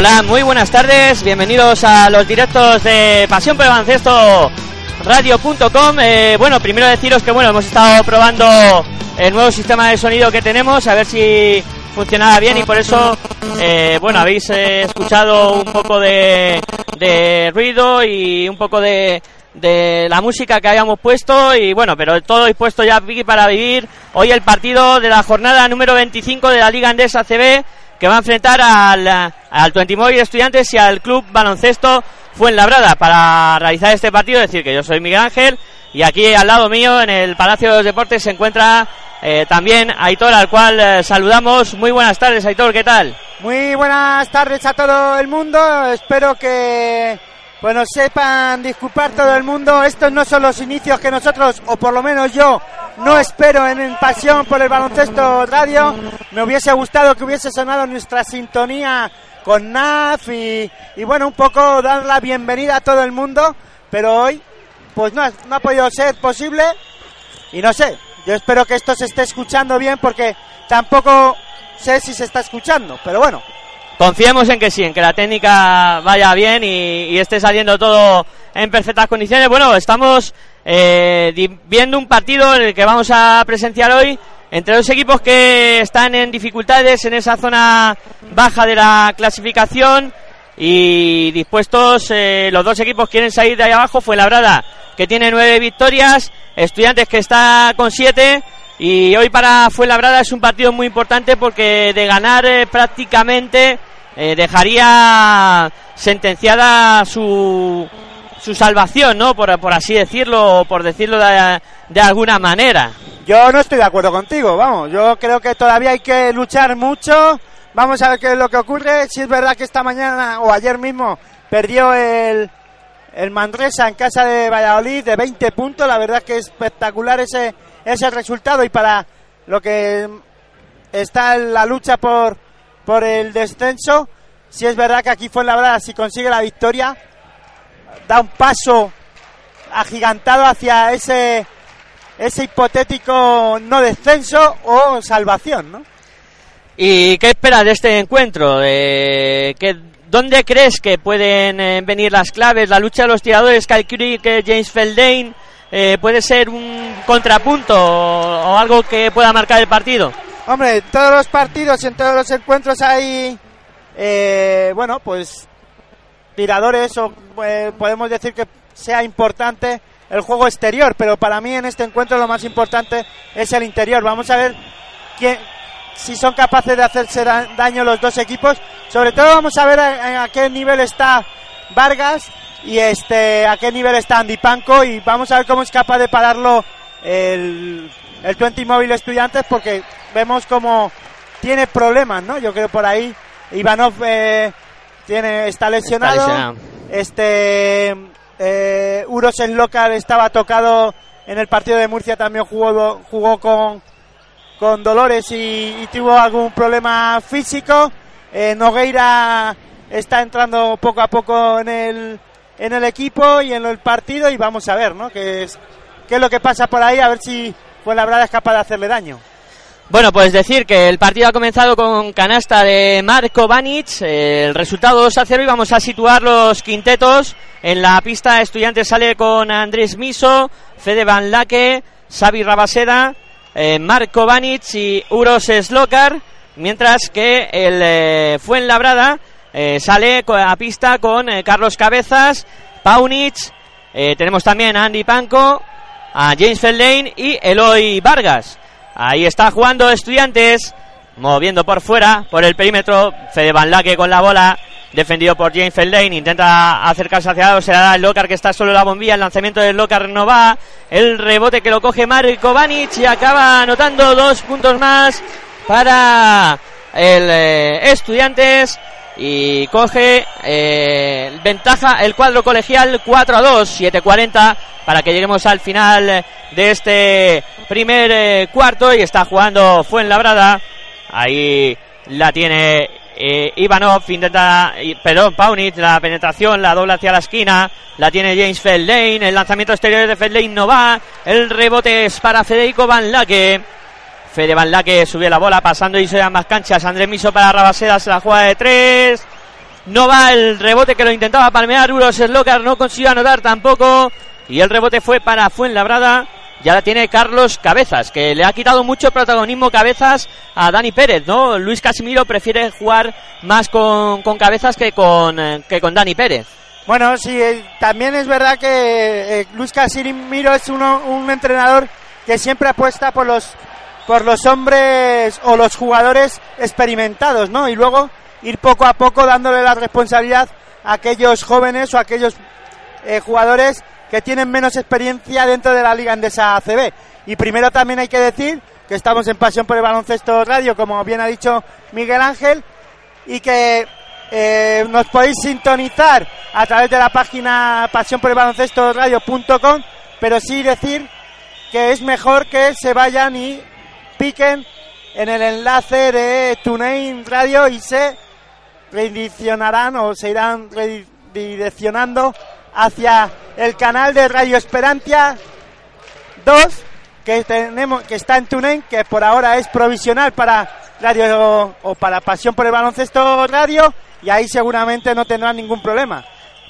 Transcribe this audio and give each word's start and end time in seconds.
Hola, 0.00 0.22
muy 0.22 0.42
buenas 0.42 0.70
tardes, 0.70 1.22
bienvenidos 1.22 1.84
a 1.84 2.08
los 2.08 2.26
directos 2.26 2.82
de 2.82 3.26
Pasión 3.28 3.54
por 3.54 3.66
el 3.66 3.70
Baloncesto 3.70 4.50
Radio.com. 5.04 6.00
Eh, 6.00 6.36
bueno, 6.38 6.58
primero 6.58 6.86
deciros 6.86 7.22
que 7.22 7.30
bueno, 7.30 7.50
hemos 7.50 7.66
estado 7.66 8.02
probando 8.02 8.46
el 9.18 9.34
nuevo 9.34 9.52
sistema 9.52 9.90
de 9.90 9.98
sonido 9.98 10.32
que 10.32 10.40
tenemos, 10.40 10.86
a 10.86 10.94
ver 10.94 11.04
si 11.04 11.62
funcionaba 11.94 12.40
bien 12.40 12.56
y 12.56 12.62
por 12.62 12.78
eso, 12.78 13.18
eh, 13.60 13.98
bueno, 14.00 14.20
habéis 14.20 14.48
eh, 14.48 14.84
escuchado 14.84 15.56
un 15.56 15.70
poco 15.70 16.00
de, 16.00 16.62
ruido 17.52 18.02
y 18.02 18.48
un 18.48 18.56
poco 18.56 18.80
de, 18.80 19.20
la 19.60 20.20
música 20.22 20.62
que 20.62 20.68
habíamos 20.68 20.98
puesto 20.98 21.54
y 21.54 21.74
bueno, 21.74 21.94
pero 21.94 22.22
todo 22.22 22.46
dispuesto 22.46 22.84
ya 22.84 23.02
para 23.26 23.46
vivir 23.48 23.86
hoy 24.14 24.30
el 24.30 24.40
partido 24.40 24.98
de 24.98 25.10
la 25.10 25.22
jornada 25.22 25.68
número 25.68 25.92
25 25.92 26.48
de 26.48 26.58
la 26.58 26.70
Liga 26.70 26.88
Andesa 26.88 27.22
CB 27.22 27.62
que 28.00 28.08
va 28.08 28.14
a 28.14 28.18
enfrentar 28.18 28.60
al, 28.62 29.06
al 29.06 29.72
Tuentimóvil 29.72 30.18
Estudiantes 30.18 30.72
y 30.72 30.78
al 30.78 31.02
Club 31.02 31.24
Baloncesto 31.30 32.02
Fuenlabrada 32.32 32.94
para 32.94 33.58
realizar 33.58 33.92
este 33.92 34.10
partido. 34.10 34.40
Es 34.40 34.50
decir, 34.50 34.64
que 34.64 34.74
yo 34.74 34.82
soy 34.82 35.00
Miguel 35.00 35.20
Ángel 35.20 35.58
y 35.92 36.02
aquí 36.02 36.32
al 36.32 36.46
lado 36.46 36.68
mío, 36.70 37.02
en 37.02 37.10
el 37.10 37.36
Palacio 37.36 37.70
de 37.70 37.76
los 37.76 37.84
Deportes, 37.84 38.22
se 38.22 38.30
encuentra 38.30 38.88
eh, 39.20 39.44
también 39.48 39.92
Aitor, 39.98 40.32
al 40.32 40.48
cual 40.48 40.80
eh, 40.80 41.02
saludamos. 41.02 41.74
Muy 41.74 41.90
buenas 41.90 42.18
tardes, 42.18 42.46
Aitor, 42.46 42.72
¿qué 42.72 42.84
tal? 42.84 43.14
Muy 43.40 43.74
buenas 43.74 44.30
tardes 44.30 44.64
a 44.64 44.72
todo 44.72 45.18
el 45.18 45.28
mundo. 45.28 45.86
Espero 45.92 46.36
que 46.36 47.18
bueno 47.60 47.82
sepan 47.86 48.62
disculpar 48.62 49.10
todo 49.12 49.34
el 49.36 49.42
mundo. 49.42 49.82
Estos 49.82 50.10
no 50.12 50.24
son 50.24 50.42
los 50.42 50.60
inicios 50.60 50.98
que 51.00 51.10
nosotros, 51.10 51.62
o 51.66 51.76
por 51.76 51.92
lo 51.92 52.02
menos 52.02 52.32
yo, 52.32 52.60
no 52.98 53.18
espero 53.18 53.66
en, 53.66 53.96
Pasión 53.96 54.46
por 54.46 54.60
el 54.62 54.68
Baloncesto 54.68 55.46
Radio. 55.46 55.94
Me 56.32 56.42
hubiese 56.42 56.72
gustado 56.72 57.14
que 57.14 57.24
hubiese 57.24 57.50
sonado 57.50 57.86
nuestra 57.86 58.24
sintonía 58.24 59.10
con 59.44 59.72
NAF 59.72 60.28
y, 60.28 60.70
y 60.96 61.04
bueno, 61.04 61.28
un 61.28 61.32
poco 61.32 61.82
dar 61.82 62.04
la 62.04 62.20
bienvenida 62.20 62.76
a 62.76 62.80
todo 62.80 63.02
el 63.02 63.12
mundo. 63.12 63.54
Pero 63.90 64.14
hoy, 64.14 64.40
pues 64.94 65.12
no, 65.12 65.22
no 65.48 65.56
ha 65.56 65.60
podido 65.60 65.88
ser 65.90 66.14
posible. 66.16 66.62
Y 67.52 67.60
no 67.60 67.72
sé, 67.72 67.98
yo 68.26 68.34
espero 68.34 68.64
que 68.64 68.74
esto 68.74 68.94
se 68.94 69.06
esté 69.06 69.22
escuchando 69.22 69.78
bien 69.78 69.98
porque 69.98 70.36
tampoco 70.68 71.36
sé 71.78 72.00
si 72.00 72.14
se 72.14 72.24
está 72.24 72.40
escuchando. 72.40 72.98
Pero 73.04 73.18
bueno, 73.18 73.42
Confiemos 74.00 74.48
en 74.48 74.58
que 74.58 74.70
sí, 74.70 74.82
en 74.82 74.94
que 74.94 75.02
la 75.02 75.12
técnica 75.12 76.00
vaya 76.00 76.32
bien 76.32 76.64
y, 76.64 77.10
y 77.10 77.18
esté 77.18 77.38
saliendo 77.38 77.76
todo 77.78 78.24
en 78.54 78.70
perfectas 78.70 79.06
condiciones. 79.08 79.46
Bueno, 79.46 79.76
estamos 79.76 80.32
eh, 80.64 81.58
viendo 81.66 81.98
un 81.98 82.08
partido 82.08 82.54
en 82.54 82.62
el 82.62 82.74
que 82.74 82.86
vamos 82.86 83.10
a 83.12 83.42
presenciar 83.44 83.92
hoy 83.92 84.18
entre 84.50 84.76
dos 84.76 84.88
equipos 84.88 85.20
que 85.20 85.80
están 85.82 86.14
en 86.14 86.30
dificultades 86.30 87.04
en 87.04 87.12
esa 87.12 87.36
zona 87.36 87.94
baja 88.34 88.64
de 88.64 88.74
la 88.74 89.12
clasificación 89.14 90.14
y 90.56 91.30
dispuestos, 91.32 92.10
eh, 92.10 92.48
los 92.50 92.64
dos 92.64 92.80
equipos 92.80 93.06
quieren 93.06 93.30
salir 93.30 93.58
de 93.58 93.64
ahí 93.64 93.72
abajo. 93.72 94.00
Fue 94.00 94.16
Labrada, 94.16 94.64
que 94.96 95.06
tiene 95.06 95.30
nueve 95.30 95.60
victorias, 95.60 96.32
Estudiantes 96.56 97.06
que 97.06 97.18
está 97.18 97.74
con 97.76 97.90
siete. 97.90 98.42
Y 98.82 99.14
hoy 99.14 99.28
para 99.28 99.68
Fuenlabrada 99.68 100.22
es 100.22 100.32
un 100.32 100.40
partido 100.40 100.72
muy 100.72 100.86
importante 100.86 101.36
porque 101.36 101.92
de 101.94 102.06
ganar 102.06 102.46
eh, 102.46 102.66
prácticamente 102.66 103.78
eh, 104.16 104.34
dejaría 104.34 105.70
sentenciada 105.94 107.04
su, 107.04 107.88
su 108.40 108.54
salvación, 108.54 109.18
¿no? 109.18 109.34
Por, 109.34 109.58
por 109.60 109.72
así 109.72 109.94
decirlo, 109.94 110.60
o 110.60 110.64
por 110.64 110.82
decirlo 110.82 111.18
de, 111.18 111.60
de 111.88 112.00
alguna 112.00 112.38
manera. 112.38 112.92
yo 113.26 113.52
no 113.52 113.60
estoy 113.60 113.78
de 113.78 113.84
acuerdo 113.84 114.10
contigo, 114.10 114.56
vamos. 114.56 114.90
Yo 114.90 115.16
creo 115.18 115.40
que 115.40 115.54
todavía 115.54 115.90
hay 115.90 116.00
que 116.00 116.32
luchar 116.32 116.74
mucho. 116.76 117.38
Vamos 117.72 118.02
a 118.02 118.10
ver 118.10 118.18
qué 118.18 118.32
es 118.32 118.38
lo 118.38 118.48
que 118.48 118.56
ocurre. 118.56 119.08
Si 119.08 119.20
es 119.20 119.28
verdad 119.28 119.56
que 119.56 119.64
esta 119.64 119.82
mañana 119.82 120.40
o 120.40 120.52
ayer 120.52 120.78
mismo 120.78 121.18
perdió 121.48 121.94
el, 121.94 122.50
el 123.14 123.30
Manresa 123.30 123.88
en 123.88 123.94
casa 123.94 124.24
de 124.24 124.50
Valladolid 124.50 125.04
de 125.04 125.16
20 125.16 125.52
puntos. 125.52 125.86
La 125.86 125.98
verdad 125.98 126.22
que 126.22 126.38
es 126.38 126.46
espectacular 126.46 127.20
ese, 127.20 127.54
ese 127.84 128.10
resultado. 128.10 128.64
Y 128.64 128.70
para 128.70 129.06
lo 129.46 129.60
que 129.60 130.08
está 130.92 131.36
en 131.36 131.52
la 131.52 131.64
lucha 131.64 131.96
por, 131.96 132.36
por 132.84 133.04
el 133.04 133.32
descenso, 133.32 134.08
si 134.48 134.66
es 134.66 134.76
verdad 134.76 135.02
que 135.02 135.10
aquí 135.10 135.28
fue 135.28 135.44
la 135.44 135.56
verdad, 135.56 135.80
si 135.80 135.94
consigue 135.94 136.28
la 136.30 136.40
victoria, 136.40 136.96
da 138.08 138.20
un 138.20 138.28
paso 138.28 138.92
agigantado 139.72 140.44
hacia 140.44 140.92
ese 140.92 141.46
ese 142.18 142.44
hipotético 142.44 143.58
no 143.62 143.80
descenso 143.80 144.56
o 144.64 145.00
salvación, 145.00 145.72
¿no? 145.72 145.82
¿Y 146.76 147.16
qué 147.18 147.30
esperas 147.30 147.64
de 147.64 147.72
este 147.72 147.98
encuentro? 147.98 148.60
Que, 148.60 149.76
¿Dónde 150.08 150.44
crees 150.44 150.80
que 150.80 150.98
pueden 150.98 151.60
eh, 151.60 151.82
venir 151.84 152.10
las 152.10 152.32
claves? 152.32 152.68
La 152.68 152.80
lucha 152.80 153.02
de 153.02 153.08
los 153.08 153.22
tiradores, 153.22 153.66
Kyle 153.66 153.86
eh, 153.88 154.42
James 154.44 154.70
Feldane, 154.70 155.32
eh, 155.70 155.98
¿puede 156.00 156.20
ser 156.20 156.48
un 156.48 156.96
contrapunto 157.06 157.74
o 157.76 158.58
algo 158.58 158.82
que 158.82 159.10
pueda 159.12 159.32
marcar 159.32 159.60
el 159.60 159.68
partido? 159.68 160.12
Hombre, 160.52 160.78
en 160.78 160.82
todos 160.90 161.12
los 161.14 161.28
partidos, 161.28 161.84
en 161.84 161.94
todos 161.94 162.12
los 162.12 162.30
encuentros 162.32 162.80
hay, 162.82 163.38
eh, 163.96 164.72
bueno, 164.74 164.98
pues 164.98 165.46
tiradores 166.34 166.98
o 166.98 167.12
eh, 167.44 167.70
podemos 167.78 168.10
decir 168.10 168.34
que 168.34 168.48
sea 168.74 169.04
importante 169.04 169.80
el 170.10 170.22
juego 170.22 170.48
exterior, 170.48 170.96
pero 170.96 171.16
para 171.16 171.40
mí 171.40 171.54
en 171.54 171.66
este 171.66 171.84
encuentro 171.84 172.18
lo 172.18 172.26
más 172.26 172.42
importante 172.42 173.06
es 173.36 173.52
el 173.52 173.62
interior. 173.62 174.02
Vamos 174.02 174.28
a 174.28 174.36
ver 174.36 174.56
quién, 175.20 175.38
si 175.94 176.16
son 176.16 176.34
capaces 176.34 176.76
de 176.76 176.82
hacerse 176.82 177.22
da- 177.24 177.46
daño 177.56 177.84
los 177.84 178.00
dos 178.00 178.18
equipos. 178.18 178.58
Sobre 178.88 179.12
todo 179.12 179.26
vamos 179.36 179.56
a 179.56 179.66
ver 179.66 179.78
a, 179.78 180.24
a 180.24 180.28
qué 180.30 180.50
nivel 180.50 180.80
está 180.80 181.24
Vargas 181.76 182.26
y 182.64 182.76
este 182.80 183.46
a 183.46 183.56
qué 183.56 183.70
nivel 183.70 183.94
está 183.94 184.18
Andy 184.18 184.36
Panco 184.36 184.82
y 184.82 184.98
vamos 184.98 185.30
a 185.30 185.36
ver 185.36 185.46
cómo 185.46 185.62
es 185.62 185.70
capaz 185.70 185.98
de 185.98 186.08
pararlo 186.08 186.64
el, 187.04 187.88
el 188.24 188.34
20 188.34 188.64
móvil 188.66 188.90
estudiantes 188.90 189.44
porque 189.48 189.84
vemos 190.14 190.46
como 190.46 190.90
tiene 191.40 191.66
problemas, 191.66 192.22
¿no? 192.22 192.38
Yo 192.38 192.52
creo 192.52 192.68
por 192.68 192.84
ahí 192.84 193.14
Ivanov 193.52 193.94
eh, 194.04 194.52
tiene 195.06 195.48
está 195.48 195.70
lesionado. 195.70 196.16
lesionado. 196.16 196.56
Este 196.90 197.96
eh, 198.38 199.04
Uros 199.08 199.38
en 199.40 199.56
local 199.56 199.92
estaba 199.92 200.30
tocado 200.30 200.94
en 201.26 201.38
el 201.38 201.46
partido 201.46 201.78
de 201.78 201.88
Murcia 201.88 202.16
también 202.16 202.44
jugó 202.44 203.00
jugó 203.10 203.38
con 203.38 203.82
con 204.58 204.82
dolores 204.82 205.30
y, 205.32 205.82
y 205.82 205.88
tuvo 205.90 206.12
algún 206.12 206.52
problema 206.52 207.20
físico. 207.26 207.90
Eh, 208.32 208.54
Nogueira 208.54 209.56
está 209.88 210.20
entrando 210.20 210.76
poco 210.76 211.00
a 211.00 211.08
poco 211.08 211.58
en 211.60 211.68
el, 211.68 212.20
en 212.58 212.72
el 212.72 212.84
equipo 212.84 213.40
y 213.40 213.52
en 213.54 213.64
el 213.64 213.78
partido 213.78 214.30
y 214.30 214.36
vamos 214.36 214.68
a 214.68 214.74
ver, 214.76 214.94
¿no? 214.94 215.08
¿Qué 215.10 215.44
es, 215.44 215.58
qué 216.06 216.16
es 216.16 216.20
lo 216.20 216.30
que 216.30 216.40
pasa 216.40 216.66
por 216.66 216.82
ahí? 216.82 217.00
A 217.00 217.08
ver 217.08 217.18
si 217.20 217.54
Fuenlabrada 217.82 218.24
es 218.24 218.30
capaz 218.30 218.52
de 218.52 218.58
hacerle 218.58 218.88
daño. 218.88 219.18
Bueno, 219.90 220.12
pues 220.12 220.32
decir 220.32 220.66
que 220.66 220.88
el 220.88 220.98
partido 220.98 221.26
ha 221.26 221.32
comenzado 221.32 221.74
con 221.74 222.12
canasta 222.12 222.62
de 222.62 223.02
Marco 223.04 223.48
Banic, 223.48 224.02
eh, 224.02 224.44
el 224.44 224.54
resultado 224.54 225.02
2 225.02 225.18
a 225.18 225.26
0 225.26 225.42
y 225.42 225.46
vamos 225.46 225.72
a 225.72 225.80
situar 225.80 226.22
los 226.22 226.62
quintetos. 226.62 227.34
En 227.60 227.82
la 227.82 228.00
pista 228.00 228.40
Estudiantes 228.40 228.86
sale 228.86 229.16
con 229.16 229.50
Andrés 229.50 229.96
Miso, 229.96 230.48
Fede 230.78 231.04
Van 231.04 231.32
Laque, 231.32 231.82
Xavi 232.08 232.44
Rabaseda, 232.44 233.16
eh, 233.52 233.80
Marco 233.80 234.26
Banic 234.26 234.62
y 234.74 235.02
Uros 235.10 235.46
Slokar, 235.46 236.20
mientras 236.54 237.10
que 237.10 237.48
el 237.50 237.80
eh, 237.82 238.38
Fuenlabrada 238.40 239.18
eh, 239.52 239.80
sale 239.80 240.24
a 240.24 240.54
pista 240.54 240.98
con 240.98 241.28
eh, 241.28 241.42
Carlos 241.42 241.76
Cabezas, 241.76 242.46
Paunic, 242.84 243.34
tenemos 243.92 244.44
también 244.44 244.76
a 244.76 244.84
Andy 244.84 245.02
Panco, 245.02 245.60
a 246.14 246.34
James 246.38 246.60
Feldane 246.60 247.12
y 247.16 247.36
Eloy 247.42 248.00
Vargas. 248.00 248.56
Ahí 249.02 249.24
está 249.24 249.50
jugando 249.50 249.88
Estudiantes, 249.88 250.74
moviendo 251.16 251.64
por 251.64 251.80
fuera, 251.80 252.26
por 252.30 252.44
el 252.44 252.54
perímetro, 252.54 253.14
Fede 253.32 253.50
Van 253.50 253.72
con 253.96 254.10
la 254.10 254.20
bola, 254.20 254.58
defendido 254.92 255.34
por 255.34 255.54
James 255.54 255.72
Feldane, 255.72 256.16
intenta 256.16 256.82
acercarse 256.86 257.30
hacia 257.30 257.46
lado, 257.46 257.62
se 257.62 257.72
la 257.72 257.80
da 257.80 257.94
el 257.94 258.02
Locar 258.02 258.28
que 258.28 258.34
está 258.34 258.52
solo 258.52 258.72
en 258.72 258.74
la 258.74 258.84
bombilla, 258.84 259.14
el 259.14 259.20
lanzamiento 259.20 259.58
del 259.58 259.74
Locar 259.74 260.06
no 260.06 260.26
va, 260.26 260.58
el 260.90 261.16
rebote 261.16 261.62
que 261.62 261.70
lo 261.70 261.80
coge 261.80 262.06
Marco 262.06 262.52
Banic 262.52 262.98
y 262.98 263.06
acaba 263.06 263.62
anotando 263.62 264.14
dos 264.14 264.42
puntos 264.42 264.78
más 264.78 265.22
para 265.66 266.58
el 266.92 267.30
eh, 267.30 267.90
Estudiantes 267.92 268.78
y 269.22 269.66
coge 269.66 270.26
eh, 270.42 271.38
ventaja 271.44 272.02
el 272.02 272.14
cuadro 272.14 272.42
colegial 272.42 273.02
4 273.04 273.36
a 273.36 273.42
2, 273.42 273.80
7-40 273.80 274.56
para 274.86 275.02
que 275.02 275.12
lleguemos 275.12 275.44
al 275.44 275.60
final 275.60 276.24
de 276.52 276.70
este 276.70 277.44
primer 277.68 278.10
eh, 278.10 278.48
cuarto 278.50 278.94
y 278.94 279.02
está 279.02 279.26
jugando 279.26 279.84
Fuenlabrada. 279.84 280.58
Ahí 281.10 281.76
la 282.06 282.32
tiene 282.32 282.88
eh, 283.14 283.52
Ivanov, 283.56 284.02
intenta, 284.08 284.72
perdón, 285.02 285.34
Paunic, 285.34 285.76
la 285.76 286.00
penetración, 286.00 286.62
la 286.62 286.74
dobla 286.74 286.94
hacia 286.94 287.12
la 287.12 287.18
esquina, 287.18 287.70
la 287.98 288.10
tiene 288.10 288.34
James 288.34 288.58
Feldlane, 288.58 289.28
el 289.28 289.34
lanzamiento 289.34 289.74
exterior 289.74 290.08
de 290.08 290.16
Feldlane 290.16 290.48
no 290.48 290.66
va, 290.66 290.98
el 291.26 291.50
rebote 291.50 292.06
es 292.06 292.18
para 292.20 292.42
Federico 292.42 292.86
Van 292.86 293.12
Laque. 293.12 293.60
Fede 294.32 294.54
Van 294.54 294.70
Laque 294.70 295.06
sube 295.06 295.28
la 295.28 295.38
bola 295.38 295.60
pasando 295.60 295.98
y 295.98 296.06
se 296.06 296.28
más 296.30 296.46
canchas. 296.46 296.84
Andrés 296.84 297.08
Miso 297.08 297.32
para 297.32 297.52
Rabaseda, 297.52 297.98
se 297.98 298.10
la 298.10 298.20
juega 298.20 298.42
de 298.42 298.54
tres. 298.54 299.24
No 299.86 300.06
va 300.06 300.32
el 300.32 300.58
rebote 300.58 300.94
que 300.94 301.04
lo 301.04 301.10
intentaba 301.10 301.50
palmear. 301.50 301.92
Uros 301.92 302.16
Slocar 302.16 302.60
no 302.60 302.76
consiguió 302.76 303.10
anotar 303.10 303.40
tampoco. 303.40 304.12
Y 304.48 304.60
el 304.60 304.70
rebote 304.70 305.00
fue 305.00 305.20
para 305.20 305.50
Fuenlabrada. 305.50 306.26
Ya 306.62 306.74
la 306.74 306.82
tiene 306.82 307.08
Carlos 307.08 307.58
Cabezas, 307.58 308.10
que 308.10 308.34
le 308.34 308.44
ha 308.44 308.52
quitado 308.52 308.84
mucho 308.84 309.10
protagonismo 309.10 309.70
Cabezas 309.70 310.28
a 310.54 310.70
Dani 310.70 310.92
Pérez, 310.92 311.26
¿no? 311.26 311.58
Luis 311.58 311.80
Casimiro 311.80 312.26
prefiere 312.26 312.70
jugar 312.70 313.14
más 313.42 313.70
con, 313.70 314.20
con 314.20 314.36
Cabezas 314.36 314.76
que 314.76 314.92
con, 314.92 315.40
eh, 315.40 315.62
que 315.66 315.80
con 315.80 315.94
Dani 315.94 316.14
Pérez. 316.14 316.46
Bueno, 316.86 317.16
sí, 317.16 317.40
eh, 317.40 317.64
también 317.78 318.14
es 318.14 318.26
verdad 318.26 318.58
que 318.58 319.40
eh, 319.40 319.46
Luis 319.54 319.72
Casimiro 319.72 320.54
es 320.54 320.68
uno, 320.68 321.00
un 321.06 321.30
entrenador 321.30 321.88
que 322.26 322.36
siempre 322.36 322.68
apuesta 322.68 323.10
por 323.10 323.26
los 323.26 323.54
por 324.06 324.24
los 324.24 324.44
hombres 324.46 325.40
o 325.44 325.56
los 325.56 325.76
jugadores 325.76 326.40
experimentados, 326.58 327.50
¿no? 327.50 327.68
Y 327.68 327.76
luego 327.76 328.10
ir 328.42 328.58
poco 328.58 328.86
a 328.86 328.94
poco 328.94 329.26
dándole 329.26 329.62
la 329.62 329.74
responsabilidad 329.74 330.48
a 330.84 330.94
aquellos 330.94 331.44
jóvenes 331.44 331.92
o 331.94 331.98
a 331.98 332.02
aquellos 332.02 332.34
eh, 333.04 333.20
jugadores 333.20 333.82
que 334.10 334.22
tienen 334.22 334.50
menos 334.50 334.76
experiencia 334.76 335.46
dentro 335.46 335.72
de 335.72 335.82
la 335.82 335.94
Liga 335.94 336.12
Endesa 336.12 336.56
ACB. 336.56 336.92
Y 337.26 337.36
primero 337.36 337.70
también 337.70 337.98
hay 337.98 338.08
que 338.08 338.18
decir 338.18 338.60
que 338.88 338.94
estamos 338.96 339.26
en 339.28 339.36
Pasión 339.36 339.66
por 339.66 339.76
el 339.76 339.82
Baloncesto 339.82 340.44
Radio, 340.44 340.74
como 340.74 341.04
bien 341.04 341.20
ha 341.20 341.26
dicho 341.26 341.62
Miguel 341.92 342.20
Ángel, 342.20 342.64
y 343.26 343.38
que 343.40 343.86
eh, 344.30 344.86
nos 344.88 345.06
podéis 345.08 345.36
sintonizar 345.42 346.26
a 346.52 346.66
través 346.66 346.90
de 346.90 346.98
la 346.98 347.08
página 347.10 347.88
pasión 347.92 348.20
por 348.20 348.30
el 348.30 348.36
baloncesto 348.36 348.92
radio.com, 348.92 349.82
pero 350.20 350.38
sí 350.40 350.62
decir 350.62 351.08
que 351.72 351.92
es 351.92 352.02
mejor 352.02 352.46
que 352.46 352.74
se 352.74 352.94
vayan 352.94 353.34
y 353.36 353.60
piquen 354.20 354.66
en 355.14 355.30
el 355.30 355.40
enlace 355.40 356.12
de 356.12 356.58
TuneIn 356.62 357.24
Radio 357.24 357.66
y 357.68 357.80
se 357.80 358.18
redireccionarán 358.92 359.96
o 359.96 360.14
se 360.14 360.28
irán 360.28 360.68
redireccionando 360.70 362.34
hacia 362.74 363.30
el 363.56 363.76
canal 363.76 364.12
de 364.12 364.28
Radio 364.28 364.58
Esperantia 364.58 365.38
2 366.44 366.82
que 367.24 367.44
tenemos 367.44 368.02
que 368.02 368.16
está 368.16 368.36
en 368.36 368.44
TuneIn 368.44 368.82
que 368.90 369.06
por 369.06 369.24
ahora 369.24 369.56
es 369.56 369.68
provisional 369.68 370.32
para 370.32 370.68
radio 371.00 371.74
o 371.80 371.94
para 371.94 372.20
Pasión 372.20 372.54
por 372.54 372.66
el 372.66 372.72
Baloncesto 372.72 373.46
Radio 373.46 373.94
y 374.20 374.28
ahí 374.28 374.46
seguramente 374.48 375.14
no 375.14 375.24
tendrán 375.24 375.56
ningún 375.56 375.80
problema. 375.80 376.26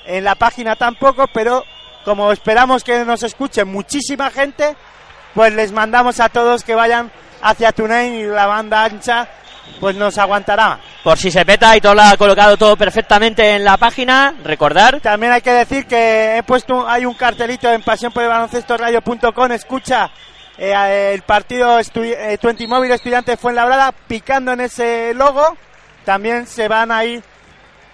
En 0.07 0.23
la 0.23 0.37
página 0.37 0.77
tampoco, 0.77 1.27
pero 1.35 1.65
como 2.05 2.31
esperamos 2.31 2.85
que 2.85 3.05
nos 3.05 3.25
escuche 3.25 3.65
muchísima 3.65 4.31
gente, 4.31 4.77
pues 5.35 5.53
les 5.53 5.73
mandamos 5.73 6.21
a 6.21 6.29
todos 6.29 6.63
que 6.63 6.77
vayan 6.77 7.11
hacia 7.43 7.73
TuneIn 7.73 8.15
y 8.15 8.25
la 8.25 8.47
banda 8.47 8.85
ancha 8.85 9.29
pues 9.79 9.97
nos 9.97 10.19
aguantará. 10.19 10.79
Por 11.03 11.19
si 11.19 11.31
se 11.31 11.45
peta 11.45 11.77
y 11.77 11.81
todo 11.81 11.95
lo 11.95 12.03
ha 12.03 12.17
colocado 12.17 12.57
todo 12.57 12.77
perfectamente 12.77 13.55
en 13.55 13.65
la 13.65 13.77
página, 13.77 14.35
recordar 14.45 15.01
También 15.01 15.33
hay 15.33 15.41
que 15.41 15.53
decir 15.53 15.87
que 15.87 16.37
he 16.37 16.43
puesto, 16.43 16.89
hay 16.89 17.05
un 17.05 17.15
cartelito 17.15 17.71
en 17.71 17.83
pasión 17.83 18.13
por 18.13 18.23
el 18.23 18.29
baloncesto 18.29 18.77
radio.com, 18.77 19.53
escucha 19.53 20.11
eh, 20.59 21.13
el 21.15 21.23
partido 21.23 21.79
eh, 21.79 22.39
Twenty 22.39 22.67
Móvil 22.67 22.93
Estudiantes 22.93 23.39
Fuenlabrada, 23.41 23.93
picando 23.93 24.53
en 24.53 24.61
ese 24.61 25.15
logo, 25.15 25.57
también 26.05 26.47
se 26.47 26.69
van 26.69 26.93
a 26.93 27.05
ir 27.05 27.23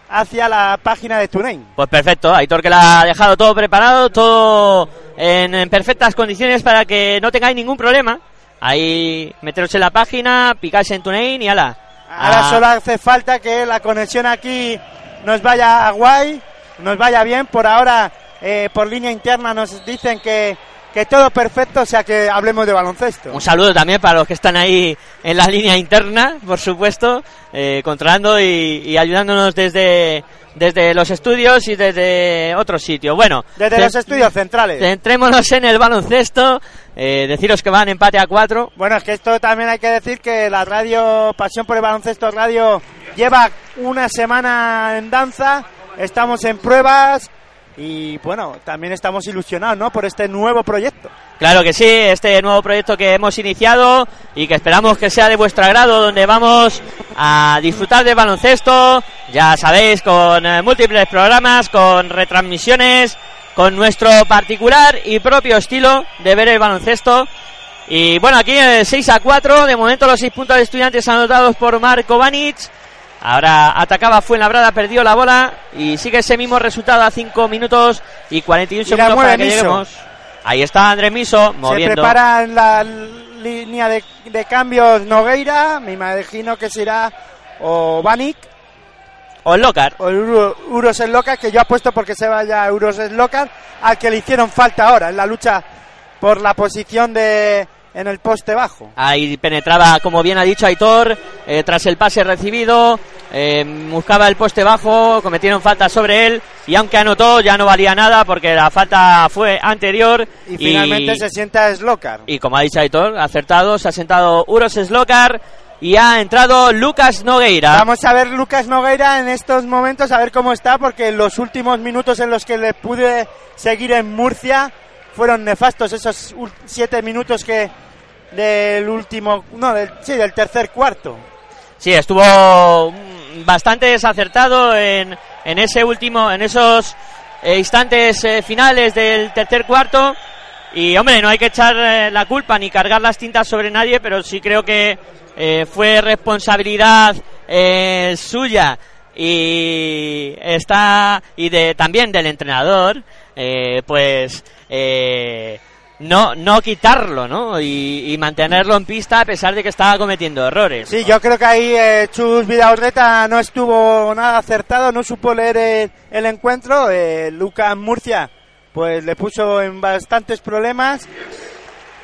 hacia 0.09 0.49
la 0.49 0.79
página 0.83 1.19
de 1.19 1.29
TuneIn. 1.29 1.67
Pues 1.77 1.89
perfecto, 1.89 2.35
Aitor 2.35 2.63
que 2.63 2.71
la 2.71 3.01
ha 3.01 3.05
dejado 3.05 3.37
todo 3.37 3.55
preparado, 3.55 4.11
todo 4.11 4.89
en, 5.17 5.55
en 5.55 5.69
perfectas 5.69 6.15
condiciones 6.15 6.63
para 6.63 6.85
que 6.85 7.21
no 7.21 7.31
tengáis 7.31 7.55
ningún 7.55 7.77
problema. 7.77 8.19
Ahí 8.69 9.33
meteros 9.43 9.73
en 9.77 9.81
la 9.81 9.91
página, 9.91 10.57
picáis 10.61 10.91
en 10.91 11.01
TuneIn 11.01 11.41
y 11.41 11.49
ala. 11.49 11.77
Ahora 12.11 12.41
Ah, 12.41 12.51
solo 12.51 12.67
hace 12.67 12.99
falta 12.99 13.39
que 13.39 13.65
la 13.65 13.79
conexión 13.79 14.27
aquí 14.27 14.77
nos 15.25 15.41
vaya 15.41 15.89
guay, 15.91 16.43
nos 16.81 16.99
vaya 16.99 17.23
bien. 17.23 17.47
Por 17.47 17.65
ahora, 17.65 18.11
eh, 18.43 18.69
por 18.73 18.89
línea 18.89 19.13
interna 19.13 19.55
nos 19.55 19.87
dicen 19.87 20.19
que, 20.19 20.57
que 20.97 21.05
todo 21.05 21.29
perfecto, 21.31 21.83
o 21.83 21.85
sea 21.87 22.03
que 22.05 22.31
hablemos 22.31 22.67
de 22.67 22.73
baloncesto. 22.73 23.31
Un 23.31 23.41
saludo 23.43 23.75
también 23.75 24.01
para 24.01 24.21
los 24.21 24.27
que 24.27 24.33
están 24.33 24.57
ahí 24.57 24.97
en 25.23 25.37
la 25.37 25.45
línea 25.47 25.77
interna, 25.77 26.37
por 26.47 26.59
supuesto, 26.59 27.23
eh, 27.53 27.83
controlando 27.85 28.41
y, 28.41 28.83
y 28.87 28.97
ayudándonos 28.97 29.55
desde, 29.55 30.25
desde 30.55 30.95
los 30.95 31.11
estudios 31.11 31.69
y 31.69 31.77
desde 31.77 32.55
otros 32.57 32.83
sitios. 32.83 33.15
Bueno, 33.15 33.45
Desde 33.57 33.79
los 33.79 33.95
estudios 33.95 34.33
centrales. 34.33 34.81
centrémonos 34.81 35.53
en 35.53 35.67
el 35.67 35.79
baloncesto. 35.79 36.63
eh, 36.97 37.27
deciros 37.29 37.63
que 37.63 37.69
van 37.69 37.91
empate 37.91 38.19
a 38.19 38.27
cuatro. 38.27 38.73
Bueno, 38.77 38.97
es 38.97 39.05
que 39.05 39.13
esto 39.13 39.39
también 39.39 39.69
hay 39.69 39.79
que 39.79 39.91
decir 39.91 40.19
que 40.19 40.49
la 40.49 40.65
radio 40.65 41.35
Pasión 41.37 41.67
por 41.67 41.77
el 41.77 41.83
Baloncesto 41.83 42.31
Radio 42.31 42.81
lleva 43.15 43.51
una 43.77 44.09
semana 44.09 44.95
en 44.97 45.11
danza, 45.11 45.63
estamos 45.99 46.43
en 46.47 46.57
pruebas 46.57 47.31
y 47.77 48.17
bueno, 48.19 48.57
también 48.65 48.93
estamos 48.93 49.27
ilusionados, 49.27 49.77
¿no? 49.77 49.91
Por 49.91 50.05
este 50.05 50.29
nuevo 50.29 50.63
proyecto. 50.63 51.11
Claro 51.39 51.63
que 51.63 51.75
sí, 51.75 51.85
este 51.85 52.41
nuevo 52.41 52.63
proyecto 52.63 52.97
que 52.97 53.13
hemos 53.13 53.39
iniciado 53.39 54.09
y 54.35 54.47
que 54.49 54.55
esperamos 54.55 54.97
que 54.97 55.11
sea 55.11 55.29
de 55.29 55.37
vuestro 55.37 55.65
agrado, 55.65 56.01
donde 56.01 56.25
vamos 56.25 56.83
a 57.17 57.59
disfrutar 57.61 58.05
del 58.05 58.15
baloncesto, 58.15 59.03
ya 59.33 59.57
sabéis, 59.57 60.01
con 60.01 60.47
eh, 60.47 60.63
múltiples 60.63 61.07
programas, 61.09 61.69
con 61.69 62.09
retransmisiones, 62.09 63.19
con 63.55 63.77
nuestro 63.77 64.09
particular 64.27 64.99
y 65.05 65.19
propio 65.21 65.59
estilo 65.59 66.07
de 66.21 66.35
ver 66.35 66.49
el 66.49 66.59
baloncesto. 66.59 67.29
Y 67.89 68.19
bueno, 68.19 68.39
aquí 68.39 68.53
eh, 68.53 68.85
6 68.85 69.09
a 69.11 69.21
4, 69.21 69.67
de 69.67 69.77
momento 69.77 70.07
los 70.07 70.19
6 70.19 70.33
puntos 70.33 70.57
de 70.57 70.63
estudiantes 70.63 71.07
anotados 71.09 71.55
por 71.57 71.79
Marco 71.79 72.17
Banic. 72.17 72.57
Ahora 73.21 73.73
atacaba 73.81 74.21
Fuenlabrada, 74.21 74.71
perdió 74.73 75.03
la 75.03 75.15
bola 75.15 75.53
y 75.77 75.97
sigue 75.97 76.19
ese 76.19 76.37
mismo 76.37 76.59
resultado 76.59 77.03
a 77.03 77.11
5 77.11 77.49
minutos 77.49 78.03
y 78.31 78.43
41 78.43 78.83
Y 78.83 78.85
segundos 78.85 79.15
para 79.17 79.37
que 79.37 79.45
Miso. 79.45 79.57
lleguemos. 79.57 79.89
Ahí 80.45 80.63
está 80.63 80.91
Andrés 80.91 81.11
Miso 81.13 81.53
Se 81.53 81.59
moviendo. 81.59 81.95
prepara 81.95 82.43
en 82.45 82.55
la 82.55 82.85
línea 82.85 83.89
de, 83.89 84.05
de 84.27 84.45
cambios 84.45 85.03
Nogueira, 85.03 85.81
me 85.81 85.93
imagino 85.93 86.57
que 86.57 86.71
será 86.71 87.11
o 87.61 88.01
Banik 88.03 88.37
O 89.45 89.55
el 89.55 89.63
Locar. 89.63 89.95
o 89.99 90.09
el 90.09 90.17
Uro- 90.19 90.57
Uros 90.69 90.97
Slocar, 90.99 91.39
que 91.39 91.51
yo 91.51 91.61
apuesto 91.61 91.91
porque 91.93 92.15
se 92.15 92.29
vaya 92.29 92.71
Uros 92.73 92.97
Slocar, 92.97 93.49
al 93.83 93.99
que 93.99 94.11
le 94.11 94.19
hicieron 94.19 94.51
falta 94.51 94.89
ahora 94.89 95.09
en 95.09 95.17
la 95.17 95.27
lucha 95.27 95.63
por 96.21 96.41
la 96.41 96.55
posición 96.55 97.13
de 97.13 97.67
en 97.97 98.07
el 98.07 98.19
poste 98.19 98.55
bajo. 98.55 98.91
Ahí 98.95 99.39
penetraba, 99.39 99.99
como 100.01 100.23
bien 100.23 100.37
ha 100.37 100.43
dicho 100.43 100.67
Aitor, 100.67 101.17
eh, 101.47 101.63
tras 101.65 101.87
el 101.87 101.97
pase 101.97 102.23
recibido, 102.23 103.01
eh, 103.33 103.65
buscaba 103.91 104.29
el 104.29 104.37
poste 104.37 104.63
bajo, 104.63 105.21
cometieron 105.23 105.63
falta 105.63 105.89
sobre 105.89 106.27
él 106.27 106.43
y 106.67 106.75
aunque 106.75 106.99
anotó 106.99 107.41
ya 107.41 107.57
no 107.57 107.65
valía 107.65 107.95
nada 107.95 108.27
porque 108.27 108.55
la 108.55 108.71
falta 108.71 109.27
fue 109.31 109.59
anterior 109.61 110.29
Y 110.47 110.59
finalmente 110.59 111.17
se 111.17 111.31
sienta 111.31 111.75
Slocar. 111.75 112.21
y 112.27 112.39
como 112.39 112.59
ha 112.59 112.61
dicho 112.61 112.81
Aitor, 112.81 113.19
acertado, 113.19 113.79
se 113.79 113.89
ha 113.89 113.93
sentado 113.93 114.45
Uros 114.47 114.75
Slokar 114.75 115.41
y 115.81 115.97
ha 115.97 116.21
entrado 116.21 116.73
Lucas 116.73 117.25
Nogueira. 117.25 117.77
Vamos 117.77 118.05
a 118.05 118.13
ver 118.13 118.29
Lucas 118.29 118.67
Nogueira 118.67 119.21
en 119.21 119.29
estos 119.29 119.65
momentos, 119.65 120.13
a 120.13 120.19
ver 120.19 120.33
cómo 120.33 120.53
está, 120.53 120.77
porque 120.77 121.13
los 121.13 121.39
últimos 121.39 121.79
minutos 121.79 122.21
en 122.21 122.29
los 122.29 122.45
que 122.45 122.59
le 122.59 122.75
pude 122.75 123.27
seguir 123.57 123.93
en 123.93 124.15
Murcia 124.15 124.71
fueron 125.15 125.45
nefastos, 125.45 125.95
esos 125.95 126.35
siete 126.67 127.01
minutos 127.01 127.43
que 127.43 127.71
del 128.33 128.89
último, 128.89 129.45
no, 129.53 129.73
del, 129.73 129.91
sí, 130.03 130.15
del 130.15 130.33
tercer 130.33 130.71
cuarto. 130.71 131.17
Sí, 131.79 131.93
estuvo 131.93 132.91
mm, 132.91 133.45
bastante 133.45 133.87
desacertado 133.87 134.77
en, 134.77 135.17
en 135.45 135.59
ese 135.59 135.85
último, 135.85 136.31
en 136.31 136.43
esos 136.43 136.97
eh, 137.43 137.59
instantes 137.59 138.25
eh, 138.25 138.43
finales 138.43 138.95
del 138.95 139.33
tercer 139.33 139.65
cuarto. 139.65 140.15
Y 140.75 140.97
hombre, 140.97 141.23
no 141.23 141.29
hay 141.29 141.39
que 141.39 141.47
echar 141.47 141.77
eh, 141.77 142.11
la 142.11 142.27
culpa 142.27 142.59
ni 142.59 142.71
cargar 142.71 143.01
las 143.01 143.17
tintas 143.17 143.47
sobre 143.47 143.71
nadie, 143.71 144.01
pero 144.01 144.23
sí 144.23 144.41
creo 144.41 144.65
que 144.65 144.99
fue 145.71 146.01
responsabilidad 146.01 147.15
suya 148.17 148.79
y 149.15 150.35
está 150.41 151.23
y 151.37 151.51
de 151.51 151.75
también 151.75 152.11
del 152.11 152.25
entrenador, 152.25 153.03
pues 153.85 154.43
no, 155.99 156.35
no 156.35 156.61
quitarlo, 156.61 157.27
¿no? 157.27 157.61
Y, 157.61 158.13
y 158.13 158.19
mantenerlo 158.19 158.77
en 158.77 158.85
pista 158.85 159.21
a 159.21 159.25
pesar 159.25 159.55
de 159.55 159.63
que 159.63 159.71
estaba 159.71 159.99
cometiendo 159.99 160.47
errores. 160.47 160.89
Sí, 160.89 161.05
yo 161.05 161.21
creo 161.21 161.39
que 161.39 161.45
ahí 161.45 161.75
eh, 161.75 162.09
Chus 162.13 162.47
Vidaurreta 162.47 163.27
no 163.29 163.39
estuvo 163.39 164.15
nada 164.15 164.39
acertado, 164.39 164.93
no 164.93 165.03
supo 165.03 165.35
leer 165.35 165.57
el, 165.57 165.91
el 166.11 166.27
encuentro. 166.27 166.91
Eh, 166.91 167.31
Lucas 167.31 167.77
Murcia 167.77 168.31
pues 168.73 169.03
le 169.05 169.17
puso 169.17 169.63
en 169.63 169.81
bastantes 169.81 170.41
problemas. 170.41 171.09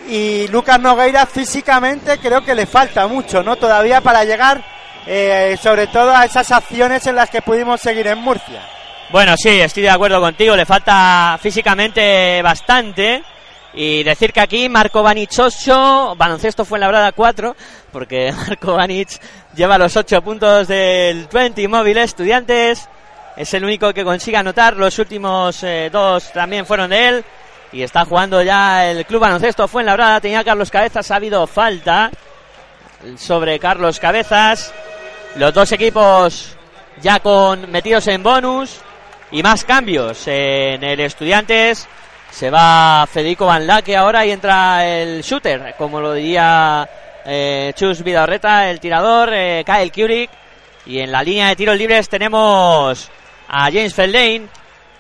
Y 0.09 0.49
Lucas 0.49 0.81
Nogueira 0.81 1.27
físicamente 1.27 2.19
creo 2.19 2.43
que 2.45 2.55
le 2.55 2.67
falta 2.67 3.07
mucho, 3.07 3.43
¿no? 3.43 3.57
Todavía 3.57 4.01
para 4.01 4.25
llegar 4.25 4.65
eh, 5.07 5.57
sobre 5.63 5.87
todo 5.89 6.17
a 6.17 6.25
esas 6.25 6.51
acciones 6.51 7.07
en 7.07 7.17
las 7.17 7.29
que 7.29 7.43
pudimos 7.43 7.81
seguir 7.81 8.07
en 8.07 8.19
Murcia. 8.19 8.63
Bueno, 9.11 9.37
sí, 9.37 9.61
estoy 9.61 9.83
de 9.83 9.91
acuerdo 9.91 10.21
contigo. 10.21 10.57
Le 10.57 10.65
falta 10.65 11.39
físicamente 11.41 12.41
bastante. 12.41 13.23
Y 13.75 14.03
decir 14.03 14.33
que 14.33 14.41
aquí 14.41 14.69
Marco 14.69 15.03
Banic 15.03 15.31
8, 15.39 16.15
baloncesto 16.17 16.65
fue 16.65 16.77
en 16.77 16.81
la 16.81 16.89
brada 16.89 17.13
4, 17.13 17.57
porque 17.91 18.33
Marco 18.49 18.75
Banic 18.75 19.09
lleva 19.55 19.79
los 19.79 19.97
8 19.97 20.23
puntos 20.23 20.69
del 20.69 21.27
20 21.33 21.69
móvil 21.69 21.99
estudiantes. 21.99 22.89
Es 23.37 23.55
el 23.55 23.65
único 23.65 23.95
que 23.95 24.05
consigue 24.05 24.37
anotar. 24.37 24.77
Los 24.77 24.99
últimos 24.99 25.63
eh, 25.63 25.89
dos 25.91 26.33
también 26.33 26.67
fueron 26.67 26.91
de 26.91 27.09
él. 27.09 27.25
Y 27.73 27.83
está 27.83 28.05
jugando 28.05 28.43
ya 28.43 28.91
el 28.91 29.07
club 29.07 29.23
baloncesto 29.23 29.67
fue 29.67 29.81
en 29.81 29.87
la 29.87 29.95
brada. 29.95 30.21
Tenía 30.21 30.45
Carlos 30.45 30.71
Cabezas, 30.71 31.11
ha 31.11 31.17
habido 31.17 31.47
falta 31.47 32.11
sobre 33.17 33.59
Carlos 33.59 33.99
Cabezas. 33.99 34.75
Los 35.37 35.55
dos 35.55 35.73
equipos 35.73 36.55
ya 37.01 37.21
con 37.21 37.71
metidos 37.71 38.07
en 38.09 38.23
bonus 38.23 38.81
y 39.31 39.43
más 39.43 39.65
cambios 39.65 40.27
en 40.27 40.85
el 40.85 41.01
Estudiantes. 41.01 41.89
Se 42.33 42.51
va 42.51 43.07
Federico 43.07 43.47
Van 43.47 43.67
Laque 43.67 43.95
ahora 43.95 44.25
y 44.25 44.31
entra 44.31 44.87
el 44.87 45.23
shooter, 45.23 45.75
como 45.77 46.01
lo 46.01 46.15
diría 46.15 46.89
eh, 47.27 47.73
Chus 47.77 48.03
Vidarreta, 48.03 48.71
el 48.71 48.81
tirador, 48.81 49.31
eh, 49.33 49.63
Kyle 49.65 49.93
Kurik. 49.93 50.31
Y 50.87 50.99
en 50.99 51.13
la 51.13 51.23
línea 51.23 51.49
de 51.49 51.57
tiros 51.57 51.77
libres 51.77 52.09
tenemos 52.09 53.11
a 53.49 53.65
James 53.65 53.95
Feldane. 53.95 54.49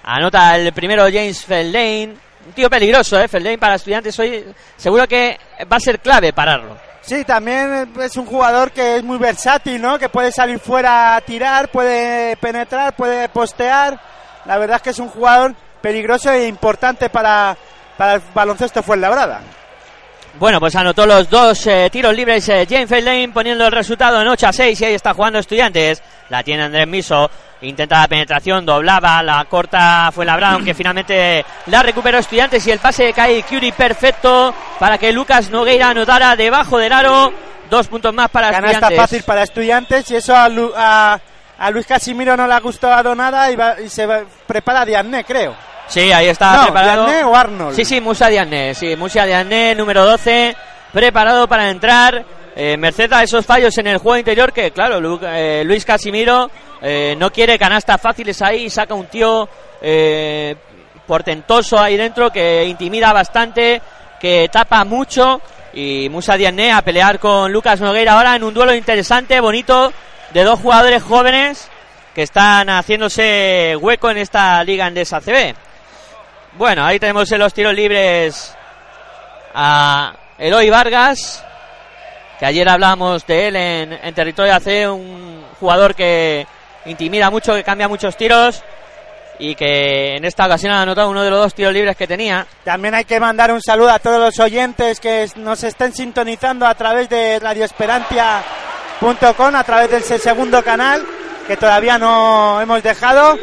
Anota 0.05 0.57
el 0.57 0.73
primero 0.73 1.05
James 1.05 1.45
Feldane. 1.45 2.15
Un 2.47 2.53
tío 2.55 2.69
peligroso, 2.69 3.19
¿eh? 3.19 3.27
Feldane 3.27 3.59
para 3.59 3.77
estudiantes 3.77 4.17
hoy. 4.19 4.45
Seguro 4.77 5.09
que 5.09 5.39
va 5.73 5.79
a 5.79 5.81
ser 5.81 6.01
clave 6.01 6.33
pararlo. 6.35 6.77
Sí, 7.01 7.25
también 7.25 7.93
es 8.01 8.17
un 8.17 8.27
jugador 8.27 8.71
que 8.71 8.97
es 8.97 9.03
muy 9.03 9.19
versátil, 9.19 9.81
¿no? 9.81 9.99
Que 9.99 10.09
puede 10.09 10.31
salir 10.31 10.61
fuera 10.61 11.17
a 11.17 11.21
tirar, 11.23 11.71
puede 11.71 12.37
penetrar, 12.37 12.95
puede 12.95 13.29
postear. 13.31 13.99
La 14.45 14.59
verdad 14.59 14.77
es 14.77 14.83
que 14.83 14.91
es 14.91 14.99
un 14.99 15.09
jugador 15.09 15.55
peligroso 15.83 16.31
e 16.31 16.47
importante 16.47 17.11
para, 17.11 17.55
para 17.99 18.15
el 18.15 18.23
baloncesto 18.33 18.83
Fuenlabrada. 18.83 19.41
Bueno, 20.39 20.59
pues 20.61 20.75
anotó 20.77 21.05
los 21.05 21.29
dos 21.29 21.67
eh, 21.67 21.91
tiros 21.93 22.15
libres 22.17 22.49
eh, 22.49 22.67
James 22.69 22.89
Feldane 22.89 23.29
poniendo 23.35 23.67
el 23.67 23.73
resultado 23.73 24.19
en 24.23 24.29
8 24.29 24.47
a 24.47 24.53
6 24.53 24.81
y 24.81 24.85
ahí 24.87 24.95
está 24.95 25.13
jugando 25.13 25.39
Estudiantes. 25.39 26.03
La 26.31 26.43
tiene 26.43 26.63
Andrés 26.63 26.87
Miso, 26.89 27.31
intenta 27.61 28.01
la 28.01 28.09
penetración, 28.09 28.65
doblaba, 28.65 29.23
la 29.23 29.45
corta 29.45 30.11
fue 30.11 30.25
labrada, 30.25 30.55
aunque 30.55 30.73
finalmente 30.73 31.45
la 31.67 31.83
recuperó 31.83 32.17
Estudiantes 32.17 32.67
y 32.67 32.71
el 32.71 32.79
pase 32.79 33.05
de 33.05 33.13
Kai 33.13 33.43
Curie 33.43 33.75
perfecto 33.75 34.55
para 34.79 34.97
que 34.97 35.13
Lucas 35.13 35.51
Nogueira 35.51 35.91
anotara 35.91 36.35
debajo 36.35 36.79
del 36.79 36.93
aro. 36.93 37.31
Dos 37.69 37.89
puntos 37.89 38.13
más 38.15 38.31
para 38.31 38.51
Canasta 38.51 38.71
Estudiantes. 38.71 38.99
fácil 39.01 39.23
para 39.25 39.43
Estudiantes 39.43 40.11
y 40.11 40.17
eso 40.17 40.35
a, 40.35 40.49
Lu- 40.49 40.73
a, 40.75 41.19
a 41.59 41.71
Luis 41.71 41.87
Casimiro 41.87 42.37
no 42.39 42.47
le 42.47 42.55
ha 42.55 42.61
gustado 42.61 43.15
nada 43.15 43.51
y, 43.51 43.57
va- 43.57 43.79
y 43.81 43.89
se 43.91 44.07
va- 44.07 44.23
prepara 44.47 44.85
Diané, 44.87 45.25
creo. 45.25 45.55
Sí, 45.89 46.11
ahí 46.13 46.29
está 46.29 46.57
no, 46.57 46.63
preparado. 46.65 47.07
Diané 47.07 47.25
o 47.25 47.37
Arnold. 47.37 47.77
Sí, 47.77 47.85
sí, 47.85 48.01
Musa 48.01 48.29
Diané, 48.29 48.75
sí, 48.75 48.97
Musa 48.97 49.25
Diané, 49.27 49.75
número 49.75 50.05
12, 50.05 50.57
preparado 50.93 51.47
para 51.49 51.69
entrar. 51.71 52.25
Eh, 52.55 52.77
merced 52.77 53.11
a 53.15 53.23
esos 53.23 53.47
fallos 53.47 53.77
en 53.79 53.87
el 53.87 53.97
juego 53.99 54.19
interior 54.19 54.53
que, 54.53 54.71
claro, 54.73 55.01
Lu- 55.01 55.19
eh, 55.23 55.63
Luis 55.65 55.87
Casimiro 55.87 56.51
eh, 56.83 57.15
no 57.19 57.33
quiere 57.33 57.59
canastas 57.59 57.99
fáciles 58.01 58.43
ahí, 58.43 58.69
saca 58.69 58.93
un 58.95 59.07
tío 59.07 59.49
eh, 59.81 60.55
portentoso 61.07 61.79
ahí 61.79 61.97
dentro 61.97 62.31
que 62.31 62.65
intimida 62.67 63.13
bastante, 63.13 63.81
que 64.21 64.49
tapa 64.53 64.85
mucho. 64.85 65.41
Y 65.75 66.09
Musa 66.11 66.37
Diané 66.37 66.73
a 66.73 66.83
pelear 66.83 67.19
con 67.19 67.51
Lucas 67.51 67.81
Nogueira 67.81 68.13
ahora 68.13 68.37
en 68.37 68.45
un 68.45 68.53
duelo 68.53 68.75
interesante, 68.75 69.41
bonito, 69.41 69.91
de 70.35 70.45
dos 70.45 70.61
jugadores 70.61 71.03
jóvenes 71.03 71.69
que 72.15 72.23
están 72.23 72.69
haciéndose 72.69 73.75
hueco 73.81 74.11
en 74.11 74.19
esta 74.19 74.63
liga 74.63 74.87
Endesa 74.87 75.23
CB. 75.23 75.55
Bueno, 76.55 76.85
ahí 76.85 76.99
tenemos 76.99 77.33
en 77.33 77.39
los 77.39 77.55
tiros 77.55 77.73
libres 77.73 78.55
a 79.55 80.13
Eloy 80.37 80.69
Vargas, 80.69 81.43
que 82.39 82.45
ayer 82.45 82.69
hablamos 82.69 83.27
de 83.27 83.49
él 83.49 83.57
en, 83.57 84.15
territorio 84.15 84.55
AC, 84.55 84.93
un 84.93 85.47
jugador 85.59 85.95
que 85.95 86.47
intimida 86.85 87.31
mucho, 87.31 87.55
que 87.55 87.65
cambia 87.65 87.89
muchos 87.89 88.19
tiros 88.19 88.63
y 89.39 89.55
que 89.55 90.17
en 90.17 90.27
esta 90.27 90.45
ocasión 90.45 90.75
ha 90.75 90.83
anotado 90.83 91.09
uno 91.09 91.23
de 91.23 91.31
los 91.31 91.39
dos 91.39 91.55
tiros 91.55 91.73
libres 91.73 91.97
que 91.97 92.07
tenía. 92.07 92.47
También 92.65 92.97
hay 92.97 93.07
que 93.07 93.19
mandar 93.19 93.51
un 93.51 93.63
saludo 93.63 93.89
a 93.89 93.99
todos 93.99 94.21
los 94.21 94.39
oyentes 94.39 95.01
que 95.01 95.31
nos 95.37 95.65
estén 95.65 95.95
sintonizando 95.95 96.67
a 96.67 96.75
través 96.75 97.09
de 97.09 97.39
radioesperantia.com, 97.39 99.55
a 99.55 99.65
través 99.65 99.91
del 99.91 100.03
segundo 100.03 100.63
canal, 100.63 101.03
que 101.47 101.57
todavía 101.57 101.97
no 101.97 102.61
hemos 102.61 102.83
dejado, 102.83 103.39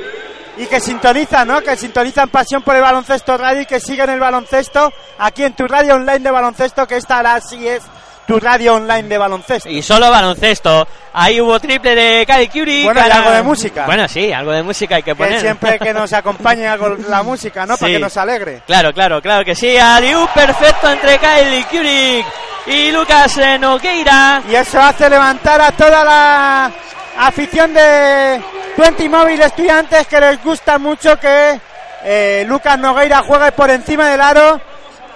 y 0.60 0.66
que 0.68 0.80
sintonizan, 0.80 1.48
¿no? 1.48 1.62
Que 1.62 1.76
sintonizan 1.78 2.30
Pasión 2.30 2.62
por 2.62 2.76
el 2.76 2.82
Baloncesto 2.82 3.38
Radio 3.38 3.62
y 3.62 3.66
que 3.66 3.80
siguen 3.80 4.10
el 4.10 4.20
baloncesto 4.20 4.92
aquí 5.18 5.44
en 5.46 5.54
tu 5.54 5.66
radio 5.68 5.96
online 5.96 6.20
de 6.20 6.32
baloncesto, 6.32 6.86
que 6.86 6.98
esta 6.98 7.18
ahora 7.18 7.40
sí 7.42 7.68
es 7.68 7.82
tu 8.28 8.40
radio 8.40 8.76
online 8.76 9.08
de 9.08 9.18
baloncesto. 9.18 9.70
Y 9.70 9.82
solo 9.82 10.12
baloncesto. 10.12 10.88
Ahí 11.14 11.42
hubo 11.42 11.60
triple 11.60 11.96
de 11.96 12.26
Kyle 12.28 12.50
Curie. 12.50 12.84
Bueno, 12.84 13.02
y 13.08 13.10
algo 13.10 13.32
de 13.32 13.42
música. 13.42 13.86
Bueno, 13.88 14.08
sí, 14.08 14.32
algo 14.32 14.52
de 14.52 14.62
música 14.62 14.98
hay 14.98 15.02
que 15.02 15.12
Que 15.12 15.16
poner. 15.16 15.40
siempre 15.42 15.80
que 15.80 15.94
nos 15.94 16.14
acompañe 16.14 16.68
algo 16.68 16.90
la 17.08 17.24
música, 17.24 17.66
¿no? 17.66 17.76
Para 17.78 17.92
que 17.92 18.00
nos 18.00 18.16
alegre. 18.18 18.62
Claro, 18.68 18.94
claro, 18.94 19.20
claro 19.22 19.44
que 19.44 19.56
sí. 19.56 19.76
Adiós 19.78 20.30
perfecto 20.36 20.92
entre 20.92 21.18
Kyle 21.18 21.66
Curie 21.72 22.24
y 22.68 22.92
Lucas 22.92 23.40
Nogueira. 23.60 24.44
Y 24.48 24.56
eso 24.56 24.80
hace 24.80 25.10
levantar 25.10 25.60
a 25.62 25.72
toda 25.72 26.04
la 26.04 26.72
afición 27.18 27.74
de 27.74 28.42
Twenty 28.76 29.10
Móvil 29.10 29.42
Estudiantes 29.42 30.08
que 30.08 30.20
les 30.20 30.44
gusta 30.44 30.78
mucho 30.78 31.20
que 31.20 31.60
eh, 32.04 32.46
Lucas 32.48 32.80
Nogueira 32.80 33.22
juegue 33.22 33.52
por 33.52 33.70
encima 33.70 34.08
del 34.10 34.22
aro 34.22 34.62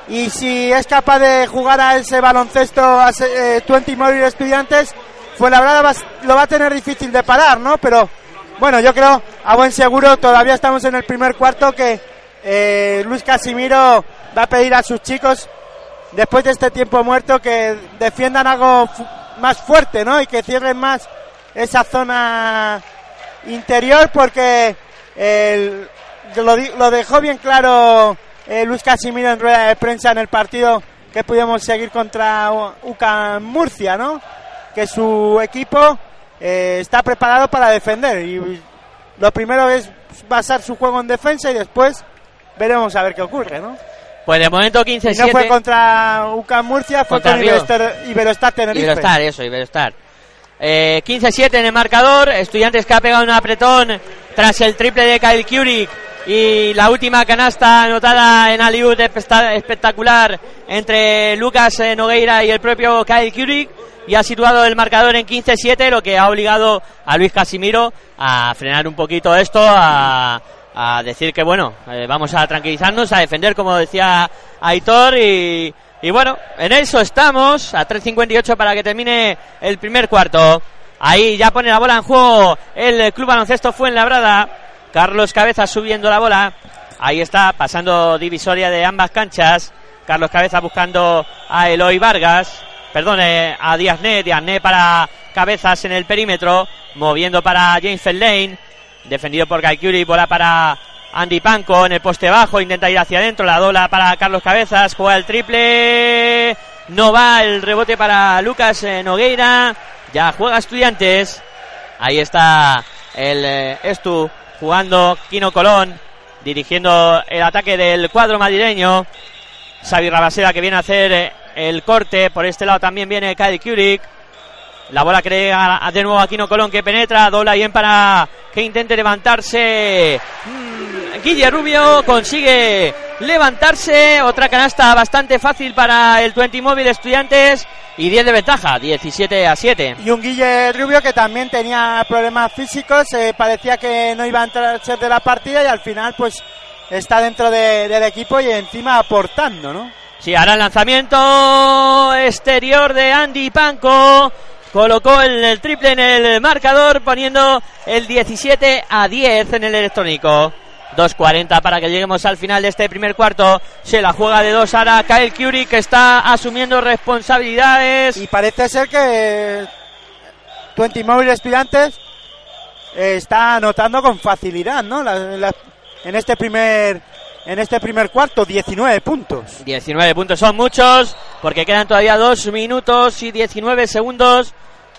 y 0.08 0.30
si 0.30 0.72
es 0.72 0.86
capaz 0.86 1.20
de 1.20 1.48
jugar 1.48 1.80
a 1.80 1.96
ese 1.96 2.20
baloncesto 2.20 2.82
a 2.82 3.10
ese, 3.10 3.58
eh, 3.58 3.62
Twenty 3.62 3.96
Móvil 3.96 4.24
Estudiantes, 4.24 4.94
pues 5.38 5.52
la 5.52 5.62
verdad 5.62 5.84
va 5.86 5.94
lo 6.24 6.36
va 6.36 6.44
a 6.44 6.48
tener 6.48 6.74
difícil 6.74 7.12
de 7.12 7.24
parar, 7.24 7.60
¿no? 7.60 7.78
Pero 7.78 8.10
bueno, 8.60 8.80
yo 8.80 8.94
creo 8.94 9.22
a 9.46 9.56
buen 9.56 9.72
seguro 9.72 10.18
todavía 10.18 10.54
estamos 10.54 10.84
en 10.84 10.96
el 10.96 11.04
primer 11.04 11.36
cuarto 11.36 11.72
que 11.72 12.00
eh, 12.44 13.04
Luis 13.06 13.24
Casimiro 13.24 14.04
va 14.38 14.44
a 14.44 14.48
pedir 14.48 14.74
a 14.74 14.84
sus 14.84 15.02
chicos 15.02 15.50
después 16.12 16.44
de 16.44 16.52
este 16.52 16.70
tiempo 16.72 17.04
muerto 17.04 17.40
que 17.40 17.78
defiendan 17.98 18.46
algo 18.46 18.90
más 19.40 19.58
fuerte, 19.58 20.04
¿no? 20.04 20.22
Y 20.22 20.28
que 20.28 20.44
cierren 20.44 20.78
más 20.78 21.08
esa 21.56 21.84
zona 21.84 22.82
interior 23.48 24.10
porque 24.14 24.76
el- 25.16 25.88
lo, 26.36 26.56
lo 26.56 26.92
dejó 26.92 27.22
bien 27.22 27.38
claro 27.38 28.18
eh, 28.48 28.66
Luis 28.66 28.82
Casimiro 28.84 29.30
en 29.32 29.40
rueda 29.40 29.68
de 29.68 29.76
prensa 29.76 30.12
en 30.12 30.18
el 30.18 30.28
partido 30.28 30.82
que 31.12 31.24
pudimos 31.24 31.64
seguir 31.64 31.92
contra 31.92 32.52
U- 32.52 32.74
UCAM 32.90 33.44
Murcia, 33.44 33.96
¿no? 33.98 34.20
Que 34.74 34.88
su 34.88 35.40
equipo 35.42 35.98
eh, 36.40 36.80
está 36.82 37.04
preparado 37.04 37.48
para 37.48 37.70
defender 37.70 38.26
y 38.26 38.62
lo 39.20 39.32
primero 39.32 39.70
es 39.70 39.90
basar 40.28 40.62
su 40.62 40.76
juego 40.76 41.00
en 41.00 41.08
defensa 41.08 41.52
y 41.52 41.54
después 41.54 42.04
veremos 42.58 42.96
a 42.96 43.04
ver 43.04 43.14
qué 43.14 43.22
ocurre, 43.22 43.60
¿no? 43.60 43.78
Pues 44.26 44.40
de 44.40 44.50
momento 44.50 44.82
Y 44.86 44.96
no 44.96 45.02
fue 45.02 45.44
15-7. 45.44 45.48
contra 45.48 46.26
UCAM 46.34 46.66
Murcia, 46.66 47.06
fue 47.06 47.18
Contra 47.18 47.32
con 47.34 47.42
Río. 47.42 47.50
Iberostar, 47.52 47.96
Iberostar 48.08 48.54
Tenerife. 48.54 48.86
Iberostar, 48.86 49.22
eso, 49.22 49.44
Iberostar. 49.44 49.94
Eh, 50.60 51.02
15-7 51.06 51.60
en 51.60 51.66
el 51.66 51.72
marcador. 51.72 52.30
Estudiantes 52.30 52.86
que 52.86 52.94
ha 52.94 53.02
pegado 53.02 53.24
un 53.24 53.30
apretón 53.30 54.00
tras 54.36 54.62
el 54.62 54.76
triple 54.76 55.04
de 55.04 55.20
Kyle 55.20 55.46
Kurik. 55.46 55.90
Y 56.26 56.74
la 56.74 56.90
última 56.90 57.26
canasta 57.26 57.84
anotada 57.84 58.54
en 58.54 58.62
Aliud 58.62 58.98
espectacular 58.98 60.40
entre 60.70 61.36
Lucas 61.36 61.80
eh, 61.82 61.96
Nogueira 61.96 62.46
y 62.46 62.52
el 62.52 62.60
propio 62.60 63.04
Kyle 63.04 63.34
Kurik. 63.34 63.70
Y 64.08 64.16
ha 64.16 64.24
situado 64.24 64.66
el 64.66 64.76
marcador 64.76 65.16
en 65.16 65.26
15-7, 65.26 65.90
lo 65.90 66.04
que 66.04 66.18
ha 66.18 66.28
obligado 66.30 66.82
a 67.06 67.18
Luis 67.18 67.32
Casimiro 67.32 67.94
a 68.18 68.54
frenar 68.54 68.86
un 68.86 68.96
poquito 68.96 69.34
esto, 69.34 69.62
a, 69.64 70.42
decir 71.06 71.32
que 71.32 71.44
bueno, 71.44 71.74
eh, 71.88 72.06
vamos 72.08 72.34
a 72.34 72.46
tranquilizarnos, 72.48 73.14
a 73.14 73.20
defender 73.20 73.56
como 73.56 73.76
decía 73.76 74.30
Aitor 74.60 75.18
y, 75.18 75.74
y 76.04 76.12
bueno, 76.12 76.38
en 76.58 76.74
eso 76.74 77.00
estamos, 77.00 77.74
a 77.74 77.88
3.58 77.88 78.58
para 78.58 78.74
que 78.74 78.84
termine 78.84 79.38
el 79.62 79.78
primer 79.78 80.10
cuarto. 80.10 80.62
Ahí 81.00 81.38
ya 81.38 81.50
pone 81.50 81.70
la 81.70 81.80
bola 81.80 81.96
en 81.96 82.04
juego 82.04 82.58
el 82.76 83.14
Club 83.14 83.30
Baloncesto 83.30 83.72
Fuenlabrada. 83.72 84.50
Carlos 84.92 85.32
Cabeza 85.32 85.66
subiendo 85.66 86.10
la 86.10 86.20
bola. 86.20 86.54
Ahí 87.00 87.22
está, 87.22 87.54
pasando 87.54 88.18
divisoria 88.18 88.70
de 88.70 88.84
ambas 88.84 89.12
canchas. 89.12 89.72
Carlos 90.06 90.30
Cabeza 90.30 90.60
buscando 90.60 91.26
a 91.48 91.70
Eloy 91.70 92.00
Vargas. 92.00 92.62
Perdón, 92.92 93.22
a 93.22 93.78
Díazné. 93.78 94.24
Díazné 94.24 94.60
para 94.60 95.10
Cabezas 95.34 95.86
en 95.86 95.94
el 95.94 96.04
perímetro. 96.04 96.68
Moviendo 96.96 97.42
para 97.42 97.80
James 97.82 98.02
Feldlane. 98.02 98.58
Defendido 99.06 99.48
por 99.48 99.62
Gaikuri. 99.62 100.04
Bola 100.04 100.28
para 100.28 100.78
Andy 101.14 101.40
Panco 101.40 101.86
en 101.86 101.94
el 101.94 102.02
poste 102.02 102.30
bajo. 102.30 102.60
Intenta 102.60 102.90
ir 102.90 102.98
hacia 102.98 103.20
adentro. 103.20 103.46
La 103.46 103.60
dola 103.60 103.88
para 103.88 104.16
Carlos 104.18 104.42
Cabezas. 104.44 104.96
Juega 104.96 105.16
el 105.16 105.26
triple. 105.26 106.58
No 106.90 107.12
va 107.14 107.44
el 107.44 107.62
rebote 107.62 107.96
para 107.96 108.42
Lucas 108.42 108.84
eh, 108.84 109.04
Nogueira. 109.04 109.76
Ya 110.14 110.34
juega 110.34 110.58
Estudiantes. 110.58 111.42
Ahí 112.00 112.20
está 112.20 112.84
el 113.16 113.46
eh, 113.46 113.78
Estu 113.84 114.30
jugando 114.60 115.18
Kino 115.30 115.52
Colón. 115.52 116.00
Dirigiendo 116.44 117.24
el 117.28 117.44
ataque 117.44 117.78
del 117.78 118.10
cuadro 118.10 118.40
madrileño. 118.40 119.06
Xavi 119.84 120.10
Rabaseda 120.10 120.54
que 120.54 120.62
viene 120.62 120.78
a 120.78 120.80
hacer 120.80 121.12
eh, 121.12 121.34
el 121.56 121.84
corte. 121.84 122.32
Por 122.32 122.46
este 122.46 122.66
lado 122.66 122.80
también 122.80 123.08
viene 123.08 123.36
Kyle 123.36 123.60
Kurik. 123.60 124.02
La 124.92 125.04
bola 125.04 125.22
crea 125.22 125.80
de 125.92 126.04
nuevo 126.04 126.20
Aquino 126.20 126.48
Colón 126.48 126.70
que 126.70 126.84
penetra. 126.84 127.30
Dobla 127.30 127.54
bien 127.54 127.72
para 127.72 128.28
que 128.54 128.62
intente 128.62 128.96
levantarse. 128.96 130.20
Mm, 130.46 131.22
Guille 131.24 131.50
Rubio 131.50 132.04
consigue 132.06 132.94
levantarse. 133.22 134.22
Otra 134.22 134.50
canasta 134.50 134.94
bastante 134.94 135.40
fácil 135.40 135.74
para 135.74 136.22
el 136.22 136.32
20 136.34 136.62
móvil 136.62 136.88
Estudiantes. 136.88 137.66
Y 137.98 138.10
10 138.10 138.26
de 138.26 138.32
ventaja, 138.32 138.80
17 138.80 139.48
a 139.48 139.56
7. 139.56 139.96
Y 140.04 140.10
un 140.10 140.20
Guille 140.22 140.74
Rubio 140.74 141.00
que 141.02 141.14
también 141.14 141.50
tenía 141.50 142.04
problemas 142.08 142.52
físicos, 142.52 143.12
eh, 143.14 143.36
parecía 143.38 143.78
que 143.78 144.16
no 144.18 144.26
iba 144.26 144.42
a 144.42 144.46
entrar 144.46 144.76
a 144.76 144.84
ser 144.84 144.98
de 144.98 145.10
la 145.10 145.20
partida 145.20 145.64
y 145.64 145.68
al 145.68 145.80
final 145.80 146.16
pues 146.18 146.44
está 146.90 147.22
dentro 147.22 147.52
de- 147.52 147.88
del 147.88 148.02
equipo 148.04 148.40
y 148.40 148.50
encima 148.52 148.98
aportando, 148.98 149.72
¿no? 149.72 149.92
Sí, 150.18 150.34
ahora 150.34 150.54
el 150.54 150.60
lanzamiento 150.60 152.16
exterior 152.16 152.94
de 152.94 153.12
Andy 153.12 153.52
Panco. 153.52 154.32
Colocó 154.74 155.22
el, 155.22 155.62
triple 155.62 155.92
en 155.92 156.00
el 156.00 156.42
marcador, 156.42 157.02
poniendo 157.02 157.62
el 157.86 158.08
17 158.08 158.86
a 158.90 159.08
10 159.08 159.54
en 159.54 159.64
el 159.66 159.76
electrónico. 159.76 160.52
2.40 160.98 161.62
para 161.62 161.80
que 161.80 161.90
lleguemos 161.90 162.26
al 162.26 162.38
final 162.38 162.64
de 162.64 162.70
este 162.70 162.90
primer 162.90 163.14
cuarto. 163.14 163.62
Se 163.84 164.02
la 164.02 164.14
juega 164.14 164.42
de 164.42 164.50
dos 164.50 164.74
ahora 164.74 165.04
Kyle 165.04 165.32
Curie, 165.32 165.68
que 165.68 165.78
está 165.78 166.22
asumiendo 166.22 166.82
responsabilidades. 166.82 168.18
Y 168.18 168.26
parece 168.26 168.68
ser 168.68 168.90
que 168.90 169.64
20 170.76 171.04
Móvil 171.04 171.30
Estudiantes 171.30 172.00
eh, 172.96 173.16
está 173.18 173.58
anotando 173.58 174.02
con 174.02 174.18
facilidad, 174.18 174.84
¿no? 174.84 175.04
En 176.04 176.16
este 176.16 176.36
primer 176.36 177.00
en 177.46 177.60
este 177.60 177.80
primer 177.80 178.10
cuarto, 178.10 178.46
19 178.46 179.02
puntos. 179.02 179.64
19 179.66 180.16
puntos 180.16 180.40
son 180.40 180.56
muchos, 180.56 181.16
porque 181.42 181.66
quedan 181.66 181.88
todavía 181.88 182.18
2 182.18 182.52
minutos 182.52 183.22
y 183.24 183.32
19 183.32 183.88
segundos. 183.88 184.54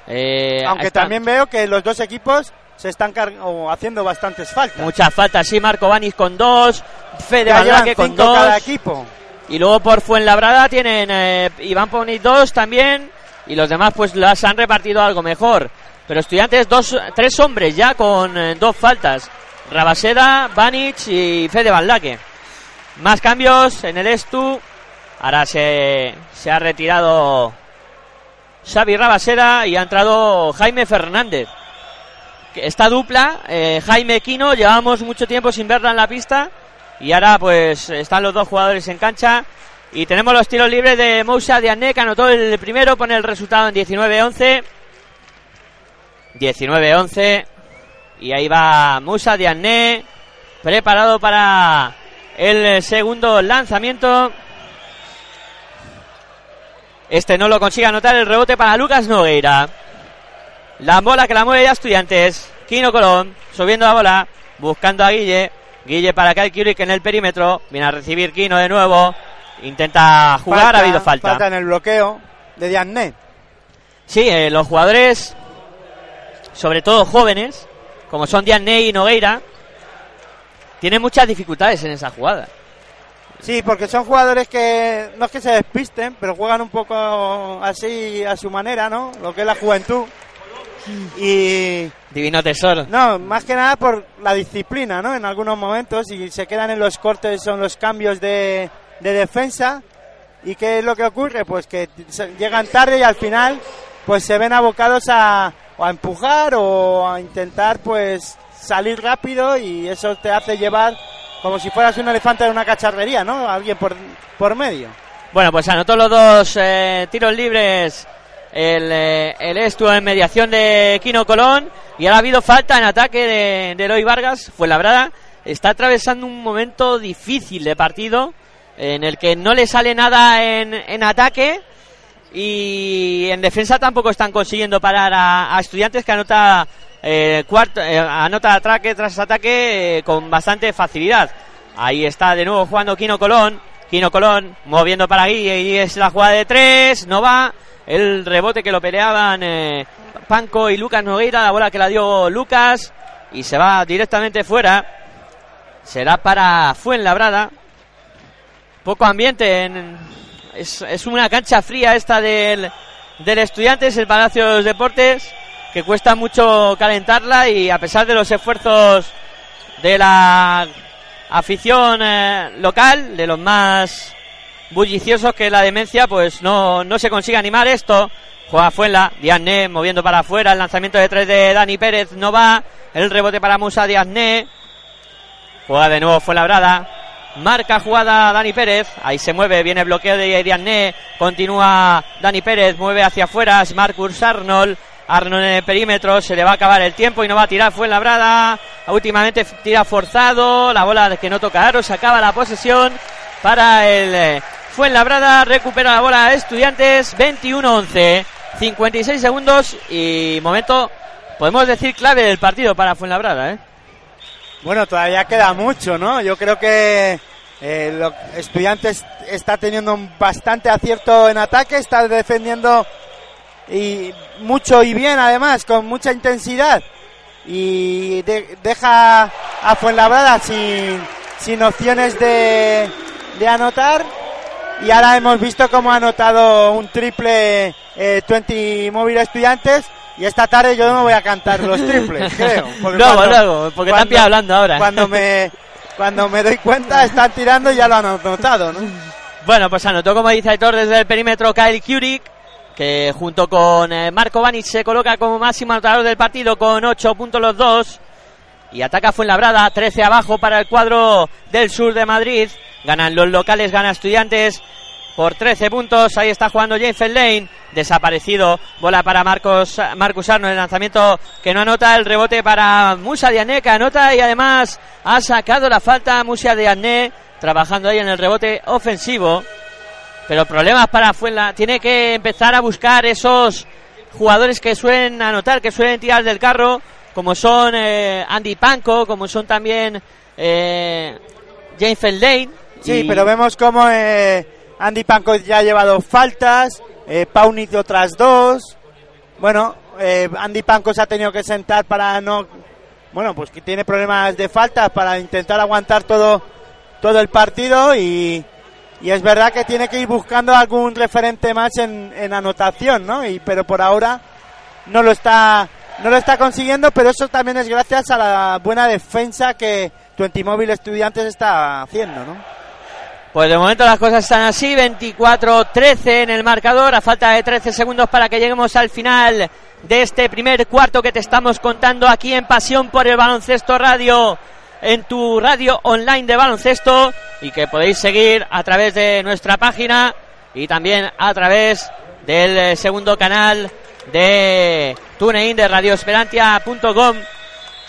Eh, 0.07 0.63
Aunque 0.67 0.91
también 0.91 1.25
veo 1.25 1.47
que 1.47 1.67
los 1.67 1.83
dos 1.83 2.01
equipos 2.01 2.53
se 2.77 2.91
están 2.91 3.15
haciendo 3.71 4.05
bastantes 4.05 4.51
faltas. 4.51 4.79
Muchas 4.79 5.13
faltas, 5.15 5.47
sí, 5.47 5.61
Marco 5.61 5.89
Vanis 5.89 6.15
con 6.15 6.37
dos, 6.37 6.83
Fede 7.29 7.47
Ya 7.47 7.63
llevan 7.63 7.79
Valverde 7.81 7.95
con 7.95 8.07
cinco 8.09 8.25
dos. 8.25 8.39
cada 8.39 8.59
equipo. 8.59 9.07
Y 9.49 9.59
luego 9.59 9.81
por 9.81 10.01
Fuenlabrada 10.01 10.69
tienen 10.69 11.09
eh, 11.11 11.51
Iván 11.61 11.89
Ponic 11.89 12.23
dos 12.23 12.53
también. 12.53 13.11
Y 13.47 13.55
los 13.55 13.69
demás 13.69 13.93
pues 13.95 14.15
las 14.15 14.43
han 14.45 14.57
repartido 14.57 15.03
algo 15.03 15.23
mejor. 15.23 15.71
Pero 16.07 16.21
estudiantes, 16.21 16.69
dos, 16.69 16.97
tres 17.15 17.39
hombres 17.41 17.76
ya 17.76 17.95
con 17.95 18.37
eh, 18.37 18.54
dos 18.54 18.75
faltas. 18.76 19.30
Rabaseda, 19.71 20.50
Banic 20.54 20.97
y 21.09 21.49
Fede 21.50 21.71
Valdaque. 21.71 22.19
Más 23.00 23.21
cambios 23.21 23.83
en 23.85 23.99
el 23.99 24.07
Estu. 24.07 24.61
Ahora 25.21 25.45
se, 25.47 26.15
se 26.33 26.50
ha 26.50 26.59
retirado 26.59 27.52
Xavi 28.65 28.97
Rabaseda 28.97 29.67
y 29.67 29.76
ha 29.76 29.83
entrado 29.83 30.52
Jaime 30.52 30.87
Fernández. 30.87 31.49
Esta 32.54 32.89
dupla, 32.89 33.41
eh, 33.49 33.83
Jaime 33.85 34.21
Quino, 34.21 34.54
llevamos 34.54 35.02
mucho 35.02 35.26
tiempo 35.26 35.50
sin 35.50 35.67
verla 35.67 35.91
en 35.91 35.97
la 35.97 36.07
pista. 36.07 36.50
Y 37.00 37.11
ahora 37.11 37.37
pues 37.39 37.91
están 37.91 38.23
los 38.23 38.33
dos 38.33 38.47
jugadores 38.47 38.87
en 38.87 38.99
cancha. 38.99 39.45
Y 39.93 40.07
tenemos 40.07 40.33
los 40.33 40.47
tiros 40.47 40.71
libres 40.71 40.97
de 40.97 41.25
Moussa 41.25 41.61
Diané, 41.61 41.95
que 41.95 42.00
anotó 42.00 42.28
el 42.28 42.59
primero, 42.61 42.97
pone 42.97 43.17
el 43.17 43.25
resultado 43.25 43.69
en 43.69 43.75
19-11. 43.75 44.63
19-11. 46.39 47.45
Y 48.21 48.33
ahí 48.33 48.47
va 48.47 49.00
Moussa 49.00 49.37
Diané, 49.37 50.04
preparado 50.63 51.19
para 51.19 51.93
el 52.36 52.82
segundo 52.82 53.40
lanzamiento. 53.42 54.32
Este 57.08 57.38
no 57.38 57.49
lo 57.49 57.60
consigue 57.60 57.86
anotar 57.86 58.16
el 58.16 58.26
rebote 58.26 58.56
para 58.56 58.76
Lucas 58.76 59.06
Nogueira. 59.06 59.68
La 60.80 61.00
bola 61.00 61.28
que 61.28 61.34
la 61.34 61.44
mueve 61.44 61.64
ya 61.64 61.73
Estudiantes. 61.73 62.50
Kino 62.68 62.90
Colón 62.90 63.34
subiendo 63.52 63.86
la 63.86 63.92
bola, 63.92 64.28
buscando 64.58 65.04
a 65.04 65.10
Guille. 65.10 65.50
Guille 65.84 66.14
para 66.14 66.34
Kyle 66.34 66.50
Kurik 66.50 66.80
en 66.80 66.90
el 66.90 67.02
perímetro. 67.02 67.62
Viene 67.70 67.86
a 67.86 67.90
recibir 67.90 68.32
Kino 68.32 68.56
de 68.56 68.68
nuevo. 68.68 69.14
Intenta 69.62 70.38
jugar, 70.42 70.75
ha 70.75 70.80
habido 70.80 71.00
falta. 71.00 71.28
Falta 71.28 71.47
en 71.47 71.54
el 71.54 71.64
bloqueo 71.66 72.20
de 72.56 72.68
Diagne. 72.68 73.14
Sí, 74.06 74.28
eh, 74.28 74.50
los 74.50 74.66
jugadores, 74.66 75.34
sobre 76.52 76.82
todo 76.82 77.04
jóvenes, 77.04 77.68
como 78.10 78.26
son 78.26 78.44
Diagne 78.44 78.82
y 78.82 78.92
Nogueira, 78.92 79.40
tienen 80.84 81.00
muchas 81.00 81.26
dificultades 81.26 81.82
en 81.84 81.92
esa 81.92 82.10
jugada. 82.10 82.47
Sí, 83.40 83.62
porque 83.62 83.88
son 83.88 84.04
jugadores 84.04 84.47
que 84.49 85.12
no 85.16 85.25
es 85.25 85.30
que 85.30 85.40
se 85.40 85.52
despisten, 85.52 86.14
pero 86.20 86.36
juegan 86.36 86.60
un 86.60 86.68
poco 86.68 87.58
así 87.62 88.23
a 88.23 88.36
su 88.36 88.50
manera, 88.50 88.90
¿no? 88.90 89.10
Lo 89.23 89.34
que 89.34 89.40
es 89.40 89.47
la 89.47 89.54
juventud. 89.54 90.04
Y 91.16 91.90
Divino 92.10 92.42
tesoro. 92.42 92.84
no, 92.90 93.18
más 93.18 93.44
que 93.44 93.54
nada 93.54 93.76
por 93.76 94.04
la 94.23 94.34
disciplina, 94.34 95.00
¿no? 95.00 95.14
En 95.14 95.25
algunos 95.25 95.56
momentos 95.56 96.10
y 96.10 96.30
se 96.30 96.47
quedan 96.47 96.68
en 96.68 96.78
los 96.78 96.99
cortes, 96.99 97.42
son 97.42 97.60
los 97.60 97.78
cambios 97.78 98.20
de, 98.20 98.68
de 99.00 99.12
defensa. 99.14 99.82
¿Y 100.42 100.54
qué 100.54 100.80
es 100.80 100.84
lo 100.84 100.94
que 100.94 101.04
ocurre? 101.04 101.47
Pues 101.47 101.66
que 101.66 101.88
llegan 102.38 102.66
tarde 102.66 102.99
y 102.99 103.02
al 103.02 103.14
final 103.14 103.58
pues 104.04 104.23
se 104.23 104.36
ven 104.36 104.52
abocados 104.52 105.04
a, 105.08 105.50
o 105.78 105.84
a 105.86 105.88
empujar 105.88 106.52
o 106.54 107.08
a 107.08 107.20
intentar 107.23 107.78
pues 107.78 108.36
salir 108.65 109.00
rápido 109.00 109.57
y 109.57 109.89
eso 109.89 110.17
te 110.17 110.31
hace 110.31 110.57
llevar 110.57 110.97
como 111.43 111.59
si 111.59 111.71
fueras 111.71 111.97
un 111.99 112.09
elefante 112.09 112.45
de 112.45 112.50
una 112.50 112.65
cacharrería, 112.65 113.23
¿no? 113.23 113.49
Alguien 113.49 113.77
por, 113.77 113.95
por 114.39 114.55
medio. 114.55 114.89
Bueno, 115.33 115.53
pues 115.53 115.69
anotó 115.69 115.95
los 115.95 116.09
dos 116.09 116.57
eh, 116.61 117.07
tiros 117.11 117.35
libres 117.35 118.07
el, 118.50 118.91
eh, 118.91 119.35
el 119.39 119.59
Estu 119.59 119.89
en 119.89 120.05
mediación 120.05 120.50
de 120.50 121.00
Kino 121.03 121.27
Colón 121.27 121.69
y 121.99 122.07
ahora 122.07 122.17
ha 122.17 122.19
habido 122.21 122.41
falta 122.41 122.79
en 122.79 122.85
ataque 122.85 123.27
de, 123.27 123.75
de 123.77 123.85
Eloy 123.85 124.05
Vargas. 124.05 124.50
Fue 124.57 124.69
labrada. 124.69 125.13
Está 125.45 125.71
atravesando 125.71 126.25
un 126.25 126.43
momento 126.43 126.99
difícil 126.99 127.65
de 127.65 127.77
partido 127.77 128.33
en 128.79 129.05
el 129.05 129.19
que 129.19 129.37
no 129.37 129.55
le 129.55 129.67
sale 129.67 129.95
nada 129.95 130.43
en, 130.43 130.73
en 130.73 131.03
ataque 131.03 131.61
y 132.33 133.29
en 133.31 133.41
defensa 133.41 133.79
tampoco 133.79 134.11
están 134.11 134.33
consiguiendo 134.33 134.81
parar 134.81 135.13
a, 135.13 135.57
a 135.57 135.61
estudiantes 135.61 136.05
que 136.05 136.13
anota 136.13 136.67
eh, 137.06 137.45
cuarto, 137.47 137.82
eh, 137.82 137.99
anota 137.99 138.54
ataque 138.54 138.95
tras 138.95 139.19
ataque 139.19 139.99
eh, 139.99 140.02
con 140.02 140.30
bastante 140.30 140.73
facilidad. 140.73 141.30
Ahí 141.76 142.06
está 142.06 142.34
de 142.34 142.47
nuevo 142.47 142.64
jugando 142.64 142.97
Kino 142.97 143.19
Colón. 143.19 143.60
Kino 143.90 144.10
Colón 144.10 144.56
moviendo 144.64 145.06
para 145.06 145.26
Guille 145.26 145.60
y 145.60 145.76
es 145.76 145.99
la 145.99 146.08
jugada 146.08 146.32
de 146.32 146.47
tres. 146.47 147.06
No 147.06 147.21
va. 147.21 147.52
El 147.86 148.25
rebote 148.25 148.62
que 148.62 148.73
lo 148.73 148.80
peleaban 148.80 149.43
eh, 149.43 149.86
Panco 150.26 150.71
y 150.71 150.78
Lucas 150.78 151.04
Nogueira. 151.04 151.43
La 151.43 151.50
bola 151.50 151.71
que 151.71 151.78
la 151.78 151.88
dio 151.88 152.30
Lucas. 152.30 152.95
Y 153.32 153.43
se 153.43 153.58
va 153.58 153.84
directamente 153.84 154.43
fuera. 154.43 154.86
Será 155.82 156.17
para 156.17 156.75
Fuenlabrada. 156.75 157.50
Poco 158.82 159.04
ambiente. 159.04 159.64
En, 159.64 159.99
es, 160.54 160.80
es 160.80 161.06
una 161.06 161.28
cancha 161.28 161.60
fría 161.60 161.95
esta 161.95 162.23
del, 162.23 162.73
del 163.19 163.38
Estudiantes, 163.40 163.95
el 163.99 164.06
Palacio 164.06 164.47
de 164.49 164.54
los 164.56 164.64
Deportes. 164.64 165.34
Que 165.75 165.82
cuesta 165.82 166.15
mucho 166.15 166.76
calentarla 166.78 167.49
y 167.49 167.69
a 167.69 167.78
pesar 167.78 168.06
de 168.06 168.15
los 168.15 168.30
esfuerzos 168.30 169.06
de 169.82 169.99
la 169.99 170.69
afición 171.28 172.00
eh, 172.00 172.50
local, 172.58 173.17
de 173.17 173.26
los 173.26 173.41
más 173.41 174.15
bulliciosos 174.71 175.34
que 175.34 175.50
la 175.50 175.63
demencia, 175.63 176.06
pues 176.06 176.43
no, 176.43 176.84
no 176.84 176.97
se 176.97 177.10
consigue 177.10 177.37
animar 177.37 177.67
esto. 177.67 178.08
Juega 178.52 178.71
Fuenla, 178.71 179.13
Diazné 179.21 179.69
moviendo 179.69 180.00
para 180.00 180.21
afuera, 180.21 180.52
el 180.52 180.58
lanzamiento 180.58 180.97
de 180.97 181.08
tres 181.08 181.26
de 181.26 181.52
Dani 181.52 181.76
Pérez 181.76 182.13
no 182.13 182.30
va, 182.30 182.63
el 182.95 183.10
rebote 183.10 183.41
para 183.41 183.58
Musa 183.58 183.84
Diazné. 183.89 184.47
Juega 185.67 185.89
de 185.89 185.99
nuevo 185.99 186.21
Fuenlabrada, 186.21 186.89
marca 187.39 187.80
jugada 187.80 188.32
Dani 188.32 188.52
Pérez, 188.52 188.87
ahí 189.02 189.19
se 189.19 189.32
mueve, 189.32 189.65
viene 189.65 189.82
bloqueo 189.82 190.17
de 190.17 190.45
Diazné, 190.45 190.95
continúa 191.19 192.04
Dani 192.21 192.43
Pérez, 192.43 192.78
mueve 192.78 193.02
hacia 193.02 193.25
afuera, 193.25 193.60
Marcus 193.75 194.23
Arnold, 194.23 194.78
Arnold 195.06 195.45
en 195.45 195.50
el 195.50 195.62
perímetro, 195.62 196.21
se 196.21 196.34
le 196.34 196.45
va 196.45 196.52
a 196.52 196.54
acabar 196.54 196.80
el 196.80 196.95
tiempo 196.95 197.25
y 197.25 197.28
no 197.28 197.34
va 197.34 197.43
a 197.43 197.49
tirar 197.49 197.73
Fuenlabrada, 197.73 198.58
últimamente 198.88 199.45
tira 199.62 199.84
forzado, 199.84 200.73
la 200.73 200.84
bola 200.84 201.17
que 201.17 201.30
no 201.30 201.40
toca 201.40 201.67
aro, 201.67 201.82
se 201.82 201.93
acaba 201.93 202.21
la 202.21 202.32
posesión 202.32 202.93
para 203.43 203.88
el 203.88 204.14
eh, 204.14 204.43
Fuenlabrada 204.71 205.45
recupera 205.45 205.95
la 205.95 206.00
bola 206.00 206.34
Estudiantes 206.34 207.17
21-11. 207.17 208.25
56 208.58 209.21
segundos 209.21 209.76
y 209.90 210.38
momento, 210.43 210.90
podemos 211.38 211.67
decir, 211.67 211.95
clave 211.95 212.23
del 212.23 212.38
partido 212.38 212.75
para 212.75 212.95
Fuenlabrada. 212.95 213.52
¿eh? 213.52 213.58
Bueno, 214.62 214.86
todavía 214.86 215.25
queda 215.25 215.52
mucho, 215.52 215.99
¿no? 215.99 216.21
Yo 216.21 216.36
creo 216.36 216.58
que 216.58 217.19
eh, 217.60 217.95
los 217.99 218.12
estudiantes 218.36 219.04
está 219.28 219.56
teniendo 219.56 219.99
bastante 220.19 220.71
acierto 220.71 221.28
en 221.28 221.38
ataque, 221.38 221.76
está 221.76 222.06
defendiendo 222.08 222.86
y 223.69 224.13
mucho 224.41 224.83
y 224.83 224.95
bien 224.95 225.19
además, 225.19 225.65
con 225.65 225.87
mucha 225.87 226.13
intensidad 226.13 226.83
y 227.47 228.23
de- 228.23 228.57
deja 228.63 229.31
a 229.63 229.77
Fuenlabrada 229.77 230.39
sin, 230.39 231.00
sin 231.39 231.63
opciones 231.63 232.19
de, 232.19 232.89
de 233.39 233.49
anotar 233.49 234.05
y 234.85 234.91
ahora 234.91 235.17
hemos 235.17 235.39
visto 235.41 235.69
cómo 235.71 235.93
ha 235.93 235.97
anotado 235.97 236.73
un 236.73 236.89
triple 236.89 237.75
eh, 237.97 238.23
20 238.29 238.91
móvil 238.93 239.19
estudiantes 239.19 239.85
y 240.17 240.25
esta 240.25 240.47
tarde 240.47 240.77
yo 240.77 240.87
no 240.87 240.95
me 240.97 241.03
voy 241.03 241.13
a 241.13 241.23
cantar 241.23 241.61
los 241.61 241.85
triples, 241.87 242.33
creo. 242.37 242.67
porque 242.83 242.99
Luego, 242.99 243.15
cuando- 243.17 243.37
luego, 243.37 243.71
porque 243.75 243.93
han 243.93 244.09
pillado 244.09 244.25
hablando 244.27 244.55
ahora. 244.55 244.79
Cuando 244.79 245.09
me, 245.09 245.50
cuando 245.97 246.29
me 246.29 246.43
doy 246.43 246.57
cuenta 246.59 247.05
están 247.05 247.31
tirando 247.33 247.71
y 247.73 247.77
ya 247.77 247.89
lo 247.89 247.97
han 247.97 248.07
anotado, 248.07 248.73
¿no? 248.73 248.81
Bueno, 249.47 249.69
pues 249.69 249.85
anotó, 249.87 250.15
como 250.15 250.29
dice 250.31 250.50
Aitor, 250.50 250.75
desde 250.75 251.00
el 251.00 251.07
perímetro 251.07 251.53
Kyle 251.53 251.83
Kurik, 251.83 252.23
que 252.76 253.13
junto 253.17 253.49
con 253.49 253.93
eh, 253.93 254.10
Marco 254.10 254.41
Vanic 254.41 254.67
se 254.67 254.84
coloca 254.84 255.17
como 255.17 255.39
máximo 255.39 255.73
anotador 255.73 256.04
del 256.04 256.17
partido 256.17 256.56
con 256.56 256.84
8 256.84 257.15
puntos 257.15 257.41
los 257.41 257.56
dos. 257.56 258.00
Y 258.73 258.82
ataca 258.82 259.13
Fuenlabrada, 259.13 259.71
13 259.71 260.02
abajo 260.02 260.39
para 260.39 260.58
el 260.60 260.67
cuadro 260.67 261.28
del 261.52 261.71
sur 261.71 261.95
de 261.95 262.04
Madrid. 262.04 262.50
Ganan 262.84 263.15
los 263.15 263.28
locales, 263.28 263.71
gana 263.71 263.91
Estudiantes 263.91 264.60
por 265.15 265.34
13 265.34 265.71
puntos. 265.71 266.17
Ahí 266.19 266.30
está 266.30 266.50
jugando 266.50 266.76
James 266.76 266.99
Lane. 267.00 267.49
Desaparecido. 267.73 268.58
Bola 268.80 269.02
para 269.02 269.25
Marcos, 269.25 269.80
Marcus 269.97 270.28
Arno. 270.28 270.49
El 270.49 270.56
lanzamiento 270.56 271.19
que 271.43 271.54
no 271.54 271.60
anota. 271.60 271.97
El 271.97 272.04
rebote 272.04 272.43
para 272.43 272.97
Musa 272.97 273.30
Diané 273.30 273.63
que 273.63 273.71
anota. 273.71 274.15
Y 274.15 274.21
además 274.21 274.80
ha 275.04 275.21
sacado 275.21 275.69
la 275.69 275.80
falta 275.80 276.23
Musa 276.25 276.54
Diané. 276.54 277.13
Trabajando 277.41 277.89
ahí 277.89 277.99
en 277.99 278.08
el 278.08 278.19
rebote 278.19 278.60
ofensivo. 278.67 279.43
Pero 280.28 280.47
problemas 280.47 280.89
para 280.89 281.13
Fuenla. 281.13 281.52
Tiene 281.54 281.78
que 281.80 282.15
empezar 282.15 282.54
a 282.54 282.60
buscar 282.60 283.04
esos 283.06 283.67
jugadores 284.19 284.60
que 284.60 284.75
suelen 284.75 285.21
anotar, 285.21 285.60
que 285.60 285.71
suelen 285.71 286.00
tirar 286.00 286.23
del 286.25 286.39
carro, 286.39 286.80
como 287.15 287.34
son 287.34 287.75
eh, 287.75 288.25
Andy 288.28 288.54
Panko, 288.56 289.06
como 289.06 289.28
son 289.28 289.47
también 289.47 290.00
eh, 290.37 291.19
James 291.78 292.21
Lane. 292.21 292.49
Sí, 292.80 293.00
Y- 293.00 293.04
pero 293.08 293.25
vemos 293.25 293.56
como 293.56 293.87
eh, 293.91 294.47
Andy 294.78 295.04
Panko 295.04 295.34
ya 295.37 295.58
ha 295.58 295.63
llevado 295.63 296.00
faltas, 296.00 296.82
eh, 297.06 297.26
Paunic 297.30 297.75
otras 297.75 298.13
dos. 298.17 298.76
Bueno, 299.39 299.75
eh, 299.99 300.28
Andy 300.39 300.63
Panko 300.63 300.95
se 300.95 301.02
ha 301.02 301.06
tenido 301.06 301.32
que 301.32 301.43
sentar 301.43 301.84
para 301.84 302.21
no... 302.21 302.47
Bueno, 303.13 303.34
pues 303.34 303.50
que 303.50 303.60
tiene 303.60 303.84
problemas 303.84 304.37
de 304.37 304.49
faltas 304.49 304.91
para 304.91 305.19
intentar 305.21 305.60
aguantar 305.60 306.02
todo, 306.02 306.43
todo 307.00 307.21
el 307.21 307.28
partido 307.28 307.95
y, 307.95 308.45
y 309.04 309.10
es 309.10 309.21
verdad 309.21 309.52
que 309.52 309.64
tiene 309.64 309.86
que 309.86 309.99
ir 309.99 310.06
buscando 310.06 310.56
algún 310.56 310.95
referente 310.95 311.52
más 311.52 311.76
en, 311.76 312.10
en 312.17 312.32
anotación, 312.32 313.06
¿no? 313.06 313.23
Y, 313.26 313.38
pero 313.38 313.62
por 313.62 313.82
ahora 313.82 314.19
no 314.86 315.02
lo 315.02 315.10
está 315.10 315.69
no 316.02 316.08
lo 316.08 316.17
está 316.17 316.38
consiguiendo, 316.38 316.90
pero 316.90 317.10
eso 317.10 317.28
también 317.28 317.58
es 317.58 317.69
gracias 317.69 318.10
a 318.10 318.17
la 318.17 318.60
buena 318.64 318.88
defensa 318.88 319.52
que 319.52 319.93
Twenty 320.17 320.43
Estudiantes 320.71 321.26
está 321.26 321.82
haciendo, 321.82 322.25
¿no? 322.25 322.34
Pues 323.34 323.50
de 323.50 323.58
momento 323.58 323.84
las 323.84 323.99
cosas 323.99 324.25
están 324.25 324.40
así, 324.40 324.75
24-13 324.75 326.23
en 326.23 326.30
el 326.30 326.43
marcador, 326.43 326.95
a 326.95 327.02
falta 327.02 327.32
de 327.32 327.43
13 327.43 327.75
segundos 327.75 328.08
para 328.08 328.30
que 328.30 328.40
lleguemos 328.40 328.75
al 328.75 328.88
final 328.88 329.50
de 329.82 330.02
este 330.02 330.30
primer 330.30 330.67
cuarto 330.67 331.02
que 331.02 331.12
te 331.12 331.19
estamos 331.21 331.60
contando 331.60 332.08
aquí 332.08 332.32
en 332.32 332.47
Pasión 332.47 332.88
por 332.88 333.06
el 333.06 333.19
Baloncesto 333.19 333.76
Radio, 333.76 334.38
en 334.84 335.02
tu 335.04 335.40
radio 335.40 335.80
online 335.82 336.26
de 336.26 336.36
baloncesto 336.36 337.12
y 337.40 337.50
que 337.50 337.66
podéis 337.66 337.99
seguir 337.99 338.47
a 338.50 338.62
través 338.62 338.94
de 338.94 339.23
nuestra 339.23 339.56
página 339.56 340.14
y 340.52 340.68
también 340.68 341.10
a 341.16 341.32
través 341.32 341.90
del 342.26 342.56
eh, 342.56 342.76
segundo 342.76 343.16
canal 343.16 343.70
de 344.12 344.94
TuneIn 345.18 345.56
de 345.56 345.68
radioesperantia.com 345.68 347.16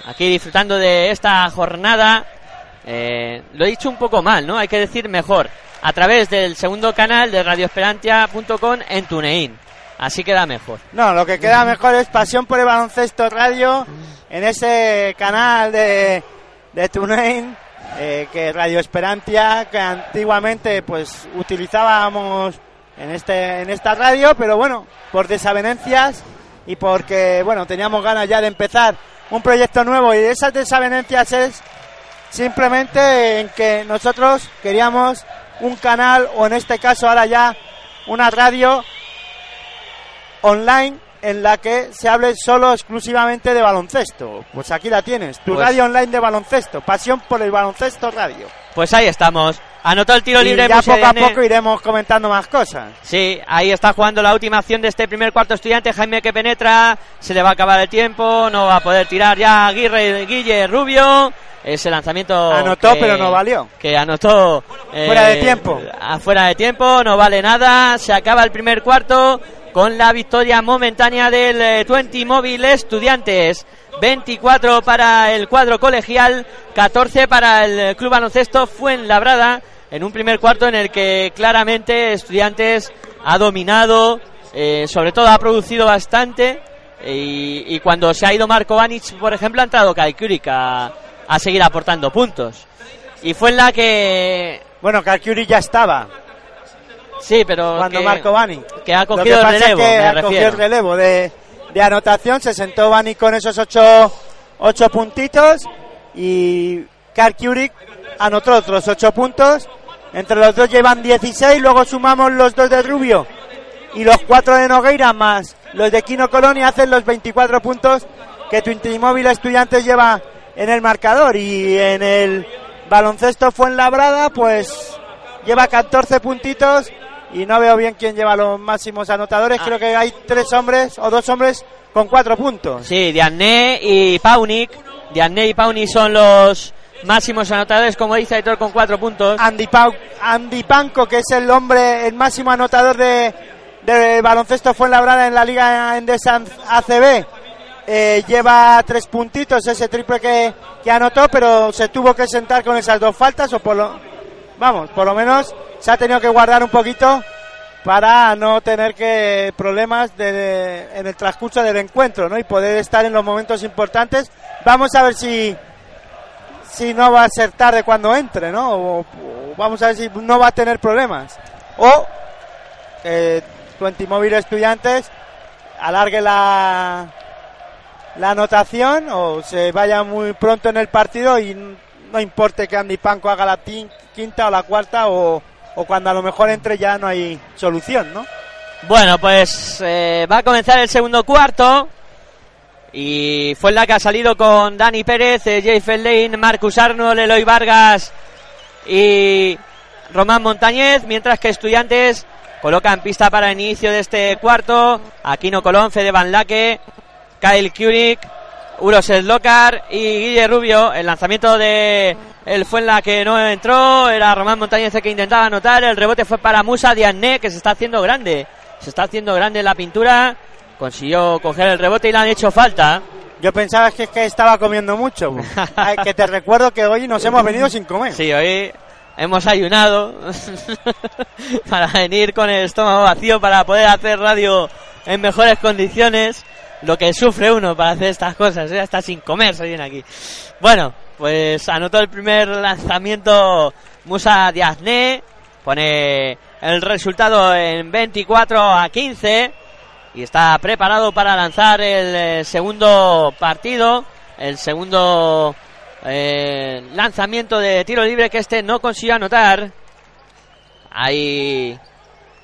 aquí 0.08 0.30
disfrutando 0.30 0.78
de 0.78 1.12
esta 1.12 1.50
jornada 1.50 2.26
eh, 2.86 3.42
lo 3.54 3.66
he 3.66 3.70
dicho 3.70 3.90
un 3.90 3.98
poco 3.98 4.22
mal, 4.22 4.46
¿no? 4.46 4.58
Hay 4.58 4.68
que 4.68 4.80
decir 4.80 5.10
mejor. 5.10 5.50
A 5.82 5.92
través 5.92 6.30
del 6.30 6.56
segundo 6.56 6.94
canal 6.94 7.32
de 7.32 7.44
radioesperantia.com 7.44 8.80
en 8.88 9.06
TuneIn. 9.06 9.60
Así 9.98 10.24
queda 10.24 10.46
mejor. 10.46 10.80
No, 10.94 11.14
lo 11.14 11.26
que 11.26 11.40
queda 11.40 11.66
mejor 11.66 11.96
es 11.96 12.08
Pasión 12.08 12.46
por 12.46 12.60
el 12.60 12.66
Baloncesto 12.66 13.30
Radio 13.30 13.86
en 14.30 14.44
ese 14.44 15.16
canal 15.18 15.72
de, 15.72 16.24
de 16.76 16.90
TuneIn, 16.90 17.56
eh, 17.98 18.28
que 18.32 18.52
Radio 18.52 18.80
Esperantia, 18.80 19.68
que 19.72 19.80
antiguamente 19.80 20.82
pues 20.82 21.28
utilizábamos 21.36 22.56
en, 22.98 23.12
este, 23.12 23.62
en 23.62 23.70
esta 23.70 23.96
radio, 23.96 24.36
pero 24.36 24.58
bueno, 24.58 24.86
por 25.12 25.28
desavenencias 25.28 26.22
y 26.68 26.76
porque, 26.76 27.42
bueno, 27.44 27.66
teníamos 27.66 28.04
ganas 28.04 28.28
ya 28.28 28.42
de 28.42 28.48
empezar 28.48 28.96
un 29.32 29.42
proyecto 29.42 29.86
nuevo. 29.86 30.14
Y 30.14 30.18
esas 30.18 30.52
desavenencias 30.54 31.32
es 31.32 31.62
simplemente 32.30 33.40
en 33.40 33.50
que 33.50 33.86
nosotros 33.88 34.50
queríamos 34.62 35.26
un 35.62 35.78
canal 35.78 36.30
o 36.36 36.46
en 36.46 36.54
este 36.54 36.78
caso 36.78 37.08
ahora 37.08 37.26
ya 37.26 37.56
una 38.08 38.30
radio 38.30 38.84
online 40.42 41.05
en 41.30 41.44
la 41.44 41.58
que 41.58 41.90
se 41.92 42.08
hable 42.10 42.34
solo 42.36 42.72
exclusivamente 42.74 43.54
de 43.54 43.62
baloncesto. 43.62 44.46
Pues 44.54 44.72
aquí 44.72 44.90
la 44.90 45.02
tienes, 45.02 45.40
tu 45.40 45.54
Pues- 45.56 45.66
radio 45.68 45.86
online 45.86 46.08
de 46.08 46.20
baloncesto, 46.20 46.82
pasión 46.82 47.20
por 47.28 47.42
el 47.42 47.52
baloncesto 47.52 48.12
radio. 48.12 48.48
Pues 48.74 48.94
ahí 48.94 49.08
estamos. 49.08 49.60
Anotó 49.84 50.14
el 50.16 50.24
tiro 50.24 50.42
Y 50.42 50.46
libre 50.46 50.68
ya 50.68 50.78
Musa 50.78 50.96
poco 50.96 51.06
a 51.06 51.14
poco 51.14 51.44
iremos 51.44 51.82
comentando 51.82 52.28
más 52.28 52.48
cosas. 52.48 52.90
Sí, 53.04 53.40
ahí 53.48 53.72
está 53.72 53.94
jugando 53.94 54.22
la 54.22 54.34
última 54.34 54.58
acción 54.58 54.82
de 54.82 54.88
este 54.90 55.08
primer 55.08 55.32
cuarto 55.32 55.54
estudiante. 55.54 55.94
Jaime 55.94 56.22
que 56.22 56.34
penetra. 56.34 56.98
Se 57.20 57.34
le 57.34 57.42
va 57.44 57.50
a 57.50 57.54
acabar 57.54 57.80
el 57.80 57.88
tiempo. 57.88 58.50
No 58.52 58.66
va 58.66 58.78
a 58.78 58.80
poder 58.82 59.08
tirar 59.08 59.38
ya 59.38 59.68
Aguirre, 59.68 60.26
Guille 60.26 60.68
Rubio. 60.68 61.32
Ese 61.64 61.90
lanzamiento. 61.90 62.52
Anotó, 62.52 62.94
que- 62.94 63.00
pero 63.00 63.18
no 63.18 63.32
valió. 63.32 63.68
Que 63.80 63.96
anotó. 63.96 64.64
eh, 64.92 65.06
Fuera 65.06 65.28
de 65.28 65.36
tiempo. 65.38 65.80
Afuera 66.02 66.48
de 66.48 66.56
tiempo. 66.56 67.04
No 67.04 67.16
vale 67.16 67.42
nada. 67.42 67.98
Se 67.98 68.12
acaba 68.12 68.44
el 68.44 68.52
primer 68.52 68.82
cuarto. 68.84 69.40
Con 69.76 69.98
la 69.98 70.14
victoria 70.14 70.62
momentánea 70.62 71.30
del 71.30 71.60
eh, 71.60 71.84
20 71.84 72.26
Móvil 72.26 72.64
Estudiantes. 72.64 73.66
24 74.00 74.82
para 74.82 75.34
el 75.34 75.50
cuadro 75.50 75.82
colegial. 75.82 76.48
14 76.74 77.28
para 77.28 77.66
el 77.66 77.80
eh, 77.82 77.96
Club 77.98 78.12
Baloncesto 78.12 78.68
Fuenlabrada 78.68 79.62
en 79.92 80.06
un 80.06 80.14
primer 80.14 80.40
cuarto 80.40 80.66
en 80.70 80.76
el 80.76 80.92
que 80.92 81.34
claramente 81.36 82.14
Estudiantes 82.14 82.94
ha 83.26 83.38
dominado, 83.38 84.22
eh, 84.54 84.86
sobre 84.88 85.12
todo 85.12 85.28
ha 85.28 85.38
producido 85.40 85.86
bastante 85.86 86.62
eh, 87.02 87.66
y, 87.68 87.78
cuando 87.82 88.14
se 88.14 88.26
ha 88.26 88.34
ido 88.34 88.48
Marco 88.48 88.80
por 89.20 89.34
ejemplo, 89.34 89.60
ha 89.60 89.66
entrado 89.66 89.94
Kai 89.94 90.14
Kurik 90.14 90.48
a, 90.48 90.94
a 91.28 91.38
seguir 91.38 91.62
aportando 91.62 92.14
puntos. 92.14 92.66
Y 93.24 93.34
fue 93.34 93.50
en 93.50 93.58
la 93.58 93.74
que... 93.74 94.62
Bueno, 94.82 95.04
Calcuri 95.04 95.46
ya 95.46 95.58
estaba 95.58 96.08
Sí, 97.26 97.44
pero 97.46 97.78
cuando 97.78 98.00
que, 98.00 98.06
Marco 98.06 98.32
Bani. 98.32 98.62
que 98.86 98.94
ha 98.94 99.00
Lo 99.02 99.08
que 99.08 99.14
cogido 99.16 99.38
el 99.38 99.42
pasa 99.42 99.58
relevo, 99.58 99.82
es 99.82 99.88
que 99.88 99.98
me 99.98 100.06
ha 100.06 100.10
cogido 100.12 100.30
refiero. 100.30 100.48
el 100.48 100.58
relevo 100.58 100.96
de, 100.96 101.32
de 101.74 101.82
anotación, 101.82 102.42
se 102.42 102.54
sentó 102.54 102.90
Bani 102.90 103.16
con 103.16 103.34
esos 103.34 103.58
ocho, 103.58 104.12
ocho 104.60 104.90
puntitos 104.90 105.64
y 106.14 106.82
Karl 107.16 107.36
Kurik 107.36 107.74
anotó 108.20 108.56
otros 108.56 108.88
ocho 108.88 109.12
puntos. 109.12 109.68
Entre 110.14 110.38
los 110.38 110.56
dos 110.56 110.70
llevan 110.70 111.02
16, 111.04 111.62
luego 111.62 111.84
sumamos 111.84 112.32
los 112.32 112.56
dos 112.56 112.70
de 112.70 112.82
Rubio 112.84 113.28
y 113.96 114.04
los 114.04 114.18
cuatro 114.28 114.56
de 114.56 114.68
Nogueira 114.68 115.12
más 115.14 115.56
los 115.74 115.92
de 115.92 116.02
Quino 116.04 116.30
Colonia 116.30 116.70
hacen 116.70 116.90
los 116.90 117.04
24 117.04 117.62
puntos 117.62 118.06
que 118.50 118.62
tu 118.62 118.70
Intimóvil 118.70 119.26
Estudiantes 119.28 119.84
lleva 119.84 120.22
en 120.56 120.70
el 120.70 120.82
marcador 120.82 121.36
y 121.36 121.78
en 121.78 122.02
el 122.02 122.48
baloncesto 122.90 123.52
Fuenlabrada 123.52 124.30
pues 124.30 124.98
lleva 125.46 125.68
14 125.68 126.22
puntitos 126.22 126.90
y 127.34 127.46
no 127.46 127.60
veo 127.60 127.76
bien 127.78 127.96
quién 127.98 128.16
lleva 128.16 128.36
los 128.36 128.60
máximos 128.60 129.10
anotadores. 129.10 129.60
Ah. 129.62 129.64
Creo 129.66 129.80
que 129.80 129.96
hay 129.96 130.14
tres 130.26 130.52
hombres 130.54 130.98
o 131.00 131.10
dos 131.10 131.28
hombres 131.30 131.66
con 131.94 132.08
cuatro 132.08 132.36
puntos. 132.38 132.86
Sí, 132.86 133.12
Diané 133.12 133.80
y 133.82 134.20
Paunik. 134.20 134.72
Diané 135.14 135.48
y 135.48 135.54
Paunik 135.54 135.88
son 135.88 136.14
los 136.14 136.74
máximos 137.04 137.52
anotadores, 137.52 137.96
como 137.96 138.16
dice 138.16 138.36
Aitor, 138.36 138.58
con 138.58 138.72
cuatro 138.72 139.00
puntos. 139.00 139.40
Andy, 139.40 139.68
Pau, 139.68 139.94
Andy 140.22 140.64
Panco, 140.64 141.06
que 141.08 141.20
es 141.20 141.32
el 141.32 141.50
hombre, 141.50 142.08
el 142.08 142.14
máximo 142.14 142.52
anotador 142.52 142.98
de, 142.98 143.34
de 143.84 144.22
baloncesto 144.22 144.74
Fuenlabrada 144.74 145.28
en 145.28 145.34
la 145.34 145.46
Liga 145.46 145.98
Endesa 145.98 146.42
ACB, 146.68 147.26
eh, 147.88 148.24
lleva 148.28 148.82
tres 148.86 149.08
puntitos 149.08 149.66
ese 149.68 149.88
triple 149.88 150.20
que, 150.20 150.54
que 150.84 150.92
anotó, 150.92 151.28
pero 151.30 151.72
se 151.72 151.90
tuvo 151.90 152.14
que 152.16 152.28
sentar 152.28 152.64
con 152.64 152.76
esas 152.78 153.00
dos 153.00 153.16
faltas, 153.16 153.54
o 153.54 153.60
por 153.60 153.76
lo, 153.76 154.00
vamos, 154.58 154.90
por 154.92 155.06
lo 155.06 155.14
menos 155.14 155.54
se 155.80 155.92
ha 155.92 155.98
tenido 155.98 156.20
que 156.20 156.28
guardar 156.30 156.64
un 156.64 156.70
poquito 156.70 157.24
para 157.84 158.36
no 158.36 158.62
tener 158.62 158.96
que 158.96 159.54
problemas 159.56 160.16
de- 160.18 160.90
en 160.98 161.06
el 161.06 161.16
transcurso 161.16 161.62
del 161.62 161.78
encuentro, 161.78 162.28
¿no? 162.28 162.38
Y 162.38 162.44
poder 162.44 162.78
estar 162.78 163.06
en 163.06 163.14
los 163.14 163.24
momentos 163.24 163.62
importantes. 163.64 164.32
Vamos 164.66 164.94
a 164.96 165.04
ver 165.04 165.14
si 165.14 165.56
si 166.72 166.94
no 166.94 167.12
va 167.12 167.24
a 167.24 167.30
ser 167.30 167.52
tarde 167.52 167.84
cuando 167.84 168.14
entre, 168.16 168.52
¿no? 168.52 168.74
O, 169.00 169.06
vamos 169.56 169.82
a 169.82 169.88
ver 169.88 169.96
si 169.96 170.10
no 170.16 170.40
va 170.40 170.48
a 170.48 170.52
tener 170.52 170.80
problemas. 170.80 171.38
O 171.78 172.06
eh, 173.04 173.42
Móvil 174.08 174.34
Estudiantes 174.34 175.10
alargue 175.80 176.22
la 176.22 177.08
la 178.18 178.32
anotación 178.32 179.08
o 179.12 179.42
se 179.44 179.72
vaya 179.74 180.04
muy 180.04 180.34
pronto 180.34 180.70
en 180.70 180.78
el 180.78 180.88
partido 180.88 181.38
y 181.38 181.78
no 182.16 182.22
importe 182.22 182.66
que 182.66 182.78
Andy 182.78 182.96
Panco 182.96 183.30
haga 183.30 183.46
la 183.46 183.60
quinta 184.16 184.48
o 184.48 184.50
la 184.50 184.64
cuarta 184.64 185.10
o, 185.10 185.44
o 185.76 185.86
cuando 185.86 186.10
a 186.10 186.14
lo 186.14 186.22
mejor 186.22 186.50
entre 186.50 186.78
ya 186.78 186.98
no 186.98 187.08
hay 187.08 187.38
solución, 187.58 188.14
¿no? 188.14 188.26
Bueno, 188.84 189.18
pues 189.18 189.82
eh, 189.82 190.26
va 190.32 190.38
a 190.38 190.44
comenzar 190.44 190.80
el 190.80 190.88
segundo 190.88 191.26
cuarto. 191.26 191.90
Y 192.94 193.54
fue 193.60 193.74
la 193.74 193.86
que 193.86 193.92
ha 193.92 194.00
salido 194.00 194.38
con 194.38 194.78
Dani 194.78 195.04
Pérez, 195.04 195.46
eh, 195.48 195.62
Jay 195.62 195.82
Feldane, 195.82 196.38
Marcus 196.38 196.78
Arnold, 196.78 197.20
Eloy 197.20 197.44
Vargas 197.44 198.14
y 198.86 199.58
Román 200.14 200.42
Montañez. 200.42 201.04
Mientras 201.06 201.38
que 201.38 201.50
Estudiantes 201.50 202.26
colocan 202.62 203.02
pista 203.02 203.30
para 203.30 203.52
el 203.52 203.60
inicio 203.60 203.92
de 203.92 204.00
este 204.00 204.38
cuarto. 204.38 205.02
Aquino 205.22 205.62
Colón, 205.62 205.92
Fede 205.92 206.12
Van 206.12 206.32
Laque, 206.32 206.80
Kyle 207.42 207.74
Kurik, 207.74 208.20
Uros 208.80 209.06
Slocar 209.06 209.86
y 209.90 209.98
Guille 209.98 210.48
Rubio. 210.48 210.94
El 210.94 211.06
lanzamiento 211.06 211.58
de 211.58 212.16
él 212.46 212.66
fue 212.66 212.82
en 212.82 212.86
la 212.86 213.02
que 213.02 213.24
no 213.26 213.40
entró. 213.40 214.10
Era 214.10 214.36
Román 214.36 214.60
Montañez 214.60 214.94
el 214.94 215.02
que 215.02 215.12
intentaba 215.12 215.46
anotar. 215.46 215.84
El 215.84 215.98
rebote 215.98 216.26
fue 216.26 216.38
para 216.38 216.64
Musa 216.64 216.94
Diané, 216.94 217.40
que 217.40 217.50
se 217.50 217.58
está 217.58 217.72
haciendo 217.72 218.02
grande. 218.02 218.48
Se 218.80 218.90
está 218.90 219.04
haciendo 219.04 219.34
grande 219.34 219.64
la 219.64 219.76
pintura. 219.76 220.36
Consiguió 220.78 221.40
coger 221.40 221.70
el 221.70 221.80
rebote 221.80 222.10
y 222.10 222.12
le 222.12 222.18
han 222.18 222.28
hecho 222.28 222.52
falta. 222.52 223.02
Yo 223.42 223.52
pensaba 223.54 223.92
que 223.92 224.04
es 224.04 224.10
que 224.10 224.26
estaba 224.26 224.58
comiendo 224.58 224.98
mucho. 224.98 225.36
Ay, 225.76 225.98
que 226.04 226.14
te 226.14 226.28
recuerdo 226.28 226.72
que 226.72 226.86
hoy 226.86 227.08
nos 227.08 227.24
hemos 227.26 227.44
venido 227.44 227.70
sin 227.70 227.84
comer. 227.84 228.14
Sí, 228.14 228.32
hoy 228.32 228.72
hemos 229.18 229.48
ayunado 229.48 230.16
para 231.70 231.88
venir 231.88 232.34
con 232.34 232.50
el 232.50 232.66
estómago 232.66 233.04
vacío 233.04 233.40
para 233.40 233.64
poder 233.64 233.88
hacer 233.88 234.20
radio 234.20 234.70
en 235.06 235.22
mejores 235.22 235.60
condiciones. 235.60 236.44
Lo 236.82 236.98
que 236.98 237.14
sufre 237.14 237.52
uno 237.52 237.76
para 237.76 237.92
hacer 237.92 238.10
estas 238.10 238.36
cosas, 238.36 238.72
¿eh? 238.72 238.80
hasta 238.80 239.02
sin 239.02 239.22
comer 239.22 239.56
se 239.56 239.66
viene 239.66 239.84
aquí. 239.84 240.04
Bueno, 240.60 240.94
pues 241.18 241.68
anotó 241.70 242.00
el 242.00 242.10
primer 242.10 242.48
lanzamiento 242.48 243.74
Musa 244.06 244.52
Diazné, 244.52 245.24
pone 245.64 246.38
el 246.62 246.82
resultado 246.82 247.56
en 247.56 247.92
24 247.92 248.62
a 248.62 248.90
15 248.90 249.54
y 250.16 250.24
está 250.24 250.58
preparado 250.60 251.12
para 251.12 251.36
lanzar 251.36 251.82
el 251.82 252.16
eh, 252.16 252.44
segundo 252.44 253.34
partido, 253.38 254.06
el 254.38 254.58
segundo 254.58 255.56
eh, 256.06 256.88
lanzamiento 256.94 257.60
de 257.60 257.84
tiro 257.84 258.04
libre 258.04 258.30
que 258.30 258.38
este 258.38 258.62
no 258.62 258.80
consiguió 258.80 259.16
anotar. 259.16 259.72
Ahí 260.92 261.78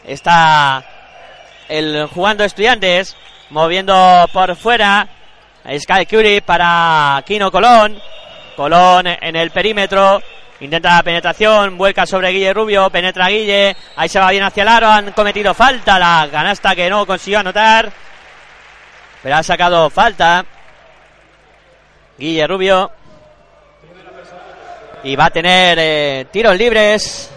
está 0.03 0.83
el 1.69 2.07
jugando 2.07 2.43
estudiantes, 2.43 3.15
moviendo 3.51 4.27
por 4.33 4.55
fuera. 4.55 5.07
Sky 5.77 6.05
Curie 6.07 6.41
para 6.41 7.23
Kino 7.25 7.51
Colón. 7.51 8.01
Colón 8.55 9.07
en 9.07 9.35
el 9.35 9.51
perímetro. 9.51 10.21
Intenta 10.59 10.97
la 10.97 11.03
penetración, 11.03 11.75
vuelca 11.75 12.05
sobre 12.05 12.29
Guille 12.29 12.53
Rubio, 12.53 12.87
penetra 12.91 13.29
Guille, 13.29 13.75
ahí 13.95 14.07
se 14.07 14.19
va 14.19 14.29
bien 14.29 14.43
hacia 14.43 14.61
el 14.61 14.69
aro, 14.69 14.89
han 14.89 15.11
cometido 15.11 15.55
falta, 15.55 15.97
la 15.97 16.27
canasta 16.31 16.75
que 16.75 16.87
no 16.87 17.03
consiguió 17.07 17.39
anotar, 17.39 17.91
pero 19.23 19.37
ha 19.37 19.41
sacado 19.41 19.89
falta. 19.89 20.45
Guille 22.15 22.45
Rubio. 22.45 22.91
Y 25.03 25.15
va 25.15 25.25
a 25.25 25.31
tener 25.31 25.79
eh, 25.81 26.27
tiros 26.31 26.55
libres. 26.55 27.31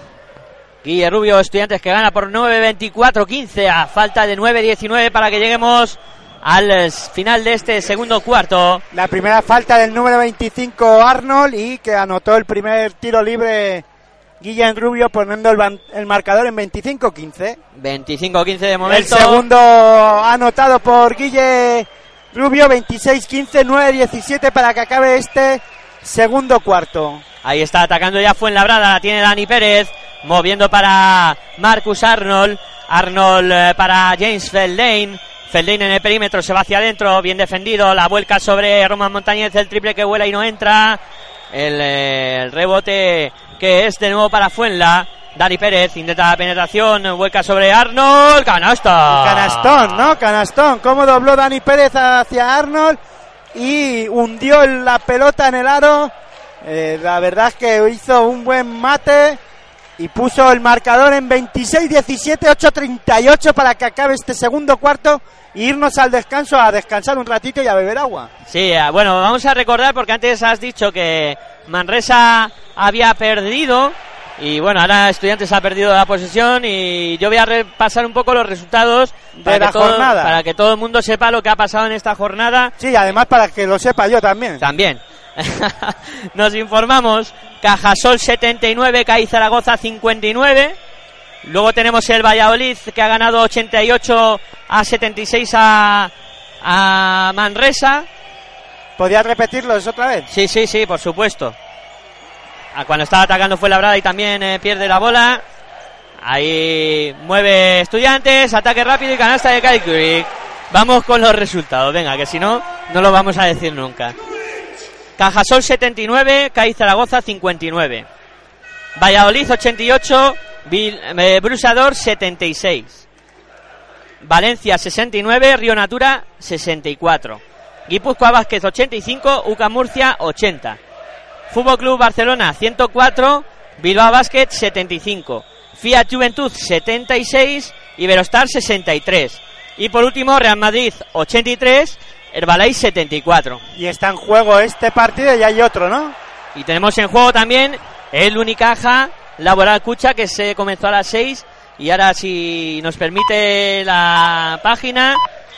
Guille 0.84 1.08
Rubio, 1.08 1.40
estudiantes 1.40 1.80
que 1.80 1.90
gana 1.90 2.10
por 2.10 2.30
9-24-15 2.30 3.68
a 3.70 3.86
falta 3.86 4.26
de 4.26 4.36
9-19 4.36 5.10
para 5.10 5.30
que 5.30 5.38
lleguemos 5.38 5.98
al 6.42 6.92
final 6.92 7.42
de 7.42 7.54
este 7.54 7.80
segundo 7.80 8.20
cuarto. 8.20 8.82
La 8.92 9.08
primera 9.08 9.40
falta 9.40 9.78
del 9.78 9.94
número 9.94 10.18
25 10.18 11.00
Arnold 11.00 11.54
y 11.54 11.78
que 11.78 11.94
anotó 11.94 12.36
el 12.36 12.44
primer 12.44 12.92
tiro 12.92 13.22
libre 13.22 13.82
Guillén 14.40 14.76
Rubio 14.76 15.08
poniendo 15.08 15.50
el, 15.50 15.80
el 15.94 16.04
marcador 16.04 16.46
en 16.48 16.56
25-15. 16.56 17.56
25-15 17.82 18.58
de 18.58 18.72
El 18.72 18.78
momento. 18.78 19.16
segundo 19.16 19.56
anotado 19.58 20.80
por 20.80 21.16
Guille 21.16 21.86
Rubio 22.34 22.68
26-15, 22.68 23.64
9-17 23.64 24.52
para 24.52 24.74
que 24.74 24.80
acabe 24.80 25.16
este 25.16 25.62
segundo 26.02 26.60
cuarto. 26.60 27.22
Ahí 27.42 27.62
está 27.62 27.82
atacando 27.82 28.20
ya 28.20 28.34
Fuenlabrada, 28.34 28.92
la 28.92 29.00
tiene 29.00 29.20
Dani 29.20 29.46
Pérez, 29.46 29.88
moviendo 30.24 30.68
para 30.68 31.36
Marcus 31.58 32.02
Arnold, 32.02 32.58
Arnold 32.88 33.52
eh, 33.52 33.74
para 33.76 34.14
James 34.18 34.50
Feldane, 34.50 35.18
Feldane 35.50 35.86
en 35.86 35.92
el 35.92 36.00
perímetro, 36.00 36.42
se 36.42 36.52
va 36.52 36.60
hacia 36.60 36.78
adentro, 36.78 37.20
bien 37.22 37.36
defendido, 37.36 37.94
la 37.94 38.08
vuelca 38.08 38.40
sobre 38.40 38.86
Roman 38.88 39.12
Montañez, 39.12 39.54
el 39.54 39.68
triple 39.68 39.94
que 39.94 40.04
vuela 40.04 40.26
y 40.26 40.32
no 40.32 40.42
entra, 40.42 40.98
el, 41.52 41.78
eh, 41.80 42.48
rebote 42.50 43.32
que 43.58 43.86
es 43.86 43.98
de 43.98 44.10
nuevo 44.10 44.28
para 44.28 44.50
Fuenla, 44.50 45.06
Dani 45.36 45.58
Pérez 45.58 45.96
intenta 45.96 46.30
la 46.30 46.36
penetración, 46.36 47.16
vuelca 47.16 47.42
sobre 47.42 47.72
Arnold, 47.72 48.44
canasta. 48.44 49.22
Canastón, 49.24 49.96
¿no? 49.96 50.18
Canastón. 50.18 50.78
Cómo 50.78 51.04
dobló 51.04 51.34
Dani 51.34 51.60
Pérez 51.60 51.92
hacia 51.94 52.56
Arnold 52.56 52.98
y 53.54 54.06
hundió 54.08 54.64
la 54.64 55.00
pelota 55.00 55.48
en 55.48 55.54
el 55.56 55.66
aro. 55.66 56.10
Eh, 56.66 57.00
la 57.02 57.18
verdad 57.18 57.48
es 57.48 57.54
que 57.54 57.90
hizo 57.90 58.26
un 58.28 58.44
buen 58.44 58.80
mate 58.80 59.38
y 59.98 60.08
puso 60.08 60.50
el 60.50 60.60
marcador 60.60 61.12
en 61.12 61.28
26-17, 61.28 62.38
8-38 63.08 63.52
para 63.52 63.74
que 63.74 63.84
acabe 63.84 64.14
este 64.14 64.34
segundo 64.34 64.76
cuarto 64.76 65.20
e 65.54 65.62
irnos 65.62 65.96
al 65.98 66.10
descanso 66.10 66.58
a 66.58 66.72
descansar 66.72 67.16
un 67.18 67.26
ratito 67.26 67.62
y 67.62 67.68
a 67.68 67.74
beber 67.74 67.98
agua. 67.98 68.28
Sí, 68.46 68.72
eh, 68.72 68.90
bueno, 68.90 69.20
vamos 69.20 69.44
a 69.46 69.54
recordar 69.54 69.94
porque 69.94 70.12
antes 70.12 70.42
has 70.42 70.60
dicho 70.60 70.90
que 70.90 71.36
Manresa 71.68 72.50
había 72.76 73.14
perdido 73.14 73.92
y 74.40 74.58
bueno, 74.58 74.80
ahora 74.80 75.10
Estudiantes 75.10 75.52
ha 75.52 75.60
perdido 75.60 75.94
la 75.94 76.06
posesión 76.06 76.64
y 76.64 77.16
yo 77.18 77.28
voy 77.28 77.36
a 77.38 77.44
repasar 77.46 78.04
un 78.04 78.12
poco 78.12 78.34
los 78.34 78.44
resultados 78.44 79.14
De 79.32 79.58
la 79.60 79.70
todo, 79.70 79.84
jornada. 79.90 80.24
para 80.24 80.42
que 80.42 80.54
todo 80.54 80.72
el 80.72 80.76
mundo 80.78 81.00
sepa 81.02 81.30
lo 81.30 81.40
que 81.40 81.50
ha 81.50 81.56
pasado 81.56 81.86
en 81.86 81.92
esta 81.92 82.16
jornada 82.16 82.72
Sí, 82.76 82.96
además 82.96 83.26
para 83.26 83.46
que 83.48 83.64
lo 83.64 83.78
sepa 83.78 84.08
yo 84.08 84.20
también. 84.20 84.58
también. 84.58 85.00
Nos 86.34 86.54
informamos, 86.54 87.34
Cajasol 87.60 88.18
79, 88.18 89.04
CAI 89.04 89.26
Zaragoza 89.26 89.76
59. 89.76 90.76
Luego 91.44 91.72
tenemos 91.72 92.08
el 92.10 92.24
Valladolid 92.24 92.78
que 92.94 93.02
ha 93.02 93.08
ganado 93.08 93.42
88 93.42 94.40
a 94.68 94.84
76 94.84 95.50
a, 95.54 96.10
a 96.62 97.32
Manresa. 97.34 98.04
¿Podrías 98.96 99.26
repetirlos 99.26 99.86
otra 99.86 100.08
vez? 100.08 100.24
Sí, 100.28 100.48
sí, 100.48 100.66
sí, 100.66 100.86
por 100.86 100.98
supuesto. 100.98 101.54
Ah, 102.76 102.84
Cuando 102.84 103.04
estaba 103.04 103.24
atacando 103.24 103.56
fue 103.56 103.68
labrada 103.68 103.96
y 103.96 104.02
también 104.02 104.42
eh, 104.42 104.58
pierde 104.60 104.88
la 104.88 104.98
bola. 104.98 105.42
Ahí 106.22 107.14
mueve 107.24 107.80
estudiantes, 107.80 108.54
ataque 108.54 108.82
rápido 108.82 109.12
y 109.12 109.18
canasta 109.18 109.50
de 109.50 109.80
Kurik. 109.80 110.26
Vamos 110.72 111.04
con 111.04 111.20
los 111.20 111.34
resultados, 111.34 111.92
venga, 111.92 112.16
que 112.16 112.24
si 112.24 112.38
no, 112.38 112.62
no 112.92 113.00
lo 113.00 113.12
vamos 113.12 113.36
a 113.36 113.44
decir 113.44 113.72
nunca. 113.72 114.14
Cajasol 115.16 115.62
79, 115.62 116.50
CAI 116.52 116.72
Zaragoza 116.74 117.22
59. 117.22 118.06
Valladolid 118.96 119.50
88, 119.50 120.34
Vil- 120.66 121.00
eh, 121.18 121.40
Brusador 121.40 121.94
76. 121.94 123.06
Valencia 124.22 124.78
69, 124.78 125.56
Río 125.56 125.74
Natura 125.74 126.24
64. 126.38 127.40
Guipúzcoa 127.88 128.30
Vázquez 128.30 128.64
85, 128.64 129.42
UCA 129.46 129.68
Murcia 129.68 130.16
80. 130.18 130.78
Fútbol 131.52 131.76
Club 131.78 131.98
Barcelona 131.98 132.54
104, 132.54 133.44
Bilbao 133.82 134.10
Basket 134.10 134.50
75. 134.50 135.44
Fiat 135.74 136.08
Juventud 136.10 136.50
76, 136.50 137.74
Iberostar 137.98 138.48
63. 138.48 139.40
Y 139.76 139.88
por 139.90 140.04
último 140.04 140.38
Real 140.38 140.56
Madrid 140.56 140.94
83, 141.12 141.98
Herbalife 142.34 142.80
74. 142.80 143.60
Y 143.78 143.86
está 143.86 144.08
en 144.08 144.16
juego 144.16 144.58
este 144.58 144.90
partido 144.90 145.34
y 145.34 145.42
hay 145.42 145.62
otro, 145.62 145.88
¿no? 145.88 146.12
Y 146.56 146.64
tenemos 146.64 146.98
en 146.98 147.08
juego 147.08 147.32
también 147.32 147.76
el 148.12 148.36
Unicaja 148.36 149.08
Laboral 149.38 149.82
Cucha 149.82 150.14
que 150.14 150.28
se 150.28 150.54
comenzó 150.54 150.88
a 150.88 150.92
las 150.92 151.06
6 151.06 151.46
y 151.78 151.90
ahora 151.90 152.12
si 152.14 152.80
nos 152.82 152.96
permite 152.96 153.84
la 153.84 154.60
página 154.62 155.16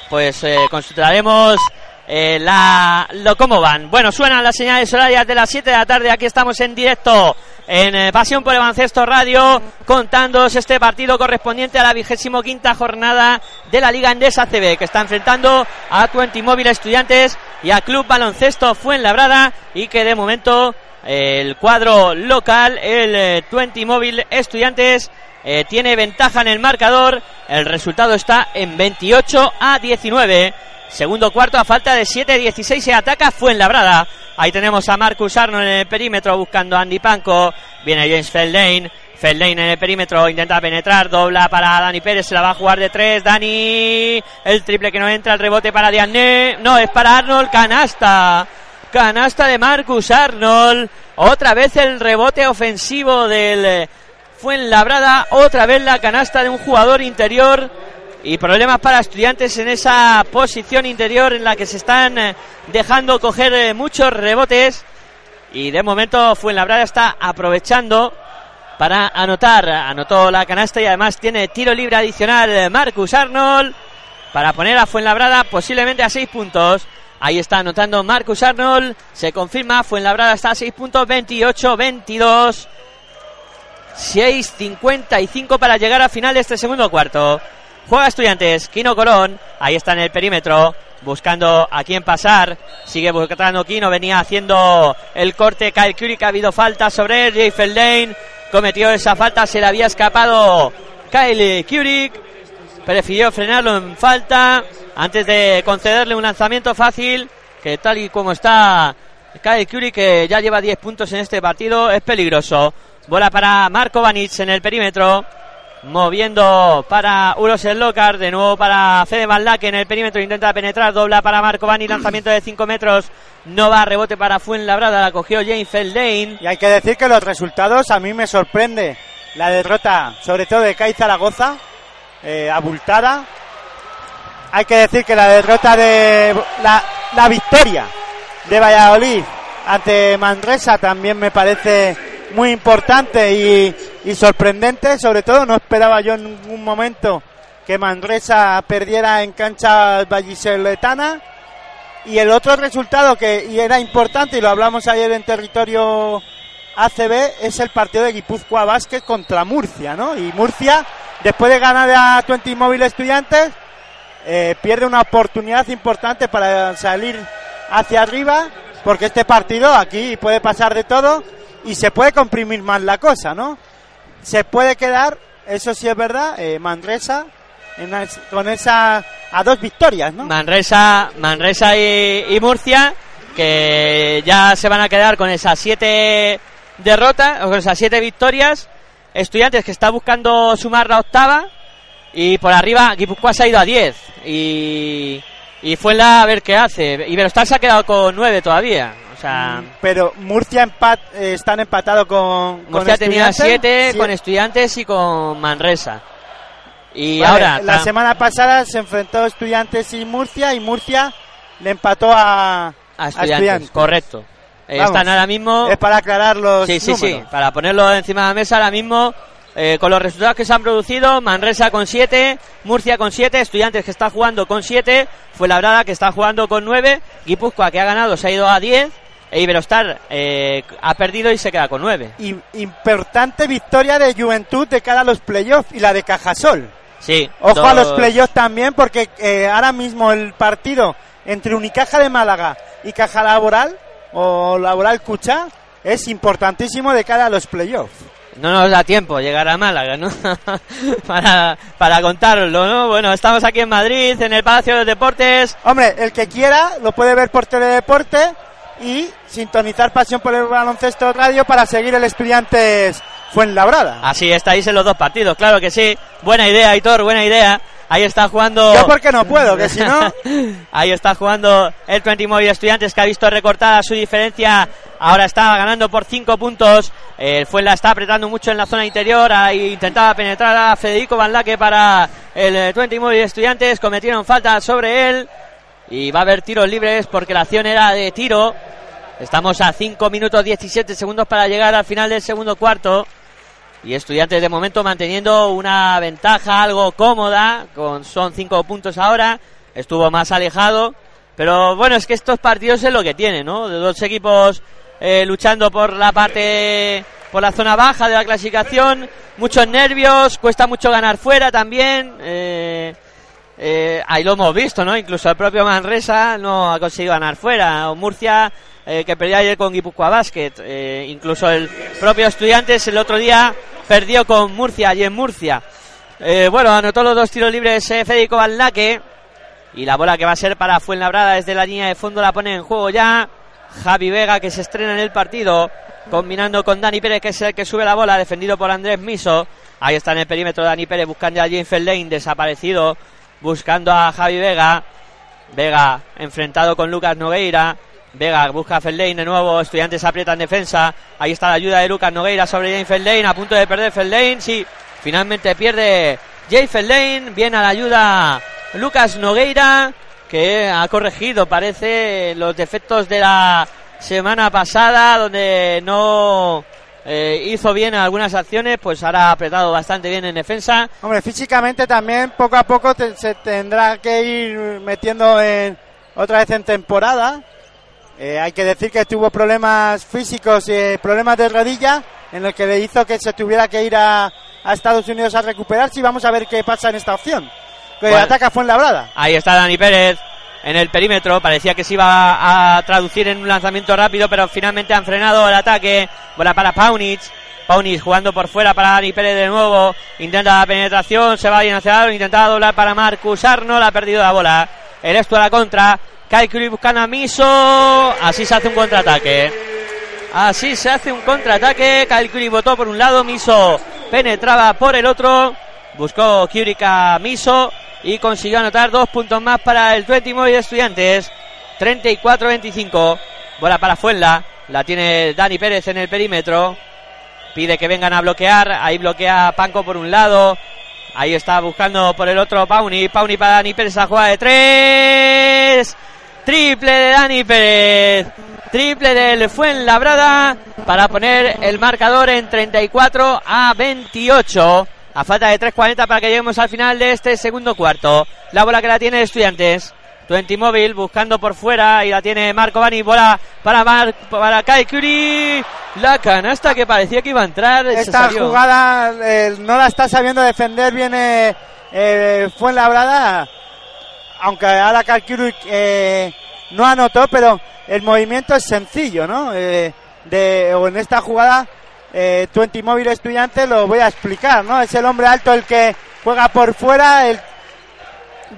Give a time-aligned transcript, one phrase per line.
[0.08, 1.60] pues eh, consultaremos
[2.08, 3.90] eh, la, lo cómo van.
[3.90, 7.36] Bueno, suenan las señales horarias de las 7 de la tarde, aquí estamos en directo
[7.66, 12.74] en eh, Pasión por el Baloncesto Radio, contándoos este partido correspondiente a la vigésimo quinta
[12.74, 17.80] jornada de la Liga Endesa CB, que está enfrentando a Twenty Móvil Estudiantes y a
[17.80, 20.74] Club Baloncesto Fuenlabrada, y que de momento
[21.04, 25.10] el cuadro local, el eh, Twenty Móvil Estudiantes,
[25.44, 27.22] eh, tiene ventaja en el marcador.
[27.48, 30.52] El resultado está en 28 a 19.
[30.88, 34.06] Segundo cuarto a falta de 7-16 se ataca Fuenlabrada.
[34.36, 37.52] Ahí tenemos a Marcus Arno en el perímetro buscando a Andy Panco.
[37.84, 38.90] Viene James Feldane.
[39.16, 42.78] Feldane en el perímetro intenta penetrar, dobla para Dani Pérez, se la va a jugar
[42.78, 43.24] de tres.
[43.24, 46.58] Dani, el triple que no entra, el rebote para Diane.
[46.60, 48.46] No, es para Arnold, canasta.
[48.92, 50.88] Canasta de Marcus Arnold.
[51.16, 53.88] Otra vez el rebote ofensivo del
[54.38, 55.28] Fuenlabrada.
[55.30, 57.70] Otra vez la canasta de un jugador interior.
[58.26, 62.34] Y problemas para estudiantes en esa posición interior en la que se están eh,
[62.72, 64.84] dejando coger eh, muchos rebotes.
[65.52, 68.12] Y de momento Fuenlabrada está aprovechando
[68.78, 69.68] para anotar.
[69.68, 73.72] Anotó la canasta y además tiene tiro libre adicional eh, Marcus Arnold
[74.32, 76.84] para poner a Fuenlabrada posiblemente a 6 puntos.
[77.20, 78.96] Ahí está anotando Marcus Arnold.
[79.12, 82.66] Se confirma, Fuenlabrada está a 6 puntos, 28-22.
[83.96, 87.40] 6.55 para llegar al final de este segundo cuarto.
[87.88, 92.58] Juega Estudiantes, Kino Colón, ahí está en el perímetro, buscando a quién pasar.
[92.84, 95.70] Sigue buscando Kino, venía haciendo el corte.
[95.70, 97.34] Kyle Curry, que ha habido falta sobre él.
[97.34, 98.16] Jay Feldane
[98.50, 100.72] cometió esa falta, se le había escapado
[101.12, 102.10] Kyle Curry.
[102.84, 104.64] Prefirió frenarlo en falta
[104.96, 107.30] antes de concederle un lanzamiento fácil.
[107.62, 108.96] Que tal y como está
[109.40, 112.74] Kyle Curry, que ya lleva 10 puntos en este partido, es peligroso.
[113.06, 115.24] Bola para Marco Vanic en el perímetro.
[115.86, 121.22] Moviendo para Uros Locar, de nuevo para Fede Maldaque en el perímetro, intenta penetrar, dobla
[121.22, 123.06] para Marco Vani, lanzamiento de 5 metros,
[123.44, 126.38] no va, rebote para Fuenlabrada, la cogió James Feldane.
[126.40, 128.96] Y hay que decir que los resultados a mí me sorprende.
[129.36, 131.56] La derrota, sobre todo de CAI Zaragoza,
[132.24, 133.24] eh, abultada.
[134.50, 136.34] Hay que decir que la derrota de.
[136.64, 136.82] La,
[137.14, 137.84] la victoria
[138.46, 139.22] de Valladolid
[139.68, 144.98] ante Manresa también me parece muy importante y, y sorprendente.
[144.98, 147.22] Sobre todo, no esperaba yo en ningún momento
[147.66, 151.20] que Manresa perdiera en cancha vallisoletana.
[152.04, 156.22] Y el otro resultado que era importante, y lo hablamos ayer en territorio
[156.76, 160.16] ACB, es el partido de Guipúzcoa Vázquez contra Murcia, ¿no?
[160.16, 160.86] Y Murcia,
[161.24, 163.50] después de ganar a 20 Móvil Estudiantes,
[164.26, 167.18] eh, pierde una oportunidad importante para salir
[167.70, 168.46] hacia arriba,
[168.84, 171.24] porque este partido aquí puede pasar de todo
[171.66, 173.58] y se puede comprimir más la cosa, ¿no?
[174.22, 177.26] Se puede quedar, eso sí es verdad, eh, Manresa
[177.78, 177.92] en
[178.30, 180.24] con esa a dos victorias, ¿no?
[180.24, 182.94] Manresa, Manresa y, Murcia,
[183.34, 186.40] que ya se van a quedar con esas siete
[186.78, 188.68] derrotas, o con esas siete victorias.
[189.12, 191.46] Estudiantes que está buscando sumar la octava.
[192.12, 193.96] Y por arriba, Guipúzcoa se ha ido a 10.
[194.24, 195.22] Y,
[195.62, 197.04] y fue la a ver qué hace.
[197.06, 198.94] Y Verostar se ha quedado con 9 todavía.
[199.26, 203.60] Sea, Pero Murcia empat, eh, están empatados con, con Murcia tenía Estudiantes.
[203.62, 203.98] 7 Sí.
[203.98, 206.00] con Estudiantes y con Manresa.
[206.94, 211.12] Y Vale, ahora, la semana pasada se enfrentó Estudiantes y Murcia y Murcia
[211.60, 214.24] le empató a, a Estudiantes, correcto.
[214.68, 214.90] Eh, Vamos.
[214.92, 215.68] están ahora mismo.
[215.70, 217.22] Es para aclarar los Sí, sí, sí.
[217.30, 219.14] Para ponerlo encima de la mesa ahora mismo,
[219.54, 223.84] eh, con los resultados que se han producido, Manresa con 7, Murcia con 7, Estudiantes
[223.84, 228.16] que está jugando con 7, Fuenlabrada que está jugando con 9, Guipúzcoa que ha ganado
[228.16, 228.90] se ha ido a 10,
[229.30, 232.12] e Iberostar eh, ha perdido y se queda con 9.
[232.18, 236.70] Y- importante victoria de Juventud de cara a los playoffs y la de Cajasol.
[237.00, 237.28] Sí.
[237.40, 242.56] Ojo a los playoffs también porque eh, ahora mismo el partido entre Unicaja de Málaga
[242.84, 243.76] y Caja Laboral
[244.12, 245.48] o Laboral Cucha
[245.84, 247.94] es importantísimo de cara a los playoffs.
[248.40, 250.10] No nos da tiempo llegar a Málaga, ¿no?
[251.06, 252.88] para, para contarlo, ¿no?
[252.88, 255.56] Bueno, estamos aquí en Madrid, en el Palacio de los Deportes.
[255.64, 258.18] Hombre, el que quiera lo puede ver por Teledeporte
[258.80, 263.02] y sintonizar Pasión por el Baloncesto Radio para seguir el Estudiantes
[263.32, 264.00] Fuenlabrada.
[264.02, 265.96] Así estáis en los dos partidos, claro que sí.
[266.22, 267.60] Buena idea, Aitor, buena idea.
[267.88, 268.74] Ahí está jugando.
[268.74, 270.12] Yo porque no puedo, que si no...
[270.72, 274.68] Ahí está jugando el 20 Móvil Estudiantes que ha visto recortada su diferencia.
[274.98, 276.92] Ahora está ganando por 5 puntos.
[277.16, 279.32] El Fuenla está apretando mucho en la zona interior.
[279.32, 283.78] Ahí intentaba penetrar a Federico Van Laque para el eh, 20 Móvil Estudiantes.
[283.78, 285.28] Cometieron falta sobre él.
[285.88, 288.54] Y va a haber tiros libres porque la acción era de tiro.
[289.20, 293.06] Estamos a 5 minutos 17 segundos para llegar al final del segundo cuarto.
[293.84, 299.38] Y estudiantes de momento manteniendo una ventaja algo cómoda, con son cinco puntos ahora,
[299.76, 300.92] estuvo más alejado,
[301.36, 303.68] pero bueno, es que estos partidos es lo que tiene, ¿no?
[303.68, 304.60] De dos equipos
[304.98, 310.66] eh, luchando por la parte por la zona baja de la clasificación, muchos nervios, cuesta
[310.66, 312.16] mucho ganar fuera también.
[312.20, 312.94] eh,
[313.58, 314.96] eh, ahí lo hemos visto, ¿no?
[314.96, 317.90] Incluso el propio Manresa no ha conseguido ganar fuera.
[317.90, 318.52] O Murcia,
[318.84, 320.52] eh, que perdió ayer con Guipúzcoa Basket.
[320.58, 323.54] eh, incluso el propio Estudiantes el otro día
[323.88, 325.62] perdió con Murcia y en Murcia.
[326.50, 329.00] Bueno, anotó los dos tiros libres Federico Baldaque.
[329.74, 332.32] Y la bola que va a ser para Fuenlabrada desde la línea de fondo la
[332.32, 333.28] pone en juego ya.
[333.84, 335.70] Javi Vega que se estrena en el partido.
[336.10, 338.16] Combinando con Dani Pérez que es el que sube la bola.
[338.16, 339.46] Defendido por Andrés Miso.
[339.80, 342.96] Ahí está en el perímetro Dani Pérez buscando a James Feldane desaparecido.
[343.40, 344.82] Buscando a Javi Vega.
[345.52, 347.76] Vega enfrentado con Lucas Nogueira.
[348.12, 349.60] Vega busca a Feldane de nuevo.
[349.60, 350.94] Estudiantes aprietan en defensa.
[351.18, 353.26] Ahí está la ayuda de Lucas Nogueira sobre James Feldane.
[353.26, 354.40] A punto de perder Feldane.
[354.40, 354.66] Sí,
[355.02, 356.18] finalmente pierde
[356.50, 357.30] Jay Feldane.
[357.30, 358.42] Viene a la ayuda
[358.74, 359.92] Lucas Nogueira.
[360.28, 363.68] Que ha corregido, parece, los defectos de la
[364.00, 365.18] semana pasada.
[365.18, 366.64] Donde no
[367.06, 368.78] eh, hizo bien algunas acciones.
[368.82, 370.88] Pues ahora ha apretado bastante bien en defensa.
[371.02, 375.78] Hombre, físicamente también poco a poco te- se tendrá que ir metiendo en
[376.14, 377.42] otra vez en temporada.
[378.18, 382.02] Eh, hay que decir que tuvo problemas físicos y problemas de rodilla
[382.32, 384.32] en los que le hizo que se tuviera que ir a,
[384.64, 387.44] a Estados Unidos a recuperarse y vamos a ver qué pasa en esta opción.
[388.00, 388.24] Que Bueno.
[388.24, 389.10] ataca Fuenlabrada.
[389.14, 390.18] Ahí está Dani Pérez
[390.62, 391.40] en el perímetro.
[391.40, 395.54] Parecía que se iba a traducir en un lanzamiento rápido, pero finalmente han frenado el
[395.54, 396.08] ataque.
[396.36, 397.20] Bola para Paunic.
[397.66, 399.94] Paunic jugando por fuera para Dani Pérez de nuevo.
[400.18, 402.12] Intenta la penetración, se va bien hacia adentro.
[402.12, 403.82] Intentaba doblar para Marcus Arnold.
[403.82, 404.68] Ha perdido la bola.
[405.02, 405.98] El esto a la contra.
[406.28, 408.14] Kai Curry buscando a Miso.
[408.22, 409.52] Así se hace un contraataque.
[410.32, 412.06] Así se hace un contraataque.
[412.08, 413.24] Curry votó por un lado.
[413.24, 413.80] Miso
[414.10, 415.54] penetraba por el otro.
[415.94, 417.72] Buscó Curry a Miso.
[418.02, 421.30] Y consiguió anotar dos puntos más para el 20 móvil de Estudiantes.
[421.78, 423.18] 34-25.
[423.60, 424.44] Bola para Fuenla.
[424.68, 426.76] La tiene Dani Pérez en el perímetro.
[427.54, 428.70] Pide que vengan a bloquear.
[428.72, 430.56] Ahí bloquea Panco por un lado.
[431.14, 433.08] Ahí está buscando por el otro Pauni.
[433.08, 433.96] Pauni para Dani Pérez.
[433.96, 435.96] La jugada de tres.
[436.44, 438.26] Triple de Dani Pérez.
[438.70, 444.88] Triple del Fuenlabrada para poner el marcador en 34 a 28.
[445.16, 448.26] A falta de 3.40 para que lleguemos al final de este segundo cuarto.
[448.52, 449.94] La bola que la tiene Estudiantes.
[450.28, 453.00] Twenty móvil buscando por fuera y la tiene Marco Bani.
[453.00, 454.86] Bola para, Mar para Kai.
[456.02, 457.86] La canasta que parecía que iba a entrar.
[457.86, 463.48] Esta jugada eh, no la está sabiendo defender bien eh, Fuenlabrada.
[464.40, 466.30] Aunque ahora Calcuru eh,
[466.72, 469.54] no anotó, pero el movimiento es sencillo, ¿no?
[469.54, 469.94] Eh,
[470.26, 471.66] de, o en esta jugada,
[472.18, 474.80] eh, Twenty Móvil Estudiante lo voy a explicar, ¿no?
[474.80, 475.94] Es el hombre alto el que
[476.24, 477.38] juega por fuera, el,